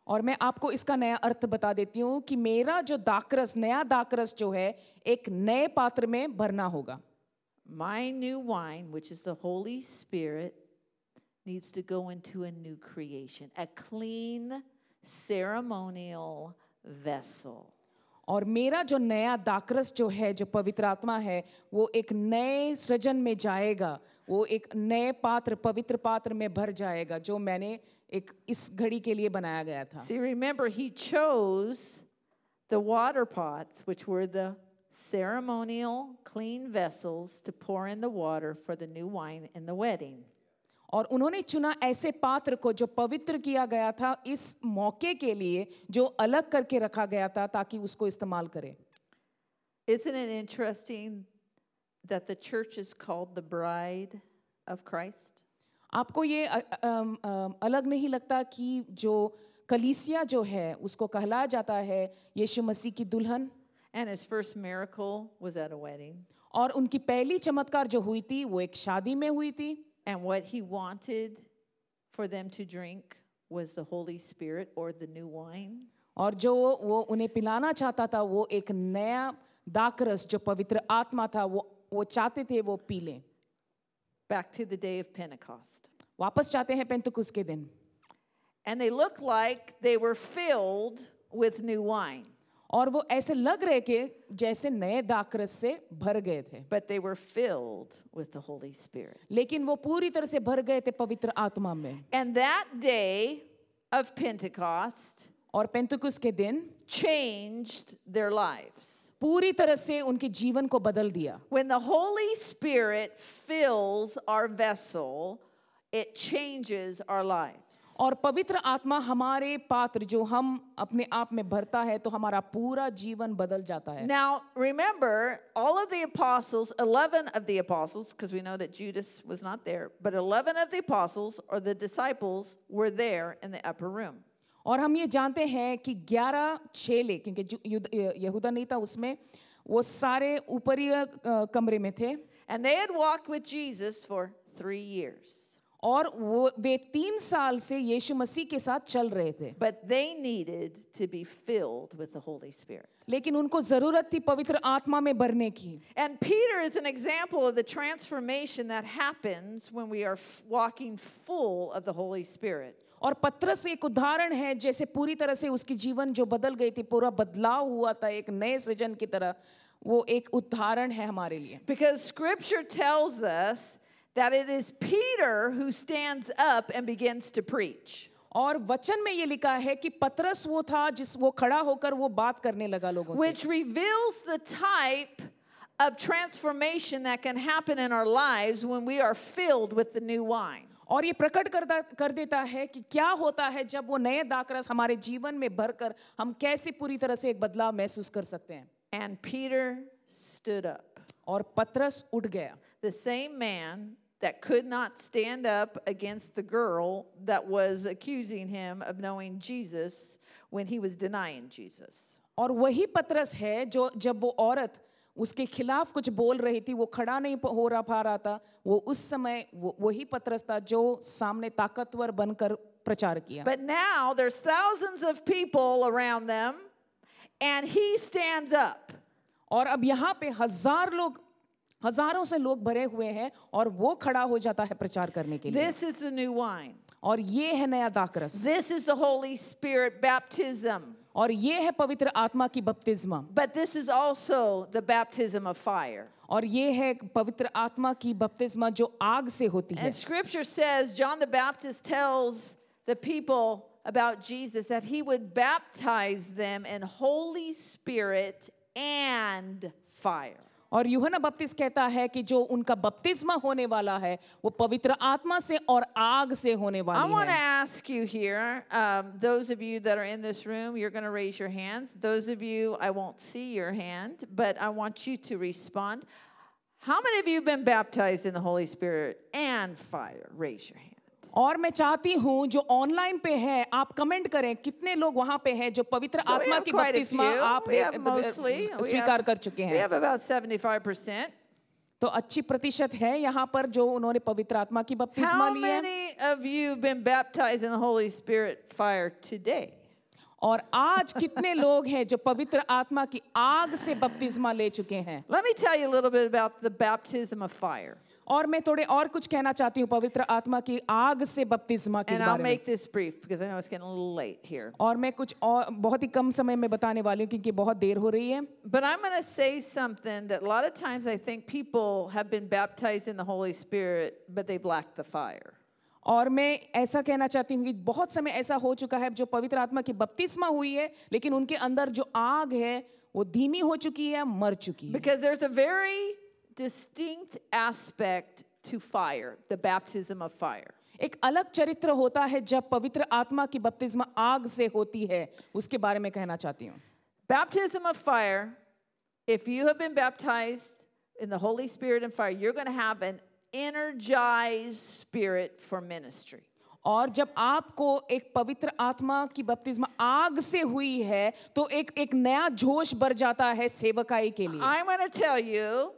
और 0.08 0.22
मैं 0.22 0.38
आपको 0.42 0.72
इसका 0.72 0.96
नया 0.96 1.16
अर्थ 1.28 1.46
बता 1.46 1.74
देती 1.74 2.00
हूँ 2.00 2.22
कि 2.22 2.36
मेरा 2.36 2.80
जो 2.82 2.98
दाकरस 2.98 3.56
नया 3.58 3.84
दाकरस 3.84 4.34
जो 4.38 4.52
है 4.52 4.68
एक 5.08 5.30
नए 5.30 5.68
पात्र 5.76 6.08
में 6.08 6.38
भरना 6.38 6.66
होगा 6.76 7.00
My 7.70 8.12
new 8.12 8.40
wine, 8.40 8.92
which 8.92 9.12
is 9.12 9.24
the 9.24 9.34
Holy 9.34 9.82
Spirit, 9.82 10.54
needs 11.46 11.70
to 11.72 11.82
go 11.82 12.10
into 12.10 12.44
a 12.44 12.52
new 12.52 12.78
creation, 12.78 13.52
a 13.58 13.68
clean 13.68 14.64
ceremonial 15.04 16.56
vessel. 16.86 17.74
और 18.29 18.45
मेरा 18.45 18.83
जो 18.83 18.99
नया 18.99 19.37
दाकरस 19.37 19.93
जो 19.97 20.09
है, 20.09 20.33
जो 20.35 20.47
पवित्र 20.47 20.85
आत्मा 20.85 21.19
है, 21.19 21.43
वो 21.75 21.91
एक 21.95 22.13
नए 22.13 22.75
सृजन 22.77 23.17
में 23.17 23.37
जाएगा। 23.37 23.99
वो 24.29 24.45
एक 24.47 24.67
नए 24.77 25.13
पात्र, 25.13 25.55
पवित्र 25.55 25.97
पात्र 25.97 26.35
में 26.35 26.53
भर 26.55 26.73
जाएगा, 26.73 27.19
जो 27.19 27.39
मैंने 27.39 27.79
एक 28.13 28.31
इस 28.49 28.71
घड़ी 28.77 29.01
के 29.01 29.15
लिए 29.15 29.29
बनाया 29.29 29.63
गया 29.63 29.85
था। 29.85 30.01
See 30.01 30.19
remember 30.21 30.69
he 30.69 30.89
chose 30.91 31.79
the 32.71 32.83
water 32.87 33.25
pots 33.25 33.85
which 33.89 34.09
were 34.09 34.27
the 34.27 34.55
ceremonial 35.11 36.05
clean 36.27 36.67
vessels 36.73 37.43
to 37.47 37.53
pour 37.67 37.89
in 37.89 38.01
the 38.01 38.13
water 38.15 38.53
for 38.67 38.77
the 38.77 38.89
new 38.93 39.09
wine 39.11 39.49
in 39.57 39.67
the 39.67 39.71
wedding 39.81 40.23
और 40.93 41.05
उन्होंने 41.05 41.41
चुना 41.43 41.75
ऐसे 41.83 42.11
पात्र 42.23 42.57
को 42.57 42.73
जो 42.73 42.87
पवित्र 42.87 43.39
किया 43.39 43.67
गया 43.67 43.91
था 43.93 44.17
इस 44.27 44.57
मौके 44.65 45.15
के 45.15 45.35
लिए 45.35 45.67
जो 45.91 46.05
अलग 46.25 46.49
करके 46.51 46.79
रखा 46.79 47.07
गया 47.07 47.29
था 47.37 47.47
ताकि 47.47 47.79
उसको 47.79 48.07
इस्तेमाल 48.07 48.49
करें 48.49 48.75
Isn't 49.89 50.15
it 50.15 50.31
interesting 50.31 51.25
that 52.05 52.27
the 52.27 52.37
church 52.37 52.77
is 52.79 52.93
called 52.95 53.35
the 53.35 53.43
bride 53.43 54.21
of 54.67 54.85
Christ? 54.85 55.43
आपको 55.93 56.25
ये 56.25 56.47
अलग 56.47 57.87
नहीं 57.87 58.09
लगता 58.09 58.43
कि 58.43 58.85
जो 58.91 59.15
कलीसिया 59.69 60.23
जो 60.25 60.43
है 60.43 60.73
उसको 60.89 61.07
कहलाया 61.07 61.47
जाता 61.47 61.75
है 61.89 62.03
यीशु 62.37 62.63
मसीह 62.63 62.93
की 62.93 63.05
दुल्हन 63.05 63.51
And 63.95 64.09
his 64.09 64.25
first 64.25 64.57
miracle 64.57 65.31
was 65.41 65.57
at 65.57 65.73
a 65.73 65.79
wedding. 65.79 66.15
और 66.55 66.71
उनकी 66.71 66.99
पहली 66.99 67.39
चमत्कार 67.39 67.87
जो 67.87 68.01
हुई 68.01 68.21
थी 68.31 68.45
वो 68.45 68.61
एक 68.61 68.77
शादी 68.77 69.15
में 69.15 69.29
हुई 69.29 69.51
थी 69.53 69.71
And 70.06 70.22
what 70.24 70.44
he 70.46 70.62
wanted 70.62 71.42
for 72.14 72.28
them 72.28 72.50
to 72.52 72.66
drink 72.66 73.18
was 73.50 73.74
the 73.74 73.84
Holy 73.84 74.18
Spirit 74.18 74.72
or 74.76 74.92
the 74.92 75.08
new 75.08 75.28
wine. 75.28 75.88
और 76.18 76.34
जो 76.34 76.54
वो 76.56 77.00
उन्हें 77.12 77.30
पिलाना 77.34 77.72
चाहता 77.74 78.08
था 78.14 78.22
वो 78.22 78.48
एक 78.52 78.72
नया 78.72 79.34
दाकरस 79.70 80.26
जो 80.28 80.40
पवित्र 80.40 80.82
आत्मा 80.90 81.28
था 81.36 81.44
वो 81.46 81.66
वो 81.94 82.04
चाहते 82.04 82.44
थे 82.50 82.62
वो 82.62 82.78
पी 82.88 83.00
लें 83.02 83.22
Back 84.30 84.52
to 84.54 84.66
the 84.66 84.78
day 84.78 85.00
of 85.00 85.14
Pentecost. 85.14 85.90
वापस 86.20 86.50
चाहते 86.52 86.74
हैं 86.74 86.86
पेंतकुस 86.88 87.32
के 87.32 87.44
दिन 87.44 87.68
And 88.66 88.82
they 88.82 88.90
looked 88.90 89.22
like 89.22 89.76
they 89.82 89.96
were 89.98 90.16
filled 90.16 91.00
with 91.32 91.64
new 91.64 91.82
wine, 91.82 92.26
और 92.75 92.89
वो 92.91 93.03
ऐसे 93.11 93.35
लग 93.35 93.65
रहे 93.65 93.81
के 93.81 93.99
जैसे 94.33 94.71
नए 94.71 95.03
दाकरस 95.03 95.51
से 95.51 95.79
भर 95.93 96.21
गए 96.21 96.43
थे 96.53 96.63
but 96.71 96.89
they 96.89 96.99
were 96.99 97.15
filled 97.17 97.97
with 98.15 98.33
the 98.33 98.41
Holy 98.41 98.73
Spirit. 98.73 99.21
लेकिन 99.31 99.65
वो 99.65 99.77
पूरी 99.77 100.11
तरह 100.11 100.27
से 100.27 100.41
भर 100.41 100.63
गए 100.63 100.81
थे 100.81 100.91
पवित्र 100.91 101.33
आत्मा 101.37 101.75
में 101.75 102.05
And 102.13 102.35
that 102.37 102.67
day 102.81 103.43
of 103.93 104.15
Pentecost 104.15 105.29
और 105.55 105.67
पेंतकुस 105.67 106.19
के 106.19 106.33
दिन 106.33 106.63
changed 106.89 107.95
their 108.11 108.31
lives. 108.31 109.11
पूरी 109.21 109.53
तरह 109.53 109.75
से 109.77 110.01
उनके 110.01 110.29
जीवन 110.29 110.67
को 110.67 110.79
बदल 110.81 111.11
दिया 111.11 111.41
When 111.51 111.69
the 111.69 111.79
Holy 111.79 112.35
Spirit 112.35 113.21
fills 113.21 114.17
our 114.27 114.49
vessel, 114.49 115.39
it 115.94 116.14
changes 116.16 117.02
our 117.08 117.24
lives. 117.24 117.96
और 118.00 118.14
पवित्र 118.24 118.56
आत्मा 118.72 118.98
हमारे 119.00 119.58
पात्र 119.70 120.04
जो 120.14 120.24
हम 120.24 120.74
अपने 120.80 121.06
आप 121.14 121.32
में 121.34 121.48
भरता 121.50 121.82
है 121.84 121.98
तो 122.00 122.10
हमारा 122.10 122.40
पूरा 122.54 122.90
जीवन 122.90 123.34
बदल 123.36 123.64
जाता 123.70 123.92
है 123.92 124.06
Now, 124.08 124.42
remember, 124.56 125.40
all 125.56 125.78
of 125.84 125.90
the 125.90 126.02
apostles, 126.04 126.74
11 126.80 127.28
of 127.30 127.46
the 127.46 127.58
apostles, 127.60 128.12
because 128.14 128.34
we 128.34 128.42
know 128.42 128.58
that 128.58 128.74
Judas 128.74 129.24
was 129.26 129.42
not 129.42 129.64
there, 129.66 129.92
but 130.02 130.14
11 130.14 130.58
of 130.58 130.70
the 130.72 130.80
apostles 130.80 131.40
or 131.48 131.60
the 131.60 131.74
disciples 131.74 132.58
were 132.70 132.90
there 132.92 133.38
in 133.42 133.52
the 133.52 133.66
upper 133.68 133.90
room. 133.90 134.24
और 134.66 134.80
हम 134.80 134.96
ये 134.98 135.08
जानते 135.08 135.46
हैं 135.48 135.78
कि 135.78 135.94
ग्यारह 136.08 136.60
छेले 136.76 137.18
क्योंकि 137.26 137.44
जु- 137.44 137.60
युद- 137.66 137.94
यहूदा 138.24 138.50
नहीं 138.50 138.66
था 138.72 138.78
उसमें 138.78 139.18
वो 139.70 139.82
सारे 139.82 140.38
ऊपरी 140.50 140.90
अ, 140.90 141.06
कमरे 141.54 141.80
में 141.80 141.92
थे 142.00 142.16
And 142.50 142.64
they 142.66 142.76
had 142.76 142.92
walked 142.92 143.30
with 143.30 143.44
Jesus 143.46 144.06
for 144.06 144.32
three 144.56 144.82
years. 144.82 145.51
और 145.83 146.11
वो 146.17 146.51
वे 146.61 146.77
तीन 146.93 147.19
साल 147.19 147.59
से 147.59 147.79
यीशु 147.79 148.15
मसीह 148.15 148.45
के 148.51 148.59
साथ 148.59 148.81
चल 148.87 149.09
रहे 149.11 149.33
थे 149.33 149.53
But 149.59 149.87
they 149.89 150.15
needed 150.15 150.85
to 150.95 151.09
be 151.09 151.25
filled 151.25 151.97
with 151.99 152.13
the 152.13 152.21
Holy 152.21 152.51
Spirit. 152.53 152.89
लेकिन 153.09 153.37
उनको 153.37 153.61
ज़रूरत 153.61 154.11
थी 154.13 154.21
पवित्र 154.21 154.61
आत्मा 154.65 155.01
में 155.01 155.17
भरने 155.19 155.51
की 155.51 155.81
And 155.97 156.21
Peter 156.21 156.61
is 156.61 156.77
an 156.77 156.87
example 156.87 157.47
of 157.47 157.57
the 157.57 157.65
transformation 157.65 158.69
that 158.69 158.85
happens 158.85 159.73
when 159.73 159.89
we 159.89 160.05
are 160.05 160.19
walking 160.49 160.97
full 160.97 161.73
of 161.73 161.85
the 161.85 161.93
Holy 161.93 162.25
Spirit. 162.25 162.79
और 163.03 163.15
पत्रस 163.23 163.67
एक 163.67 163.85
उदाहरण 163.85 164.33
है 164.33 164.55
जैसे 164.55 164.85
पूरी 164.95 165.15
तरह 165.15 165.35
से 165.35 165.49
उसकी 165.49 165.75
जीवन 165.85 166.13
जो 166.13 166.27
बदल 166.27 166.55
गई 166.55 166.71
थी 166.71 166.83
पूरा 166.91 167.11
बदलाव 167.11 167.69
हुआ 167.69 167.93
था 168.03 168.09
एक 168.09 168.31
नए 168.31 168.59
सृजन 168.59 168.95
की 168.95 169.07
तरह 169.07 169.35
वो 169.87 170.05
एक 170.09 170.29
उदाहरण 170.35 170.91
है 170.91 171.07
हमारे 171.07 171.39
लिए 171.39 171.61
because 171.69 171.97
scripture 172.01 172.63
tells 172.75 173.23
us 173.31 173.65
that 174.16 174.34
it 174.34 174.50
is 174.50 174.72
Peter 174.80 175.52
who 175.52 175.72
stands 175.72 176.32
up 176.38 176.72
and 176.74 176.86
begins 176.86 177.32
to 177.32 177.42
preach. 177.42 178.10
और 178.36 178.58
वचन 178.68 179.04
में 179.04 179.12
ये 179.12 179.26
लिखा 179.26 179.54
है 179.58 179.76
कि 179.76 179.90
पतरस 180.02 180.46
वो 180.48 180.62
था 180.64 180.90
जिस 180.90 181.18
वो 181.18 181.32
खड़ा 181.32 181.60
होकर 181.60 181.94
वो 181.94 182.10
बात 182.10 182.40
करने 182.44 182.68
लगा 182.68 182.92
लोगों 182.92 183.16
से 183.16 183.28
which 183.28 183.46
reveals 183.46 184.22
the 184.28 184.38
type 184.40 185.22
of 185.80 185.96
transformation 185.98 187.04
that 187.04 187.22
can 187.22 187.38
happen 187.38 187.80
in 187.80 187.92
our 187.92 188.06
lives 188.06 188.66
when 188.66 188.86
we 188.86 189.00
are 189.00 189.16
filled 189.16 189.74
with 189.74 189.94
the 189.94 190.02
new 190.02 190.24
wine. 190.24 190.66
और 190.90 191.06
ये 191.06 191.14
प्रकट 191.14 191.48
करता 191.54 191.80
कर 192.00 192.12
देता 192.12 192.40
है 192.50 192.66
कि 192.68 192.82
क्या 192.92 193.10
होता 193.20 193.48
है 193.48 193.64
जब 193.64 193.88
वो 193.88 193.98
नए 193.98 194.24
दाकरस 194.24 194.70
हमारे 194.70 194.96
जीवन 195.08 195.36
में 195.36 195.56
भरकर 195.56 195.96
हम 196.20 196.34
कैसे 196.42 196.72
पूरी 196.72 196.98
तरह 196.98 197.16
से 197.16 197.30
एक 197.30 197.40
बदलाव 197.40 197.76
महसूस 197.78 198.10
कर 198.10 198.24
सकते 198.24 198.54
हैं 198.54 198.68
And 198.94 199.22
Peter 199.22 199.78
stood 200.08 200.66
up. 200.66 201.02
और 201.28 201.42
पतरस 201.58 202.04
उठ 202.14 202.28
गया 202.28 202.56
The 202.82 202.92
same 202.92 203.38
man 203.38 203.96
that 204.23 204.41
could 204.41 204.65
not 204.65 204.99
stand 204.99 205.47
up 205.47 205.79
against 205.87 206.35
the 206.35 206.43
girl 206.43 207.07
that 207.25 207.45
was 207.47 207.87
accusing 207.87 208.49
him 208.49 208.83
of 208.83 208.99
knowing 209.01 209.39
Jesus 209.39 210.19
when 210.51 210.67
he 210.67 210.79
was 210.79 210.97
denying 210.97 211.49
Jesus. 211.49 212.19
और 212.39 212.53
वही 212.53 212.87
पतरस 212.97 213.35
है 213.35 213.65
जो 213.67 213.91
जब 213.97 214.21
वो 214.21 214.35
औरत 214.39 214.81
उसके 215.17 215.45
खिलाफ 215.47 215.93
कुछ 215.93 216.09
बोल 216.21 216.39
रही 216.39 216.61
थी 216.69 216.73
वो 216.75 216.87
खड़ा 216.87 217.19
नहीं 217.19 217.37
हो 217.37 217.67
रहा 217.69 217.81
पा 217.83 218.01
रहा 218.03 218.19
था 218.19 218.39
वो 218.67 218.79
उस 218.89 218.99
समय 219.11 219.47
वो 219.55 219.77
वही 219.81 220.05
पतरस 220.13 220.45
था 220.51 220.59
जो 220.73 220.81
सामने 221.03 221.51
ताकतवर 221.51 222.11
बनकर 222.21 222.55
प्रचार 222.85 223.19
किया 223.29 223.45
But 223.45 223.61
now 223.61 224.15
there's 224.15 224.37
thousands 224.37 225.03
of 225.03 225.25
people 225.25 225.87
around 225.87 226.27
them, 226.27 226.55
and 227.41 227.69
he 227.69 227.99
stands 227.99 228.53
up. 228.55 228.93
और 229.51 229.67
अब 229.67 229.85
यहाँ 229.85 230.17
पे 230.21 230.31
हज़ार 230.41 230.93
लोग 230.93 231.21
हजारों 231.86 232.24
से 232.26 232.38
लोग 232.38 232.64
भरे 232.64 232.84
हुए 232.84 233.08
हैं 233.08 233.32
और 233.54 233.70
वो 233.70 233.94
खड़ा 233.96 234.22
हो 234.22 234.40
जाता 234.40 234.64
है 234.64 234.76
प्रचार 234.76 235.10
करने 235.10 235.38
के 235.38 235.52
लिए 235.52 235.66
This 235.66 235.84
is 235.84 235.96
the 236.00 236.12
new 236.12 236.34
wine. 236.34 236.74
और 237.04 237.20
ये 237.20 237.54
है 237.54 237.68
नया 237.68 237.90
दाकरस 237.90 238.44
This 238.44 238.72
is 238.72 238.86
the 238.86 238.96
Holy 238.96 239.36
Spirit 239.36 240.02
baptism. 240.02 240.96
और 241.16 241.32
ये 241.32 241.62
है 241.62 241.72
पवित्र 241.72 242.12
आत्मा 242.16 242.48
की 242.48 242.62
बपतिस्मा 242.62 243.24
But 243.34 243.54
this 243.54 243.76
is 243.76 243.90
also 243.90 244.68
the 244.72 244.82
baptism 244.82 245.46
of 245.48 245.58
fire. 245.58 246.08
और 246.30 246.46
ये 246.46 246.72
है 246.72 246.94
पवित्र 247.16 247.50
आत्मा 247.56 247.94
की 247.94 248.14
बपतिस्मा 248.14 248.70
जो 248.70 248.92
आग 249.02 249.28
से 249.30 249.46
होती 249.46 249.76
है 249.76 249.86
And 249.86 249.96
scripture 249.96 250.44
says 250.44 250.96
John 250.96 251.20
the 251.20 251.28
Baptist 251.28 251.84
tells 251.84 252.58
the 252.88 252.96
people 252.96 253.70
about 253.86 254.22
Jesus 254.22 254.68
that 254.68 254.84
he 254.84 255.02
would 255.02 255.34
baptize 255.34 256.32
them 256.32 256.66
in 256.66 256.82
Holy 256.82 257.54
Spirit 257.54 258.50
and 258.76 259.72
fire. 259.94 260.44
और 260.74 260.88
यूहन्ना 260.88 261.20
बपतिस 261.20 261.54
कहता 261.54 261.86
है 261.88 262.08
कि 262.08 262.24
जो 262.24 262.40
उनका 262.52 262.76
बपतिस्मा 262.76 263.36
होने 263.44 263.66
वाला 263.72 263.98
है 263.98 264.18
वो 264.44 264.50
पवित्र 264.60 264.96
आत्मा 265.02 265.40
से 265.40 265.58
और 265.70 265.86
आग 265.98 266.34
से 266.34 266.54
होने 266.54 266.80
I 266.80 266.86
वाली 266.88 267.14
want 267.14 267.30
to 267.30 267.36
है 267.36 267.64
ask 267.64 267.90
you 267.90 268.04
here, 268.04 268.66
um, 268.72 269.14
those 269.22 269.50
of 269.50 269.62
you 269.62 269.80
that 269.80 269.98
are 269.98 270.04
in 270.04 270.22
this 270.22 270.46
room, 270.46 270.76
you're 270.76 270.90
going 270.90 271.06
to 271.06 271.12
raise 271.12 271.40
your 271.40 271.50
hands. 271.50 271.96
Those 272.00 272.28
of 272.28 272.44
you, 272.44 272.76
I 272.82 272.92
won't 272.92 273.20
see 273.20 273.54
your 273.54 273.72
hand, 273.72 274.26
but 274.36 274.62
I 274.62 274.70
want 274.70 275.08
you 275.08 275.16
to 275.30 275.38
respond. 275.38 276.06
How 276.80 277.00
many 277.02 277.20
of 277.20 277.28
you 277.28 277.36
have 277.36 277.46
been 277.46 277.64
baptized 277.64 278.26
in 278.26 278.34
the 278.34 278.40
Holy 278.40 278.66
Spirit 278.66 279.22
and 279.34 279.78
fire? 279.78 280.30
Raise 280.36 280.70
your 280.70 280.80
hand. 280.80 280.91
और 281.35 281.57
मैं 281.57 281.71
चाहती 281.71 282.13
हूँ 282.15 282.47
जो 282.47 282.61
online 282.71 283.19
पे 283.19 283.35
है 283.37 283.67
आप 283.73 283.93
comment 283.93 284.29
करें 284.29 284.55
कितने 284.57 284.95
लोग 284.95 285.17
वहाँ 285.17 285.39
पे 285.45 285.53
हैं 285.53 285.73
जो 285.73 285.83
पवित्र 285.83 286.21
so 286.21 286.31
आत्मा 286.31 286.59
की 286.61 286.73
बपतिस्मा 286.93 287.25
आप 287.41 287.69
स्वीकार 288.83 289.23
कर 289.23 289.37
चुके 289.37 289.63
हैं। 289.63 289.75
तो 292.03 292.07
अच्छी 292.09 292.41
प्रतिशत 292.43 292.95
है 292.95 293.19
यहाँ 293.21 293.47
पर 293.53 293.67
जो 293.67 293.87
उन्होंने 293.87 294.19
पवित्र 294.19 294.57
आत्मा 294.57 294.83
की 294.83 294.95
बपतिस्मा 294.95 295.49
ली 295.49 295.63
है। 295.63 295.81
और 300.43 300.63
आज 300.75 301.13
कितने 301.13 301.55
लोग 301.65 301.87
हैं 301.87 302.07
जो 302.07 302.17
पवित्र 302.17 302.63
आत्मा 302.71 303.05
की 303.05 303.21
आग 303.37 303.75
से 303.75 303.95
बपतिस्मा 303.95 304.53
ले 304.53 304.69
चुके 304.71 304.97
हैं? 305.09 305.25
और 308.27 308.47
मैं 308.47 308.61
थोड़े 308.67 308.85
और 308.85 309.09
कुछ 309.09 309.27
कहना 309.27 309.53
चाहती 309.53 309.81
हूँ 309.81 309.89
पवित्र 309.89 310.25
आत्मा 310.31 310.61
की 310.61 310.81
आग 310.91 311.25
से 311.25 311.45
बपतिस्मा 311.45 312.03
के 312.03 312.15
And 312.15 312.23
I'll 312.23 312.29
बारे 312.31 312.43
में 312.43 312.51
make 312.51 312.65
this 312.65 312.87
brief 312.87 313.21
because 313.23 313.41
I 313.43 313.49
know 313.51 313.59
it's 313.59 313.69
getting 313.69 313.87
a 313.87 313.91
little 313.91 314.15
late 314.15 314.47
here. 314.47 314.73
और 314.81 314.97
मैं 314.97 315.13
कुछ 315.13 315.35
और 315.43 315.71
बहुत 315.71 316.03
ही 316.03 316.09
कम 316.09 316.31
समय 316.31 316.57
में 316.57 316.69
बताने 316.71 317.03
वाली 317.03 317.25
हूँ 317.25 317.31
क्योंकि 317.31 317.53
बहुत 317.53 317.77
देर 317.77 317.97
हो 317.97 318.11
रही 318.11 318.31
है 318.31 318.41
But 318.71 318.85
I'm 318.85 319.03
going 319.03 319.17
to 319.17 319.25
say 319.25 319.61
something 319.61 320.29
that 320.29 320.43
a 320.43 320.47
lot 320.47 320.65
of 320.65 320.75
times 320.75 321.07
I 321.07 321.17
think 321.17 321.47
people 321.47 322.09
have 322.15 322.31
been 322.31 322.47
baptized 322.49 323.09
in 323.09 323.17
the 323.17 323.25
Holy 323.25 323.53
Spirit, 323.53 324.23
but 324.29 324.47
they've 324.47 324.65
lacked 324.65 324.97
the 324.97 325.05
fire. 325.05 325.53
और 326.07 326.29
मैं 326.29 326.59
ऐसा 326.75 327.03
कहना 327.03 327.27
चाहती 327.27 327.55
हूँ 327.55 327.65
कि 327.65 327.73
बहुत 327.91 328.13
समय 328.13 328.31
ऐसा 328.39 328.55
हो 328.63 328.75
चुका 328.75 328.99
है 328.99 329.11
जो 329.11 329.27
पवित्र 329.27 329.59
आत्मा 329.59 329.81
की 329.83 329.93
बपतिस्मा 329.93 330.47
हुई 330.47 330.73
है 330.75 330.91
लेकिन 331.13 331.35
उनके 331.35 331.55
अंदर 331.67 331.89
जो 331.99 332.11
आग 332.17 332.53
है 332.53 332.83
वो 333.17 333.25
धीमी 333.25 333.59
हो 333.59 333.77
चुकी 333.77 334.11
है 334.11 334.25
मर 334.25 334.55
चुकी 334.55 334.87
है 334.87 334.93
Because 334.93 335.21
there's 335.21 335.43
a 335.43 335.49
very 335.49 336.15
distinct 336.57 337.39
aspect 337.53 338.45
to 338.65 338.79
fire, 338.79 339.37
the 339.49 339.57
baptism 339.57 340.23
of 340.23 340.33
fire. 340.33 340.73
एक 341.01 341.17
अलग 341.25 341.51
चरित्र 341.51 341.91
होता 341.91 342.25
है 342.25 342.41
जब 342.41 342.69
पवित्र 342.71 343.07
आत्मा 343.13 343.47
की 343.47 343.59
बपतिस्मा 343.59 344.05
आग 344.19 344.47
से 344.47 344.67
होती 344.75 345.05
है 345.07 345.27
उसके 345.55 345.79
बारे 345.79 345.99
में 345.99 346.11
कहना 346.13 346.37
चाहती 346.37 346.67
हूँ 346.67 346.81
Baptism 347.31 347.87
of 347.87 347.97
fire, 347.97 348.51
if 349.27 349.49
you 349.49 349.67
have 349.67 349.79
been 349.79 349.95
baptized 349.95 350.87
in 351.17 351.31
the 351.31 351.39
Holy 351.39 351.67
Spirit 351.67 352.03
and 352.03 352.13
fire, 352.13 352.31
you're 352.31 352.53
going 352.53 352.67
to 352.67 352.73
have 352.73 353.03
an 353.03 353.21
energized 353.55 354.83
spirit 355.01 355.61
for 355.61 355.81
ministry. 355.81 356.43
और 356.85 357.11
जब 357.11 357.29
आपको 357.39 357.89
एक 358.11 358.33
पवित्र 358.35 358.73
आत्मा 358.81 359.25
की 359.35 359.43
बपतिस्मा 359.43 359.89
आग 360.01 360.39
से 360.41 360.61
हुई 360.61 361.03
है 361.03 361.33
तो 361.57 361.69
एक 361.81 361.93
एक 361.99 362.15
नया 362.15 362.49
जोश 362.63 362.95
भर 363.01 363.13
जाता 363.23 363.53
है 363.53 363.69
सेवकाई 363.69 364.31
के 364.31 364.47
लिए 364.47 364.61
I'm 364.61 364.87
going 364.87 365.09
to 365.09 365.19
tell 365.19 365.39
you 365.39 365.93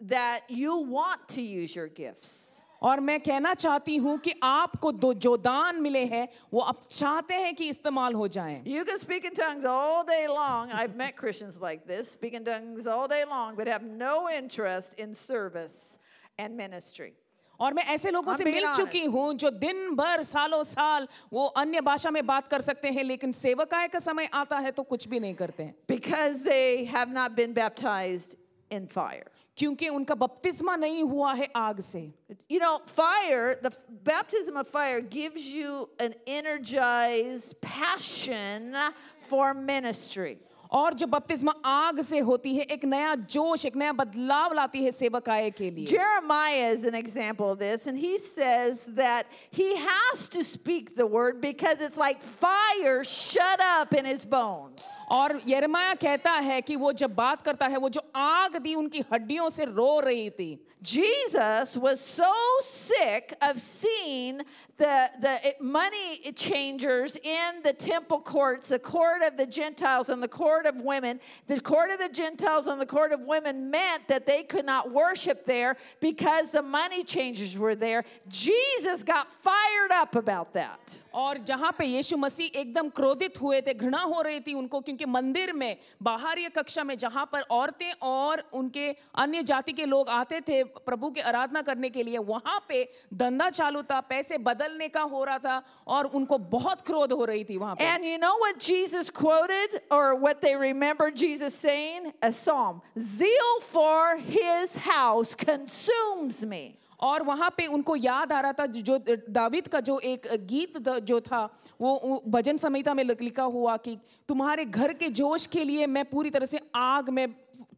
that 0.00 0.40
you 0.48 0.78
want 0.78 1.28
to 1.28 1.42
use 1.42 1.74
your 1.74 1.88
gifts. 1.88 2.50
और 2.82 3.00
मैं 3.00 3.18
कहना 3.20 3.52
चाहती 3.54 3.96
हूं 3.96 4.16
कि 4.18 4.32
आपको 4.42 4.90
दो 4.92 5.12
जो 5.14 5.36
दान 5.36 5.80
मिले 5.82 6.04
हैं 6.06 6.28
वो 6.52 6.60
आप 6.60 6.82
चाहते 6.90 7.34
हैं 7.34 7.54
कि 7.56 7.68
इस्तेमाल 7.68 8.14
हो 8.14 8.26
जाएं 8.28 8.62
You 8.66 8.84
can 8.84 8.98
speak 8.98 9.24
in 9.24 9.34
tongues 9.34 9.64
all 9.64 10.04
day 10.04 10.26
long. 10.28 10.70
I've 10.72 10.96
met 10.96 11.16
Christians 11.16 11.60
like 11.62 11.86
this, 11.86 12.10
speak 12.10 12.34
in 12.34 12.44
tongues 12.44 12.86
all 12.86 13.08
day 13.08 13.24
long, 13.24 13.56
but 13.56 13.66
have 13.68 13.82
no 13.82 14.28
interest 14.28 14.94
in 15.00 15.14
service 15.14 15.98
and 16.38 16.56
ministry. 16.56 17.12
और 17.60 17.74
मैं 17.74 17.84
ऐसे 17.94 18.10
लोगों 18.10 18.32
I'm 18.32 18.38
से 18.38 18.44
being 18.44 18.54
मिल 18.54 18.64
honest. 18.64 18.80
चुकी 18.80 19.04
हूं 19.06 19.32
जो 19.38 19.50
दिन 19.50 19.94
भर 19.96 20.22
सालों 20.22 20.62
साल 20.64 21.08
वो 21.32 21.46
अन्य 21.56 21.80
भाषा 21.80 22.10
में 22.10 22.26
बात 22.26 22.48
कर 22.48 22.60
सकते 22.60 22.88
हैं 22.90 23.04
लेकिन 23.04 23.32
सेवकाय 23.32 23.88
का 23.88 23.98
समय 23.98 24.28
आता 24.34 24.58
है 24.58 24.70
तो 24.72 24.82
कुछ 24.82 25.08
भी 25.08 25.20
नहीं 25.20 25.34
करते 25.34 25.62
हैं 25.62 25.74
Because 25.86 26.42
they 26.42 26.84
have 26.84 27.08
not 27.08 27.36
been 27.36 27.54
baptized 27.54 28.36
in 28.70 28.86
fire. 28.88 29.30
क्योंकि 29.58 29.88
उनका 29.88 30.14
बपतिस्मा 30.14 30.76
नहीं 30.76 31.02
हुआ 31.02 31.32
है 31.34 31.48
आग 31.56 31.80
से 31.80 32.12
You 32.48 32.58
know, 32.58 32.80
fire, 32.86 33.54
the 33.62 33.70
f- 33.70 33.78
baptism 34.02 34.56
of 34.56 34.66
fire 34.66 35.00
gives 35.00 35.46
you 35.46 35.88
an 36.00 36.14
energized 36.26 37.60
passion 37.60 38.74
for 39.20 39.54
ministry. 39.54 40.38
और 40.74 40.94
जो 40.94 41.06
बपतिस्मा 41.06 41.52
आग 41.64 42.00
से 42.02 42.18
होती 42.18 42.54
है 42.54 42.62
एक 42.74 42.84
नया 42.84 43.14
जोश 43.30 43.64
एक 43.66 43.76
नया 43.76 43.92
बदलाव 43.92 44.52
लाती 44.54 44.82
है 44.84 44.90
सेवकाय 44.92 45.50
के 45.50 45.70
लिए 45.70 45.86
Jeremiah 45.86 46.70
is 46.70 46.84
an 46.84 46.96
example 47.00 47.52
of 47.52 47.58
this, 47.58 47.86
and 47.86 47.96
he 47.96 48.18
says 48.18 48.84
that 48.96 49.26
he 49.50 49.76
has 49.76 50.26
to 50.28 50.42
speak 50.42 50.96
the 50.96 51.06
word 51.06 51.40
because 51.40 51.80
it's 51.80 51.96
like 51.96 52.20
fire 52.22 53.04
shut 53.04 53.60
up 53.60 53.94
in 53.94 54.04
his 54.04 54.24
bones. 54.24 54.80
और 55.12 55.40
यरमाया 55.46 55.94
कहता 55.94 56.32
है 56.48 56.60
कि 56.62 56.76
वो 56.76 56.92
जब 56.92 57.14
बात 57.14 57.42
करता 57.44 57.66
है 57.66 57.78
वो 57.78 57.88
जो 57.88 58.00
आग 58.16 58.64
थी 58.66 58.74
उनकी 58.74 59.04
हड्डियों 59.12 59.48
से 59.50 59.64
रो 59.64 59.98
रही 60.00 60.30
थी 60.30 60.58
Jesus 60.82 61.76
was 61.76 62.00
so 62.00 62.32
sick 62.62 63.32
of 63.40 63.58
seeing 63.58 64.42
the, 64.78 65.08
the 65.20 65.54
money 65.60 66.32
changers 66.34 67.16
in 67.16 67.62
the 67.62 67.72
temple 67.72 68.20
courts, 68.20 68.68
the 68.68 68.78
court 68.78 69.22
of 69.22 69.36
the 69.36 69.46
Gentiles 69.46 70.08
and 70.08 70.22
the 70.22 70.28
court 70.28 70.66
of 70.66 70.80
women. 70.80 71.20
The 71.46 71.60
court 71.60 71.90
of 71.90 71.98
the 71.98 72.08
Gentiles 72.08 72.66
and 72.66 72.80
the 72.80 72.86
court 72.86 73.12
of 73.12 73.20
women 73.20 73.70
meant 73.70 74.08
that 74.08 74.26
they 74.26 74.42
could 74.42 74.66
not 74.66 74.90
worship 74.90 75.44
there 75.44 75.76
because 76.00 76.50
the 76.50 76.62
money 76.62 77.04
changers 77.04 77.56
were 77.56 77.76
there. 77.76 78.04
Jesus 78.28 79.02
got 79.02 79.32
fired 79.32 79.92
up 79.92 80.16
about 80.16 80.52
that. 80.54 80.98
और 81.14 81.38
जहां 81.46 81.70
पे 81.78 81.84
यीशु 81.86 82.16
मसीह 82.16 82.58
एकदम 82.60 82.88
क्रोधित 82.90 83.40
हुए 83.40 83.60
थे 83.66 83.74
घृणा 83.74 84.00
हो 84.02 84.20
रही 84.22 84.40
थी 84.46 84.54
उनको 84.54 84.80
क्योंकि 84.80 85.04
मंदिर 85.06 85.52
में 85.52 85.76
बाहरी 86.02 86.48
कक्षा 86.56 86.84
में 86.84 86.96
जहां 86.98 87.24
पर 87.32 87.40
औरतें 87.56 87.92
और 88.02 88.42
उनके 88.60 88.90
अन्य 89.22 89.42
जाति 89.50 89.72
के 89.72 89.84
लोग 89.86 90.08
आते 90.08 90.40
थे 90.48 90.62
प्रभु 90.88 91.10
की 91.10 91.20
आराधना 91.30 91.62
करने 91.70 91.90
के 91.90 92.02
लिए 92.02 92.18
वहां 92.18 92.58
पे 92.68 92.82
धंधा 93.22 93.48
चालू 93.50 93.82
था 93.90 94.00
पैसे 94.10 94.38
बदलने 94.69 94.87
का 94.89 95.01
हो 95.01 95.23
रहा 95.23 95.37
था 95.39 95.61
और 95.87 96.05
उनको 96.13 96.37
बहुत 96.37 96.81
क्रोध 96.81 97.11
हो 97.13 97.25
रही 97.25 97.43
थी 97.43 97.57
वहाँ 97.57 97.75
पर 97.75 97.83
and 97.83 98.05
you 98.05 98.17
know 98.17 98.33
what 98.39 98.59
Jesus 98.61 99.09
quoted 99.09 99.79
और 99.91 100.13
what 100.19 100.41
they 100.41 100.57
remember 100.61 101.09
Jesus 101.13 101.55
saying 101.55 102.11
a 102.23 102.29
Psalm 102.29 102.81
zeal 103.19 103.55
for 103.61 104.17
his 104.17 104.75
house 104.85 105.33
consumes 105.35 106.43
me. 106.51 106.61
और 106.99 107.23
वहाँ 107.23 107.49
पे 107.57 107.65
उनको 107.65 107.95
याद 107.95 108.31
आ 108.33 108.39
रहा 108.41 108.53
था 108.53 108.65
जो 108.65 108.97
दावित 109.29 109.67
का 109.67 109.79
जो 109.79 109.99
एक 110.03 110.27
गीत 110.47 110.77
जो 111.07 111.19
था 111.21 111.43
वो 111.81 112.21
भजन 112.27 112.57
संहिता 112.57 112.93
में 112.93 113.03
लिखा 113.03 113.43
हुआ 113.43 113.75
कि 113.77 113.97
तुम्हारे 114.27 114.65
घर 114.65 114.93
के 114.93 115.09
जोश 115.19 115.45
के 115.45 115.63
लिए 115.63 115.87
मैं 115.87 116.05
पूरी 116.05 116.29
तरह 116.29 116.45
से 116.45 116.59
आग 116.75 117.09
में 117.09 117.27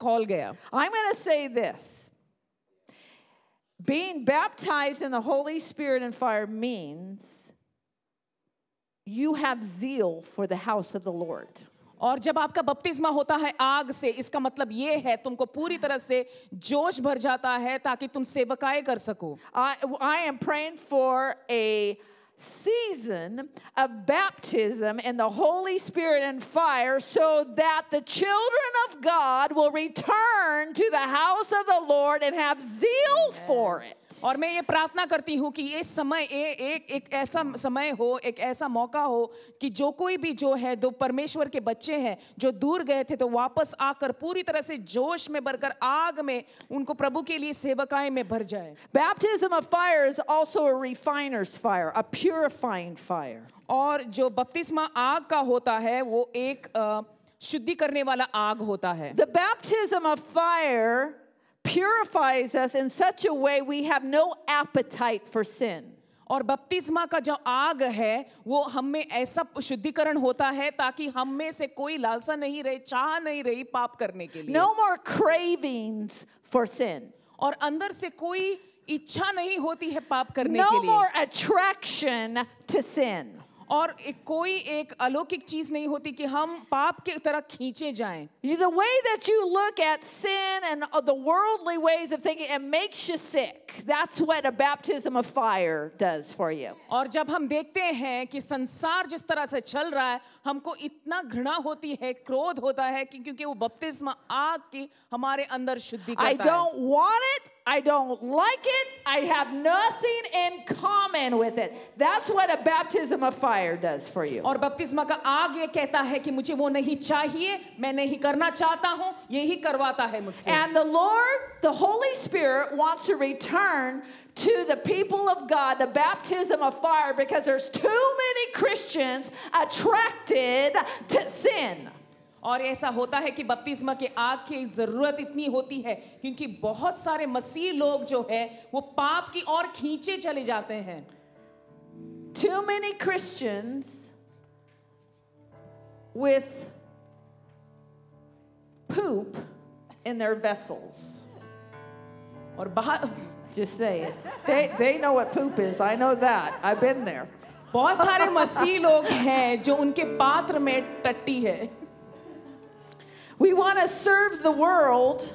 खोल 0.01 0.25
गया। 0.25 0.53
I 0.73 0.87
man 0.89 1.13
say 1.13 1.47
this 1.47 2.10
Being 3.84 4.24
baptized 4.24 5.02
in 5.02 5.10
the 5.10 5.20
Holy 5.20 5.60
Spirit 5.60 6.02
and 6.02 6.14
fire 6.14 6.46
means 6.46 7.52
you 9.06 9.34
have 9.34 9.62
zeal 9.62 10.20
for 10.22 10.46
the 10.46 10.56
house 10.56 10.94
of 10.94 11.02
the 11.04 11.12
Lord. 11.12 11.66
और 12.00 12.18
जब 12.18 12.38
आपका 12.38 12.62
बपतिस्मा 12.62 13.08
होता 13.08 13.36
है 13.36 13.52
आग 13.60 13.90
से 13.90 14.08
इसका 14.20 14.40
मतलब 14.40 14.72
ये 14.72 14.96
है 15.04 15.16
तुमको 15.16 15.44
पूरी 15.46 15.78
तरह 15.78 15.98
से 15.98 16.24
जोश 16.54 17.00
भर 17.00 17.18
जाता 17.18 17.56
है 17.56 17.78
ताकि 17.78 18.08
तुम 18.08 18.22
सेवकाएं 18.22 18.82
कर 18.84 18.98
सको 18.98 19.38
I, 19.54 19.76
I 20.00 20.18
am 20.28 20.38
praying 20.38 20.76
for 20.76 21.36
a 21.50 21.96
season 22.37 23.49
of 23.77 24.05
baptism 24.05 24.99
in 24.99 25.17
the 25.17 25.29
Holy 25.29 25.77
Spirit 25.77 26.23
and 26.23 26.43
fire 26.43 26.99
so 26.99 27.45
that 27.55 27.85
the 27.91 28.01
children 28.01 28.71
of 28.89 29.01
God 29.01 29.55
will 29.55 29.71
return 29.71 30.73
to 30.73 30.89
the 30.91 30.97
house 30.97 31.51
of 31.51 31.65
the 31.65 31.81
Lord 31.87 32.23
and 32.23 32.35
have 32.35 32.61
zeal 32.61 33.31
for 33.45 33.81
it. 33.83 33.97
और 34.23 34.37
मैं 34.37 34.53
ये 34.55 34.61
प्रार्थना 34.61 35.05
करती 35.05 35.35
हूँ 35.35 35.51
कि 35.51 35.61
ये 35.61 35.83
समय 35.83 36.23
ए, 36.23 36.57
एक 36.73 36.91
एक 36.91 37.13
ऐसा 37.13 37.43
समय 37.55 37.89
हो 37.89 38.19
एक 38.23 38.39
ऐसा 38.39 38.67
मौका 38.67 39.01
हो 39.01 39.31
कि 39.61 39.69
जो 39.69 39.91
कोई 39.91 40.17
भी 40.17 40.33
जो 40.33 40.53
है 40.55 40.75
दो 40.75 40.89
परमेश्वर 40.89 41.49
के 41.49 41.59
बच्चे 41.59 41.95
हैं 41.95 42.17
जो 42.39 42.51
दूर 42.51 42.83
गए 42.83 43.03
थे 43.03 43.15
तो 43.15 43.29
वापस 43.29 43.75
आकर 43.79 44.11
पूरी 44.11 44.43
तरह 44.43 44.61
से 44.61 44.77
जोश 44.77 45.29
में 45.29 45.43
भरकर 45.43 45.73
आग 45.83 46.19
में 46.19 46.43
उनको 46.71 46.93
प्रभु 46.93 47.21
के 47.21 47.37
लिए 47.37 47.53
सेवकाएँ 47.53 48.09
में 48.09 48.27
भर 48.27 48.43
जाए। 48.43 48.75
Baptism 48.95 49.53
of 49.53 49.65
fire 49.65 50.05
is 50.09 50.19
also 50.29 50.65
a 50.67 50.75
refiner's 50.87 51.57
fire, 51.65 51.91
a 51.95 52.03
purifying 52.15 52.95
fire. 53.09 53.41
और 53.69 54.03
जो 54.03 54.29
बपतिस्मा 54.29 54.83
आग 54.83 55.25
का 55.25 55.39
होता 55.39 55.77
है 55.79 56.01
वो 56.01 56.31
एक 56.35 56.67
शुद्धि 57.41 57.75
करने 57.75 58.03
वाला 58.03 58.23
आग 58.23 58.57
होता 58.57 58.91
है। 58.93 59.15
The 59.15 59.27
baptism 59.27 60.05
of 60.05 60.19
fire 60.19 61.07
और 66.27 66.43
बपतिस्मा 66.43 67.05
का 67.05 67.19
जो 67.19 67.33
आग 67.47 67.83
है 67.83 68.25
वो 68.47 68.61
हम 68.63 68.85
में 68.85 69.05
ऐसा 69.07 69.43
शुद्धिकरण 69.61 70.17
होता 70.17 70.49
है 70.49 70.71
ताकि 70.71 71.07
हम 71.07 71.33
में 71.33 71.51
से 71.51 71.67
कोई 71.67 71.97
लालसा 71.97 72.35
नहीं 72.35 72.63
रहे 72.63 72.77
चाह 72.77 73.19
नहीं 73.19 73.43
रही 73.43 73.63
पाप 73.63 73.95
करने 73.95 74.27
के 74.27 74.41
लिए। 74.41 74.55
No 74.55 74.65
more 74.67 74.95
cravings 74.95 76.25
for 76.51 76.67
sin 76.67 77.09
और 77.39 77.53
अंदर 77.53 77.91
से 77.91 78.09
कोई 78.09 78.59
इच्छा 78.89 79.31
नहीं 79.31 79.57
होती 79.57 79.89
है 79.89 79.99
पाप 79.99 80.31
करने 80.31 80.59
no 80.59 80.65
के 80.65 80.79
लिए। 80.79 80.91
नो 80.91 80.93
मोर 80.93 81.05
अट्रैक्शन 81.05 82.45
और 83.71 83.95
एक 84.07 84.23
कोई 84.25 84.53
एक 84.79 84.91
अलौकिक 85.01 85.43
चीज़ 85.47 85.71
नहीं 85.73 85.87
होती 85.87 86.11
कि 86.11 86.25
हम 86.25 86.55
पाप 86.71 86.99
की 87.05 87.17
तरह 87.25 87.39
खींचे 87.51 87.91
जाएँ 87.93 88.27
The 88.43 88.69
way 88.69 88.95
that 89.05 89.27
you 89.27 89.45
look 89.47 89.79
at 89.79 90.03
sin 90.03 90.65
and 90.71 90.83
uh, 90.91 90.99
the 91.01 91.15
worldly 91.15 91.77
ways 91.77 92.11
of 92.11 92.21
thinking, 92.21 92.47
it 92.49 92.61
makes 92.61 93.07
you 93.07 93.17
sick. 93.17 93.83
That's 93.85 94.19
what 94.19 94.45
a 94.45 94.51
baptism 94.51 95.15
of 95.15 95.25
fire 95.25 95.93
does 95.97 96.33
for 96.33 96.51
you. 96.51 96.73
और 96.89 97.07
जब 97.07 97.29
हम 97.29 97.47
देखते 97.47 97.81
हैं 98.01 98.27
कि 98.27 98.41
संसार 98.41 99.07
जिस 99.07 99.27
तरह 99.27 99.45
से 99.45 99.61
चल 99.61 99.91
रहा 99.91 100.11
है 100.11 100.19
हमको 100.45 100.75
इतना 100.83 101.21
घृणा 101.23 101.55
होती 101.65 101.97
है 102.01 102.11
क्रोध 102.13 102.59
होता 102.59 102.85
है 102.85 103.03
कि 103.05 103.17
क्योंकि 103.19 103.45
वो 103.45 103.53
बपतिस्म 103.63 104.13
आग 104.31 104.59
की 104.71 104.89
हमारे 105.11 105.43
अंदर 105.57 105.77
शुद्धि 105.79 106.15
करता 106.15 106.23
है। 106.23 106.27
I 106.27 106.35
don't 106.37 106.91
want 106.91 107.23
it 107.35 107.49
I 107.67 107.81
don't 107.81 108.23
like 108.35 108.67
it 108.67 109.07
I 109.07 109.25
have 109.27 109.51
nothing 109.55 110.25
in 110.35 110.57
common 110.71 111.33
with 111.33 111.59
it 111.59 111.73
that's 111.99 112.31
what 112.31 112.49
a 112.49 112.55
baptism 112.63 113.25
of 113.25 113.39
fire 113.39 113.75
does 113.83 114.11
for 114.13 114.25
you 114.27 114.41
और 114.43 114.57
बपतिस्म 114.57 115.03
का 115.03 115.15
आग 115.33 115.57
ये 115.57 115.67
कहता 115.75 116.01
है 116.11 116.19
कि 116.19 116.31
मुझे 116.31 116.53
वो 116.53 116.69
नहीं 116.69 116.95
चाहिए 116.97 117.59
मैं 117.79 117.93
नहीं 117.93 118.17
करना 118.19 118.49
चाहता 118.49 118.89
हूँ 118.89 119.13
यही 119.31 119.55
करवाता 119.67 120.05
है 120.05 120.21
मुझसे। 120.21 120.51
And 120.51 120.77
the 120.77 120.85
Lord 120.87 121.49
the 121.63 121.75
Holy 121.81 122.13
Spirit 122.15 122.73
wants 122.79 123.07
to 123.07 123.17
return 123.19 124.01
to 124.36 124.64
the 124.68 124.76
people 124.76 125.28
of 125.28 125.48
God 125.48 125.78
the 125.78 125.86
baptism 125.86 126.62
of 126.62 126.80
fire 126.80 127.14
because 127.14 127.44
there's 127.44 127.68
too 127.68 128.02
many 128.24 128.52
Christians 128.52 129.30
attracted 129.62 130.72
to 131.08 131.28
sin. 131.28 131.88
और 132.42 132.60
ऐसा 132.62 132.88
होता 132.94 133.18
है 133.18 133.30
कि 133.30 133.42
बपतिस्मा 133.44 133.94
के 134.00 134.08
आग 134.18 134.38
की 134.48 134.64
जरूरत 134.70 135.16
इतनी 135.20 135.46
होती 135.54 135.80
है 135.82 135.94
क्योंकि 136.22 136.46
बहुत 136.62 136.98
सारे 136.98 137.26
मसीह 137.26 137.72
लोग 137.72 138.04
जो 138.06 138.26
है 138.30 138.44
वो 138.74 138.80
पाप 138.98 139.30
की 139.32 139.42
ओर 139.48 139.66
खींचे 139.76 140.16
चले 140.16 140.44
जाते 140.44 140.74
हैं 140.88 141.04
Too 142.34 142.60
many 142.66 142.92
Christians 142.92 144.12
with 146.14 146.70
poop 148.88 149.36
in 150.04 150.18
their 150.18 150.34
vessels. 150.34 151.22
और 152.58 152.68
बाहर 152.68 153.08
Just 153.54 153.78
say 153.78 154.02
it. 154.02 154.14
They, 154.46 154.70
they 154.78 154.98
know 154.98 155.14
what 155.14 155.32
poop 155.32 155.58
is. 155.58 155.80
I 155.80 155.96
know 155.96 156.14
that. 156.14 156.58
I've 156.62 156.80
been 156.80 157.04
there. 157.04 157.26
बहुत 157.72 157.96
सारे 157.98 158.28
मसीह 158.30 158.78
लोग 158.80 159.04
हैं 159.04 159.62
जो 159.62 159.74
उनके 159.76 160.04
पात्र 160.18 160.58
में 160.58 161.02
टट्टी 161.02 161.40
है 161.44 161.68
We 163.38 163.52
want 163.52 163.78
to 163.78 163.86
serve 163.86 164.42
the 164.42 164.50
world, 164.50 165.30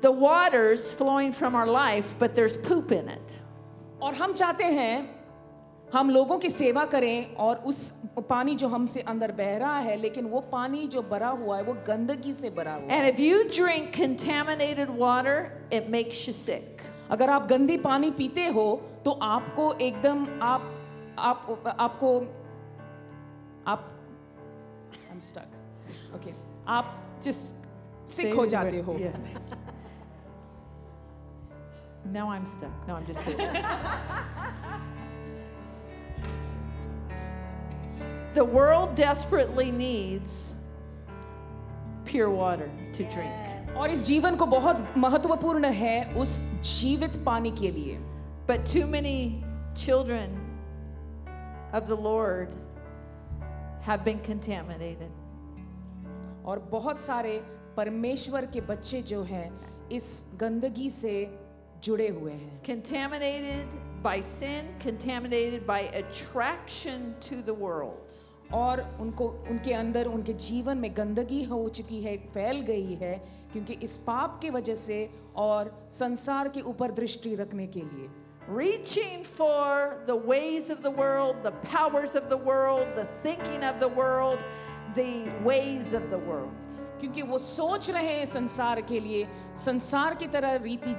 the 0.00 0.10
waters 0.10 0.94
flowing 0.94 1.34
from 1.34 1.54
our 1.54 1.66
life, 1.66 2.14
but 2.18 2.34
there's 2.34 2.56
poop 2.56 2.92
in 2.92 3.08
it. 3.08 3.40
और 4.00 4.14
हम 4.14 4.32
चाहते 4.34 4.64
हैं 4.64 5.17
हम 5.93 6.09
लोगों 6.09 6.37
की 6.39 6.49
सेवा 6.49 6.85
करें 6.85 7.35
और 7.35 7.55
उस 7.55 7.79
पानी 8.29 8.55
जो 8.55 8.67
हमसे 8.67 9.01
अंदर 9.01 9.31
बह 9.31 9.57
रहा 9.57 9.77
है 9.79 9.95
लेकिन 9.95 10.25
वो 10.25 10.39
पानी 10.41 10.87
जो 10.87 11.01
भरा 11.01 11.29
हुआ 11.29 11.57
है 11.57 11.63
वो 11.63 11.73
गंदगी 11.87 12.33
से 12.33 12.49
भरा 12.49 12.73
हुआ 12.73 12.93
है। 12.93 13.21
You 13.21 13.43
drink 13.43 13.89
contaminated 13.95 14.89
water 14.89 15.69
it 15.73 15.89
makes 15.89 16.27
you 16.27 16.33
sick 16.33 16.81
अगर 17.11 17.29
आप 17.29 17.47
गंदी 17.47 17.77
पानी 17.77 18.11
पीते 18.11 18.45
हो 18.47 18.67
तो 19.05 19.11
आपको 19.11 19.73
एकदम 19.73 20.27
आप 20.41 20.75
आप 21.19 21.63
आपको 21.79 22.17
आप 23.67 23.81
आई 24.93 25.13
एम 25.13 25.19
स्टक 25.19 26.15
ओके 26.15 26.33
आप 26.67 26.95
जस्ट 27.23 28.07
सिक 28.09 28.33
हो 28.35 28.45
जाते 28.45 28.79
हो। 28.79 28.93
Now 32.11 32.31
I 32.31 32.37
am 32.37 32.45
stuck 32.45 32.85
now 32.87 32.95
I 32.95 33.01
am 33.01 33.07
just 33.07 33.21
the 38.34 38.44
world 38.44 38.94
desperately 38.94 39.70
needs 39.70 40.54
pure 42.04 42.30
water 42.30 42.70
to 42.92 43.04
drink. 43.04 43.32
और 43.76 43.90
इस 43.90 44.04
जीवन 44.06 44.36
को 44.36 44.46
बहुत 44.46 44.96
महत्वपूर्ण 44.96 45.70
है 45.72 46.14
उस 46.14 46.40
जीवित 46.62 47.16
पानी 47.26 47.50
के 47.50 47.70
लिए 47.70 47.98
But 48.46 48.66
too 48.66 48.86
many 48.86 49.42
children 49.74 50.36
of 51.72 51.86
the 51.86 51.96
Lord 51.96 52.48
have 53.86 54.04
been 54.04 54.20
contaminated. 54.20 55.10
और 56.44 56.58
बहुत 56.70 57.00
सारे 57.00 57.40
परमेश्वर 57.76 58.46
के 58.46 58.60
बच्चे 58.60 59.02
जो 59.02 59.22
हैं 59.22 59.50
इस 59.92 60.24
गंदगी 60.40 60.88
से 60.90 61.14
जुड़े 61.84 62.08
हुए 62.08 62.32
हैं 62.32 62.62
Contaminated 62.62 63.87
by 64.01 64.21
sin, 64.21 64.65
contaminated 64.79 65.65
by 65.67 65.81
attraction 65.93 67.15
to 67.21 67.41
the 67.41 67.53
world. 67.53 68.13
और 68.53 68.79
उनको 69.01 69.27
उनके 69.49 69.73
अंदर 69.73 70.05
उनके 70.07 70.33
जीवन 70.33 70.77
में 70.77 70.91
गंदगी 70.97 71.43
हो 71.43 71.67
चुकी 71.69 72.01
है 72.03 72.15
फैल 72.33 72.61
गई 72.69 72.95
है 73.01 73.13
क्योंकि 73.51 73.73
इस 73.83 73.97
पाप 74.07 74.39
की 74.41 74.49
वजह 74.49 74.75
से 74.75 74.97
और 75.37 75.71
संसार 75.93 76.47
के 76.55 76.61
ऊपर 76.71 76.91
दृष्टि 76.91 77.35
रखने 77.35 77.67
के 77.67 77.81
लिए 77.81 78.09
Reaching 78.49 79.23
for 79.23 80.01
the 80.07 80.15
ways 80.15 80.71
of 80.71 80.81
the 80.81 80.89
world, 80.89 81.43
the 81.43 81.51
powers 81.63 82.15
of 82.15 82.29
the 82.29 82.37
world, 82.37 82.87
the 82.95 83.05
thinking 83.21 83.63
of 83.63 83.79
the 83.79 83.89
world, 83.89 84.39
the 84.95 85.29
ways 85.43 85.93
of 85.93 86.09
the 86.09 86.19
world. 86.29 86.51
क्योंकि 86.99 87.21
वो 87.21 87.37
सोच 87.37 87.89
रहे 87.89 88.15
हैं 88.15 88.25
संसार 88.25 88.79
के 88.81 88.99
लिए 88.99 89.27
संसार 89.57 90.15
की 90.15 90.27
तरह 90.27 90.55
रीति 90.63 90.95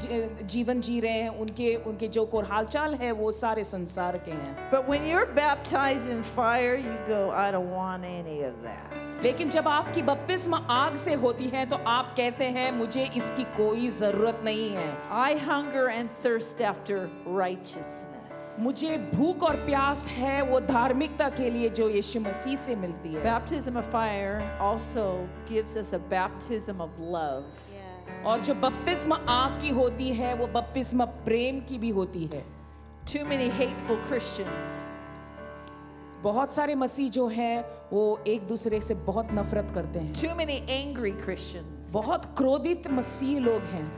जीवन 0.53 0.81
जी 0.81 0.99
रहे 1.01 1.21
हैं 1.23 1.29
उनके 1.41 1.75
उनके 1.91 2.09
जो 2.09 2.25
को 2.27 2.41
हालचाल 2.51 2.95
है 3.03 3.11
वो 3.13 3.31
सारे 3.33 3.65
संसार 3.65 4.17
के 4.29 4.31
हैं 4.31 4.71
But 4.71 4.89
when 4.89 5.07
you're 5.07 5.27
baptized 5.27 6.09
in 6.09 6.23
fire, 6.23 6.75
you 6.77 6.97
go, 7.09 7.21
I 7.31 7.51
don't 7.51 7.71
want 7.71 8.05
any 8.05 8.41
of 8.49 8.63
that. 8.63 8.97
लेकिन 9.23 9.51
जब 9.51 9.69
आपकी 9.69 10.03
बपतिस्मा 10.03 10.59
आग 10.71 10.97
से 11.05 11.15
होती 11.25 11.49
है 11.55 11.67
तो 11.71 11.77
आप 11.95 12.15
कहते 12.17 12.45
हैं 12.57 12.71
मुझे 12.73 13.09
इसकी 13.17 13.45
कोई 13.57 13.89
ज़रूरत 13.99 14.41
नहीं 14.45 14.71
है 14.77 14.91
I 15.11 15.35
hunger 15.49 15.89
and 15.89 16.09
thirst 16.23 16.63
after 16.73 17.09
righteousness. 17.27 18.10
मुझे 18.61 18.97
भूख 19.15 19.43
और 19.43 19.57
प्यास 19.57 20.07
है 20.09 20.41
वो 20.43 20.59
धार्मिकता 20.61 21.29
के 21.37 21.51
लिए 21.51 21.69
जो 21.77 21.89
यीशु 21.89 22.21
मसीह 22.21 22.57
से 22.57 22.75
मिलती 22.77 23.13
है 23.15 23.23
Baptism 23.25 23.77
of 23.81 23.87
fire 23.95 24.43
also 24.61 25.05
gives 25.51 25.77
us 25.83 25.93
a 25.93 26.01
baptism 26.11 26.83
of 26.87 26.99
love. 27.15 27.47
और 28.27 28.41
जो 28.41 28.55
बपतिस्मा 28.55 29.17
आग 29.29 29.61
की 29.61 29.69
होती 29.79 30.09
है 30.19 30.35
वो 30.35 30.47
बपतिस्मा 30.59 31.05
प्रेम 31.25 31.61
की 31.69 31.79
भी 31.79 31.91
होती 31.99 32.25
है 32.35 32.43
Too 33.13 33.25
many 33.31 33.49
hateful 33.61 34.03
Christians 34.11 34.79
बहुत 36.23 36.53
सारे 36.55 36.75
मसीह 36.75 37.09
जो 37.11 37.27
हैं 37.29 37.65
वो 37.93 38.05
एक 38.27 38.47
दूसरे 38.49 38.81
से 38.81 38.95
बहुत 39.09 39.33
नफरत 39.35 39.73
करते 39.75 39.99
हैं 39.99 40.15
Too 40.15 40.35
many 40.43 40.61
angry 40.77 41.15
Christians. 41.25 41.93
बहुत 41.93 42.35
क्रोधित 42.39 42.91
मसीह 42.91 43.39
लोग 43.41 43.63
हैं 43.73 43.89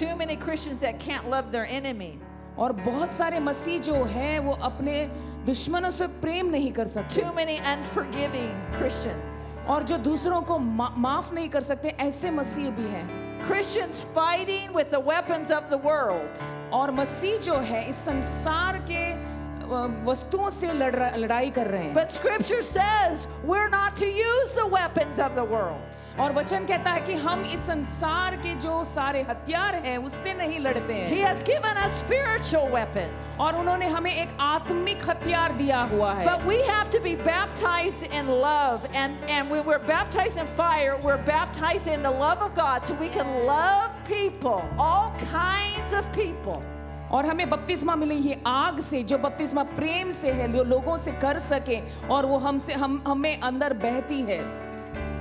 Too 0.00 0.16
many 0.16 0.36
Christians 0.36 0.80
that 0.80 1.00
can't 1.08 1.30
love 1.30 1.52
their 1.52 1.66
enemy. 1.80 2.12
और 2.58 2.72
बहुत 2.72 3.12
सारे 3.12 3.40
मसीह 3.40 3.78
जो 3.80 4.04
हैं 4.04 4.38
वो 4.38 4.52
अपने 4.62 5.04
दुश्मनों 5.46 5.90
से 5.90 6.06
प्रेम 6.22 6.50
नहीं 6.50 6.72
कर 6.72 6.86
सकते 6.86 7.20
Too 7.22 7.32
many 7.34 7.58
unforgiving 7.74 8.50
Christians. 8.78 9.48
और 9.68 9.82
जो 9.82 9.96
दूसरों 9.98 10.40
को 10.42 10.58
मा, 10.58 10.88
माफ़ 10.98 11.32
नहीं 11.34 11.48
कर 11.48 11.60
सकते 11.62 11.88
ऐसे 12.00 12.30
मसीह 12.30 12.70
भी 12.70 12.86
हैं 12.88 13.20
Christians 13.48 14.04
fighting 14.16 14.72
with 14.72 14.90
the 14.90 15.00
weapons 15.00 15.50
of 15.50 15.68
the 15.70 15.78
world. 15.86 16.42
और 16.72 16.90
मसीह 16.90 17.38
जो 17.46 17.54
है 17.70 17.88
इस 17.88 17.96
संसार 18.04 18.78
के 18.90 19.02
अ, 19.12 19.41
वस्तुओं 19.69 20.49
से 20.49 20.71
लड़ 20.73 20.93
रहा- 20.95 21.17
लड़ाई 21.17 21.49
कर 21.55 21.67
रहे 21.67 21.83
हैं 21.83 21.93
But 21.93 22.11
scripture 22.11 22.61
says 22.63 23.27
we're 23.43 23.67
not 23.67 23.97
to 23.97 24.05
use 24.05 24.53
the 24.53 24.65
weapons 24.65 25.19
of 25.19 25.35
the 25.35 25.43
world. 25.43 25.81
और 26.19 26.31
वचन 26.33 26.65
कहता 26.65 26.91
है 26.91 27.01
कि 27.05 27.13
हम 27.25 27.43
इस 27.45 27.65
संसार 27.67 28.35
के 28.45 28.53
जो 28.65 28.83
सारे 28.91 29.21
हथियार 29.29 29.75
हैं 29.85 29.97
उससे 29.97 30.33
नहीं 30.33 30.59
लड़ते 30.59 30.99
He 31.09 31.17
हैं 31.19 31.25
has 31.25 31.43
given 31.43 31.75
us 31.83 31.91
spiritual 32.03 32.69
weapons. 32.77 33.37
और 33.39 33.55
उन्होंने 33.59 33.87
हमें 33.97 34.13
एक 34.13 34.29
आत्मिक 34.39 35.03
हथियार 35.09 35.57
दिया 35.57 35.81
हुआ 35.91 36.13
है 36.13 36.25
But 36.25 36.45
we 36.45 36.61
have 36.69 36.89
to 36.91 37.01
be 37.01 37.15
baptized 37.15 38.03
in 38.21 38.31
love. 38.45 38.87
And, 38.93 39.17
and 39.27 39.49
when 39.49 39.65
we're 39.65 39.85
baptized 39.91 40.37
in 40.37 40.47
fire, 40.47 40.95
we're 41.03 41.21
baptized 41.25 41.87
in 41.87 42.01
the 42.03 42.11
love 42.25 42.41
of 42.41 42.55
God 42.55 42.87
so 42.87 42.93
we 42.93 43.09
can 43.09 43.45
love 43.45 43.91
people, 44.07 44.63
all 44.79 45.11
kinds 45.29 45.91
of 45.93 46.09
people. 46.13 46.63
और 47.12 47.26
हमें 47.26 47.50
बपतिस्मा 47.50 47.94
मिली 47.96 48.14
ये 48.14 48.40
आग 48.46 48.80
से 48.80 49.02
जो 49.02 49.18
बपतिस्मा 49.18 49.62
प्रेम 49.62 50.10
से 50.10 50.30
है 50.30 50.52
जो 50.52 50.64
लोगों 50.64 50.96
से 50.96 51.12
कर 51.12 51.38
सके 51.38 51.80
और 52.08 52.26
वो 52.26 52.38
हमसे 52.38 52.74
हम 52.74 53.02
हमें 53.08 53.40
अंदर 53.40 53.72
बहती 53.72 54.20
है 54.20 54.40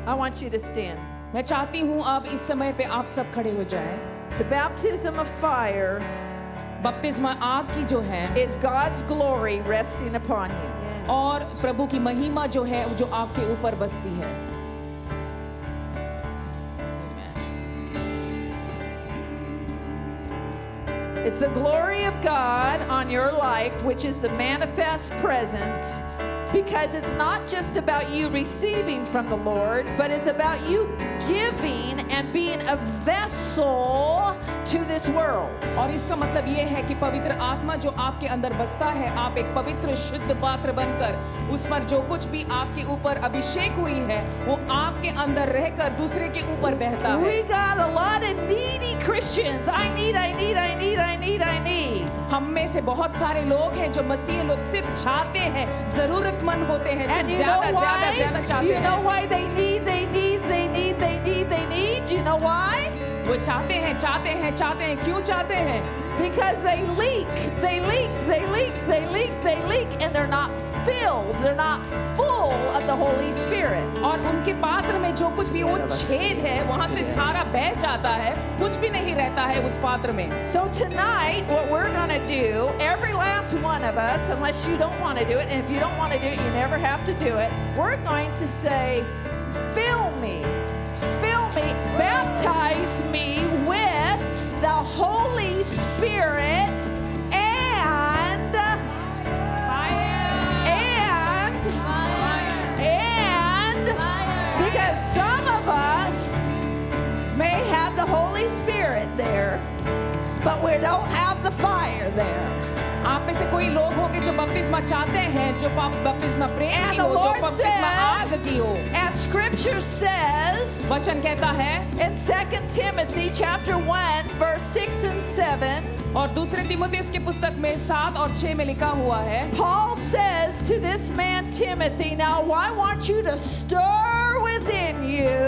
I 0.02 0.14
want 0.20 0.42
you 0.44 0.50
to 0.52 0.60
stand. 0.60 1.10
मैं 1.36 1.42
चाहती 1.42 1.80
हूँ 1.80 2.04
अब 2.04 2.26
इस 2.26 2.48
समय 2.48 2.74
पे 2.74 2.84
आप 2.84 3.08
सब 3.08 3.34
खड़े 3.34 3.58
हो 3.58 3.64
जाएँ 3.64 3.98
The 4.38 4.48
baptism 4.54 5.20
of 5.20 5.30
fire 5.44 6.02
बपतिस्मा 6.84 7.32
आग 7.32 7.66
की 7.66 7.84
जो 7.84 8.00
है 8.02 8.26
is 8.36 8.58
God's 8.66 9.04
glory 9.12 9.58
resting 9.70 10.16
upon 10.22 10.56
you. 10.56 10.72
और 11.10 11.44
प्रभु 11.62 11.88
की 11.88 12.00
महिमा 12.00 12.46
जो 12.48 12.64
है 12.64 12.96
जो 12.96 13.06
आपके 13.06 13.52
ऊपर 13.54 13.76
बसती 13.76 14.14
है 14.14 14.61
It's 21.24 21.42
the 21.42 21.50
glory 21.50 22.06
of 22.06 22.20
God 22.24 22.82
on 22.90 23.08
your 23.08 23.32
life, 23.32 23.84
which 23.84 24.06
is 24.06 24.20
the 24.20 24.30
manifest 24.30 25.12
presence, 25.18 26.02
because 26.53 26.95
it's 26.95 27.13
not 27.15 27.47
just 27.47 27.77
about 27.77 28.11
you 28.11 28.29
receiving 28.29 29.05
from 29.05 29.29
the 29.29 29.37
Lord, 29.37 29.87
but 29.97 30.11
it's 30.11 30.27
about 30.27 30.59
you 30.71 30.89
giving 31.29 32.01
and 32.11 32.33
being 32.33 32.61
a 32.63 32.77
vessel 33.05 34.37
to 34.67 34.79
this 34.85 35.09
world. 35.09 35.51
और 35.79 35.91
इसका 35.91 36.17
मतलब 36.17 36.49
ये 36.49 36.63
है 36.73 36.83
कि 36.89 36.95
पवित्र 37.01 37.33
आत्मा 37.49 37.77
जो 37.85 37.91
आपके 37.91 38.27
अंदर 38.37 38.53
बसता 38.61 38.87
है 38.99 39.09
आप 39.25 39.39
एक 39.39 39.55
पवित्र 39.55 39.95
शुद्ध 39.97 40.37
पात्र 40.43 40.73
बनकर 40.79 41.53
उस 41.55 41.67
पर 41.71 41.85
जो 41.91 42.01
कुछ 42.09 42.25
भी 42.29 42.45
आपके 42.53 42.85
ऊपर 42.93 43.17
अभिषेक 43.31 43.73
हुई 43.81 43.99
है 44.11 44.21
वो 44.47 44.59
आपके 44.75 45.09
अंदर 45.25 45.53
रहकर 45.59 45.91
दूसरे 45.99 46.29
के 46.37 46.43
ऊपर 46.55 46.75
बहता 46.85 47.09
है 47.09 47.23
We 47.27 47.43
got 47.53 47.79
a 47.79 47.91
lot 47.99 48.29
of 48.31 48.43
needy 48.49 48.95
Christians. 49.05 49.69
I 49.69 49.89
need, 49.95 50.17
I 50.17 50.33
need, 50.35 50.57
I 50.57 50.75
need, 50.79 50.99
I 50.99 51.17
need, 51.17 51.43
I 51.43 51.59
need. 51.65 52.20
हम 52.32 52.44
में 52.56 52.68
से 52.68 52.82
बहुत 52.82 53.16
सारे 53.16 53.42
लोग 53.46 53.74
हैं 53.76 53.92
जो 53.92 54.04
मसीह 54.10 54.44
लोग 54.50 54.60
सिर्फ़ 54.68 54.94
चाहते 55.04 55.40
हैं 55.56 55.66
जरूरतमंद 55.96 56.68
होते 56.68 56.90
हैं 57.00 57.08
सिर्फ़ 57.08 57.32
ज़्यादा 57.32 57.72
ज़्यादा 57.72 58.12
ज़्यादा 58.12 58.42
चाहते 58.42 58.68
हैं 58.68 58.76
You 58.76 58.84
know 58.86 59.02
why 59.08 59.18
they 59.34 59.42
need, 59.58 59.90
they 59.90 60.06
need, 60.14 60.48
they 60.52 60.62
need, 60.78 61.02
they 61.02 61.18
need, 61.26 61.50
they 61.50 61.66
need? 61.74 62.16
You 62.16 62.24
know 62.30 62.38
why? 62.46 62.88
वो 63.28 63.36
चाहते 63.42 63.82
हैं 63.86 63.98
चाहते 64.00 64.30
हैं 64.44 64.56
चाहते 64.56 64.84
हैं 64.84 64.98
क्यों 65.04 65.22
चाहते 65.32 65.56
हैं 65.70 65.82
Because 66.22 66.64
they 66.64 66.80
leak, 67.02 67.38
they 67.62 67.78
leak, 67.90 68.18
they 68.32 68.42
leak, 68.56 68.80
they 68.88 69.06
leak, 69.18 69.38
they 69.44 69.58
leak, 69.74 70.02
and 70.02 70.16
they're 70.16 70.28
not 70.28 70.71
filled, 70.85 71.33
they're 71.43 71.55
not 71.55 71.85
full 72.17 72.53
of 72.77 72.87
the 72.87 72.97
Holy 72.97 73.31
Spirit. 73.33 73.85
और 74.07 74.21
उनके 74.31 74.53
पात्र 74.63 74.99
में 74.99 75.15
जो 75.15 75.29
कुछ 75.37 75.49
भी 75.51 75.63
वो 75.63 75.77
छेद 75.89 76.39
है 76.47 76.57
वहां 76.69 76.89
से 76.95 77.05
सारा 77.05 77.45
बह 77.53 77.73
जाता 77.85 78.11
है 78.23 78.35
कुछ 78.61 78.77
भी 78.83 78.91
नहीं 78.91 79.15
रहता 79.15 79.47
है 79.53 79.63
उस 79.67 79.77
पात्र 79.83 80.13
में 80.19 80.27
So 80.53 80.67
tonight, 80.79 81.49
what 81.55 81.71
we're 81.71 81.93
going 81.95 82.15
to 82.15 82.25
do, 82.29 82.69
every 82.81 83.13
last 83.13 83.55
one 83.67 83.85
of 83.85 83.97
us, 83.97 84.31
unless 84.37 84.65
you 84.67 84.77
don't 84.77 85.01
want 85.01 85.19
to 85.19 85.25
do 85.25 85.39
it, 85.39 85.49
and 85.49 85.65
if 85.65 85.71
you 85.71 85.81
don't 85.81 85.99
want 85.99 86.13
to 86.13 86.19
do 86.19 86.27
it, 86.27 86.39
you 86.47 86.51
never 86.59 86.79
have 86.79 87.05
to 87.07 87.15
do 87.25 87.37
it, 87.47 87.51
we're 87.77 87.97
going 88.05 88.31
to 88.43 88.49
say, 88.49 89.03
Fill 89.75 90.11
me, 90.21 90.37
fill 91.21 91.49
me, 91.59 91.67
baptize 91.99 93.03
me 93.11 93.29
with 93.67 94.21
the 94.61 94.77
Holy 95.01 95.63
Spirit 95.63 96.77
there, 109.21 109.61
but 110.45 110.63
we 110.63 110.73
don't 110.79 111.09
have 111.11 111.43
the 111.43 111.51
fire 111.63 112.11
there. 112.17 112.49
आप 113.07 113.27
में 113.27 113.35
से 113.35 113.45
कोई 113.51 113.69
लोग 113.75 113.93
होंगे 113.95 114.21
जो 114.21 114.33
बपतिस्मा 114.33 114.81
चाहते 114.81 115.19
हैं 115.35 115.51
जो 115.61 115.69
पाप- 115.77 115.97
बपतिस्मा 116.07 116.47
प्रेम 116.57 116.73
And 116.83 116.91
की 116.93 116.97
the 116.99 117.03
हो 117.05 117.15
जो 117.15 117.21
Lord 117.21 117.41
बपतिस्मा 117.43 117.91
said- 117.91 118.23
आग 118.23 118.33
की 118.45 118.57
हो 118.59 118.73
And 119.03 119.17
scripture 119.25 119.81
says 119.81 120.73
वचन 120.93 121.21
कहता 121.27 121.51
है 121.61 121.75
in 122.07 122.17
2 122.27 122.67
Timothy 122.79 123.31
chapter 123.43 123.79
1 123.79 124.33
verse 124.41 124.67
6 124.75 125.05
and 125.11 125.23
7, 125.37 125.93
और 126.17 126.29
दूसरे 126.35 126.63
तिमोथेयुस 126.69 127.11
की 127.11 127.19
पुस्तक 127.25 127.57
में 127.63 127.75
सात 127.87 128.17
और 128.17 128.35
छह 128.41 128.55
में 128.57 128.65
लिखा 128.65 128.87
हुआ 129.03 129.19
है 129.29 129.41
Paul 129.57 129.95
says 130.11 130.61
to 130.69 130.81
this 130.89 131.11
man 131.23 131.51
Timothy, 131.53 132.15
now 132.17 132.35
I 132.65 132.71
want 132.83 133.09
you 133.09 133.23
to 133.23 133.39
stir 133.39 134.43
within 134.43 135.05
you 135.05 135.39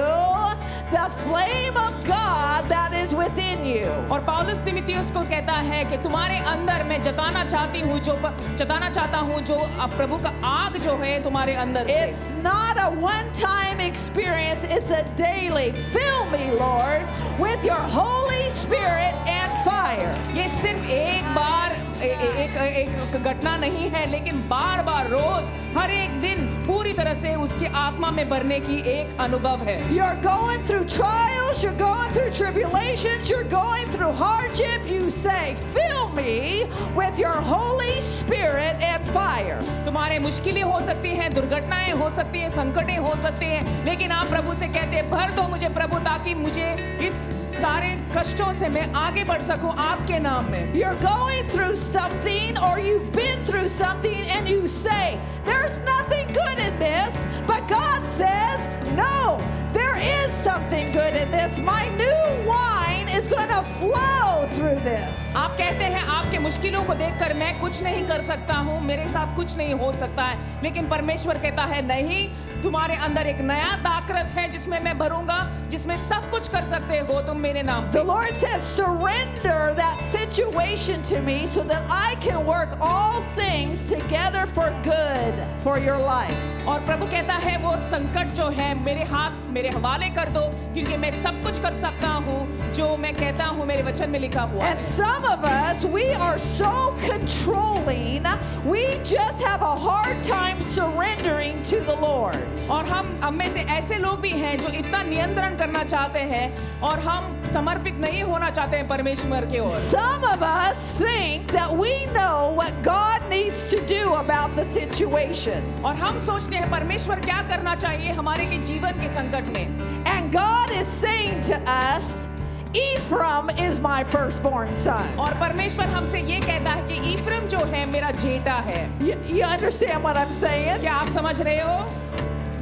the 0.93 1.09
flame 1.25 1.75
of 1.75 1.93
God 2.05 2.69
that 2.69 2.93
is 2.93 3.15
within 3.15 3.65
you. 3.65 3.87
और 4.13 4.19
पौलुस 4.29 4.59
तिमिथियुस 4.65 5.09
को 5.11 5.21
कहता 5.29 5.53
है 5.69 5.83
कि 5.89 5.97
तुम्हारे 6.03 6.37
अंदर 6.53 6.83
मैं 6.89 7.01
जताना 7.01 7.43
चाहती 7.45 7.79
हूँ 7.81 7.99
जो 8.07 8.15
जताना 8.61 8.89
चाहता 8.89 9.17
हूँ 9.29 9.41
जो 9.49 9.57
प्रभु 9.97 10.17
का 10.25 10.33
आग 10.49 10.77
जो 10.85 10.95
है 11.03 11.13
तुम्हारे 11.23 11.55
अंदर 11.65 11.87
से 11.87 11.99
It's 12.11 12.27
not 12.43 12.77
a 12.77 12.89
one 13.05 13.31
time 13.41 13.79
experience, 13.81 14.67
it's 14.69 14.91
a 14.91 15.03
daily. 15.17 15.71
Fill 15.95 16.25
me, 16.35 16.45
Lord, 16.61 17.01
with 17.39 17.65
your 17.65 17.81
Holy 17.97 18.45
Spirit 18.61 19.17
and 19.37 19.57
fire. 19.65 20.13
ये 20.37 20.47
सिर्फ़ 20.61 20.89
एक 20.91 21.33
बार 21.35 21.81
एक, 22.03 22.55
एक 22.57 23.21
घटना 23.23 23.55
नहीं 23.57 23.89
है 23.89 24.05
लेकिन 24.11 24.39
बार 24.49 24.81
बार 24.83 25.09
रोज 25.09 25.51
हर 25.77 25.91
एक 25.91 26.19
दिन 26.21 26.45
पूरी 26.65 26.91
तरह 26.93 27.13
से 27.13 27.33
उसकी 27.43 27.65
आत्मा 27.81 28.09
में 28.17 28.27
भरने 28.29 28.59
की 28.59 28.79
एक 28.91 29.19
अनुभव 29.21 29.63
है 29.67 29.77
You're 29.95 30.17
going 30.21 30.65
through 30.65 30.82
trials, 30.82 31.62
you're 31.62 31.72
going 31.74 32.12
through 32.12 32.30
tribulations, 32.30 33.28
you're 33.30 33.44
going 33.44 33.86
through 33.90 34.12
hardship. 34.12 34.86
You 34.86 35.10
say, 35.10 35.55
Fill 35.72 36.09
me 36.10 36.66
with 36.94 37.18
your 37.18 37.32
Holy 37.32 38.00
Spirit 38.00 38.76
and 38.80 39.06
fire. 39.09 39.60
तुम्हारे 39.84 40.18
मुश्किलें 40.18 40.62
हो 40.62 40.80
सकती 40.80 41.14
हैं 41.16 41.32
दुर्घटनाएं 41.34 41.92
हो 41.92 42.09
सकती 42.10 42.38
हैं 42.40 42.48
संकटें 42.48 42.96
हो 42.98 43.14
सकते 43.22 43.44
हैं 43.44 43.84
लेकिन 43.84 44.12
आप 44.12 44.28
प्रभु 44.28 44.55
से 44.55 44.68
कहते 44.68 44.96
हैं 44.96 45.06
भर 45.09 45.30
दो 45.36 45.48
मुझे 45.48 45.68
प्रभु 45.78 45.98
ताकि 46.05 46.34
मुझे 46.34 46.68
इस 47.09 47.28
सारे 47.60 47.94
कष्टों 48.16 48.52
से 48.52 48.68
मैं 48.68 48.92
आगे 48.92 49.24
बढ़ 49.24 49.42
सकूं 49.42 49.74
आपके 49.88 50.18
नाम 50.28 50.50
में 50.50 50.74
You're 50.74 50.98
going 51.05 51.48
through 51.48 51.74
something 51.76 52.59
or 52.59 52.78
you've 52.78 53.12
been 53.12 53.44
through 53.44 53.68
something 53.68 54.26
and 54.36 54.48
you 54.48 54.66
say, 54.68 55.18
There's 55.44 55.78
nothing 55.80 56.26
good 56.32 56.59
in 56.59 56.78
this. 56.78 57.14
But 57.46 57.66
God 57.68 58.02
says, 58.20 58.68
No, 58.96 59.40
there 59.72 59.96
is 59.96 60.32
something 60.32 60.61
good 60.69 61.15
in 61.15 61.31
this. 61.31 61.60
My 61.60 61.90
new 61.90 62.48
wine 62.48 63.02
is 63.14 63.27
going 63.27 63.48
to 63.49 63.61
flow 63.80 64.48
through 64.53 64.80
this. 64.84 65.34
आप 65.35 65.52
कहते 65.57 65.85
हैं 65.94 66.03
आपके 66.18 66.40
मुश्किलों 66.40 66.84
को 66.84 66.94
देखकर 66.95 67.34
मैं 67.40 67.60
कुछ 67.60 67.81
नहीं 67.84 68.06
कर 68.07 68.22
सकता 68.22 68.53
हूँ 68.68 68.80
मेरे 68.85 69.07
साथ 69.10 69.35
कुछ 69.35 69.56
नहीं 69.57 69.73
हो 69.81 69.91
सकता 69.91 70.23
है 70.23 70.61
लेकिन 70.64 70.88
परमेश्वर 70.90 71.38
कहता 71.44 71.65
है 71.65 71.81
नहीं 71.88 72.22
तुम्हारे 72.64 72.95
अंदर 73.06 73.27
एक 73.27 73.40
नया 73.41 73.76
दाकरस 73.84 74.34
है 74.35 74.48
जिसमें 74.49 74.80
मैं 74.84 74.98
भरूँगा 74.99 75.38
जिसमें 75.69 75.95
सब 75.98 76.30
कुछ 76.31 76.48
कर 76.48 76.64
सकते 76.65 76.99
हो 77.02 77.22
तुम 77.27 77.40
मेरे 77.40 77.64
नाम 77.64 77.85
पे 77.85 77.99
The 77.99 78.03
Lord 78.03 78.38
says, 78.38 78.64
Surrender 78.64 79.73
that 79.76 80.03
situation 80.06 81.03
to 81.03 81.22
me 81.22 81.45
so 81.48 81.64
that 81.64 81.84
I 81.90 82.15
can 82.26 82.45
work 82.45 82.77
all 82.81 83.22
things 83.35 83.85
together 83.85 84.45
for 84.48 84.69
good 84.84 85.45
for 85.64 85.77
your 85.80 85.99
life. 85.99 86.49
और 86.68 86.85
प्रभु 86.85 87.06
कहता 87.07 87.34
है 87.44 87.57
वो 87.64 87.76
संकट 87.77 88.31
जो 88.35 88.48
है 88.60 88.73
मेरे 88.84 89.03
हाथ 89.06 89.49
मेरे 89.53 89.69
हवाले 89.69 90.10
कर 90.15 90.30
दो 90.31 90.41
क्योंकि 90.73 90.98
मैं 90.98 91.11
सब 91.23 91.41
कुछ 91.44 91.60
कर 91.61 91.73
सकता 91.76 92.07
हूँ 92.27 92.72
जो 92.73 92.95
मैं 93.02 93.14
कहता 93.14 93.44
हूँ 93.44 93.64
मेरे 93.66 93.82
वचन 93.82 94.10
में 94.10 94.18
लिखा 94.20 94.42
हुआ 94.42 94.64
है 94.64 94.74
And 94.74 94.84
some 94.84 95.24
of 95.24 95.44
us, 95.44 95.84
we 95.84 96.14
are 96.14 96.38
so 96.38 96.94
controlling, 97.00 98.26
we 98.64 98.82
just 99.02 99.42
have 99.42 99.62
a 99.62 99.74
hard 99.74 100.22
time 100.22 100.60
surrendering 100.60 101.62
to 101.64 101.80
the 101.80 101.96
Lord. 101.96 102.36
और 102.70 102.84
हम 102.86 103.16
हम 103.22 103.34
में 103.34 103.46
से 103.46 103.60
ऐसे 103.78 103.96
लोग 103.98 104.20
भी 104.20 104.30
हैं 104.30 104.56
जो 104.59 104.68
इतना 104.68 105.02
नियंत्रण 105.02 105.56
करना 105.56 105.84
चाहते 105.84 106.18
हैं 106.32 106.80
और 106.82 107.00
हम 107.00 107.40
समर्पित 107.52 107.94
नहीं 108.00 108.22
होना 108.22 108.50
चाहते 108.50 108.76
हैं 108.76 108.88
परमेश्वर 108.88 109.46
के 109.50 109.59
ओर 109.60 109.70
Some 109.70 110.24
of 110.24 110.42
us 110.42 110.86
think 111.00 111.52
that 111.52 111.76
we 111.82 111.92
know 112.14 112.55
what 112.60 112.82
God 112.84 113.28
needs 113.30 113.68
to 113.70 113.80
do 113.86 114.14
about 114.14 114.56
the 114.56 114.64
situation. 114.64 115.62
और 115.84 115.94
हम 115.96 116.18
सोचते 116.18 116.56
हैं 116.56 116.70
परमेश्वर 116.70 117.20
क्या 117.20 117.42
करना 117.48 117.74
चाहिए 117.74 118.12
हमारे 118.12 118.46
के 118.46 118.59
जीवन 118.72 119.00
के 119.02 119.09
संकट 119.09 119.56
में 119.56 120.05
And 120.06 120.32
God 120.32 120.70
is 120.70 120.86
saying 120.86 121.40
to 121.42 121.56
us, 121.68 122.28
Ephraim 122.74 123.48
is 123.59 123.80
my 123.80 124.05
firstborn 124.05 124.74
son. 124.76 125.06
और 125.18 125.34
परमेश्वर 125.40 125.86
हमसे 125.94 126.20
ये 126.20 126.38
कहता 126.40 126.70
है 126.70 126.82
कि 126.88 126.94
ईफ्रम 127.14 127.46
जो 127.48 127.59
है 127.72 127.84
मेरा 127.90 128.10
जेठा 128.10 128.56
है 128.66 128.80
You, 129.00 129.16
you 129.36 129.44
understand 129.44 130.02
what 130.02 130.16
I'm 130.18 130.32
saying? 130.42 130.80
क्या 130.80 130.94
आप 130.94 131.09
समझ 131.18 131.40
रहे 131.40 131.60
हो 131.60 131.78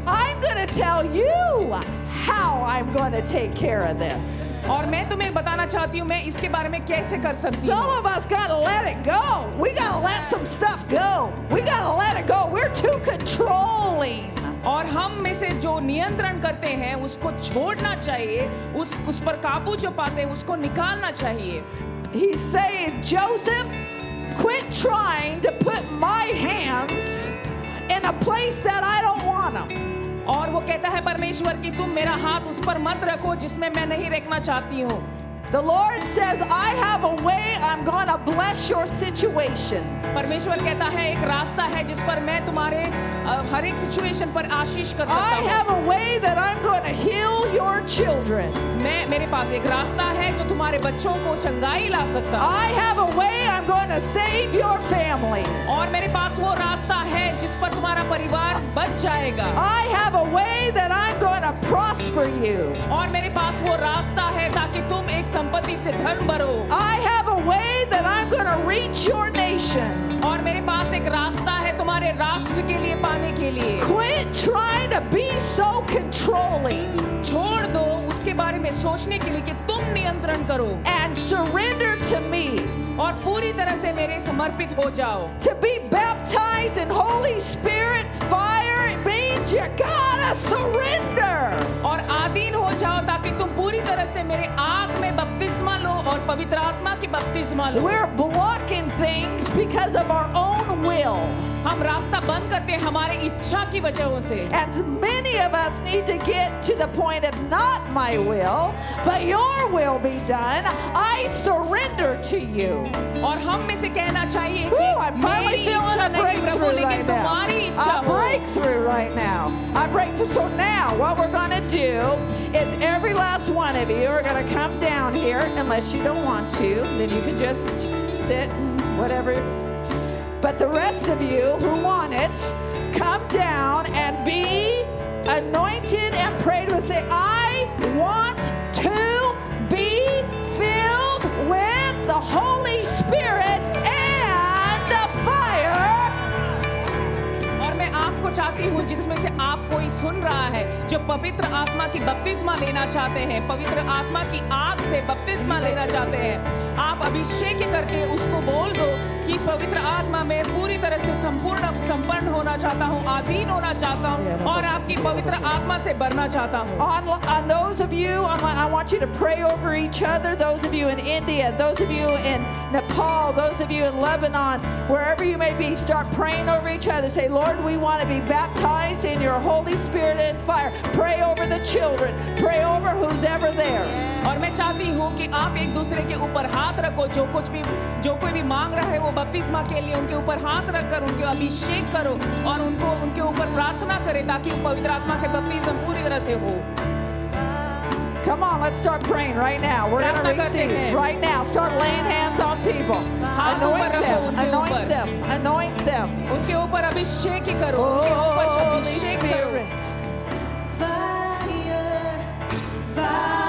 I'm 0.06 0.40
going 0.40 0.60
to 0.64 0.72
tell 0.72 1.04
you 1.04 1.80
how 2.26 2.62
I'm 2.62 2.92
going 2.92 3.12
to 3.12 3.22
take 3.26 3.54
care 3.56 3.82
of 3.90 3.98
this. 3.98 4.44
और 4.70 4.86
मैं 4.90 5.08
तुम्हें 5.10 5.32
बताना 5.34 5.66
चाहती 5.66 5.98
हूँ 5.98 6.06
मैं 6.08 6.22
इसके 6.26 6.48
बारे 6.48 6.68
में 6.68 6.84
कैसे 6.86 7.18
कर 7.26 7.34
सकती 7.42 7.66
Some 7.68 7.84
हूँ 7.84 7.98
of 7.98 8.06
us 8.06 8.26
got 8.26 8.46
to 8.48 8.56
let 8.58 8.86
it 8.92 9.02
go. 9.04 9.50
We 9.58 9.70
got 9.72 9.92
to 9.92 9.98
let 10.06 10.24
some 10.24 10.46
stuff 10.46 10.88
go. 10.88 11.32
We 11.50 11.60
got 11.62 11.82
to 11.90 11.94
let 11.94 12.16
it 12.20 12.26
go. 12.28 12.48
We're 12.52 12.74
too 12.74 12.98
controlling. 13.10 14.30
और 14.65 14.85
हम 14.85 15.11
में 15.23 15.33
से 15.33 15.49
जो 15.49 15.79
नियंत्रण 15.79 16.39
करते 16.39 16.67
हैं 16.67 16.93
उसको 16.95 17.31
छोड़ना 17.31 17.95
चाहिए। 17.95 18.47
उस 18.75 18.97
उस 19.09 19.19
पर 19.19 19.37
काबू 19.37 19.75
जो 19.75 19.91
पाते 19.91 20.21
हैं 20.21 20.31
उसको 20.31 20.55
निकालना 20.55 21.11
चाहिए। 21.11 21.63
He's 22.13 22.41
saying, 22.53 23.01
Joseph, 23.01 23.69
quit 24.41 24.69
trying 24.71 25.41
to 25.41 25.51
put 25.51 25.91
my 25.91 26.25
hands 26.25 27.31
in 27.89 28.05
a 28.05 28.13
place 28.25 28.59
that 28.63 28.83
I 28.83 29.01
don't 29.01 29.25
want 29.25 29.53
them. 29.53 29.71
और 30.27 30.49
वो 30.49 30.59
कहता 30.59 30.89
है 30.89 31.01
परमेश्वर 31.05 31.57
कि 31.57 31.71
तुम 31.71 31.89
मेरा 31.89 32.15
हाथ 32.15 32.41
उस 32.41 32.59
पर 32.65 32.77
मत 32.79 33.03
रखो 33.03 33.35
जिसमें 33.35 33.69
मैं 33.69 33.85
नहीं 33.87 34.09
रखना 34.09 34.39
चाहती 34.39 34.81
हूँ। 34.81 35.20
The 35.50 35.62
Lord 35.62 36.02
says, 36.14 36.40
I 36.42 36.70
have 36.84 37.04
a 37.04 37.14
way 37.24 37.56
I'm 37.62 37.84
going 37.84 38.08
to 38.08 38.18
bless 38.30 38.68
your 38.68 38.84
situation. 38.84 39.84
परमेश्वर 40.14 40.62
कहता 40.64 40.84
है 40.96 41.04
एक 41.12 41.22
रास्ता 41.28 41.62
है 41.74 41.82
जिस 41.86 42.02
पर 42.08 42.20
मैं 42.20 42.44
तुम्हारे 42.46 42.82
अ, 42.84 43.36
हर 43.52 43.64
एक 43.66 43.78
सिचुएशन 43.78 44.32
पर 44.32 44.46
आशीष 44.58 44.92
कर 44.98 45.06
I 45.06 45.08
सकता 45.08 45.36
हूँ 45.36 45.48
have 45.48 45.68
a 45.76 45.80
way 45.90 46.18
that 46.26 46.38
I'm 46.46 46.60
going 46.64 46.82
to 46.82 46.94
heal 47.04 47.46
your 47.54 47.76
children. 47.96 48.50
मैं 48.82 49.06
मेरे 49.10 49.26
पास 49.32 49.50
एक 49.60 49.66
रास्ता 49.66 50.04
है 50.18 50.34
जो 50.36 50.48
तुम्हारे 50.48 50.78
बच्चों 50.88 51.14
को 51.26 51.36
चंगाई 51.42 51.88
ला 51.94 52.04
सकता 52.12 52.38
है 52.42 52.66
I 52.66 52.72
have 52.80 52.98
a 52.98 53.08
way 53.20 53.39
I'm 53.60 53.66
going 53.66 53.88
to 53.88 54.00
save 54.00 54.54
your 54.54 54.78
family. 54.90 55.44
और 55.68 55.88
मेरे 55.90 56.08
पास 56.14 56.38
वो 56.40 56.52
रास्ता 56.54 56.96
है 57.12 57.24
जिस 57.38 57.56
पर 57.56 57.72
तुम्हारा 57.74 58.02
परिवार 58.10 58.60
बच 58.76 59.00
जाएगा 59.02 59.46
I 59.64 59.82
have 59.94 60.14
a 60.14 60.24
way 60.36 60.70
that 60.78 60.90
I'm 60.92 61.18
going 61.20 61.42
to 61.48 61.52
prosper 61.68 62.26
you. 62.44 62.58
और 62.98 63.08
मेरे 63.12 63.28
पास 63.38 63.62
वो 63.62 63.74
रास्ता 63.82 64.28
है 64.38 64.48
ताकि 64.54 64.82
तुम 64.88 65.10
एक 65.18 65.26
संपत्ति 65.36 65.76
से 65.76 65.92
धन 65.92 66.26
भरो 66.26 66.52
I 66.70 66.94
have 67.08 67.28
a 67.28 67.38
way 67.50 67.84
that 67.94 68.04
I'm 68.14 68.30
going 68.30 68.50
to 68.52 68.58
reach 68.68 69.06
your 69.08 69.26
nation. 69.30 70.22
और 70.26 70.42
मेरे 70.42 70.60
पास 70.66 70.92
एक 70.94 71.06
रास्ता 71.14 71.52
है 71.64 71.76
तुम्हारे 71.78 72.10
राष्ट्र 72.20 72.62
के 72.68 72.78
लिए 72.84 72.94
पाने 73.02 73.32
के 73.32 73.50
लिए 73.50 73.78
Quit 73.80 74.34
trying 74.44 74.90
to 74.90 75.00
be 75.16 75.28
so 75.50 75.70
controlling 75.94 76.88
छोड़ 77.24 77.66
दो 77.66 77.84
इसके 78.21 78.33
बारे 78.33 78.57
में 78.59 78.69
सोचने 78.71 79.17
के 79.19 79.29
लिए 79.31 79.41
कि 79.41 79.51
तुम 79.67 79.85
नियंत्रण 79.93 80.45
करो। 80.47 80.65
एंड 80.87 81.15
सरेंडर 81.17 81.95
टू 82.01 82.19
मी 82.29 82.47
और 83.03 83.13
पूरी 83.23 83.51
तरह 83.53 83.75
से 83.75 83.93
मेरे 83.93 84.19
समर्पित 84.19 84.77
हो 84.77 84.89
जाओ। 84.91 85.27
To 85.45 85.53
be 85.61 85.77
baptised 85.93 86.77
in 86.77 86.91
Holy 86.91 87.39
Spirit 87.39 88.13
fire 88.23 88.97
it 89.40 89.40
means 89.40 89.52
you 89.52 89.64
gotta 89.76 90.34
surrender. 90.36 91.82
और 91.86 92.00
आधीन 92.10 92.54
हो 92.54 92.70
जाओ 92.82 93.00
ताकि 93.06 93.30
तुम 93.38 93.48
पूरी 93.56 93.80
तरह 93.88 94.04
से 94.12 94.22
मेरे 94.30 94.46
आग 94.58 94.98
में 95.00 95.16
बपतिस्मा 95.16 95.76
लो 95.78 95.90
और 96.12 96.24
पवित्र 96.28 96.56
आत्मा 96.56 96.94
की 97.00 97.06
बपतिस्मा 97.16 97.68
लो 97.70 97.82
We're 97.82 98.06
blocking 98.22 98.90
things 99.02 99.48
because 99.58 99.94
of 100.02 100.10
our 100.10 100.28
own 100.46 100.82
will. 100.86 101.20
हम 101.66 101.82
रास्ता 101.82 102.18
बंद 102.26 102.50
करते 102.50 102.72
हैं 102.72 102.80
हमारे 102.80 103.14
इच्छा 103.26 103.64
की 103.70 103.80
वजहों 103.86 104.20
से 104.26 104.36
And 104.58 104.76
many 105.04 105.32
of 105.44 105.54
us 105.60 105.80
need 105.86 106.06
to 106.10 106.16
get 106.26 106.62
to 106.68 106.74
the 106.82 106.86
point 106.98 107.24
of 107.30 107.38
not 107.54 107.88
my 107.96 108.18
will, 108.28 108.74
but 109.06 109.24
your 109.30 109.66
will 109.72 109.98
be 110.04 110.14
done. 110.28 110.68
I 110.94 111.26
surrender 111.40 112.10
to 112.30 112.38
you. 112.58 112.72
और 113.30 113.38
हम 113.48 113.64
में 113.68 113.74
से 113.82 113.88
कहना 113.98 114.24
चाहिए 114.36 114.68
Woo, 114.70 114.78
कि 114.78 114.92
I'm 115.06 115.20
finally 115.22 115.50
मेरी 115.50 115.64
feeling 115.64 115.90
इच्छा 115.90 116.04
a 116.06 116.08
नहीं 116.12 116.22
प्रभु 116.22 116.58
breakthrough 116.58 116.74
लेकिन 116.78 116.90
right 116.90 117.06
तुम्हारी 117.10 117.58
now. 117.60 117.72
इच्छा 117.72 117.92
A 117.92 118.04
हो 118.06 118.14
breakthrough 118.14 118.78
right 118.86 119.14
now. 119.16 119.29
A 119.31 119.87
breakthrough. 119.89 120.25
So 120.25 120.49
now, 120.49 120.93
what 120.97 121.17
we're 121.17 121.31
going 121.31 121.51
to 121.51 121.65
do 121.69 122.01
is 122.53 122.67
every 122.81 123.13
last 123.13 123.49
one 123.49 123.77
of 123.77 123.89
you 123.89 124.07
are 124.07 124.21
going 124.21 124.45
to 124.45 124.53
come 124.53 124.77
down 124.77 125.13
here, 125.13 125.39
unless 125.55 125.93
you 125.93 126.03
don't 126.03 126.25
want 126.25 126.51
to. 126.55 126.81
Then 126.97 127.09
you 127.09 127.21
can 127.21 127.37
just 127.37 127.83
sit 128.27 128.49
and 128.49 128.97
whatever. 128.97 129.31
But 130.41 130.59
the 130.59 130.67
rest 130.67 131.07
of 131.07 131.21
you 131.21 131.53
who 131.61 131.81
want 131.81 132.11
it, 132.13 132.53
come 132.93 133.25
down 133.29 133.85
and 133.93 134.25
be 134.25 134.83
anointed 135.29 136.13
and 136.13 136.43
prayed 136.43 136.69
with. 136.69 136.85
Say, 136.85 137.07
I 137.09 137.71
want 137.95 138.37
to 138.83 139.33
be 139.73 140.07
filled 140.57 141.23
with 141.47 142.05
the 142.05 142.19
Holy 142.19 142.83
Spirit 142.83 143.61
मैं 148.31 148.35
चाहती 148.35 148.67
हूँ 148.71 148.83
जिसमें 148.87 149.15
से 149.21 149.27
आप 149.43 149.67
कोई 149.71 149.89
सुन 149.91 150.21
रहा 150.23 150.45
है 150.53 150.87
जो 150.87 150.99
पवित्र 151.07 151.47
आत्मा 151.53 151.87
की 151.93 151.99
बपतिस्मा 151.99 152.55
लेना 152.55 152.85
चाहते 152.85 153.19
हैं 153.31 153.47
पवित्र 153.47 153.79
आत्मा 153.95 154.23
की 154.31 154.39
आग 154.55 154.81
से 154.89 155.01
बपतिस्मा 155.09 155.59
लेना 155.59 155.85
चाहते 155.87 156.17
हैं 156.17 156.75
आप 156.83 157.01
अभिषेक 157.05 157.59
करके 157.71 158.03
उसको 158.15 158.41
बोल 158.51 158.71
दो 158.77 158.87
कि 159.27 159.37
पवित्र 159.47 159.77
आत्मा 159.87 160.23
मैं 160.23 160.43
पूरी 160.45 160.77
तरह 160.77 160.97
से 160.97 161.15
संपूर्ण 161.15 161.79
संपन्न 161.87 162.27
होना 162.27 162.55
चाहता 162.57 162.85
हूँ 162.85 163.03
अधीन 163.17 163.49
होना 163.49 163.73
चाहता 163.73 164.09
हूँ 164.09 164.39
और 164.53 164.65
आपकी 164.65 164.95
पवित्र 165.03 165.43
आत्मा 165.51 165.77
से 165.79 165.93
भरना 165.99 166.27
चाहता 166.27 166.57
हूँ 166.57 166.79
On, 166.81 167.07
on 167.07 167.47
those 167.47 167.81
of 167.81 167.93
you, 167.93 168.09
online, 168.09 168.57
I 168.57 168.65
want 168.69 168.91
you 168.91 168.99
to 168.99 169.07
pray 169.07 169.43
over 169.43 169.75
each 169.75 170.01
other. 170.03 170.35
Those 170.35 170.63
of 170.63 170.73
you 170.73 170.87
in 170.87 170.99
India, 170.99 171.53
those 171.57 171.81
of 171.81 171.91
you 171.91 172.07
in 172.31 172.41
Nepal, 172.71 173.33
those 173.33 173.61
of 173.61 173.71
you 173.71 173.83
in 173.85 173.99
Lebanon, 173.99 174.61
wherever 174.89 175.23
you 175.23 175.37
may 175.37 175.53
be, 175.53 175.75
start 175.75 176.07
praying 176.13 176.49
over 176.49 176.69
each 176.69 176.87
other. 176.87 177.09
Say, 177.09 177.27
Lord, 177.27 177.63
we 177.63 177.77
want 177.77 178.01
to 178.01 178.07
be 178.07 178.20
baptized 178.27 179.05
in 179.05 179.21
your 179.21 179.39
Holy 179.39 179.77
Spirit 179.77 180.19
and 180.19 180.39
fire. 180.41 180.71
Pray 180.93 181.21
over 181.21 181.45
the 181.47 181.59
children. 181.65 182.13
Pray 182.37 182.63
over 182.63 182.89
who's 182.89 183.23
ever 183.23 183.51
there. 183.51 183.85
और 184.27 184.37
मैं 184.37 184.53
चाहती 184.55 184.89
हूँ 184.89 185.11
कि 185.17 185.27
आप 185.33 185.57
एक 185.57 185.73
दूसरे 185.73 186.03
के 186.05 186.15
ऊपर 186.25 186.45
हाथ 186.55 186.79
रखो, 186.85 187.07
जो 187.07 187.25
कुछ 187.33 187.49
भी, 187.49 187.61
जो 188.01 188.13
कोई 188.21 188.31
भी 188.31 188.43
मांग 188.43 188.73
रहा 188.73 188.89
है 188.89 188.99
वो 188.99 189.11
बपतिस्मा 189.11 189.61
के 189.69 189.81
लिए 189.81 189.93
उनके 189.95 190.15
ऊपर 190.15 190.43
हाथ 190.45 190.69
रखकर, 190.75 191.03
उनके 191.03 191.23
अभिषेक 191.31 191.91
करो 191.93 192.13
और 192.51 192.61
उनको, 192.61 192.91
उनके 193.03 193.21
ऊपर 193.21 193.53
प्रार्थना 193.53 193.99
करें 194.05 194.25
ताकि 194.27 194.51
पवित्र 194.63 194.89
आत्मा 194.89 195.15
के 195.21 195.27
बपतिस्म 195.37 195.73
पूरी 195.85 196.03
तरह 196.03 196.19
से 196.19 196.33
हो 196.33 196.55
Come 198.24 198.42
on, 198.42 198.60
let's 198.60 198.78
start 198.80 199.02
praying 199.04 199.36
right 199.36 199.60
now. 199.60 199.88
We're 199.90 200.00
going 200.02 200.14
to 200.14 200.20
प्रार्थना 200.20 200.32
करते 200.36 200.62
receive 200.66 200.70
हैं। 200.78 200.94
right 200.94 201.20
now. 201.20 201.44
Start 201.44 201.72
laying 201.82 202.06
hands 202.14 202.40
on 202.46 202.56
people. 202.64 203.00
हाथ 203.36 203.54
Anoint 203.54 203.84
ऊपर 203.84 203.88
रखो 203.96 204.06
them. 204.06 204.24
उनके 204.28 204.46
Anoint 204.46 204.72
ऊपर। 204.72 204.88
them. 204.94 205.08
Anoint 205.36 205.78
them. 205.90 206.06
उनके 206.36 206.54
ऊपर 206.62 206.82
अभिषेक 206.92 207.42
ही 207.48 207.54
करो 207.60 207.84
उनके 207.90 208.12
ऊपर 208.24 208.46
Holy 208.46 208.66
अभिषेक 208.66 209.20
करो 209.20 209.50
Spirit. 209.50 209.78
Fire, 210.80 212.16
fire, 212.96 213.39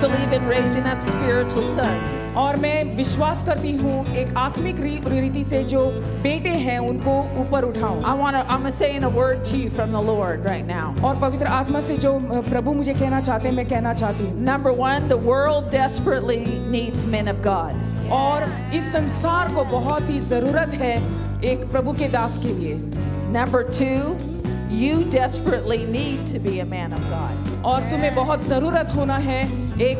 Believe 0.00 0.32
in 0.32 0.46
raising 0.46 0.84
up 0.84 1.02
spiritual 1.02 1.62
sons. 1.74 2.14
और 2.36 2.56
मैं 2.56 2.96
विश्वास 2.96 3.42
करती 3.42 3.72
हूँ 3.76 4.04
एक 4.16 4.36
आत्मिक 4.36 4.80
रीति 4.80 5.42
से 5.44 5.62
जो 5.64 5.84
बेटे 6.22 6.50
हैं 6.66 6.78
उनको 6.78 7.12
ऊपर 7.40 7.64
उठाऊं 7.64 8.02
I 8.02 8.14
want 8.14 8.36
to, 8.36 8.44
I'm 8.48 8.70
saying 8.70 9.04
a 9.04 9.08
word 9.08 9.44
to 9.44 9.56
you 9.56 9.70
from 9.70 9.92
the 9.92 10.02
Lord 10.02 10.44
right 10.44 10.66
now. 10.66 10.94
और 11.04 11.20
पवित्र 11.20 11.46
आत्मा 11.46 11.80
से 11.80 11.96
जो 11.98 12.18
प्रभु 12.48 12.72
मुझे 12.72 12.94
कहना 12.94 13.20
चाहते 13.20 13.48
हैं 13.48 13.54
मैं 13.56 13.68
कहना 13.68 13.94
चाहती 13.94 14.24
हूँ 14.24 14.44
Number 14.44 14.72
one, 14.72 15.08
the 15.08 15.20
world 15.28 15.70
desperately 15.70 16.40
needs 16.70 17.06
men 17.06 17.28
of 17.28 17.42
God. 17.42 17.74
और 18.12 18.48
इस 18.74 18.92
संसार 18.92 19.54
को 19.54 19.64
बहुत 19.70 20.10
ही 20.10 20.20
ज़रूरत 20.20 20.74
है 20.82 20.94
एक 21.44 21.70
प्रभु 21.72 21.92
के 21.92 22.08
दास 22.08 22.38
के 22.44 22.54
लिए 22.54 22.76
Number 23.32 23.62
two, 23.70 24.16
you 24.70 25.04
desperately 25.04 25.84
need 25.86 26.26
to 26.28 26.38
be 26.38 26.60
a 26.60 26.66
man 26.66 26.92
of 26.92 27.02
God. 27.10 27.62
और 27.64 27.90
तुम्हें 27.90 28.14
बहुत 28.14 28.42
ज़रूरत 28.44 28.94
होना 28.96 29.16
है 29.16 29.67
एक 29.82 29.98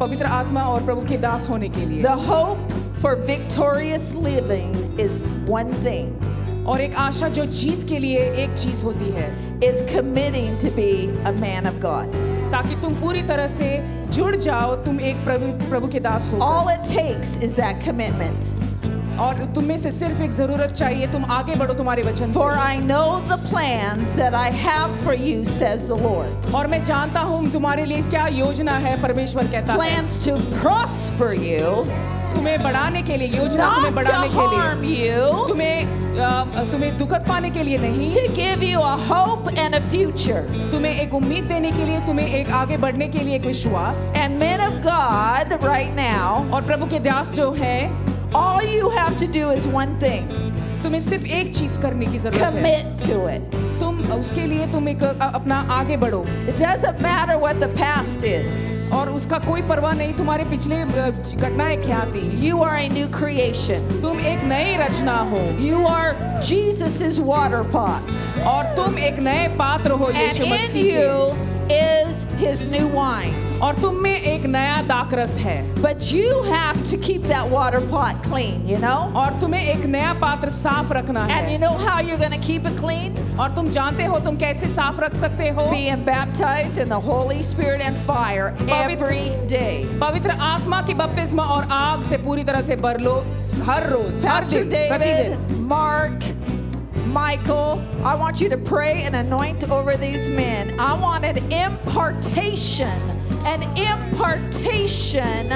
पवित्र 0.00 0.24
आत्मा 0.24 0.62
और 0.64 0.84
प्रभु 0.84 1.06
के 1.08 1.16
दास 1.18 1.48
होने 1.48 1.68
के 1.68 1.84
लिए। 1.86 2.02
The 2.02 2.10
hope 2.28 2.68
for 3.02 3.14
victorious 3.26 4.12
living 4.16 5.00
is 5.00 5.28
one 5.50 5.72
thing 5.84 6.66
और 6.68 6.80
एक 6.80 6.94
आशा 6.98 7.28
जो 7.28 7.44
जीत 7.44 7.86
के 7.88 7.98
लिए 7.98 8.18
एक 8.44 8.56
चीज़ 8.58 8.84
होती 8.84 9.10
है। 9.10 9.28
Is 9.64 9.84
committing 9.94 10.60
to 10.60 10.70
be 10.76 10.92
a 11.22 11.30
man 11.40 11.66
of 11.68 11.80
God 11.82 12.14
ताकि 12.52 12.80
तुम 12.82 13.00
पूरी 13.00 13.22
तरह 13.28 13.46
से 13.48 13.76
जुड़ 14.12 14.34
जाओ 14.36 14.74
तुम 14.84 15.00
एक 15.00 15.24
प्रभु 15.24 15.52
प्रभु 15.68 15.88
के 15.88 16.00
दास 16.00 16.28
हो 16.32 16.38
all 16.44 16.72
it 16.72 16.88
takes 16.88 17.38
is 17.44 17.56
that 17.56 17.84
commitment 17.86 18.71
और 19.22 19.44
तुम्हें 19.54 19.76
से 19.78 19.90
सिर्फ़ 19.90 20.22
एक 20.22 20.32
ज़रूरत 20.32 20.72
चाहिए 20.82 21.06
तुम 21.12 21.24
आगे 21.30 21.54
बढ़ो 21.54 21.74
तुम्हारे 21.74 22.02
वचन 22.02 22.32
For 22.32 22.50
से 22.52 22.60
I 22.60 22.76
know 22.86 23.20
the 23.32 23.40
plans 23.48 24.16
that 24.20 24.34
I 24.34 24.48
have 24.62 24.96
for 25.02 25.14
you, 25.24 25.44
says 25.44 25.90
the 25.90 25.98
Lord. 26.04 26.54
और 26.54 26.66
मैं 26.66 26.82
जानता 26.84 27.20
हूँ 27.30 27.50
तुम्हारे 27.52 27.84
लिए 27.84 28.02
क्या 28.02 28.26
योजना 28.38 28.78
है 28.86 29.00
परमेश्वर 29.02 29.46
कहता 29.52 29.72
है। 29.72 29.78
Plans 29.78 30.18
to 30.26 30.38
prosper 30.62 31.32
you, 31.44 31.84
तुम्हें 32.34 32.62
बढ़ाने 32.62 33.02
के 33.02 33.16
लिए 33.16 33.28
योजना 33.38 33.74
तुम्हें 33.74 33.90
not 33.90 33.90
to 33.90 33.96
बढ़ाने 33.96 34.28
के 34.28 34.86
लिए। 34.86 35.06
you, 35.06 35.48
तुम्हें 35.48 36.00
तुम्हें 36.70 36.96
दुखद 36.98 37.24
पाने 37.28 37.50
के 37.50 37.62
लिए 37.64 37.78
नहीं। 37.78 38.10
To 38.12 38.22
give 38.36 38.62
you 38.62 38.80
a 38.86 38.96
hope 39.10 39.46
and 39.62 39.74
a 39.74 39.80
future. 39.92 40.42
तुम्हें 40.72 41.00
एक 41.02 41.14
उम्मीद 41.14 41.44
देने 41.48 41.70
के 41.72 41.84
लिए 41.84 42.00
तुम्हें 42.06 42.34
एक 42.40 42.50
आगे 42.60 42.76
बढ़ने 42.76 43.08
के 43.08 43.18
लिए 43.18 43.36
एक 43.36 43.46
विश्वास। 43.46 44.12
And 44.16 44.38
men 44.42 44.60
of 44.60 44.80
God, 44.86 45.54
right 45.64 45.94
now, 45.98 46.52
और 46.54 46.64
प्रभु 46.66 46.86
के 46.86 46.98
दास 47.10 47.32
जो 47.32 47.50
है 47.58 47.78
all 48.33 48.61
you 48.63 48.89
have 48.99 49.17
to 49.17 49.27
do 49.27 49.49
is 49.59 49.67
one 49.67 49.97
thing 49.99 50.27
तुम्हें 50.83 50.99
सिर्फ 51.01 51.25
एक 51.25 51.53
चीज 51.55 51.77
करने 51.81 52.05
की 52.05 52.19
जरूरत 52.19 52.41
है 52.41 52.63
commit 52.63 53.05
to 53.05 53.15
it. 53.35 53.55
तुम 53.79 53.99
उसके 54.13 54.45
लिए 54.47 54.67
तुम 54.71 54.87
एक 54.89 55.03
अ, 55.03 55.31
अपना 55.35 55.55
आगे 55.77 55.97
बढ़ो 55.97 56.23
It 56.51 56.59
doesn't 56.59 57.01
matter 57.01 57.37
what 57.43 57.59
the 57.63 57.69
past 57.79 58.23
is, 58.23 58.91
और 58.93 59.09
उसका 59.13 59.39
कोई 59.47 59.61
परवाह 59.69 59.93
नहीं 59.97 60.13
तुम्हारे 60.13 60.43
पिछले 60.49 60.75
अ, 60.81 61.09
घटनाएं 61.35 61.81
क्या 61.81 62.03
थी 62.13 62.23
you 62.41 62.61
are 62.67 62.75
a 62.83 62.87
new 62.97 63.07
creation. 63.17 63.89
तुम 64.01 64.19
एक 64.33 64.43
नई 64.53 64.77
रचना 64.83 65.17
हो 65.31 65.41
You 65.65 65.83
are 65.95 66.13
Jesus's 66.51 67.19
water 67.31 67.63
pot. 67.75 68.13
और 68.53 68.73
तुम 68.75 68.97
एक 69.09 69.19
नए 69.29 69.47
पात्र 69.63 69.91
हो 70.03 70.11
And 70.11 70.17
यीशु 70.17 70.43
in 70.43 70.53
मसीह 70.53 70.91
के 70.91 71.03
you 71.03 71.81
is 71.81 72.25
his 72.45 72.69
new 72.71 72.87
wine. 73.01 73.35
और 73.62 73.74
तुम 73.80 73.96
में 74.02 74.20
एक 74.20 74.44
नया 74.46 74.80
दाकरस 74.82 75.36
है 75.38 75.56
But 75.82 76.12
you 76.12 76.42
have 76.44 76.78
to 76.90 76.96
keep 76.98 77.26
that 77.32 77.48
water 77.50 77.80
pot 77.92 78.22
clean, 78.24 78.66
you 78.68 78.78
know? 78.84 78.96
और 79.16 79.38
तुम्हें 79.40 79.62
एक 79.62 79.84
नया 79.86 80.12
पात्र 80.22 80.48
साफ़ 80.50 80.92
रखना 80.92 81.20
है 81.26 81.36
And 81.36 81.52
you 81.52 81.58
know 81.58 81.76
how 81.84 82.00
you're 82.00 82.18
going 82.18 82.34
to 82.38 82.44
keep 82.46 82.66
it 82.70 82.76
clean? 82.80 83.14
और 83.40 83.54
तुम 83.56 83.68
जानते 83.76 84.04
हो 84.04 84.18
तुम 84.24 84.36
कैसे 84.36 84.68
साफ़ 84.68 85.00
रख 85.00 85.14
सकते 85.16 85.48
हो 85.58 85.68
Being 85.70 86.04
baptized 86.04 86.78
in 86.78 86.88
the 86.88 87.00
Holy 87.00 87.40
Spirit 87.42 87.80
and 87.80 87.96
fire 88.10 88.48
every 88.80 89.24
day. 89.54 89.84
पवित्र 90.00 90.30
आत्मा 90.50 90.82
की 90.86 90.94
बपतिस्मा 91.02 91.44
और 91.56 91.68
आग 91.72 92.02
से 92.10 92.18
पूरी 92.26 92.44
तरह 92.44 92.62
से 92.70 92.76
भर 92.86 93.00
लो 93.00 93.14
हर 93.70 93.88
रोज 93.90 94.24
हर 94.26 94.42
Pastor 94.42 94.64
दिन 94.64 94.88
प्रतिदिन 94.88 95.60
Mark, 95.68 96.24
Michael, 97.14 97.80
I 98.04 98.14
want 98.14 98.40
you 98.40 98.48
to 98.50 98.56
pray 98.58 99.02
and 99.04 99.14
anoint 99.16 99.70
over 99.70 99.96
these 99.96 100.28
men. 100.28 100.78
I 100.80 100.92
want 100.94 101.24
an 101.24 101.38
impartation, 101.52 103.00
an 103.45 103.61
impartation 103.77 105.51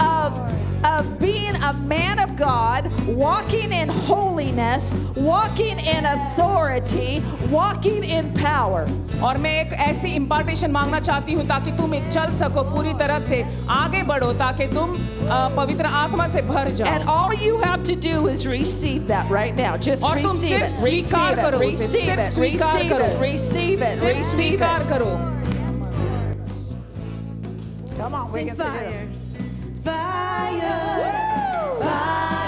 of, 0.00 0.38
of 0.84 1.18
being 1.18 1.54
a 1.56 1.72
man 1.88 2.18
of 2.18 2.36
God, 2.36 2.90
walking 3.08 3.72
in 3.72 3.88
holiness, 3.88 4.94
walking 5.16 5.78
in 5.80 6.04
authority, 6.04 7.22
walking 7.50 8.04
in 8.04 8.32
power. 8.34 8.86
और 9.24 9.38
मैं 9.40 9.50
एक 9.60 9.72
ऐसी 9.72 10.08
इम्पार्टेशन 10.14 10.70
मांगना 10.70 10.98
चाहती 11.00 11.32
हूँ 11.32 11.44
ताकि 11.48 11.70
तुम 11.76 11.94
एक 11.94 12.08
चल 12.12 12.32
सको 12.38 12.62
पूरी 12.74 12.92
तरह 13.00 13.18
से 13.28 13.42
आगे 13.70 14.02
बढ़ो 14.10 14.32
ताकि 14.42 14.66
तुम 14.74 14.94
अ, 14.96 15.48
पवित्र 15.56 15.86
आत्मा 16.00 16.26
से 16.28 16.42
भर 16.48 16.66
And 16.68 16.76
जाओ 16.76 17.06
all 17.14 17.32
you 17.44 17.56
have 17.62 17.82
to 17.84 17.96
do 17.96 18.26
is 18.28 18.46
receive 18.46 19.08
that 19.08 19.30
right 19.30 19.56
now. 19.56 19.76
Just 19.88 20.02
और 20.04 20.20
तुम 20.22 20.30
receive 20.30 20.48
सिर्फ 20.48 20.62
it. 20.62 20.84
Receive 20.84 21.04
स्वीकार 21.06 21.32
it. 21.38 21.42
करो 21.44 21.58
उसे, 21.58 21.86
Receive 21.86 22.04
सिर्फ 22.04 22.20
it. 22.20 22.30
स्वीकार 22.34 22.76
Receive 22.76 22.90
करो। 22.90 23.06
it. 23.06 23.20
Receive 23.24 23.82
it. 23.88 23.96
सिर्फ 23.98 24.16
Receive 24.18 24.34
स्वीकार 24.34 24.82
it. 24.82 24.88
करो 24.90 25.10
Come 28.01 28.15
on, 28.15 28.25
we 28.33 28.39
Sing 28.39 28.47
to 28.49 28.55
do 28.55 28.63
fire, 28.63 29.07
fire, 29.83 31.05
fire, 31.79 32.40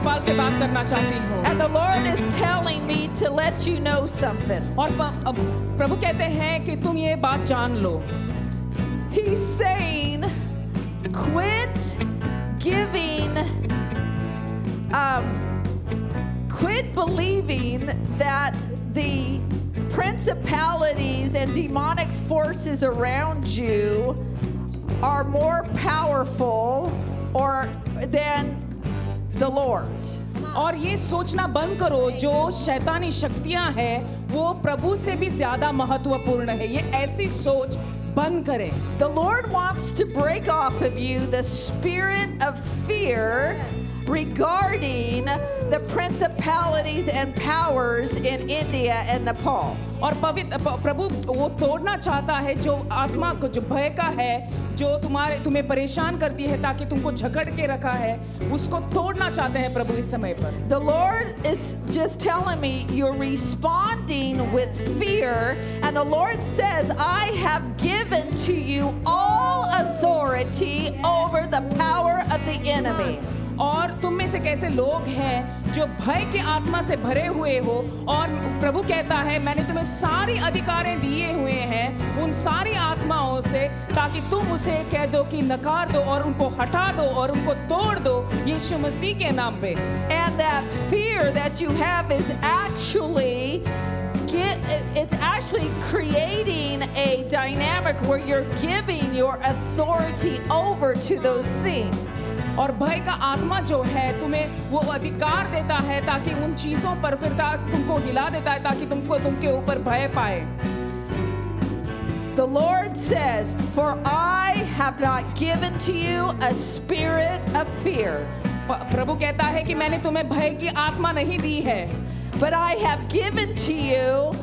Nepal 0.00 0.20
से 0.22 0.34
बात 0.34 0.58
करना 0.60 0.84
चाहती 0.84 1.18
हूँ 1.28 1.44
And 1.44 1.60
the 1.60 1.68
Lord 1.68 2.06
is 2.06 2.34
telling 2.34 2.86
me 2.86 3.08
to 3.20 3.30
let 3.30 3.66
you 3.66 3.78
know 3.80 4.06
something. 4.06 4.62
और 4.78 4.90
प- 4.98 5.26
अब 5.28 5.36
प्रभु 5.78 5.96
कहते 6.04 6.24
हैं 6.36 6.64
कि 6.64 6.76
तुम 6.84 6.96
ये 6.96 7.14
बात 7.26 7.44
जान 7.46 7.76
लो 7.82 8.00
He's 9.16 9.40
saying, 9.58 10.24
quit 11.12 11.76
giving, 12.58 13.38
um, 14.92 15.28
quit 16.50 16.94
believing 16.94 17.86
that 18.18 18.54
the 18.92 19.40
principalities 19.88 21.34
and 21.34 21.54
demonic 21.54 22.10
forces 22.28 22.84
around 22.84 23.46
you 23.46 24.14
are 25.02 25.24
more 25.24 25.62
powerful 25.74 26.92
or 27.32 27.68
than 28.18 28.54
the 29.41 29.49
Lord. 29.49 30.03
और 30.55 30.75
ये 30.75 30.97
सोचना 30.97 31.45
बंद 31.47 31.79
करो, 31.79 32.09
जो 32.11 32.51
शैतानी 32.51 33.11
शक्तियाँ 33.11 33.71
हैं, 33.71 34.27
वो 34.33 34.51
प्रभु 34.63 34.95
से 34.95 35.15
भी 35.15 35.29
ज़्यादा 35.29 35.71
महत्वपूर्ण 35.71 36.49
है 36.49 36.67
ये 36.73 36.81
ऐसी 36.97 37.27
सोच 37.29 37.75
बंद 38.15 38.45
करें 38.45 38.71
the 38.99 39.03
Lord 39.17 39.45
wants 39.47 39.85
to 39.97 40.03
break 40.13 40.45
off 40.49 40.60
of 40.70 40.98
you 40.98 41.26
the 41.26 41.42
spirit 41.42 42.28
of 42.40 42.58
fear 42.86 43.60
regarding 44.08 45.24
the 45.24 45.80
principalities 45.88 47.08
and 47.08 47.34
powers 47.34 48.14
in 48.16 48.48
India 48.48 48.94
and 49.08 49.24
Nepal. 49.24 49.76
और 50.02 50.14
पवित्र 50.22 50.58
प- 50.64 50.82
प्रभु 50.82 51.04
वो 51.32 51.48
तोड़ना 51.60 51.96
चाहता 51.96 52.34
है 52.46 52.54
जो 52.62 52.72
आत्मा 52.92 53.32
को 53.40 53.48
जो 53.48 53.60
भय 53.70 53.88
का 53.98 54.08
है 54.18 54.76
जो 54.76 54.88
तुम्हारे 55.02 55.38
तुम्हें 55.44 55.66
परेशान 55.68 56.18
करती 56.18 56.44
है 56.46 56.60
ताकि 56.62 56.84
तुमको 56.86 57.12
झकड़ 57.12 57.44
के 57.56 57.66
रखा 57.66 57.92
है 58.02 58.14
उसको 58.52 58.80
तोड़ना 58.94 59.30
चाहते 59.30 59.58
हैं 59.58 59.72
प्रभु 59.74 59.94
इस 60.02 60.10
समय 60.10 60.34
पर 60.42 60.58
The 60.68 60.80
Lord 60.88 61.46
is 61.52 61.70
just 61.96 62.20
telling 62.26 62.60
me 62.60 62.74
you're 62.98 63.16
responding 63.22 64.44
with 64.52 64.76
fear, 65.00 65.56
and 65.82 65.96
the 65.96 66.04
Lord 66.04 66.42
says, 66.42 66.90
I 66.98 67.32
have 67.46 67.64
given 67.78 68.30
to 68.44 68.52
you 68.52 68.92
all 69.06 69.64
authority 69.80 70.59
over 70.61 71.47
the 71.47 71.61
power 71.75 72.23
of 72.31 72.45
the 72.45 72.57
enemy. 72.69 73.17
और 73.59 73.91
तुम 74.01 74.13
में 74.13 74.27
से 74.27 74.39
कैसे 74.39 74.69
लोग 74.69 75.07
हैं 75.07 75.71
जो 75.73 75.85
भय 75.85 76.25
के 76.31 76.39
आत्मा 76.49 76.81
से 76.81 76.95
भरे 76.97 77.25
हुए 77.27 77.57
हो 77.65 77.73
और 78.09 78.29
प्रभु 78.59 78.81
कहता 78.83 79.15
है 79.27 79.37
मैंने 79.43 79.63
तुम्हें 79.63 79.83
सारी 79.85 80.37
अधिकारें 80.47 80.99
दिए 81.01 81.31
हुए 81.31 81.59
हैं 81.73 82.17
उन 82.23 82.31
सारी 82.31 82.73
आत्माओं 82.83 83.39
से 83.41 83.67
ताकि 83.93 84.21
तुम 84.31 84.51
उसे 84.53 84.77
कह 84.91 85.05
दो 85.11 85.23
कि 85.31 85.41
नकार 85.41 85.91
दो 85.91 85.99
और 86.13 86.23
उनको 86.23 86.47
हटा 86.59 86.91
दो 86.97 87.03
और 87.21 87.31
उनको 87.31 87.53
तोड़ 87.69 87.99
दो 87.99 88.15
यीशु 88.47 88.77
मसीह 88.77 89.17
के 89.19 89.31
नाम 89.31 89.61
पे 89.61 89.75
And 90.13 90.39
that 90.39 90.71
fear 90.89 91.31
that 91.33 91.61
you 91.61 91.71
have 91.77 92.11
is 92.11 92.33
actually 92.41 93.63
get 94.30 94.58
it's 94.94 95.12
actually 95.20 95.70
creating 95.90 96.82
a 96.96 97.26
dynamic 97.30 97.96
where 98.08 98.18
you're 98.18 98.46
giving 98.60 99.14
your 99.14 99.38
authority 99.42 100.40
over 100.50 100.94
to 101.08 101.18
those 101.20 101.46
things. 101.66 102.22
और 102.58 102.72
भय 102.72 103.00
का 103.06 103.12
आत्मा 103.28 103.60
जो 103.70 103.82
है 103.82 104.08
तुम्हें 104.20 104.54
वो 104.70 104.78
अधिकार 104.92 105.50
देता 105.54 105.78
है 105.88 106.00
ताकि 106.06 106.34
उन 106.44 106.54
चीजों 106.54 106.94
पर 107.02 107.16
फिर 107.22 107.32
ता- 107.40 107.56
तुमको 107.72 107.96
हिला 108.06 108.28
देता 108.36 108.52
है 108.52 108.62
ताकि 108.64 108.86
तुमको 108.90 109.18
तुमके 109.24 109.52
ऊपर 109.58 109.78
भय 109.90 110.06
पाए 110.16 110.40
The 112.36 112.46
Lord 112.46 112.96
says, 112.98 113.52
For 113.74 113.98
I 114.04 114.56
have 114.78 114.98
not 115.00 115.34
given 115.36 115.78
to 115.86 115.92
you 115.92 116.24
a 116.48 116.52
spirit 116.54 117.40
of 117.60 117.68
fear, 117.84 118.16
प- 118.70 118.80
प्रभु 118.92 119.14
कहता 119.22 119.44
है 119.54 119.62
कि 119.64 119.74
मैंने 119.82 119.98
तुम्हें 120.04 120.28
भय 120.28 120.50
की 120.60 120.68
आत्मा 120.82 121.12
नहीं 121.12 121.38
दी 121.38 121.60
है 121.68 121.80
but 122.40 122.52
I 122.52 122.74
have 122.84 123.08
given 123.08 123.54
to 123.56 123.72
you 123.72 124.36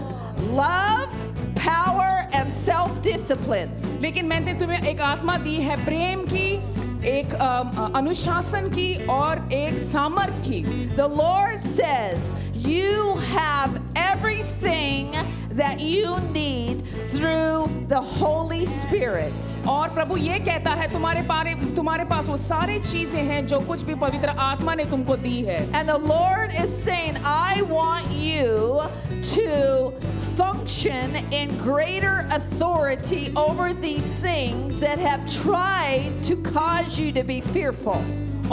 love, 0.59 1.09
power, 1.56 2.11
and 2.35 2.53
self 2.67 3.01
discipline. 3.03 4.01
लेकिन 4.01 4.25
मैंने 4.25 4.53
तुम्हें 4.53 4.88
एक 4.88 5.01
आत्मा 5.01 5.38
दी 5.38 5.56
है 5.56 5.85
प्रेम 5.85 6.19
की 6.19 6.74
एक 7.08 7.33
अम, 7.33 7.69
अ, 7.69 7.98
अनुशासन 7.98 8.69
की 8.69 9.08
और 9.08 9.53
एक 9.53 9.77
सामर्थ 9.77 10.33
की 10.40 10.90
The 10.90 11.08
Lord 11.08 11.61
says, 11.80 12.33
You 12.58 13.16
have 13.33 13.82
everything 13.95 15.16
that 15.51 15.80
you 15.80 16.19
need 16.32 16.83
through 17.09 17.69
the 17.88 18.01
Holy 18.01 18.66
Spirit. 18.66 19.33
और 19.67 19.90
प्रभु 19.93 20.17
ये 20.17 20.40
कहता 20.40 20.74
है 20.74 20.92
तुम्हारे 20.92 21.22
पारे 21.27 21.53
तुम्हारे 21.75 22.03
पास 22.09 22.30
वो 22.30 22.38
सारी 22.38 22.80
चीजें 22.80 23.22
हैं 23.24 23.45
जो 23.48 23.59
कुछ 23.67 23.82
भी 23.85 23.95
पवित्र 24.06 24.30
आत्मा 24.50 24.75
ने 24.75 24.85
तुमको 24.92 25.17
दी 25.17 25.42
है 25.50 25.59
And 25.74 25.90
the 25.90 25.98
Lord 25.98 26.53
is 26.64 26.72
saying, 26.83 27.17
I 27.24 27.61
want 27.61 28.09
you 28.11 28.82
to 29.35 29.93
function 30.35 31.16
in 31.32 31.56
greater 31.59 32.27
authority 32.32 33.32
over 33.35 33.74
these 33.74 34.06
things 34.27 34.80
that 34.80 34.98
have 34.98 35.25
tried 35.27 36.24
to 36.24 36.35
cause 36.38 36.98
you 36.98 37.11
to 37.14 37.24
be 37.24 37.42
fearful. 37.42 38.01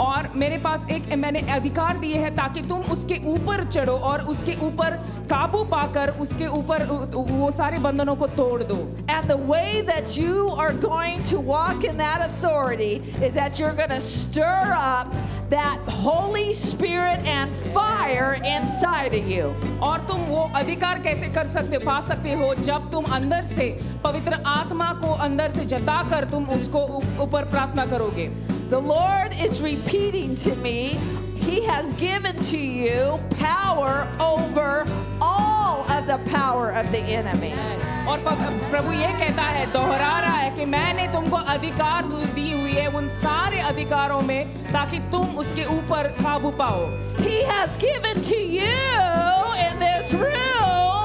और 0.00 0.28
मेरे 0.34 0.58
पास 0.58 0.86
एक 0.90 1.12
मैंने 1.18 1.40
अधिकार 1.52 1.96
दिए 1.98 2.16
हैं 2.16 2.34
ताकि 2.36 2.62
तुम 2.62 2.82
उसके 2.92 3.20
ऊपर 3.26 3.64
चढ़ो 3.68 3.92
और 4.10 4.22
उसके 4.32 4.54
ऊपर 4.66 4.96
काबू 5.30 5.62
पाकर 5.70 6.10
उसके 6.20 6.46
ऊपर 6.56 6.84
वो 7.14 7.50
सारे 7.50 7.78
बंधनों 7.78 8.16
को 8.16 8.26
तोड़ 8.40 8.62
दो। 8.62 8.74
And 9.08 9.30
the 9.30 9.38
way 9.52 9.80
that 9.82 10.16
you 10.16 10.50
are 10.50 10.72
going 10.72 11.22
to 11.30 11.40
walk 11.52 11.84
in 11.84 11.96
that 11.98 12.26
authority 12.28 13.02
is 13.22 13.34
that 13.34 13.58
you're 13.58 13.72
going 13.72 13.90
to 13.90 14.00
stir 14.00 14.74
up 14.76 15.16
that 15.50 15.78
Holy 15.88 16.52
Spirit 16.52 17.18
and 17.24 17.54
fire 17.74 18.34
inside 18.44 19.14
of 19.14 19.28
you. 19.32 19.52
और 19.82 20.06
तुम 20.08 20.20
वो 20.28 20.50
अधिकार 20.56 20.98
कैसे 21.02 21.28
कर 21.28 21.46
सकते 21.46 21.78
पा 21.78 21.98
सकते 22.00 22.32
हो 22.40 22.54
जब 22.60 22.90
तुम 22.92 23.04
अंदर 23.14 23.42
से 23.44 23.68
पवित्र 24.04 24.42
आत्मा 24.46 24.92
को 25.04 25.12
अंदर 25.28 25.50
से 25.50 25.64
जताकर 25.74 26.28
तुम 26.30 26.46
उसको 26.58 26.84
ऊपर 27.22 27.44
प्रार्थना 27.50 27.86
करोगे? 27.86 28.26
The 28.69 28.79
Lord 28.79 29.35
is 29.45 29.61
repeating 29.61 30.35
to 30.37 30.55
me, 30.55 30.97
He 31.45 31.61
has 31.65 31.91
given 31.93 32.35
to 32.51 32.57
you 32.57 33.19
power 33.39 34.07
over 34.19 34.85
all 35.19 35.83
of 35.91 36.05
the 36.07 36.19
power 36.29 36.69
of 36.71 36.91
the 36.91 36.99
enemy. 37.19 37.53
और 38.11 38.17
प- 38.25 38.69
प्रभु 38.71 38.91
ये 38.93 39.07
कहता 39.19 39.43
है 39.55 39.65
दोहरा 39.73 40.13
रहा 40.19 40.37
है 40.37 40.49
कि 40.55 40.65
मैंने 40.65 41.07
तुमको 41.13 41.37
अधिकार 41.53 42.05
दु- 42.09 42.25
दी 42.35 42.51
हुई 42.51 42.71
है 42.73 42.87
उन 42.99 43.07
सारे 43.17 43.59
अधिकारों 43.71 44.21
में 44.29 44.41
ताकि 44.71 44.99
तुम 45.11 45.35
उसके 45.43 45.65
ऊपर 45.77 46.07
काबू 46.21 46.51
पाओ 46.61 46.89
He 47.21 47.43
has 47.51 47.77
given 47.77 48.21
to 48.31 48.39
you 48.57 48.73
in 49.67 49.79
this 49.85 50.13
room 50.13 50.33
power 50.33 51.04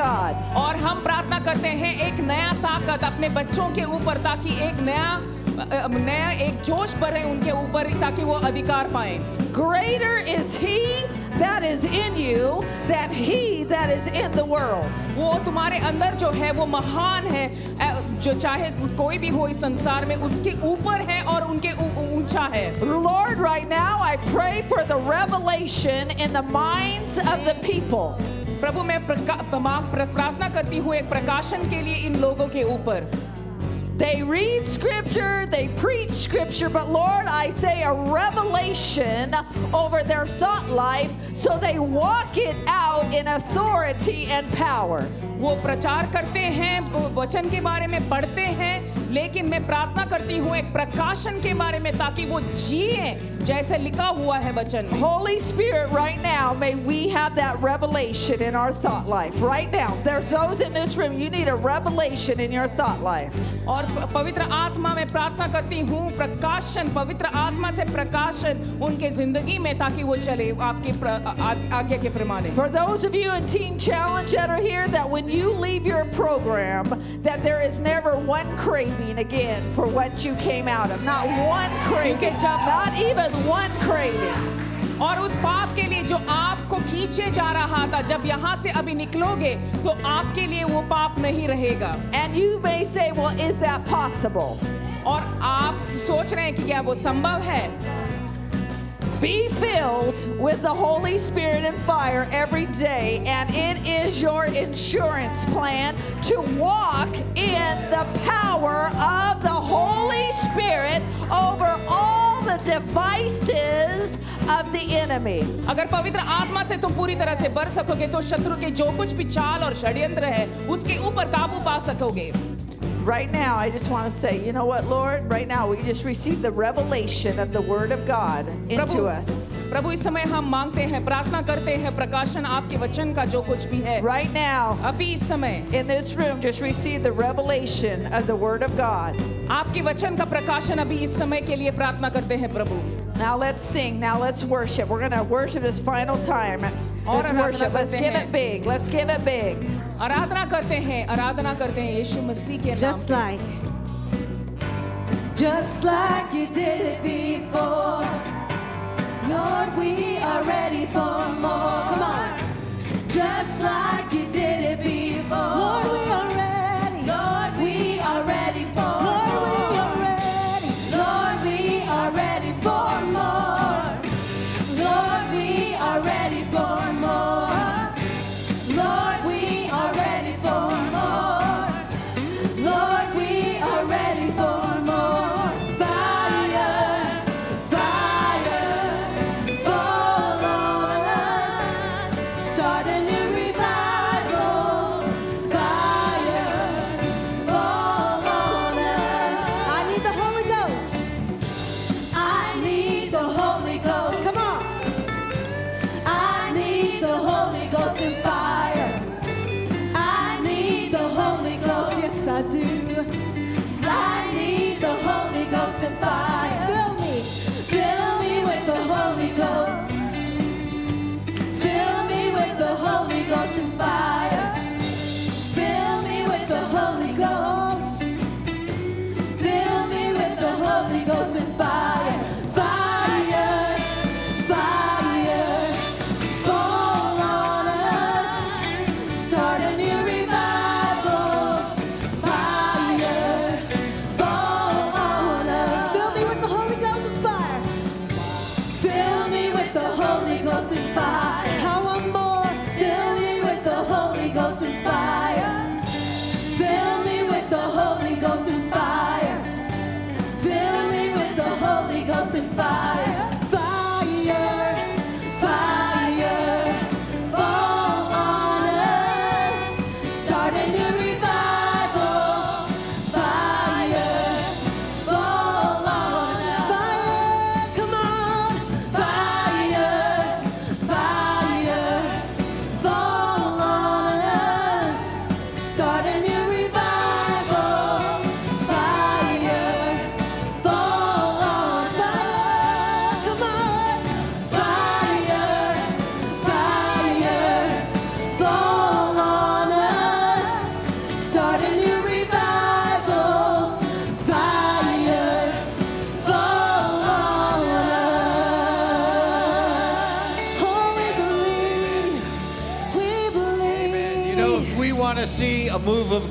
और 0.01 0.75
हम 0.77 1.03
प्रार्थना 1.03 1.39
करते 1.45 1.67
हैं 1.81 1.93
एक 2.07 2.19
नया 2.27 2.51
ताकत 2.61 3.03
अपने 3.05 3.29
बच्चों 3.29 3.69
के 3.75 3.83
ऊपर 3.97 4.17
ताकि 4.23 4.57
एक 4.67 4.79
नया 4.83 5.19
नया 5.61 6.29
एक 6.45 6.61
जोश 6.63 6.95
भरे 6.99 7.23
उनके 7.23 7.51
ऊपर 7.51 7.91
ताकि 8.01 8.23
वो 8.23 8.33
अधिकार 8.49 8.87
पाए 8.93 9.15
Greater 9.53 10.17
is 10.17 10.55
He 10.55 11.05
that 11.35 11.63
is 11.63 11.83
in 11.83 12.15
you 12.15 12.63
than 12.87 13.11
He 13.11 13.65
that 13.65 13.89
is 13.89 14.07
in 14.07 14.31
the 14.31 14.45
world. 14.45 14.85
वो 15.15 15.33
तुम्हारे 15.45 15.79
अंदर 15.89 16.15
जो 16.15 16.29
है 16.31 16.51
वो 16.51 16.65
महान 16.65 17.27
है 17.27 17.45
जो 18.21 18.33
चाहे 18.33 18.71
कोई 18.97 19.17
भी 19.17 19.29
हो 19.29 19.47
इस 19.47 19.61
संसार 19.61 20.05
में 20.05 20.15
उसके 20.15 20.51
ऊपर 20.67 21.01
है 21.09 21.21
और 21.33 21.47
उनके 21.51 21.71
ऊँचा 22.17 22.49
है 22.53 22.65
Lord, 22.81 23.37
right 23.39 23.69
now 23.69 23.99
I 24.01 24.15
pray 24.27 24.61
for 24.63 24.83
the 24.83 24.97
revelation 25.09 26.11
in 26.11 26.33
the 26.33 26.43
minds 26.53 27.17
of 27.17 27.45
the 27.45 27.55
people. 27.61 28.40
प्रभु 28.61 28.81
मैं 28.83 28.97
प्रार्थना 29.07 30.49
करती 30.49 30.77
हूँ 30.77 30.93
एक 30.95 31.09
प्रकाशन 31.09 31.69
के 31.69 31.81
लिए 31.81 31.95
इन 32.07 32.15
लोगों 32.21 32.47
के 32.47 32.63
ऊपर। 32.73 33.05
They 34.00 34.22
read 34.22 34.66
scripture, 34.66 35.46
they 35.50 35.68
preach 35.68 36.10
scripture, 36.10 36.68
but 36.68 36.92
Lord, 36.92 37.26
I 37.26 37.48
say 37.48 37.82
a 37.82 37.94
revelation 37.94 39.34
over 39.72 40.02
their 40.02 40.26
thought 40.26 40.68
life 40.68 41.14
so 41.34 41.56
they 41.58 41.78
walk 41.78 42.36
it 42.36 42.56
out 42.66 43.04
in 43.14 43.26
authority 43.28 44.26
and 44.26 44.50
power. 44.52 45.00
वो 45.40 45.54
प्रचार 45.62 46.06
करते 46.12 46.40
हैं 46.58 46.80
वो 46.92 47.00
वचन 47.20 47.48
के 47.50 47.60
बारे 47.60 47.86
में 47.86 48.08
पढ़ते 48.08 48.42
हैं 48.60 49.10
लेकिन 49.12 49.48
मैं 49.50 49.66
प्रार्थना 49.66 50.04
करती 50.10 50.36
हूँ 50.38 50.54
एक 50.56 50.72
प्रकाशन 50.72 51.40
के 51.42 51.52
बारे 51.54 51.78
में 51.78 51.92
ताकि 51.98 52.24
वो 52.26 52.40
जिए 52.40 53.12
जैसे 53.44 53.78
लिखा 53.78 54.06
हुआ 54.20 54.38
है 54.38 54.52
वचन 54.52 54.88
में 54.92 55.00
Holy 55.00 55.38
Spirit, 55.38 55.90
right 55.92 56.20
now, 56.22 56.54
may 56.54 56.74
we 56.74 57.08
have 57.08 57.34
that 57.36 57.60
revelation 57.62 58.40
in 58.42 58.54
our 58.56 58.72
thought 58.72 59.06
life. 59.08 59.42
Right 59.42 59.70
now, 59.72 59.90
there's 60.04 60.28
those 60.30 60.60
in 60.62 60.72
this 60.72 60.96
room, 60.96 61.18
you 61.20 61.28
need 61.30 61.48
a 61.48 61.54
revelation 61.56 62.40
in 62.40 62.50
your 62.50 62.66
thought 62.80 63.02
life. 63.02 63.36
और 63.68 63.84
प- 63.89 63.89
पवित्र 63.90 64.42
आत्मा 64.52 64.94
में 64.94 65.06
प्रार्थना 65.12 65.46
करती 65.52 65.80
हूँ 65.86 66.10
प्रकाशन 66.16 66.88
पवित्र 66.94 67.26
आत्मा 67.34 67.70
से 67.78 67.84
प्रकाशन 67.92 68.78
उनके 68.82 69.10
जिंदगी 69.16 69.56
में 69.58 69.76
ताकि 69.78 70.02
वो 70.02 70.16
चले 70.16 70.50
आपकी 70.68 70.92
प्र- 71.00 71.10
आ- 71.26 71.34
आ- 71.48 71.78
आज्ञा 71.78 71.98
के 72.02 72.08
प्रमाणे 72.16 72.50
For 72.56 72.68
those 72.68 73.04
of 73.04 73.14
you 73.14 73.32
in 73.32 73.46
Teen 73.46 73.78
Challenge 73.78 74.30
that 74.32 74.50
are 74.50 74.60
here, 74.60 74.86
that 74.88 75.08
when 75.10 75.28
you 75.28 75.52
leave 75.52 75.84
your 75.86 76.04
program, 76.16 76.86
that 77.24 77.42
there 77.42 77.60
is 77.60 77.80
never 77.80 78.14
one 78.16 78.56
craving 78.56 79.18
again 79.18 79.68
for 79.70 79.86
what 79.98 80.24
you 80.24 80.34
came 80.36 80.68
out 80.68 80.90
of. 80.90 81.02
Not 81.02 81.26
one 81.48 81.70
craving. 81.88 82.36
Not 82.42 82.94
even 83.08 83.32
one 83.48 83.70
craving. 83.80 84.62
और 85.02 85.18
उस 85.20 85.36
पाप 85.36 85.74
के 85.76 85.82
लिए 85.88 86.02
जो 86.02 86.16
आपको 86.30 86.76
खींचे 86.90 87.30
जा 87.30 87.50
रहा 87.52 87.86
था 87.92 88.00
जब 88.12 88.26
यहाँ 88.26 88.54
से 88.62 88.70
अभी 88.80 88.94
निकलोगे 88.94 89.54
तो 89.84 89.96
आपके 90.08 90.46
लिए 90.46 90.64
वो 90.64 90.80
पाप 90.90 91.18
नहीं 91.20 91.46
रहेगा 91.48 91.94
And 92.22 92.36
you 92.36 92.58
may 92.60 92.84
say, 92.84 93.10
well, 93.12 93.40
is 93.48 93.58
that 93.58 93.84
possible? 93.90 94.58
और 95.06 95.22
आप 95.42 95.80
सोच 96.06 96.32
रहे 96.32 96.44
हैं 96.44 96.54
कि 96.54 96.62
क्या 96.62 96.80
वो 96.80 96.94
संभव 96.94 97.42
है 97.50 97.64
Be 99.20 99.48
filled 99.48 100.18
with 100.38 100.60
the 100.60 100.72
Holy 100.74 101.16
Spirit 101.16 101.64
and 101.64 101.80
fire 101.82 102.28
every 102.30 102.66
day, 102.66 103.22
and 103.26 103.48
it 103.54 103.78
is 103.88 104.20
your 104.20 104.44
insurance 104.44 105.46
plan 105.46 105.96
to 106.24 106.42
walk 106.58 107.08
in 107.34 107.80
the 107.90 108.04
power 108.26 108.90
of 108.98 109.42
the 109.42 109.56
Holy 109.70 110.30
Spirit 110.32 111.02
over 111.32 111.80
all 111.88 112.42
the 112.42 112.58
devices 112.66 114.18
of 114.48 114.72
the 114.72 114.84
enemy. 115.02 115.40
अगर 115.68 115.86
पवित्र 115.92 116.18
आत्मा 116.40 116.62
से 116.64 116.76
तुम 116.82 116.94
पूरी 116.96 117.14
तरह 117.16 117.34
से 117.42 117.48
बढ़ 117.54 117.68
सकोगे 117.78 118.06
तो 118.08 118.20
शत्रु 118.22 118.56
के 118.60 118.70
जो 118.82 118.90
कुछ 118.96 119.12
भी 119.12 119.24
चाल 119.24 119.64
और 119.64 119.74
षड्यंत्र 119.84 120.24
है 120.34 120.46
उसके 120.76 120.98
ऊपर 121.08 121.30
काबू 121.36 121.64
पा 121.64 121.78
सकोगे 121.88 122.32
Right 123.06 123.30
now, 123.30 123.54
I 123.56 123.70
just 123.70 123.88
want 123.88 124.06
to 124.06 124.10
say, 124.10 124.44
you 124.44 124.52
know 124.52 124.64
what, 124.64 124.86
Lord? 124.88 125.30
Right 125.32 125.46
now, 125.46 125.68
we 125.68 125.76
just 125.80 126.04
received 126.04 126.42
the 126.42 126.50
revelation 126.50 127.38
of 127.38 127.52
the 127.52 127.60
Word 127.60 127.92
of 127.92 128.04
God 128.04 128.48
into 128.68 128.78
Prabhu 128.78 129.04
us. 129.10 129.28
प्रभु 129.70 129.92
इस 129.92 130.02
समय 130.04 130.22
हम 130.32 130.48
मांगते 130.50 130.82
हैं 130.92 131.04
प्रार्थना 131.04 131.42
करते 131.42 131.74
हैं 131.84 131.94
प्रकाशन 131.96 132.44
आपके 132.56 132.76
वचन 132.76 133.12
का 133.14 133.24
जो 133.34 133.42
कुछ 133.42 133.66
भी 133.70 133.78
है 133.84 134.00
Right 134.02 134.34
now, 134.34 134.76
अभी 134.90 135.12
इस 135.12 135.28
समय 135.28 135.64
in 135.72 135.86
this 135.86 136.14
room, 136.16 136.40
just 136.40 136.60
receive 136.60 137.04
the 137.04 137.12
revelation 137.12 138.06
of 138.12 138.26
the 138.26 138.36
Word 138.44 138.64
of 138.68 138.76
God. 138.76 139.22
आपके 139.50 139.80
वचन 139.82 140.16
का 140.16 140.24
प्रकाशन 140.24 140.78
अभी 140.78 140.96
इस 141.04 141.18
समय 141.18 141.40
के 141.40 141.56
लिए 141.56 141.70
प्रार्थना 141.80 142.08
करते 142.16 142.36
हैं 142.44 142.52
प्रभु 142.52 142.80
Now 143.18 143.34
let's 143.40 143.62
sing. 143.74 143.98
Now 144.00 144.14
let's 144.20 144.44
worship. 144.44 144.88
We're 144.88 144.98
going 145.02 145.12
to 145.12 145.22
worship 145.34 145.62
this 145.62 145.78
final 145.80 146.18
time. 146.24 146.64
और 146.64 147.22
Let's 147.22 147.30
आराधना 147.30 147.40
worship. 147.42 147.72
Let's 147.76 147.92
करते 147.92 147.98
give 148.04 148.14
हैं। 148.16 148.24
it 148.24 148.32
big. 148.32 148.66
Let's 148.72 148.88
give 148.96 149.08
it 149.14 149.24
big. 149.28 149.64
आराधना 150.06 150.44
करते 150.50 150.74
हैं 150.88 151.06
आराधना 151.14 151.54
करते 151.62 151.80
हैं 151.80 151.96
यीशु 151.98 152.22
मसीह 152.22 152.62
के 152.62 152.74
नाम 152.74 152.80
Just 152.80 153.10
like, 153.10 153.46
just 155.42 155.84
like 155.84 156.34
you 156.40 156.46
did 156.58 156.80
it 156.90 157.02
before. 157.06 158.04
Lord, 159.30 159.76
we 159.78 160.18
are 160.32 160.42
ready 160.44 160.84
for 160.96 161.14
more. 161.46 161.80
Come 161.90 162.04
on. 162.10 162.28
Just 163.08 163.60
like 163.62 164.12
you 164.18 164.24
did 164.38 164.64
it 164.72 164.82
before. 164.82 165.56
Lord, 165.62 165.86
we 165.96 166.04
are 166.18 166.29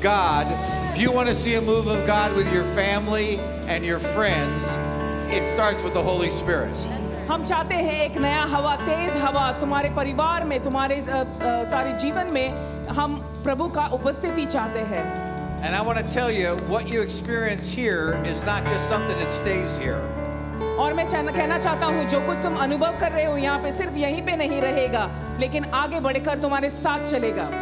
God, 0.02 0.46
if 0.92 0.98
you 0.98 1.10
want 1.12 1.28
to 1.28 1.34
see 1.34 1.54
a 1.54 1.60
move 1.60 1.86
of 1.86 2.06
God 2.06 2.34
with 2.36 2.52
your 2.52 2.64
family 2.74 3.38
and 3.68 3.84
your 3.84 3.98
friends, 3.98 4.62
it 5.30 5.42
starts 5.54 5.82
with 5.82 5.94
the 5.94 6.02
Holy 6.02 6.30
Spirit. 6.30 6.74
हम 7.30 7.44
चाहते 7.44 7.74
हैं 7.74 8.00
एक 8.04 8.16
नया 8.22 8.42
हवा 8.50 8.74
तेज 8.86 9.16
हवा 9.22 9.50
तुम्हारे 9.60 9.88
परिवार 9.96 10.44
में 10.50 10.62
तुम्हारे 10.64 10.96
अ, 11.00 11.16
अ, 11.22 11.64
सारे 11.70 11.92
जीवन 12.04 12.32
में 12.32 12.86
हम 12.98 13.16
प्रभु 13.44 13.68
का 13.78 13.86
उपस्थिति 14.00 14.44
चाहते 14.56 14.80
हैं 14.92 15.04
And 15.66 15.74
I 15.74 15.80
want 15.82 15.98
to 15.98 16.04
tell 16.14 16.30
you, 16.30 16.50
what 16.72 16.86
you 16.88 17.00
experience 17.02 17.68
here 17.72 18.22
is 18.32 18.44
not 18.44 18.64
just 18.72 18.88
something 18.92 19.18
that 19.24 19.32
stays 19.32 19.78
here. 19.78 19.98
और 20.84 20.92
मैं 20.94 21.06
चाहना- 21.08 21.34
कहना 21.36 21.58
चाहता 21.58 21.86
हूँ 21.86 22.04
जो 22.08 22.20
कुछ 22.26 22.38
तुम 22.42 22.56
अनुभव 22.62 22.98
कर 23.00 23.12
रहे 23.12 23.24
हो 23.24 23.36
यहाँ 23.36 23.58
पे 23.62 23.70
सिर्फ 23.72 23.96
यहीं 23.96 24.22
पे 24.24 24.36
नहीं 24.36 24.60
रहेगा 24.60 25.04
लेकिन 25.40 25.64
आगे 25.74 26.00
बढ़कर 26.06 26.38
तुम्हारे 26.42 26.70
साथ 26.70 27.06
चलेगा 27.10 27.48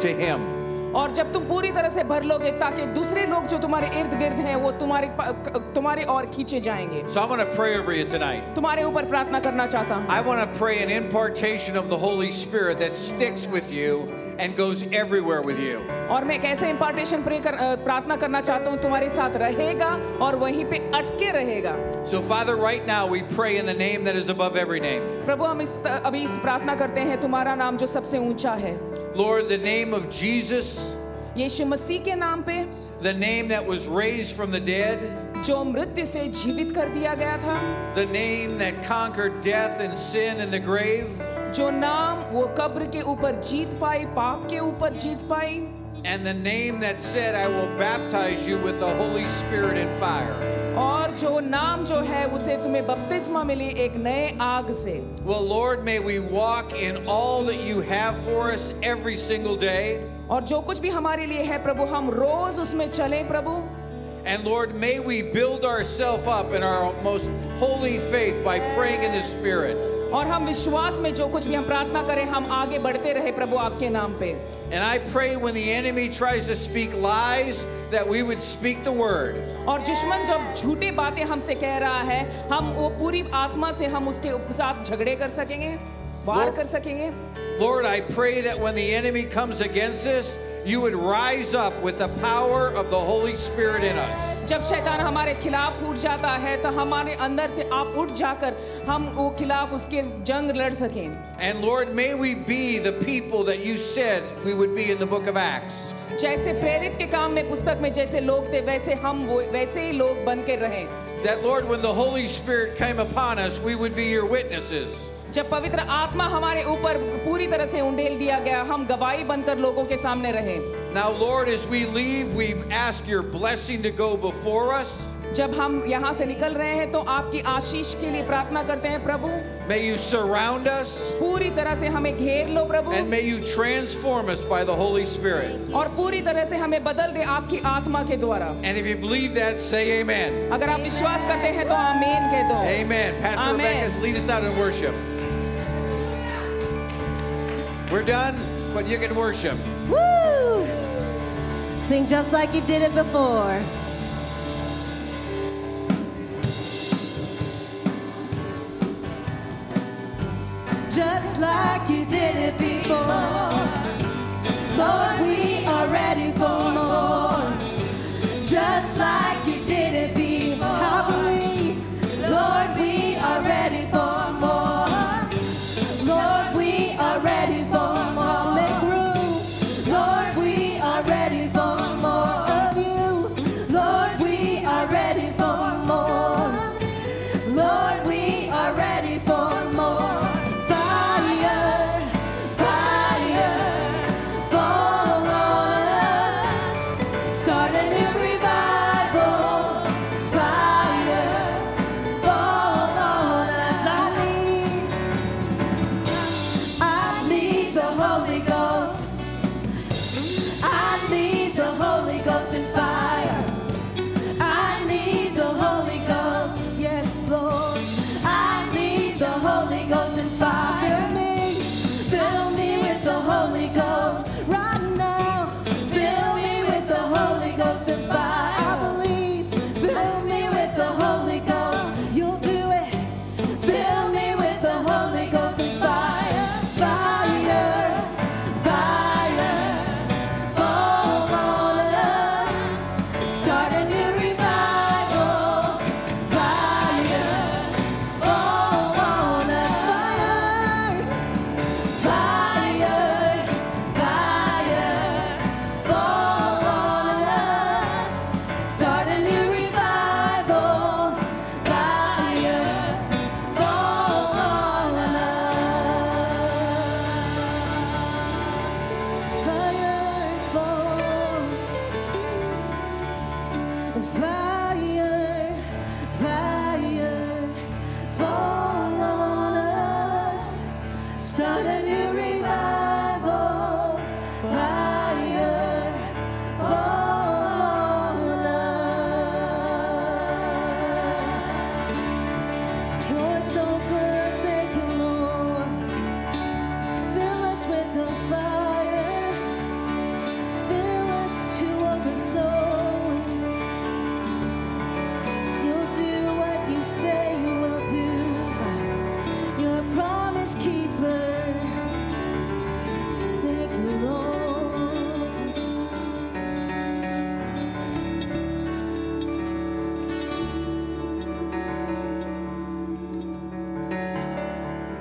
to 0.00 0.08
Him. 0.08 0.50
और 0.96 1.12
जब 1.12 1.32
तुम 1.32 1.44
पूरी 1.48 1.70
तरह 1.72 1.88
से 1.90 2.02
भर 2.10 2.22
लोगे 2.30 2.50
ताकि 2.58 2.84
दूसरे 2.94 3.24
लोग 3.26 3.46
जो 3.52 3.58
तुम्हारे 3.58 3.86
इर्द 4.00 4.12
गिर्द 4.18 4.38
हैं 4.46 4.54
वो 4.62 4.70
तुम्हारे 4.82 5.06
प- 5.20 5.72
तुम्हारे 5.74 6.02
और 6.14 6.26
खींचे 6.34 6.60
जाएंगे 6.66 7.02
So 7.14 7.20
I'm 7.22 7.28
going 7.28 7.40
to 7.44 7.54
pray 7.56 7.70
over 7.78 7.92
you 7.92 8.04
tonight. 8.12 8.54
तुम्हारे 8.56 8.84
ऊपर 8.90 9.04
प्रार्थना 9.14 9.40
करना 9.46 9.66
चाहता 9.74 9.94
हूँ 9.94 10.06
I 10.08 10.20
want 10.28 10.40
to 10.44 10.58
pray 10.60 10.76
an 10.84 10.90
impartation 10.98 11.76
of 11.82 11.88
the 11.94 11.98
Holy 12.04 12.30
Spirit 12.30 12.78
that 12.84 12.92
sticks 12.92 13.48
with 13.56 13.74
you 13.74 13.96
and 14.38 14.56
goes 14.56 14.82
everywhere 14.92 15.42
with 15.42 15.58
you. 15.58 15.78
और 16.14 16.24
मैं 16.24 16.34
एक 16.34 16.44
ऐसे 16.44 16.68
इम्पार्टेशन 16.70 17.22
प्रे 17.24 17.38
कर 17.40 17.54
अ, 17.54 17.74
प्रार्थना 17.84 18.16
करना 18.24 18.40
चाहता 18.40 18.70
हूँ 18.70 18.78
तुम्हारे 18.82 19.08
साथ 19.08 19.36
रहेगा 19.42 19.88
और 20.26 20.36
वहीं 20.44 20.64
पे 20.70 20.78
अटके 20.98 21.30
रहेगा 21.38 21.74
So, 22.12 22.20
Father, 22.20 22.56
right 22.56 22.86
now 22.86 23.06
we 23.06 23.22
pray 23.36 23.56
in 23.58 23.66
the 23.66 23.74
name 23.82 24.04
that 24.04 24.16
is 24.22 24.28
above 24.36 24.56
every 24.64 24.80
name. 24.80 25.02
प्रभु 25.26 25.44
हम 25.44 25.60
इस 25.62 25.76
अभी 25.86 26.22
इस 26.24 26.38
प्रार्थना 26.42 26.74
करते 26.82 27.00
हैं 27.10 27.20
तुम्हारा 27.20 27.54
नाम 27.64 27.76
जो 27.76 27.86
सबसे 27.96 28.18
ऊंचा 28.30 28.52
है 28.64 28.74
Lord, 29.16 29.48
the 29.48 29.58
name 29.58 29.94
of 29.94 30.08
Jesus, 30.20 30.70
यीशु 31.36 31.64
मसीह 31.66 32.02
के 32.04 32.14
नाम 32.14 32.42
पे 32.48 32.64
the 33.02 33.12
name 33.12 33.48
that 33.48 33.66
was 33.66 33.86
raised 33.86 34.34
from 34.36 34.50
the 34.50 34.60
dead, 34.60 34.98
जो 35.46 35.62
मृत्यु 35.64 36.04
से 36.06 36.26
जीवित 36.42 36.74
कर 36.74 36.88
दिया 36.94 37.14
गया 37.22 37.36
था 37.46 37.56
the 37.94 38.06
name 38.12 38.58
that 38.58 38.82
conquered 38.84 39.40
death 39.40 39.80
and 39.86 39.96
sin 39.96 40.40
and 40.44 40.52
the 40.52 40.60
grave, 40.68 41.08
जो 41.54 41.70
नाम 41.70 42.22
वो 42.32 42.46
कब्र 42.58 42.86
के 42.92 43.00
ऊपर 43.12 43.40
जीत 43.50 43.78
पाई 43.80 44.04
पाप 44.16 44.46
के 44.50 44.58
ऊपर 44.60 44.98
जीत 45.04 45.28
पाई 45.30 45.66
and 46.04 46.26
the 46.26 46.34
name 46.34 46.80
that 46.80 47.00
said, 47.00 47.34
I 47.34 47.48
will 47.48 47.78
baptize 47.78 48.46
you 48.46 48.58
with 48.58 48.78
the 48.78 48.94
Holy 48.96 49.26
Spirit 49.26 49.78
and 49.78 49.90
fire. 49.98 50.34
और 50.76 51.14
जो 51.18 51.38
नाम 51.40 51.84
जो 51.84 52.00
है 52.00 52.24
उसे 52.36 52.56
तुम्हें 52.62 52.86
बपतिस्मा 52.86 53.42
मिली 53.44 53.68
एक 53.84 53.96
नए 53.96 54.36
आग 54.40 54.72
से 54.74 55.00
Well, 55.24 55.46
Lord, 55.52 55.84
may 55.84 55.98
we 56.00 56.18
walk 56.18 56.74
in 56.88 57.06
all 57.06 57.44
that 57.44 57.62
you 57.68 57.80
have 57.80 58.18
for 58.24 58.50
us 58.50 58.74
every 58.82 59.16
single 59.16 59.56
day. 59.56 59.96
और 60.28 60.42
जो 60.42 60.60
कुछ 60.60 60.78
भी 60.80 60.90
हमारे 60.90 61.26
लिए 61.26 61.42
है 61.42 61.62
प्रभु 61.62 61.84
हम 61.94 62.10
रोज 62.10 62.58
उसमें 62.58 62.90
चलें 62.90 63.26
प्रभु 63.28 63.62
And 64.26 64.44
Lord, 64.44 64.74
may 64.74 65.00
we 65.00 65.22
build 65.22 65.64
ourselves 65.64 66.26
up 66.26 66.54
in 66.54 66.62
our 66.62 66.92
most 67.02 67.28
holy 67.58 67.98
faith 68.12 68.44
by 68.44 68.58
praying 68.74 69.02
in 69.02 69.12
the 69.12 69.22
Spirit. 69.22 69.76
और 70.13 70.27
हम 70.27 70.45
विश्वास 70.45 70.99
में 70.99 71.13
जो 71.15 71.27
कुछ 71.27 71.45
भी 71.47 71.55
हम 71.55 71.65
प्रार्थना 71.65 72.01
करें 72.03 72.23
हम 72.25 72.51
आगे 72.51 72.79
बढ़ते 72.79 73.11
रहे 73.13 73.31
प्रभु 73.31 73.57
आपके 73.57 73.89
नाम 73.89 74.13
पे 74.19 74.33
And 74.71 74.83
I 74.83 74.99
pray 75.11 75.35
when 75.35 75.53
the 75.53 75.71
enemy 75.71 76.09
tries 76.09 76.47
to 76.47 76.55
speak 76.55 76.95
lies, 77.01 77.63
that 77.91 78.07
we 78.07 78.21
would 78.23 78.41
speak 78.41 78.83
the 78.83 78.91
word. 78.91 79.35
और 79.67 79.81
दुश्मन 79.85 80.25
जब 80.25 80.53
झूठी 80.55 80.91
बातें 80.99 81.23
हमसे 81.31 81.55
कह 81.55 81.77
रहा 81.77 82.01
है 82.09 82.49
हम 82.49 82.71
वो 82.77 82.89
पूरी 82.99 83.23
आत्मा 83.33 83.71
से 83.79 83.85
हम 83.95 84.07
उसके 84.07 84.31
साथ 84.53 84.85
झगड़े 84.85 85.15
कर 85.15 85.29
सकेंगे 85.37 85.75
वार 86.25 86.51
कर 86.55 86.65
सकेंगे 86.73 87.11
Lord, 87.59 87.85
I 87.85 87.99
pray 88.01 88.41
that 88.41 88.59
when 88.59 88.75
the 88.75 88.87
enemy 88.95 89.23
comes 89.23 89.61
against 89.61 90.05
us, 90.07 90.31
you 90.65 90.79
would 90.81 90.95
rise 90.95 91.53
up 91.53 91.81
with 91.83 91.99
the 91.99 92.07
power 92.21 92.67
of 92.81 92.89
the 92.89 92.99
Holy 93.11 93.35
Spirit 93.35 93.83
in 93.83 93.97
us. 93.97 94.28
जब 94.49 94.61
शैतान 94.63 94.99
हमारे 94.99 95.33
खिलाफ 95.35 95.81
उठ 95.83 95.97
जाता 96.03 96.29
है 96.43 96.55
तो 96.61 96.69
हमारे 96.77 97.13
अंदर 97.21 97.49
से 97.49 97.63
आप 97.73 97.95
उठ 97.97 98.11
जाकर 98.19 98.55
हम 98.87 99.03
वो 99.15 99.29
खिलाफ 99.39 99.73
उसके 99.73 100.01
जंग 100.25 100.51
लड़ 100.55 100.73
सकें। 100.73 101.03
And 101.39 101.65
Lord 101.65 101.89
may 101.99 102.07
we 102.21 102.33
be 102.47 102.79
the 102.79 102.93
people 102.95 103.45
that 103.47 103.65
you 103.65 103.75
said 103.83 104.31
we 104.45 104.53
would 104.53 104.73
be 104.75 104.83
in 104.91 104.97
the 104.99 105.09
book 105.11 105.27
of 105.29 105.37
Acts 105.37 106.21
जैसे 106.21 106.53
प्रेरित 106.53 106.97
के 106.97 107.05
काम 107.11 107.31
में 107.31 107.49
पुस्तक 107.49 107.79
में 107.81 107.91
जैसे 107.93 108.21
लोग 108.21 108.51
थे 108.53 108.61
वैसे 108.71 108.93
हम 109.05 109.23
वैसे 109.53 109.85
ही 109.85 109.91
लोग 109.99 110.23
बनकर 110.25 110.57
रहे। 110.59 110.83
That 111.23 111.45
Lord 111.45 111.65
when 111.65 111.81
the 111.81 111.93
Holy 111.99 112.27
Spirit 112.29 112.73
came 112.81 113.01
upon 113.01 113.43
us 113.45 113.59
we 113.65 113.75
would 113.83 113.95
be 113.95 114.11
your 114.13 114.29
witnesses 114.31 114.97
जब 115.33 115.49
पवित्र 115.49 115.79
आत्मा 115.95 116.23
हमारे 116.27 116.63
ऊपर 116.65 116.97
पूरी 117.25 117.47
तरह 117.47 117.65
से 117.73 117.81
उंडेल 117.81 118.17
दिया 118.19 118.39
गया 118.39 118.61
हम 118.71 118.85
गवाही 118.87 119.23
बनकर 119.23 119.57
लोगों 119.57 119.85
के 119.85 119.97
सामने 119.97 120.31
रहें 120.31 120.57
Now, 120.93 121.09
Lord, 121.11 121.49
as 121.49 121.67
we 121.67 121.85
leave, 121.97 122.33
we 122.33 122.47
ask 122.77 123.07
your 123.07 123.21
blessing 123.21 123.83
to 123.83 123.91
go 123.91 124.17
before 124.17 124.73
us. 124.73 124.97
जब 125.35 125.51
हम 125.53 125.83
यहाँ 125.87 126.11
से 126.13 126.25
निकल 126.25 126.53
रहे 126.53 126.75
हैं 126.75 126.91
तो 126.91 126.99
आपकी 127.15 127.39
आशीष 127.47 127.93
के 128.01 128.09
लिए 128.11 128.21
प्रार्थना 128.27 128.63
करते 128.69 128.87
हैं 128.87 129.03
प्रभु 129.03 129.27
May 129.69 129.77
you 129.81 129.97
surround 129.97 130.67
us 130.67 130.93
पूरी 131.19 131.49
तरह 131.59 131.75
से 131.81 131.87
हमें 131.97 132.11
घेर 132.17 132.47
लो 132.55 132.63
प्रभु 132.71 132.91
and 132.99 133.11
may 133.11 133.21
you 133.21 133.37
transform 133.51 134.31
us 134.35 134.41
by 134.53 134.63
the 134.63 134.77
Holy 134.81 135.05
Spirit. 135.05 135.69
और 135.73 135.87
पूरी 135.97 136.21
तरह 136.29 136.45
से 136.45 136.57
हमें 136.63 136.83
बदल 136.83 137.13
दे 137.17 137.23
आपकी 137.35 137.59
आत्मा 137.75 138.03
के 138.09 138.17
द्वारा 138.25 138.49
And 138.63 138.81
if 138.83 138.87
you 138.87 138.97
believe 139.05 139.35
that, 139.35 139.61
say 139.69 139.83
amen. 139.99 140.41
अगर 140.57 140.69
आप 140.69 140.79
विश्वास 140.89 141.25
करते 141.27 141.53
हैं 141.59 141.67
तो 141.69 141.75
आमीन 141.75 142.27
कह 142.33 142.49
दो 142.49 142.59
Amen. 142.73 143.21
Pastor 143.21 143.47
Amen. 143.53 143.77
Rebecca, 143.77 144.03
lead 144.07 144.21
us 144.23 144.29
out 144.29 144.51
in 144.51 144.59
worship. 144.65 145.18
We're 147.91 148.03
done, 148.03 148.39
but 148.71 148.87
you 148.87 148.99
can 148.99 149.15
worship. 149.15 149.57
Woo! 149.89 150.67
Sing 151.81 152.05
just 152.05 152.31
like 152.31 152.53
you 152.53 152.61
did 152.61 152.83
it 152.83 152.93
before. 152.93 153.59
Just 160.91 161.39
like 161.39 161.89
you 161.89 162.05
did 162.05 162.35
it 162.35 162.57
before. 162.59 162.99
Lord, 164.77 165.21
we 165.21 165.65
are 165.65 165.87
ready 165.87 166.31
for 166.33 166.71
more. 166.71 167.41
Just 168.45 168.99
like 168.99 169.47
you 169.47 169.65